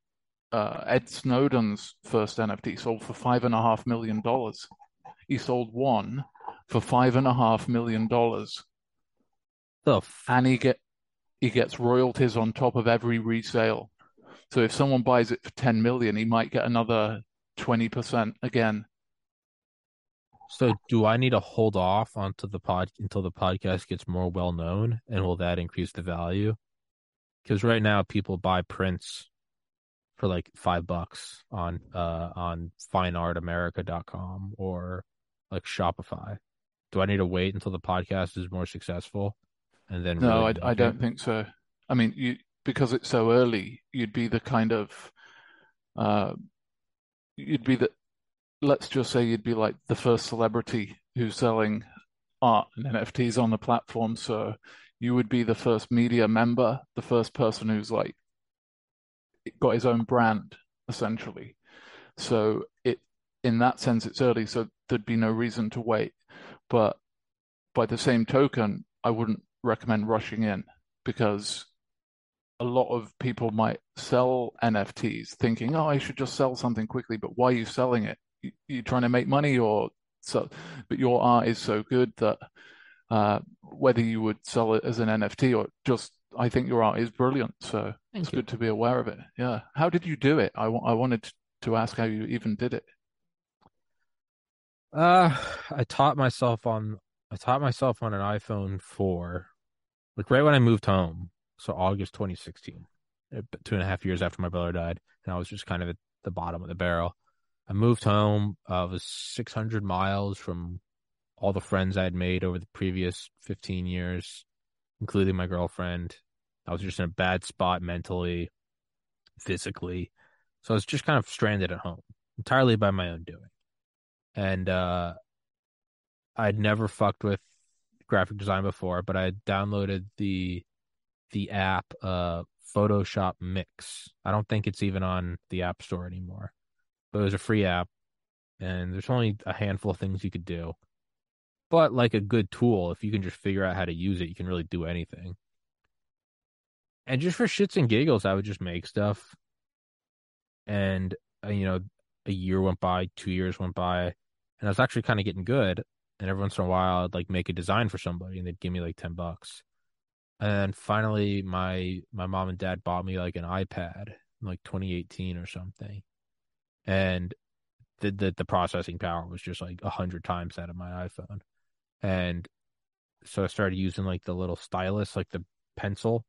uh, 0.51 0.83
Ed 0.85 1.09
Snowden's 1.09 1.95
first 2.03 2.37
NFT 2.37 2.79
sold 2.79 3.03
for 3.03 3.13
five 3.13 3.43
and 3.43 3.55
a 3.55 3.61
half 3.61 3.85
million 3.85 4.21
dollars. 4.21 4.67
He 5.27 5.37
sold 5.37 5.73
one 5.73 6.25
for 6.67 6.81
five 6.81 7.15
and 7.15 7.27
a 7.27 7.33
half 7.33 7.67
million 7.67 8.07
dollars. 8.07 8.63
The 9.85 9.97
f- 9.97 10.25
and 10.27 10.45
he 10.45 10.57
get 10.57 10.79
he 11.39 11.49
gets 11.49 11.79
royalties 11.79 12.37
on 12.37 12.53
top 12.53 12.75
of 12.75 12.87
every 12.87 13.19
resale. 13.19 13.89
So 14.51 14.61
if 14.61 14.71
someone 14.71 15.01
buys 15.01 15.31
it 15.31 15.41
for 15.43 15.51
ten 15.51 15.81
million, 15.81 16.15
he 16.15 16.25
might 16.25 16.51
get 16.51 16.65
another 16.65 17.21
twenty 17.57 17.89
percent 17.89 18.35
again. 18.43 18.85
So 20.49 20.73
do 20.89 21.05
I 21.05 21.15
need 21.15 21.29
to 21.29 21.39
hold 21.39 21.77
off 21.77 22.17
onto 22.17 22.45
the 22.45 22.59
pod 22.59 22.91
until 22.99 23.21
the 23.21 23.31
podcast 23.31 23.87
gets 23.87 24.05
more 24.05 24.29
well 24.29 24.51
known, 24.51 24.99
and 25.09 25.23
will 25.23 25.37
that 25.37 25.59
increase 25.59 25.93
the 25.93 26.01
value? 26.01 26.55
Because 27.41 27.63
right 27.63 27.81
now 27.81 28.03
people 28.03 28.37
buy 28.37 28.61
prints 28.61 29.30
for 30.21 30.27
like 30.27 30.51
five 30.55 30.85
bucks 30.85 31.43
on 31.51 31.79
uh 31.95 32.29
on 32.35 32.71
fineartamerica.com 32.93 34.53
or 34.55 35.03
like 35.49 35.63
Shopify. 35.63 36.37
Do 36.91 37.01
I 37.01 37.07
need 37.07 37.17
to 37.17 37.25
wait 37.25 37.55
until 37.55 37.71
the 37.71 37.79
podcast 37.79 38.37
is 38.37 38.51
more 38.51 38.67
successful 38.67 39.35
and 39.89 40.05
then? 40.05 40.19
No, 40.19 40.45
really 40.45 40.61
I, 40.61 40.69
I 40.69 40.73
don't 40.75 41.01
think 41.01 41.19
so. 41.19 41.43
I 41.89 41.95
mean, 41.95 42.13
you 42.15 42.35
because 42.63 42.93
it's 42.93 43.09
so 43.09 43.31
early, 43.31 43.81
you'd 43.91 44.13
be 44.13 44.27
the 44.27 44.39
kind 44.39 44.71
of 44.71 45.11
uh, 45.97 46.33
you'd 47.35 47.63
be 47.63 47.75
the 47.75 47.89
let's 48.61 48.89
just 48.89 49.09
say 49.09 49.23
you'd 49.23 49.43
be 49.43 49.55
like 49.55 49.73
the 49.87 49.95
first 49.95 50.27
celebrity 50.27 50.97
who's 51.15 51.35
selling 51.35 51.83
art 52.43 52.67
and 52.77 52.85
NFTs 52.85 53.41
on 53.41 53.49
the 53.49 53.57
platform. 53.57 54.15
So 54.15 54.53
you 54.99 55.15
would 55.15 55.29
be 55.29 55.41
the 55.41 55.55
first 55.55 55.89
media 55.89 56.27
member, 56.27 56.81
the 56.95 57.01
first 57.01 57.33
person 57.33 57.69
who's 57.69 57.89
like 57.89 58.15
got 59.59 59.71
his 59.71 59.85
own 59.85 60.03
brand 60.03 60.55
essentially. 60.87 61.55
So 62.17 62.65
it 62.83 62.99
in 63.43 63.59
that 63.59 63.79
sense 63.79 64.05
it's 64.05 64.21
early, 64.21 64.45
so 64.45 64.67
there'd 64.89 65.05
be 65.05 65.15
no 65.15 65.31
reason 65.31 65.69
to 65.71 65.81
wait. 65.81 66.13
But 66.69 66.97
by 67.73 67.85
the 67.85 67.97
same 67.97 68.25
token, 68.25 68.85
I 69.03 69.09
wouldn't 69.09 69.43
recommend 69.63 70.07
rushing 70.07 70.43
in 70.43 70.63
because 71.05 71.65
a 72.59 72.63
lot 72.63 72.89
of 72.89 73.11
people 73.19 73.49
might 73.51 73.79
sell 73.95 74.53
NFTs 74.63 75.29
thinking, 75.29 75.75
oh, 75.75 75.87
I 75.87 75.97
should 75.97 76.17
just 76.17 76.35
sell 76.35 76.55
something 76.55 76.85
quickly, 76.85 77.17
but 77.17 77.37
why 77.37 77.47
are 77.47 77.55
you 77.55 77.65
selling 77.65 78.03
it? 78.03 78.17
you're 78.67 78.83
trying 78.83 79.03
to 79.03 79.09
make 79.09 79.27
money 79.27 79.57
or 79.57 79.89
so 80.21 80.49
but 80.89 80.99
your 80.99 81.21
art 81.21 81.47
is 81.47 81.57
so 81.57 81.83
good 81.83 82.11
that 82.17 82.37
uh, 83.09 83.39
whether 83.61 84.01
you 84.01 84.21
would 84.21 84.37
sell 84.43 84.73
it 84.73 84.83
as 84.83 84.99
an 84.99 85.09
NFT 85.09 85.57
or 85.57 85.67
just 85.85 86.13
I 86.37 86.49
think 86.49 86.67
your 86.67 86.83
art 86.83 86.99
is 86.99 87.09
brilliant 87.09 87.55
so 87.59 87.93
Thank 88.13 88.23
it's 88.25 88.33
you. 88.33 88.37
good 88.37 88.47
to 88.49 88.57
be 88.57 88.67
aware 88.67 88.99
of 88.99 89.07
it. 89.07 89.17
Yeah. 89.37 89.61
How 89.75 89.89
did 89.89 90.05
you 90.05 90.15
do 90.15 90.39
it? 90.39 90.51
I, 90.55 90.65
I 90.65 90.93
wanted 90.93 91.29
to 91.63 91.75
ask 91.75 91.97
how 91.97 92.05
you 92.05 92.23
even 92.23 92.55
did 92.55 92.73
it. 92.73 92.85
Uh 94.93 95.35
I 95.71 95.83
taught 95.83 96.17
myself 96.17 96.65
on 96.67 96.99
I 97.31 97.37
taught 97.37 97.61
myself 97.61 98.03
on 98.03 98.13
an 98.13 98.21
iPhone 98.21 98.81
4 98.81 99.47
like 100.17 100.29
right 100.29 100.41
when 100.41 100.53
I 100.53 100.59
moved 100.59 100.85
home. 100.85 101.29
So 101.57 101.73
August 101.73 102.13
2016 102.13 102.85
uh, 103.35 103.41
two 103.63 103.75
and 103.75 103.83
a 103.83 103.87
half 103.87 104.03
years 104.05 104.21
after 104.21 104.41
my 104.41 104.49
brother 104.49 104.71
died 104.73 104.99
and 105.25 105.33
I 105.33 105.37
was 105.37 105.47
just 105.47 105.65
kind 105.65 105.83
of 105.83 105.89
at 105.89 105.97
the 106.23 106.31
bottom 106.31 106.61
of 106.61 106.67
the 106.67 106.75
barrel. 106.75 107.15
I 107.67 107.73
moved 107.73 108.03
home. 108.03 108.57
Uh, 108.67 108.87
was 108.91 109.03
600 109.03 109.83
miles 109.83 110.37
from 110.37 110.81
all 111.37 111.53
the 111.53 111.61
friends 111.61 111.97
I 111.97 112.03
had 112.03 112.13
made 112.13 112.43
over 112.43 112.59
the 112.59 112.67
previous 112.73 113.29
15 113.41 113.85
years, 113.85 114.45
including 115.01 115.35
my 115.35 115.47
girlfriend. 115.47 116.15
I 116.67 116.71
was 116.71 116.81
just 116.81 116.99
in 116.99 117.05
a 117.05 117.09
bad 117.09 117.43
spot 117.43 117.81
mentally, 117.81 118.49
physically. 119.39 120.11
So 120.61 120.73
I 120.73 120.75
was 120.75 120.85
just 120.85 121.03
kind 121.03 121.17
of 121.17 121.27
stranded 121.27 121.71
at 121.71 121.79
home, 121.79 122.01
entirely 122.37 122.75
by 122.75 122.91
my 122.91 123.09
own 123.09 123.23
doing. 123.23 123.49
And 124.35 124.69
uh, 124.69 125.15
I'd 126.37 126.59
never 126.59 126.87
fucked 126.87 127.23
with 127.23 127.39
graphic 128.07 128.37
design 128.37 128.63
before, 128.63 129.01
but 129.01 129.17
I 129.17 129.31
downloaded 129.45 130.05
the 130.17 130.63
the 131.31 131.51
app 131.51 131.85
uh, 132.03 132.43
Photoshop 132.75 133.33
Mix. 133.39 134.09
I 134.23 134.31
don't 134.31 134.47
think 134.47 134.67
it's 134.67 134.83
even 134.83 135.01
on 135.01 135.37
the 135.49 135.63
App 135.63 135.81
Store 135.81 136.05
anymore 136.05 136.51
but 137.11 137.19
it 137.19 137.23
was 137.23 137.33
a 137.33 137.39
free 137.39 137.65
app, 137.65 137.87
and 138.59 138.93
there's 138.93 139.09
only 139.09 139.37
a 139.45 139.53
handful 139.53 139.91
of 139.91 139.97
things 139.97 140.23
you 140.23 140.31
could 140.31 140.45
do. 140.45 140.73
But 141.71 141.93
like 141.93 142.13
a 142.13 142.19
good 142.19 142.51
tool, 142.51 142.91
if 142.91 143.01
you 143.01 143.11
can 143.13 143.21
just 143.23 143.37
figure 143.37 143.63
out 143.63 143.77
how 143.77 143.85
to 143.85 143.93
use 143.93 144.19
it, 144.19 144.27
you 144.27 144.35
can 144.35 144.45
really 144.45 144.65
do 144.65 144.83
anything. 144.83 145.37
And 147.07 147.21
just 147.21 147.37
for 147.37 147.47
shits 147.47 147.77
and 147.77 147.87
giggles, 147.87 148.25
I 148.25 148.33
would 148.33 148.43
just 148.43 148.59
make 148.59 148.85
stuff. 148.85 149.33
And 150.67 151.15
uh, 151.45 151.49
you 151.49 151.63
know, 151.63 151.79
a 152.25 152.31
year 152.31 152.61
went 152.61 152.81
by, 152.81 153.07
two 153.15 153.31
years 153.31 153.57
went 153.57 153.73
by, 153.73 154.03
and 154.03 154.13
I 154.63 154.67
was 154.67 154.81
actually 154.81 155.03
kind 155.03 155.19
of 155.19 155.25
getting 155.25 155.45
good. 155.45 155.81
And 156.19 156.29
every 156.29 156.41
once 156.41 156.57
in 156.57 156.65
a 156.65 156.67
while, 156.67 157.05
I'd 157.05 157.13
like 157.13 157.29
make 157.29 157.47
a 157.47 157.53
design 157.53 157.87
for 157.87 157.97
somebody, 157.97 158.37
and 158.37 158.45
they'd 158.45 158.59
give 158.59 158.73
me 158.73 158.81
like 158.81 158.97
ten 158.97 159.13
bucks. 159.13 159.63
And 160.41 160.75
finally, 160.75 161.41
my 161.41 162.01
my 162.13 162.27
mom 162.27 162.49
and 162.49 162.57
dad 162.57 162.83
bought 162.83 163.05
me 163.05 163.17
like 163.17 163.37
an 163.37 163.45
iPad, 163.45 164.13
like 164.41 164.59
2018 164.65 165.37
or 165.37 165.45
something, 165.45 166.03
and 166.85 167.33
the 168.01 168.11
the, 168.11 168.33
the 168.35 168.45
processing 168.45 168.99
power 168.99 169.25
was 169.25 169.41
just 169.41 169.61
like 169.61 169.79
a 169.83 169.89
hundred 169.89 170.25
times 170.25 170.57
that 170.57 170.69
of 170.69 170.75
my 170.75 171.07
iPhone, 171.07 171.39
and 172.01 172.47
so 173.23 173.43
I 173.43 173.47
started 173.47 173.77
using 173.77 174.05
like 174.05 174.23
the 174.23 174.33
little 174.33 174.55
stylus, 174.55 175.15
like 175.15 175.29
the 175.29 175.43
pencil, 175.77 176.25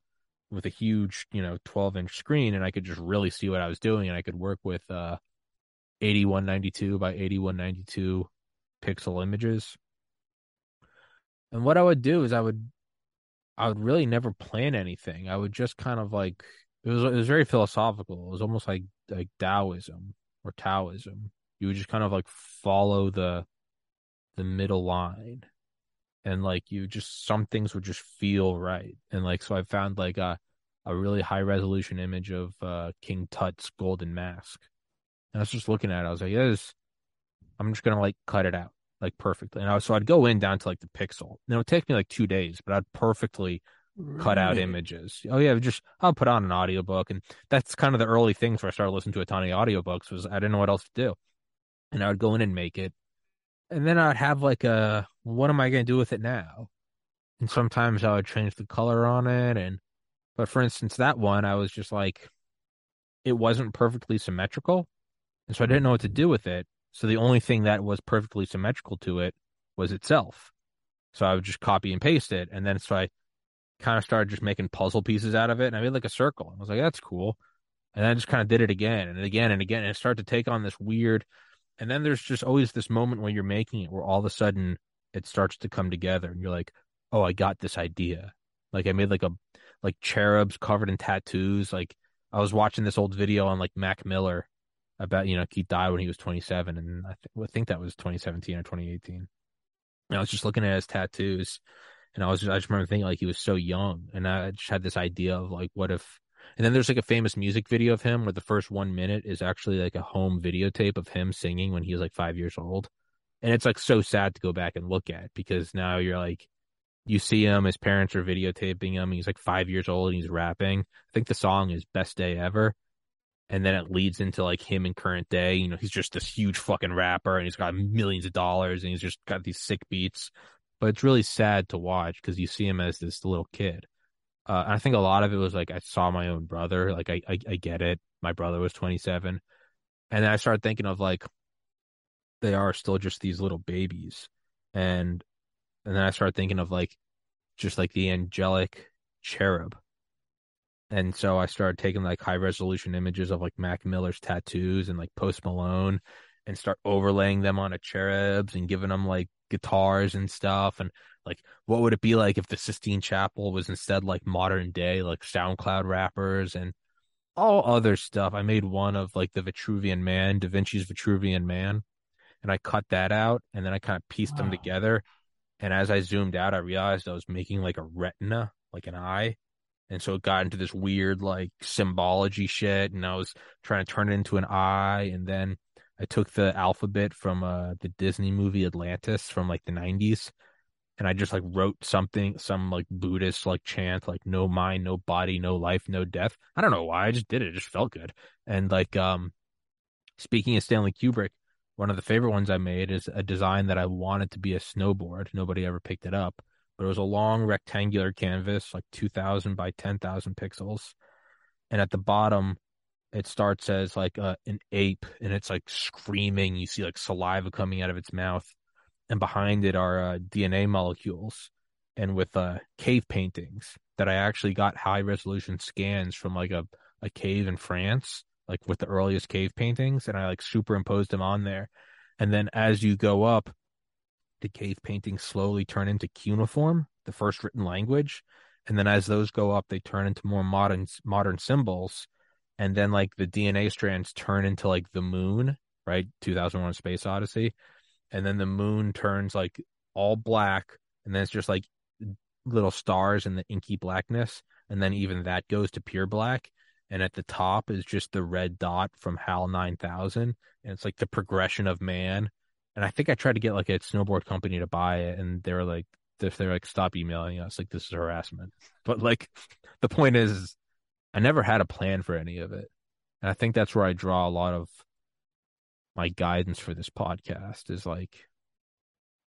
with 0.50 0.66
a 0.66 0.70
huge, 0.70 1.26
you 1.32 1.42
know, 1.42 1.56
12 1.64 1.96
inch 1.96 2.16
screen, 2.16 2.54
and 2.54 2.64
I 2.64 2.70
could 2.70 2.84
just 2.84 3.00
really 3.00 3.30
see 3.30 3.48
what 3.48 3.60
I 3.60 3.68
was 3.68 3.78
doing, 3.78 4.08
and 4.08 4.16
I 4.16 4.22
could 4.22 4.38
work 4.38 4.60
with 4.64 4.88
uh 4.90 5.16
8192 6.00 6.98
by 6.98 7.12
8192 7.12 8.28
pixel 8.82 9.22
images. 9.22 9.76
And 11.52 11.64
what 11.64 11.76
I 11.76 11.82
would 11.82 12.02
do 12.02 12.24
is 12.24 12.32
I 12.32 12.40
would 12.40 12.70
I 13.56 13.68
would 13.68 13.78
really 13.78 14.06
never 14.06 14.32
plan 14.32 14.74
anything. 14.74 15.28
I 15.28 15.36
would 15.36 15.52
just 15.52 15.76
kind 15.76 16.00
of 16.00 16.12
like 16.12 16.42
it 16.84 16.90
was 16.90 17.04
it 17.04 17.12
was 17.12 17.26
very 17.28 17.44
philosophical. 17.44 18.26
It 18.26 18.30
was 18.32 18.42
almost 18.42 18.66
like 18.68 18.84
like 19.10 19.28
Taoism 19.38 20.14
or 20.44 20.52
Taoism. 20.56 21.30
You 21.60 21.68
would 21.68 21.76
just 21.76 21.88
kind 21.88 22.02
of 22.04 22.12
like 22.12 22.26
follow 22.28 23.10
the 23.10 23.46
the 24.36 24.44
middle 24.44 24.84
line. 24.84 25.44
And 26.24 26.42
like 26.42 26.70
you 26.70 26.86
just 26.86 27.26
some 27.26 27.46
things 27.46 27.74
would 27.74 27.84
just 27.84 28.00
feel 28.00 28.56
right. 28.56 28.96
And 29.10 29.24
like 29.24 29.42
so 29.42 29.56
I 29.56 29.62
found 29.62 29.98
like 29.98 30.18
a 30.18 30.38
a 30.84 30.94
really 30.94 31.20
high 31.20 31.40
resolution 31.40 31.98
image 31.98 32.30
of 32.30 32.54
uh 32.62 32.92
King 33.00 33.28
Tut's 33.30 33.70
golden 33.78 34.14
mask. 34.14 34.60
And 35.32 35.40
I 35.40 35.42
was 35.42 35.50
just 35.50 35.68
looking 35.68 35.90
at 35.90 36.04
it, 36.04 36.08
I 36.08 36.10
was 36.10 36.20
like, 36.20 36.32
yeah, 36.32 36.48
this, 36.48 36.74
I'm 37.58 37.72
just 37.72 37.82
gonna 37.82 38.00
like 38.00 38.16
cut 38.26 38.46
it 38.46 38.54
out 38.54 38.72
like 39.00 39.18
perfectly. 39.18 39.60
And 39.60 39.70
I 39.70 39.78
so 39.78 39.94
I'd 39.94 40.06
go 40.06 40.26
in 40.26 40.38
down 40.38 40.58
to 40.60 40.68
like 40.68 40.80
the 40.80 40.88
pixel. 40.88 41.36
And 41.46 41.54
it 41.54 41.56
would 41.56 41.66
take 41.66 41.88
me 41.88 41.94
like 41.94 42.08
two 42.08 42.26
days, 42.26 42.60
but 42.64 42.74
I'd 42.74 42.90
perfectly 42.92 43.62
cut 44.20 44.38
out 44.38 44.56
images. 44.56 45.20
Oh 45.28 45.38
yeah, 45.38 45.54
just 45.56 45.82
I'll 46.00 46.14
put 46.14 46.28
on 46.28 46.44
an 46.44 46.52
audiobook 46.52 47.10
and 47.10 47.20
that's 47.50 47.74
kind 47.74 47.94
of 47.94 47.98
the 47.98 48.06
early 48.06 48.32
things 48.32 48.62
where 48.62 48.68
I 48.68 48.72
started 48.72 48.92
listening 48.92 49.12
to 49.14 49.20
a 49.20 49.26
ton 49.26 49.42
of 49.42 49.50
audiobooks 49.50 50.10
was 50.10 50.24
I 50.24 50.34
didn't 50.34 50.52
know 50.52 50.58
what 50.58 50.70
else 50.70 50.84
to 50.84 50.90
do. 50.94 51.14
And 51.90 52.02
I 52.02 52.08
would 52.08 52.18
go 52.18 52.34
in 52.34 52.40
and 52.40 52.54
make 52.54 52.78
it. 52.78 52.92
And 53.72 53.86
then 53.86 53.98
I'd 53.98 54.16
have 54.16 54.42
like 54.42 54.64
a 54.64 55.06
what 55.24 55.50
am 55.50 55.60
I 55.60 55.70
gonna 55.70 55.84
do 55.84 55.96
with 55.96 56.12
it 56.12 56.20
now? 56.20 56.68
And 57.40 57.50
sometimes 57.50 58.04
I 58.04 58.14
would 58.14 58.26
change 58.26 58.54
the 58.54 58.66
color 58.66 59.06
on 59.06 59.26
it 59.26 59.56
and 59.56 59.78
but 60.36 60.48
for 60.48 60.62
instance 60.62 60.96
that 60.96 61.18
one 61.18 61.44
I 61.44 61.54
was 61.56 61.72
just 61.72 61.92
like 61.92 62.28
it 63.24 63.32
wasn't 63.32 63.74
perfectly 63.74 64.18
symmetrical. 64.18 64.86
And 65.48 65.56
so 65.56 65.64
I 65.64 65.66
didn't 65.66 65.84
know 65.84 65.90
what 65.90 66.00
to 66.02 66.08
do 66.08 66.28
with 66.28 66.46
it. 66.46 66.66
So 66.92 67.06
the 67.06 67.16
only 67.16 67.40
thing 67.40 67.64
that 67.64 67.82
was 67.82 68.00
perfectly 68.00 68.46
symmetrical 68.46 68.96
to 68.98 69.20
it 69.20 69.34
was 69.76 69.92
itself. 69.92 70.52
So 71.12 71.26
I 71.26 71.34
would 71.34 71.44
just 71.44 71.60
copy 71.60 71.92
and 71.92 72.00
paste 72.00 72.32
it. 72.32 72.48
And 72.52 72.66
then 72.66 72.78
so 72.78 72.96
I 72.96 73.08
kind 73.80 73.98
of 73.98 74.04
started 74.04 74.30
just 74.30 74.42
making 74.42 74.68
puzzle 74.68 75.02
pieces 75.02 75.34
out 75.34 75.50
of 75.50 75.60
it. 75.60 75.68
And 75.68 75.76
I 75.76 75.80
made 75.80 75.92
like 75.92 76.04
a 76.04 76.10
circle. 76.10 76.52
I 76.54 76.60
was 76.60 76.68
like, 76.68 76.80
that's 76.80 77.00
cool. 77.00 77.36
And 77.94 78.06
I 78.06 78.14
just 78.14 78.28
kind 78.28 78.40
of 78.40 78.48
did 78.48 78.60
it 78.60 78.70
again 78.70 79.08
and 79.08 79.18
again 79.18 79.50
and 79.50 79.60
again. 79.62 79.82
And 79.82 79.90
it 79.90 79.96
started 79.96 80.26
to 80.26 80.30
take 80.30 80.48
on 80.48 80.62
this 80.62 80.78
weird. 80.80 81.24
And 81.78 81.90
then 81.90 82.02
there's 82.02 82.22
just 82.22 82.44
always 82.44 82.72
this 82.72 82.90
moment 82.90 83.22
when 83.22 83.34
you're 83.34 83.44
making 83.44 83.82
it 83.82 83.90
where 83.90 84.02
all 84.02 84.18
of 84.18 84.24
a 84.24 84.30
sudden 84.30 84.78
it 85.12 85.26
starts 85.26 85.56
to 85.58 85.68
come 85.68 85.90
together 85.90 86.30
and 86.30 86.40
you're 86.40 86.50
like, 86.50 86.72
oh, 87.10 87.22
I 87.22 87.32
got 87.32 87.58
this 87.58 87.76
idea. 87.76 88.32
Like 88.72 88.86
I 88.86 88.92
made 88.92 89.10
like 89.10 89.22
a, 89.22 89.30
like 89.82 89.96
cherubs 90.00 90.56
covered 90.56 90.88
in 90.88 90.96
tattoos. 90.96 91.72
Like 91.72 91.94
I 92.32 92.40
was 92.40 92.52
watching 92.52 92.84
this 92.84 92.98
old 92.98 93.14
video 93.14 93.46
on 93.46 93.58
like 93.58 93.72
Mac 93.76 94.06
Miller 94.06 94.46
about 94.98 95.26
you 95.26 95.36
know 95.36 95.44
he 95.50 95.62
died 95.64 95.90
when 95.90 96.00
he 96.00 96.06
was 96.06 96.16
27, 96.16 96.78
and 96.78 97.04
I, 97.04 97.14
th- 97.14 97.44
I 97.44 97.46
think 97.52 97.68
that 97.68 97.80
was 97.80 97.96
2017 97.96 98.56
or 98.56 98.62
2018. 98.62 99.26
And 100.10 100.16
I 100.16 100.20
was 100.20 100.30
just 100.30 100.44
looking 100.44 100.64
at 100.64 100.74
his 100.74 100.86
tattoos, 100.86 101.60
and 102.14 102.24
I 102.24 102.28
was 102.28 102.40
just, 102.40 102.50
I 102.50 102.56
just 102.56 102.70
remember 102.70 102.86
thinking 102.86 103.04
like 103.04 103.18
he 103.18 103.26
was 103.26 103.38
so 103.38 103.56
young, 103.56 104.08
and 104.14 104.26
I 104.26 104.52
just 104.52 104.70
had 104.70 104.82
this 104.82 104.96
idea 104.96 105.36
of 105.36 105.50
like 105.50 105.70
what 105.74 105.90
if. 105.90 106.20
And 106.56 106.64
then 106.64 106.72
there's 106.72 106.88
like 106.88 106.98
a 106.98 107.02
famous 107.02 107.36
music 107.36 107.68
video 107.68 107.94
of 107.94 108.02
him 108.02 108.24
where 108.24 108.32
the 108.32 108.40
first 108.40 108.70
one 108.70 108.94
minute 108.94 109.24
is 109.24 109.42
actually 109.42 109.78
like 109.78 109.94
a 109.94 110.02
home 110.02 110.40
videotape 110.40 110.96
of 110.96 111.08
him 111.08 111.32
singing 111.32 111.72
when 111.72 111.82
he 111.82 111.92
was 111.92 112.00
like 112.00 112.14
five 112.14 112.36
years 112.36 112.54
old. 112.58 112.88
And 113.40 113.52
it's 113.52 113.64
like 113.64 113.78
so 113.78 114.00
sad 114.02 114.34
to 114.34 114.40
go 114.40 114.52
back 114.52 114.76
and 114.76 114.88
look 114.88 115.10
at 115.10 115.30
because 115.34 115.74
now 115.74 115.98
you're 115.98 116.18
like, 116.18 116.46
you 117.04 117.18
see 117.18 117.44
him, 117.44 117.64
his 117.64 117.76
parents 117.76 118.14
are 118.14 118.22
videotaping 118.22 118.92
him. 118.92 119.10
He's 119.10 119.26
like 119.26 119.38
five 119.38 119.68
years 119.68 119.88
old 119.88 120.08
and 120.08 120.16
he's 120.16 120.30
rapping. 120.30 120.80
I 120.80 121.10
think 121.12 121.26
the 121.26 121.34
song 121.34 121.70
is 121.70 121.84
Best 121.92 122.16
Day 122.16 122.36
Ever 122.38 122.74
and 123.52 123.66
then 123.66 123.74
it 123.74 123.90
leads 123.90 124.18
into 124.18 124.42
like 124.42 124.62
him 124.62 124.86
in 124.86 124.94
current 124.94 125.28
day. 125.28 125.56
You 125.56 125.68
know, 125.68 125.76
he's 125.76 125.90
just 125.90 126.14
this 126.14 126.26
huge 126.26 126.56
fucking 126.56 126.92
rapper 126.92 127.36
and 127.36 127.44
he's 127.44 127.56
got 127.56 127.74
millions 127.74 128.24
of 128.24 128.32
dollars 128.32 128.82
and 128.82 128.90
he's 128.90 129.00
just 129.00 129.18
got 129.26 129.44
these 129.44 129.60
sick 129.60 129.80
beats. 129.90 130.30
But 130.80 130.88
it's 130.88 131.04
really 131.04 131.22
sad 131.22 131.68
to 131.68 131.78
watch 131.78 132.16
because 132.20 132.40
you 132.40 132.46
see 132.46 132.66
him 132.66 132.80
as 132.80 132.98
this 132.98 133.24
little 133.26 133.46
kid. 133.52 133.86
Uh, 134.46 134.64
I 134.66 134.78
think 134.78 134.94
a 134.94 135.00
lot 135.00 135.22
of 135.22 135.32
it 135.32 135.36
was 135.36 135.54
like 135.54 135.70
I 135.70 135.78
saw 135.80 136.10
my 136.10 136.28
own 136.28 136.46
brother. 136.46 136.92
Like 136.92 137.10
I, 137.10 137.22
I, 137.28 137.38
I 137.48 137.56
get 137.56 137.82
it. 137.82 138.00
My 138.22 138.32
brother 138.32 138.58
was 138.58 138.72
27, 138.72 139.40
and 140.10 140.24
then 140.24 140.30
I 140.30 140.36
started 140.36 140.62
thinking 140.62 140.86
of 140.86 141.00
like 141.00 141.24
they 142.40 142.54
are 142.54 142.72
still 142.72 142.98
just 142.98 143.20
these 143.20 143.40
little 143.40 143.58
babies, 143.58 144.28
and 144.74 145.22
and 145.84 145.96
then 145.96 146.02
I 146.02 146.10
started 146.10 146.34
thinking 146.34 146.58
of 146.58 146.70
like 146.70 146.96
just 147.56 147.78
like 147.78 147.92
the 147.92 148.10
angelic 148.10 148.88
cherub 149.22 149.76
and 150.92 151.14
so 151.14 151.38
I 151.38 151.46
started 151.46 151.78
taking 151.78 152.02
like 152.02 152.20
high 152.20 152.36
resolution 152.36 152.94
images 152.94 153.30
of 153.30 153.40
like 153.40 153.54
Mac 153.56 153.86
Miller's 153.86 154.20
tattoos 154.20 154.90
and 154.90 154.98
like 154.98 155.08
Post 155.16 155.42
Malone 155.42 156.00
and 156.46 156.56
start 156.58 156.78
overlaying 156.84 157.40
them 157.40 157.58
on 157.58 157.72
a 157.72 157.78
cherubs 157.78 158.54
and 158.54 158.68
giving 158.68 158.90
them 158.90 159.06
like 159.06 159.28
guitars 159.48 160.14
and 160.14 160.30
stuff. 160.30 160.80
And 160.80 160.90
like, 161.26 161.40
what 161.66 161.80
would 161.80 161.92
it 161.92 162.00
be 162.00 162.14
like 162.14 162.38
if 162.38 162.46
the 162.46 162.56
Sistine 162.56 163.00
Chapel 163.00 163.52
was 163.52 163.68
instead 163.68 164.04
like 164.04 164.26
modern 164.26 164.70
day, 164.70 165.02
like 165.02 165.20
SoundCloud 165.20 165.84
rappers 165.84 166.54
and 166.54 166.72
all 167.36 167.62
other 167.64 167.96
stuff? 167.96 168.34
I 168.34 168.42
made 168.42 168.64
one 168.64 168.96
of 168.96 169.14
like 169.14 169.32
the 169.32 169.42
Vitruvian 169.42 170.00
Man, 170.00 170.38
Da 170.38 170.48
Vinci's 170.48 170.86
Vitruvian 170.86 171.44
Man, 171.44 171.82
and 172.42 172.50
I 172.52 172.58
cut 172.58 172.84
that 172.90 173.12
out 173.12 173.42
and 173.54 173.64
then 173.64 173.72
I 173.72 173.78
kind 173.78 173.96
of 173.96 174.08
pieced 174.08 174.34
wow. 174.34 174.38
them 174.38 174.50
together. 174.50 175.02
And 175.60 175.72
as 175.72 175.90
I 175.90 176.00
zoomed 176.00 176.34
out, 176.34 176.54
I 176.54 176.58
realized 176.58 177.08
I 177.08 177.12
was 177.12 177.28
making 177.28 177.62
like 177.62 177.78
a 177.78 177.82
retina, 177.82 178.50
like 178.72 178.86
an 178.86 178.96
eye 178.96 179.36
and 179.92 180.00
so 180.00 180.14
it 180.14 180.22
got 180.22 180.46
into 180.46 180.56
this 180.56 180.72
weird 180.72 181.20
like 181.20 181.52
symbology 181.60 182.46
shit, 182.46 182.92
and 182.92 183.04
I 183.04 183.14
was 183.14 183.34
trying 183.62 183.84
to 183.84 183.92
turn 183.92 184.08
it 184.08 184.14
into 184.14 184.38
an 184.38 184.46
eye, 184.46 185.10
and 185.12 185.26
then 185.26 185.58
I 186.00 186.06
took 186.06 186.30
the 186.30 186.56
alphabet 186.56 187.12
from 187.12 187.44
uh, 187.44 187.74
the 187.78 187.90
Disney 187.98 188.32
movie 188.32 188.64
Atlantis 188.64 189.28
from 189.28 189.50
like 189.50 189.60
the 189.66 189.72
'90s, 189.72 190.30
and 191.02 191.08
I 191.08 191.14
just 191.14 191.32
like 191.32 191.42
wrote 191.44 191.76
something, 191.82 192.38
some 192.38 192.70
like 192.70 192.86
Buddhist 192.88 193.44
like 193.44 193.64
chant, 193.64 194.06
like 194.06 194.20
no 194.24 194.46
mind, 194.46 194.84
no 194.84 194.98
body, 194.98 195.40
no 195.40 195.56
life, 195.56 195.88
no 195.88 196.04
death. 196.04 196.36
I 196.54 196.60
don't 196.60 196.70
know 196.70 196.84
why, 196.84 197.08
I 197.08 197.10
just 197.10 197.26
did 197.26 197.42
it. 197.42 197.48
It 197.48 197.54
just 197.54 197.68
felt 197.68 197.90
good. 197.90 198.12
And 198.46 198.70
like, 198.70 198.96
um, 198.96 199.32
speaking 200.18 200.56
of 200.56 200.62
Stanley 200.62 200.92
Kubrick, 200.92 201.30
one 201.76 201.90
of 201.90 201.96
the 201.96 202.02
favorite 202.02 202.30
ones 202.30 202.50
I 202.50 202.58
made 202.58 202.90
is 202.92 203.08
a 203.12 203.22
design 203.22 203.66
that 203.66 203.78
I 203.78 203.86
wanted 203.86 204.30
to 204.32 204.38
be 204.38 204.54
a 204.54 204.60
snowboard. 204.60 205.28
Nobody 205.34 205.66
ever 205.66 205.80
picked 205.80 206.06
it 206.06 206.14
up 206.14 206.40
but 206.82 206.84
it 206.84 206.88
was 206.88 206.98
a 206.98 207.02
long 207.02 207.44
rectangular 207.44 208.12
canvas, 208.12 208.74
like 208.74 208.84
2000 208.92 209.54
by 209.54 209.70
10,000 209.72 210.34
pixels. 210.36 210.94
And 211.70 211.80
at 211.80 211.90
the 211.90 211.98
bottom, 211.98 212.56
it 213.12 213.26
starts 213.26 213.68
as 213.68 213.96
like 213.96 214.18
an 214.18 214.58
ape 214.72 215.06
and 215.20 215.32
it's 215.32 215.50
like 215.50 215.68
screaming. 215.68 216.56
You 216.56 216.66
see 216.66 216.82
like 216.82 216.98
saliva 216.98 217.50
coming 217.50 217.82
out 217.82 217.90
of 217.90 217.96
its 217.96 218.12
mouth. 218.12 218.46
And 219.10 219.20
behind 219.20 219.64
it 219.64 219.74
are 219.74 220.14
uh, 220.14 220.18
DNA 220.18 220.68
molecules 220.68 221.50
and 221.96 222.14
with 222.14 222.36
uh, 222.36 222.58
cave 222.78 223.06
paintings 223.08 223.74
that 223.98 224.08
I 224.08 224.14
actually 224.14 224.54
got 224.54 224.76
high 224.76 225.02
resolution 225.02 225.58
scans 225.58 226.14
from 226.14 226.34
like 226.34 226.50
a, 226.50 226.66
a 227.02 227.10
cave 227.10 227.46
in 227.46 227.56
France, 227.56 228.24
like 228.48 228.66
with 228.66 228.78
the 228.78 228.86
earliest 228.86 229.28
cave 229.28 229.52
paintings. 229.54 230.08
And 230.08 230.16
I 230.16 230.26
like 230.26 230.40
superimposed 230.40 231.10
them 231.10 231.22
on 231.22 231.44
there. 231.44 231.68
And 232.18 232.32
then 232.32 232.48
as 232.52 232.82
you 232.82 232.96
go 232.96 233.24
up, 233.24 233.50
the 234.40 234.48
cave 234.48 234.78
paintings 234.82 235.22
slowly 235.22 235.64
turn 235.64 235.88
into 235.88 236.08
cuneiform, 236.08 236.86
the 237.04 237.12
first 237.12 237.44
written 237.44 237.64
language, 237.64 238.22
and 238.66 238.78
then 238.78 238.86
as 238.86 239.06
those 239.06 239.30
go 239.30 239.50
up, 239.50 239.66
they 239.68 239.80
turn 239.80 240.06
into 240.06 240.26
more 240.26 240.44
modern 240.44 240.86
modern 241.04 241.38
symbols, 241.38 242.06
and 242.58 242.74
then 242.74 242.92
like 242.92 243.16
the 243.16 243.26
DNA 243.26 243.70
strands 243.70 244.12
turn 244.12 244.44
into 244.44 244.68
like 244.68 244.90
the 244.92 245.02
moon, 245.02 245.56
right? 245.86 246.06
2001: 246.20 246.74
Space 246.74 247.06
Odyssey, 247.06 247.54
and 248.12 248.24
then 248.24 248.38
the 248.38 248.46
moon 248.46 248.92
turns 248.92 249.34
like 249.34 249.60
all 249.94 250.16
black, 250.16 250.78
and 251.04 251.14
then 251.14 251.22
it's 251.22 251.32
just 251.32 251.48
like 251.48 251.64
little 252.44 252.70
stars 252.70 253.26
in 253.26 253.34
the 253.34 253.44
inky 253.48 253.76
blackness, 253.76 254.42
and 254.70 254.80
then 254.82 254.92
even 254.92 255.24
that 255.24 255.48
goes 255.48 255.70
to 255.72 255.80
pure 255.80 256.06
black. 256.06 256.50
And 256.90 257.02
at 257.02 257.14
the 257.14 257.22
top 257.22 257.70
is 257.70 257.84
just 257.86 258.12
the 258.12 258.22
red 258.22 258.58
dot 258.58 258.90
from 258.98 259.16
HAL 259.16 259.48
9000. 259.48 260.22
And 260.22 260.36
it's 260.64 260.84
like 260.84 260.96
the 260.96 261.06
progression 261.06 261.66
of 261.66 261.80
man 261.80 262.28
and 262.74 262.84
I 262.84 262.90
think 262.90 263.08
I 263.08 263.14
tried 263.14 263.34
to 263.34 263.40
get 263.40 263.54
like 263.54 263.68
a 263.68 263.78
snowboard 263.78 264.24
company 264.24 264.58
to 264.58 264.66
buy 264.66 264.98
it, 264.98 265.18
and 265.18 265.42
they 265.42 265.52
were 265.52 265.64
like, 265.64 265.86
if 266.20 266.36
they're 266.36 266.52
like, 266.52 266.66
stop 266.66 266.96
emailing 266.96 267.40
us, 267.40 267.58
like 267.58 267.68
this 267.68 267.84
is 267.84 267.90
harassment. 267.90 268.52
But 268.84 269.00
like, 269.00 269.28
the 269.82 269.88
point 269.88 270.16
is, 270.16 270.56
I 271.12 271.20
never 271.20 271.42
had 271.42 271.60
a 271.60 271.66
plan 271.66 272.02
for 272.02 272.16
any 272.16 272.38
of 272.38 272.52
it, 272.52 272.70
and 273.20 273.30
I 273.30 273.34
think 273.34 273.54
that's 273.54 273.74
where 273.74 273.84
I 273.84 273.92
draw 273.92 274.26
a 274.26 274.30
lot 274.30 274.54
of 274.54 274.68
my 275.94 276.08
guidance 276.08 276.58
for 276.58 276.74
this 276.74 276.90
podcast 276.90 277.70
is 277.70 277.84
like, 277.86 278.28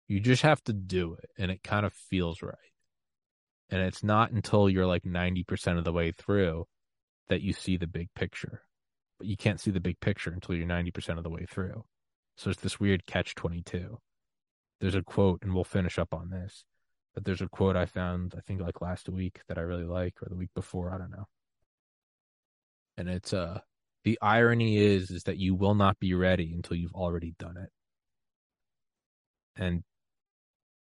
you 0.08 0.20
just 0.20 0.44
have 0.44 0.64
to 0.66 0.74
do 0.74 1.14
it, 1.16 1.30
and 1.38 1.50
it 1.52 1.64
kind 1.64 1.86
of 1.86 1.94
feels 1.94 2.42
right. 2.42 2.56
And 3.70 3.82
it's 3.82 4.04
not 4.04 4.32
until 4.32 4.70
you're 4.70 4.86
like 4.86 5.04
90% 5.04 5.78
of 5.78 5.84
the 5.84 5.94
way 5.94 6.12
through 6.12 6.68
that 7.30 7.42
you 7.42 7.54
see 7.54 7.78
the 7.78 7.88
big 7.88 8.10
picture. 8.14 8.62
but 9.18 9.28
you 9.28 9.38
can't 9.38 9.60
see 9.60 9.72
the 9.72 9.80
big 9.80 10.00
picture 10.00 10.32
until 10.32 10.56
you're 10.56 10.68
90% 10.68 11.18
of 11.18 11.24
the 11.24 11.30
way 11.30 11.46
through. 11.50 11.86
So 12.38 12.50
it's 12.50 12.60
this 12.62 12.80
weird 12.80 13.06
catch 13.06 13.34
22. 13.36 13.98
There's 14.82 14.96
a 14.96 15.02
quote, 15.02 15.40
and 15.42 15.54
we'll 15.56 15.64
finish 15.64 15.98
up 15.98 16.14
on 16.14 16.30
this, 16.30 16.66
but 17.14 17.24
there's 17.24 17.42
a 17.42 17.48
quote 17.48 17.76
I 17.76 17.86
found, 17.86 18.36
I 18.38 18.42
think 18.42 18.62
like 18.62 18.82
last 18.82 19.08
week 19.10 19.42
that 19.48 19.58
I 19.58 19.62
really 19.62 19.86
like, 19.86 20.22
or 20.22 20.28
the 20.30 20.36
week 20.36 20.52
before, 20.54 20.94
I 20.94 20.98
don't 20.98 21.12
know. 21.12 21.28
And 22.98 23.10
it's, 23.10 23.34
uh, 23.34 23.62
the 24.06 24.20
irony 24.22 24.78
is, 24.78 25.10
is 25.10 25.24
that 25.24 25.38
you 25.38 25.56
will 25.56 25.74
not 25.74 26.00
be 26.00 26.14
ready 26.14 26.54
until 26.54 26.78
you've 26.78 26.94
already 26.94 27.34
done 27.40 27.58
it. 27.58 27.70
And 29.58 29.84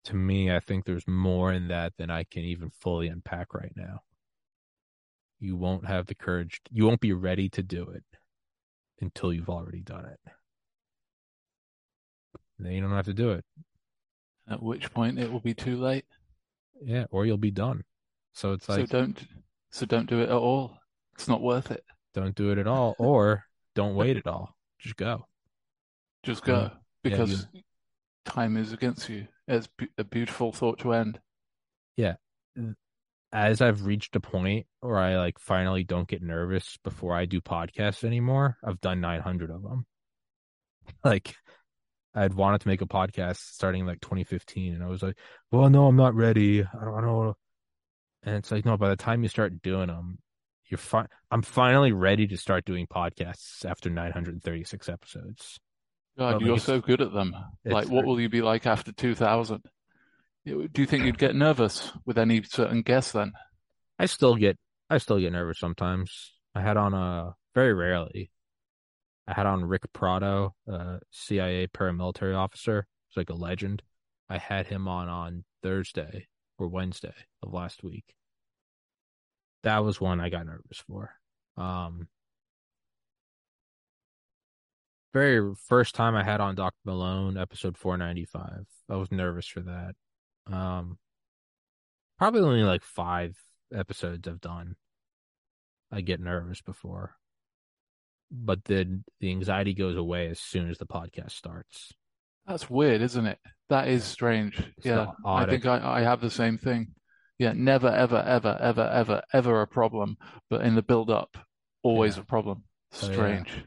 to 0.04 0.14
me, 0.14 0.54
I 0.54 0.60
think 0.60 0.84
there's 0.84 1.06
more 1.06 1.52
in 1.52 1.68
that 1.68 1.94
than 1.98 2.10
I 2.10 2.24
can 2.24 2.44
even 2.44 2.70
fully 2.70 3.08
unpack 3.08 3.52
right 3.52 3.72
now. 3.74 4.00
You 5.40 5.56
won't 5.56 5.86
have 5.86 6.06
the 6.06 6.14
courage, 6.14 6.60
you 6.70 6.86
won't 6.86 7.00
be 7.00 7.12
ready 7.12 7.48
to 7.50 7.62
do 7.62 7.88
it 7.90 8.04
until 9.00 9.32
you've 9.32 9.50
already 9.50 9.80
done 9.80 10.04
it. 10.04 10.20
then 12.58 12.72
you 12.72 12.80
don't 12.80 12.90
have 12.92 13.06
to 13.06 13.14
do 13.14 13.32
it. 13.32 13.44
At 14.48 14.62
which 14.62 14.92
point 14.92 15.18
it 15.18 15.30
will 15.30 15.40
be 15.40 15.54
too 15.54 15.76
late. 15.76 16.04
Yeah, 16.80 17.06
or 17.10 17.26
you'll 17.26 17.36
be 17.36 17.50
done. 17.50 17.82
So 18.32 18.52
it's 18.52 18.68
like 18.68 18.80
so 18.80 18.86
don't 18.86 19.26
so 19.70 19.86
don't 19.86 20.08
do 20.08 20.20
it 20.20 20.28
at 20.28 20.36
all. 20.36 20.78
It's 21.14 21.28
not 21.28 21.42
worth 21.42 21.72
it. 21.72 21.84
Don't 22.18 22.34
do 22.34 22.50
it 22.50 22.58
at 22.58 22.66
all, 22.66 22.96
or 22.98 23.44
don't 23.76 23.94
wait 23.94 24.16
at 24.16 24.26
all. 24.26 24.56
Just 24.80 24.96
go. 24.96 25.24
Just 26.24 26.42
go 26.42 26.54
um, 26.54 26.62
yeah. 26.62 26.70
because 27.02 27.30
yeah, 27.30 27.46
you... 27.52 27.62
time 28.24 28.56
is 28.56 28.72
against 28.72 29.08
you. 29.08 29.28
It's 29.46 29.68
a 29.96 30.02
beautiful 30.02 30.50
thought 30.50 30.80
to 30.80 30.94
end. 30.94 31.20
Yeah. 31.96 32.14
As 33.32 33.60
I've 33.60 33.86
reached 33.86 34.16
a 34.16 34.20
point 34.20 34.66
where 34.80 34.98
I 34.98 35.16
like 35.16 35.38
finally 35.38 35.84
don't 35.84 36.08
get 36.08 36.20
nervous 36.20 36.76
before 36.82 37.14
I 37.14 37.24
do 37.24 37.40
podcasts 37.40 38.02
anymore, 38.02 38.56
I've 38.64 38.80
done 38.80 39.00
900 39.00 39.50
of 39.50 39.62
them. 39.62 39.86
Like 41.04 41.36
I'd 42.14 42.32
wanted 42.32 42.62
to 42.62 42.68
make 42.68 42.80
a 42.80 42.86
podcast 42.86 43.36
starting 43.36 43.84
like 43.84 44.00
2015, 44.00 44.74
and 44.74 44.82
I 44.82 44.86
was 44.86 45.02
like, 45.02 45.18
"Well, 45.52 45.68
no, 45.68 45.86
I'm 45.86 45.96
not 45.96 46.14
ready. 46.14 46.62
I 46.62 46.84
don't 46.84 47.04
know." 47.04 47.34
And 48.22 48.36
it's 48.36 48.50
like, 48.50 48.64
no. 48.64 48.78
By 48.78 48.88
the 48.88 48.96
time 48.96 49.22
you 49.22 49.28
start 49.28 49.60
doing 49.60 49.88
them, 49.88 50.18
you're 50.68 50.78
fine. 50.78 51.08
I'm 51.30 51.42
finally 51.42 51.92
ready 51.92 52.26
to 52.28 52.36
start 52.36 52.64
doing 52.64 52.86
podcasts 52.86 53.64
after 53.64 53.90
936 53.90 54.88
episodes. 54.88 55.58
God, 56.18 56.40
you're 56.42 56.58
so 56.58 56.80
good 56.80 57.00
at 57.00 57.12
them. 57.12 57.34
Like, 57.64 57.88
what 57.88 58.04
will 58.04 58.20
you 58.20 58.28
be 58.28 58.42
like 58.42 58.66
after 58.66 58.92
2000? 58.92 59.62
Do 60.44 60.68
you 60.76 60.86
think 60.86 61.04
you'd 61.04 61.18
get 61.18 61.34
nervous 61.34 61.92
with 62.06 62.18
any 62.18 62.42
certain 62.42 62.82
guest 62.82 63.12
then? 63.12 63.32
I 63.98 64.06
still 64.06 64.34
get, 64.34 64.56
I 64.88 64.98
still 64.98 65.18
get 65.18 65.32
nervous 65.32 65.58
sometimes. 65.58 66.32
I 66.54 66.62
had 66.62 66.76
on 66.76 66.94
a 66.94 67.34
very 67.54 67.74
rarely. 67.74 68.30
I 69.26 69.34
had 69.34 69.46
on 69.46 69.64
Rick 69.64 69.92
Prado, 69.92 70.54
a 70.66 71.00
CIA 71.12 71.66
paramilitary 71.66 72.36
officer. 72.36 72.86
He's 73.08 73.16
like 73.16 73.30
a 73.30 73.34
legend. 73.34 73.82
I 74.28 74.38
had 74.38 74.66
him 74.66 74.88
on 74.88 75.08
on 75.08 75.44
Thursday 75.62 76.28
or 76.58 76.68
Wednesday 76.68 77.14
of 77.42 77.52
last 77.52 77.84
week. 77.84 78.14
That 79.62 79.84
was 79.84 80.00
one 80.00 80.20
I 80.20 80.28
got 80.28 80.46
nervous 80.46 80.82
for. 80.86 81.10
Um, 81.56 82.08
very 85.12 85.54
first 85.68 85.94
time 85.94 86.14
I 86.14 86.22
had 86.22 86.40
on 86.40 86.54
Dr. 86.54 86.76
Malone, 86.84 87.36
episode 87.36 87.76
495. 87.76 88.66
I 88.88 88.96
was 88.96 89.10
nervous 89.10 89.46
for 89.46 89.60
that. 89.60 89.94
Um, 90.46 90.98
probably 92.18 92.40
only 92.40 92.62
like 92.62 92.82
five 92.82 93.36
episodes 93.74 94.28
I've 94.28 94.40
done. 94.40 94.76
I 95.90 96.02
get 96.02 96.20
nervous 96.20 96.60
before 96.60 97.18
but 98.30 98.64
then 98.64 99.04
the 99.20 99.30
anxiety 99.30 99.74
goes 99.74 99.96
away 99.96 100.28
as 100.28 100.38
soon 100.38 100.68
as 100.68 100.78
the 100.78 100.86
podcast 100.86 101.32
starts. 101.32 101.92
That's 102.46 102.68
weird, 102.68 103.02
isn't 103.02 103.26
it? 103.26 103.38
That 103.68 103.88
is 103.88 104.04
strange. 104.04 104.58
It's 104.78 104.86
yeah, 104.86 105.08
I 105.24 105.44
think 105.46 105.66
I, 105.66 105.98
I 105.98 106.00
have 106.00 106.20
the 106.20 106.30
same 106.30 106.56
thing. 106.56 106.88
Yeah, 107.38 107.52
never, 107.54 107.88
ever, 107.88 108.22
ever, 108.26 108.58
ever, 108.60 108.82
ever, 108.82 109.22
ever 109.32 109.62
a 109.62 109.66
problem, 109.66 110.16
but 110.50 110.62
in 110.62 110.74
the 110.74 110.82
build 110.82 111.08
up, 111.08 111.38
always 111.82 112.16
yeah. 112.16 112.22
a 112.22 112.24
problem. 112.24 112.64
Strange. 112.90 113.48
Oh, 113.50 113.56
yeah. 113.56 113.62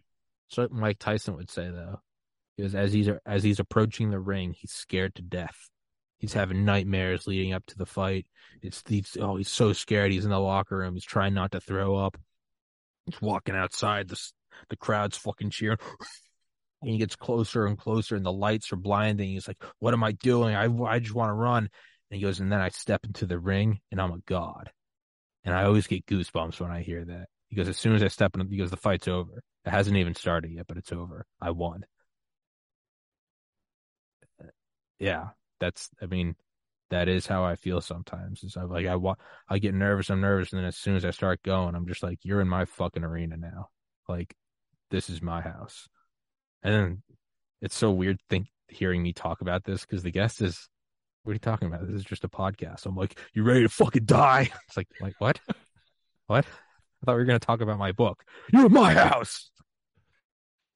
So 0.49 0.67
Mike 0.69 0.99
Tyson 0.99 1.37
would 1.37 1.49
say 1.49 1.69
though, 1.69 2.01
because 2.57 2.75
as 2.75 2.91
he's 2.91 3.09
as 3.25 3.43
he's 3.43 3.59
approaching 3.59 4.11
the 4.11 4.19
ring, 4.19 4.53
he's 4.57 4.71
scared 4.71 5.15
to 5.15 5.21
death. 5.21 5.69
He's 6.17 6.33
having 6.33 6.65
nightmares 6.65 7.25
leading 7.25 7.53
up 7.53 7.65
to 7.67 7.77
the 7.77 7.85
fight. 7.85 8.27
It's 8.61 8.81
these 8.83 9.15
oh, 9.19 9.37
he's 9.37 9.49
so 9.49 9.71
scared. 9.71 10.11
He's 10.11 10.25
in 10.25 10.31
the 10.31 10.39
locker 10.39 10.77
room. 10.77 10.93
He's 10.93 11.05
trying 11.05 11.33
not 11.33 11.53
to 11.53 11.61
throw 11.61 11.95
up. 11.95 12.17
He's 13.05 13.21
walking 13.21 13.55
outside. 13.55 14.09
The 14.09 14.21
the 14.69 14.75
crowd's 14.75 15.17
fucking 15.17 15.51
cheering. 15.51 15.77
And 16.81 16.91
he 16.91 16.97
gets 16.97 17.15
closer 17.15 17.65
and 17.65 17.77
closer, 17.77 18.15
and 18.15 18.25
the 18.25 18.31
lights 18.31 18.73
are 18.73 18.75
blinding. 18.77 19.29
He's 19.29 19.47
like, 19.47 19.63
"What 19.79 19.93
am 19.93 20.03
I 20.03 20.11
doing? 20.11 20.55
I 20.55 20.65
I 20.83 20.99
just 20.99 21.15
want 21.15 21.29
to 21.29 21.33
run." 21.33 21.69
And 22.11 22.19
he 22.19 22.21
goes, 22.21 22.41
and 22.41 22.51
then 22.51 22.59
I 22.59 22.69
step 22.69 23.05
into 23.05 23.25
the 23.25 23.39
ring, 23.39 23.79
and 23.89 24.01
I'm 24.01 24.11
a 24.11 24.19
god. 24.27 24.69
And 25.45 25.55
I 25.55 25.63
always 25.63 25.87
get 25.87 26.05
goosebumps 26.05 26.59
when 26.59 26.69
I 26.69 26.81
hear 26.81 27.05
that. 27.05 27.29
He 27.47 27.55
goes, 27.55 27.69
as 27.69 27.77
soon 27.77 27.95
as 27.95 28.03
I 28.03 28.09
step 28.09 28.35
in, 28.35 28.45
because 28.47 28.69
the 28.69 28.77
fight's 28.77 29.07
over. 29.07 29.41
It 29.65 29.69
hasn't 29.69 29.97
even 29.97 30.13
started 30.15 30.51
yet, 30.51 30.67
but 30.67 30.77
it's 30.77 30.91
over. 30.91 31.25
I 31.39 31.51
won. 31.51 31.85
Yeah, 34.99 35.29
that's. 35.59 35.89
I 36.01 36.05
mean, 36.05 36.35
that 36.89 37.07
is 37.07 37.25
how 37.25 37.43
I 37.43 37.55
feel 37.55 37.81
sometimes. 37.81 38.43
Is 38.43 38.57
I 38.57 38.63
like 38.63 38.85
I 38.85 38.95
want 38.95 39.19
I 39.49 39.57
get 39.57 39.73
nervous, 39.73 40.09
I'm 40.09 40.21
nervous, 40.21 40.51
and 40.51 40.59
then 40.59 40.67
as 40.67 40.77
soon 40.77 40.95
as 40.95 41.05
I 41.05 41.11
start 41.11 41.41
going, 41.43 41.75
I'm 41.75 41.87
just 41.87 42.03
like, 42.03 42.19
you're 42.23 42.41
in 42.41 42.47
my 42.47 42.65
fucking 42.65 43.03
arena 43.03 43.37
now. 43.37 43.69
Like 44.07 44.35
this 44.91 45.09
is 45.09 45.21
my 45.21 45.41
house. 45.41 45.87
And 46.63 46.73
then 46.73 47.03
it's 47.61 47.75
so 47.75 47.91
weird 47.91 48.19
think 48.29 48.47
hearing 48.67 49.01
me 49.01 49.13
talk 49.13 49.41
about 49.41 49.63
this 49.63 49.81
because 49.81 50.03
the 50.03 50.11
guest 50.11 50.41
is 50.41 50.69
what 51.23 51.31
are 51.31 51.33
you 51.33 51.39
talking 51.39 51.67
about? 51.67 51.85
This 51.85 51.97
is 51.97 52.03
just 52.03 52.23
a 52.23 52.29
podcast. 52.29 52.85
I'm 52.85 52.95
like, 52.95 53.19
you 53.33 53.43
ready 53.43 53.61
to 53.61 53.69
fucking 53.69 54.05
die? 54.05 54.49
It's 54.67 54.77
like, 54.77 54.87
like 54.99 55.15
what? 55.19 55.39
what? 56.27 56.45
I 56.45 57.05
thought 57.05 57.13
we 57.13 57.19
were 57.19 57.25
gonna 57.25 57.39
talk 57.39 57.61
about 57.61 57.79
my 57.79 57.91
book. 57.91 58.23
You're 58.51 58.67
in 58.67 58.73
my 58.73 58.93
house. 58.93 59.51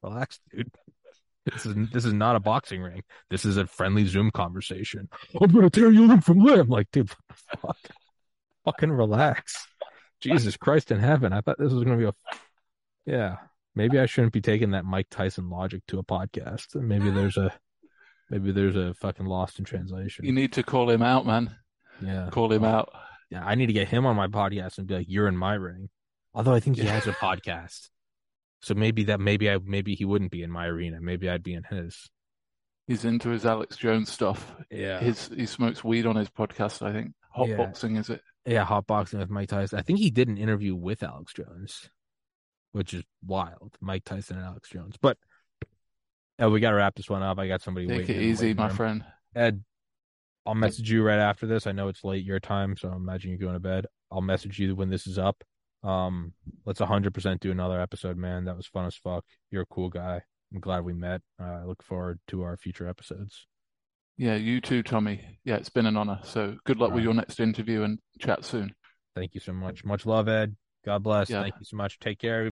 Relax, 0.03 0.39
dude. 0.51 0.72
This 1.45 1.65
is 1.65 1.76
this 1.91 2.05
is 2.05 2.13
not 2.13 2.35
a 2.35 2.39
boxing 2.39 2.81
ring. 2.81 3.03
This 3.30 3.45
is 3.45 3.57
a 3.57 3.67
friendly 3.67 4.05
Zoom 4.05 4.31
conversation. 4.31 5.07
I'm 5.39 5.51
gonna 5.51 5.69
tear 5.69 5.91
you 5.91 6.07
limb 6.07 6.22
from 6.22 6.39
limb. 6.39 6.67
Like, 6.67 6.88
dude, 6.91 7.11
fuck? 7.61 7.77
Fucking 8.65 8.91
relax. 8.91 9.67
Jesus 10.19 10.57
Christ 10.57 10.91
in 10.91 10.99
heaven. 10.99 11.34
I 11.34 11.41
thought 11.41 11.59
this 11.59 11.72
was 11.72 11.84
gonna 11.84 11.97
be 11.97 12.05
a 12.05 12.13
yeah. 13.05 13.38
Maybe 13.76 13.99
I 13.99 14.05
shouldn't 14.05 14.34
be 14.34 14.41
taking 14.41 14.72
that 14.72 14.85
Mike 14.85 15.07
Tyson 15.11 15.49
logic 15.49 15.84
to 15.89 15.99
a 15.99 16.03
podcast. 16.03 16.76
Maybe 16.76 17.11
there's 17.11 17.38
a 17.38 17.53
maybe 18.30 18.52
there's 18.52 18.76
a 18.76 18.93
fucking 18.95 19.26
lost 19.26 19.60
in 19.60 19.65
translation. 19.65 20.26
You 20.26 20.31
need 20.31 20.53
to 20.53 20.64
call 20.64 20.89
him 20.89 21.02
out, 21.02 21.26
man. 21.26 21.56
Yeah. 22.02 22.30
Call 22.31 22.52
him 22.52 22.64
oh, 22.64 22.68
out. 22.68 22.89
Yeah, 23.30 23.45
I 23.45 23.56
need 23.56 23.68
to 23.68 23.73
get 23.73 23.88
him 23.88 24.06
on 24.06 24.15
my 24.15 24.27
podcast 24.27 24.77
and 24.77 24.88
be 24.88 24.95
like, 24.95 25.07
You're 25.10 25.27
in 25.27 25.38
my 25.38 25.53
ring. 25.53 25.89
Although 26.34 26.53
I 26.53 26.60
think 26.60 26.77
he 26.77 26.85
has 26.85 27.07
a 27.07 27.14
podcast. 27.14 27.89
So 28.61 28.73
maybe 28.73 29.06
that 29.06 29.19
maybe 29.19 29.49
I 29.49 29.60
maybe 29.64 29.95
he 29.95 30.06
wouldn't 30.06 30.31
be 30.31 30.43
in 30.43 30.52
my 30.52 30.65
arena. 30.65 30.99
Maybe 30.99 31.30
I'd 31.30 31.43
be 31.43 31.53
in 31.53 31.64
his. 31.64 32.10
He's 32.88 33.06
into 33.06 33.30
his 33.30 33.45
Alex 33.45 33.77
Jones 33.77 34.11
stuff. 34.11 34.56
Yeah. 34.69 34.99
His 34.99 35.30
he 35.30 35.45
smokes 35.45 35.84
weed 35.84 36.06
on 36.06 36.15
his 36.15 36.30
podcast, 36.30 36.85
I 36.85 36.91
think. 36.91 37.14
Hot 37.31 37.47
yeah. 37.47 37.57
boxing, 37.57 37.95
is 37.95 38.10
it? 38.10 38.22
Yeah, 38.45 38.64
hot 38.64 38.88
boxing 38.88 39.19
with 39.19 39.30
Mike 39.30 39.49
Tyson. 39.49 39.80
I 39.80 39.81
think 39.81 39.99
he 39.99 40.10
did 40.10 40.27
an 40.27 40.38
interview 40.38 40.76
with 40.76 41.03
Alex 41.03 41.34
Jones 41.34 41.89
which 42.76 42.93
is 42.93 43.03
wild. 43.26 43.77
Mike 43.80 44.03
Tyson 44.03 44.35
and 44.35 44.45
Alex 44.45 44.68
Jones. 44.69 44.97
But 45.02 45.18
oh, 46.40 46.49
we 46.49 46.60
got 46.60 46.72
to 46.72 46.76
wrap 46.76 46.95
this 46.95 47.10
one 47.10 47.24
up. 47.24 47.40
I 47.40 47.48
got 47.48 47.62
somebody 47.62 47.88
Take 47.88 47.99
waiting. 47.99 48.07
Take 48.07 48.18
it 48.18 48.24
easy, 48.24 48.53
my 48.53 48.70
friend. 48.70 49.03
Ed, 49.36 49.64
I'll 50.45 50.56
message 50.56 50.90
you 50.90 51.03
right 51.03 51.20
after 51.20 51.48
this. 51.48 51.68
I 51.68 51.72
know 51.72 51.88
it's 51.88 52.03
late 52.03 52.24
your 52.24 52.40
time, 52.40 52.78
so 52.78 52.90
I 52.90 52.95
imagine 52.95 53.32
you're 53.32 53.40
going 53.40 53.53
to 53.53 53.60
bed. 53.60 53.88
I'll 54.12 54.22
message 54.22 54.60
you 54.60 54.76
when 54.76 54.90
this 54.90 55.07
is 55.07 55.18
up. 55.18 55.44
Um, 55.84 56.34
let's 56.66 56.80
100% 56.80 57.40
do 57.40 57.52
another 57.52 57.80
episode, 57.80 58.18
man. 58.18 58.45
That 58.45 58.57
was 58.57 58.68
fun 58.68 58.86
as 58.86 58.95
fuck. 58.95 59.26
You're 59.52 59.64
a 59.64 59.68
cool 59.68 59.90
guy. 59.90 60.22
I'm 60.53 60.60
glad 60.60 60.84
we 60.84 60.94
met. 60.94 61.22
Uh, 61.40 61.62
I 61.62 61.64
look 61.66 61.84
forward 61.84 62.20
to 62.28 62.44
our 62.44 62.57
future 62.57 62.88
episodes. 62.88 63.48
Yeah, 64.18 64.36
you 64.36 64.62
too, 64.62 64.84
Tommy. 64.84 65.40
Yeah, 65.44 65.56
it's 65.56 65.70
been 65.70 65.86
an 65.86 65.98
honor. 65.98 66.20
So 66.24 66.56
good 66.66 66.78
luck 66.78 66.91
All 66.91 66.95
with 66.95 67.03
your 67.03 67.14
next 67.14 67.40
interview 67.40 67.84
and 67.84 67.99
chat 68.20 68.45
soon. 68.45 68.74
Thank 69.16 69.34
you 69.34 69.41
so 69.41 69.53
much. 69.53 69.84
Much 69.84 70.06
love, 70.06 70.28
Ed. 70.28 70.56
God 70.86 71.03
bless. 71.03 71.30
Yeah. 71.30 71.41
Thank 71.41 71.56
you 71.60 71.66
so 71.66 71.76
much. 71.76 71.99
Take 71.99 72.20
care. 72.20 72.44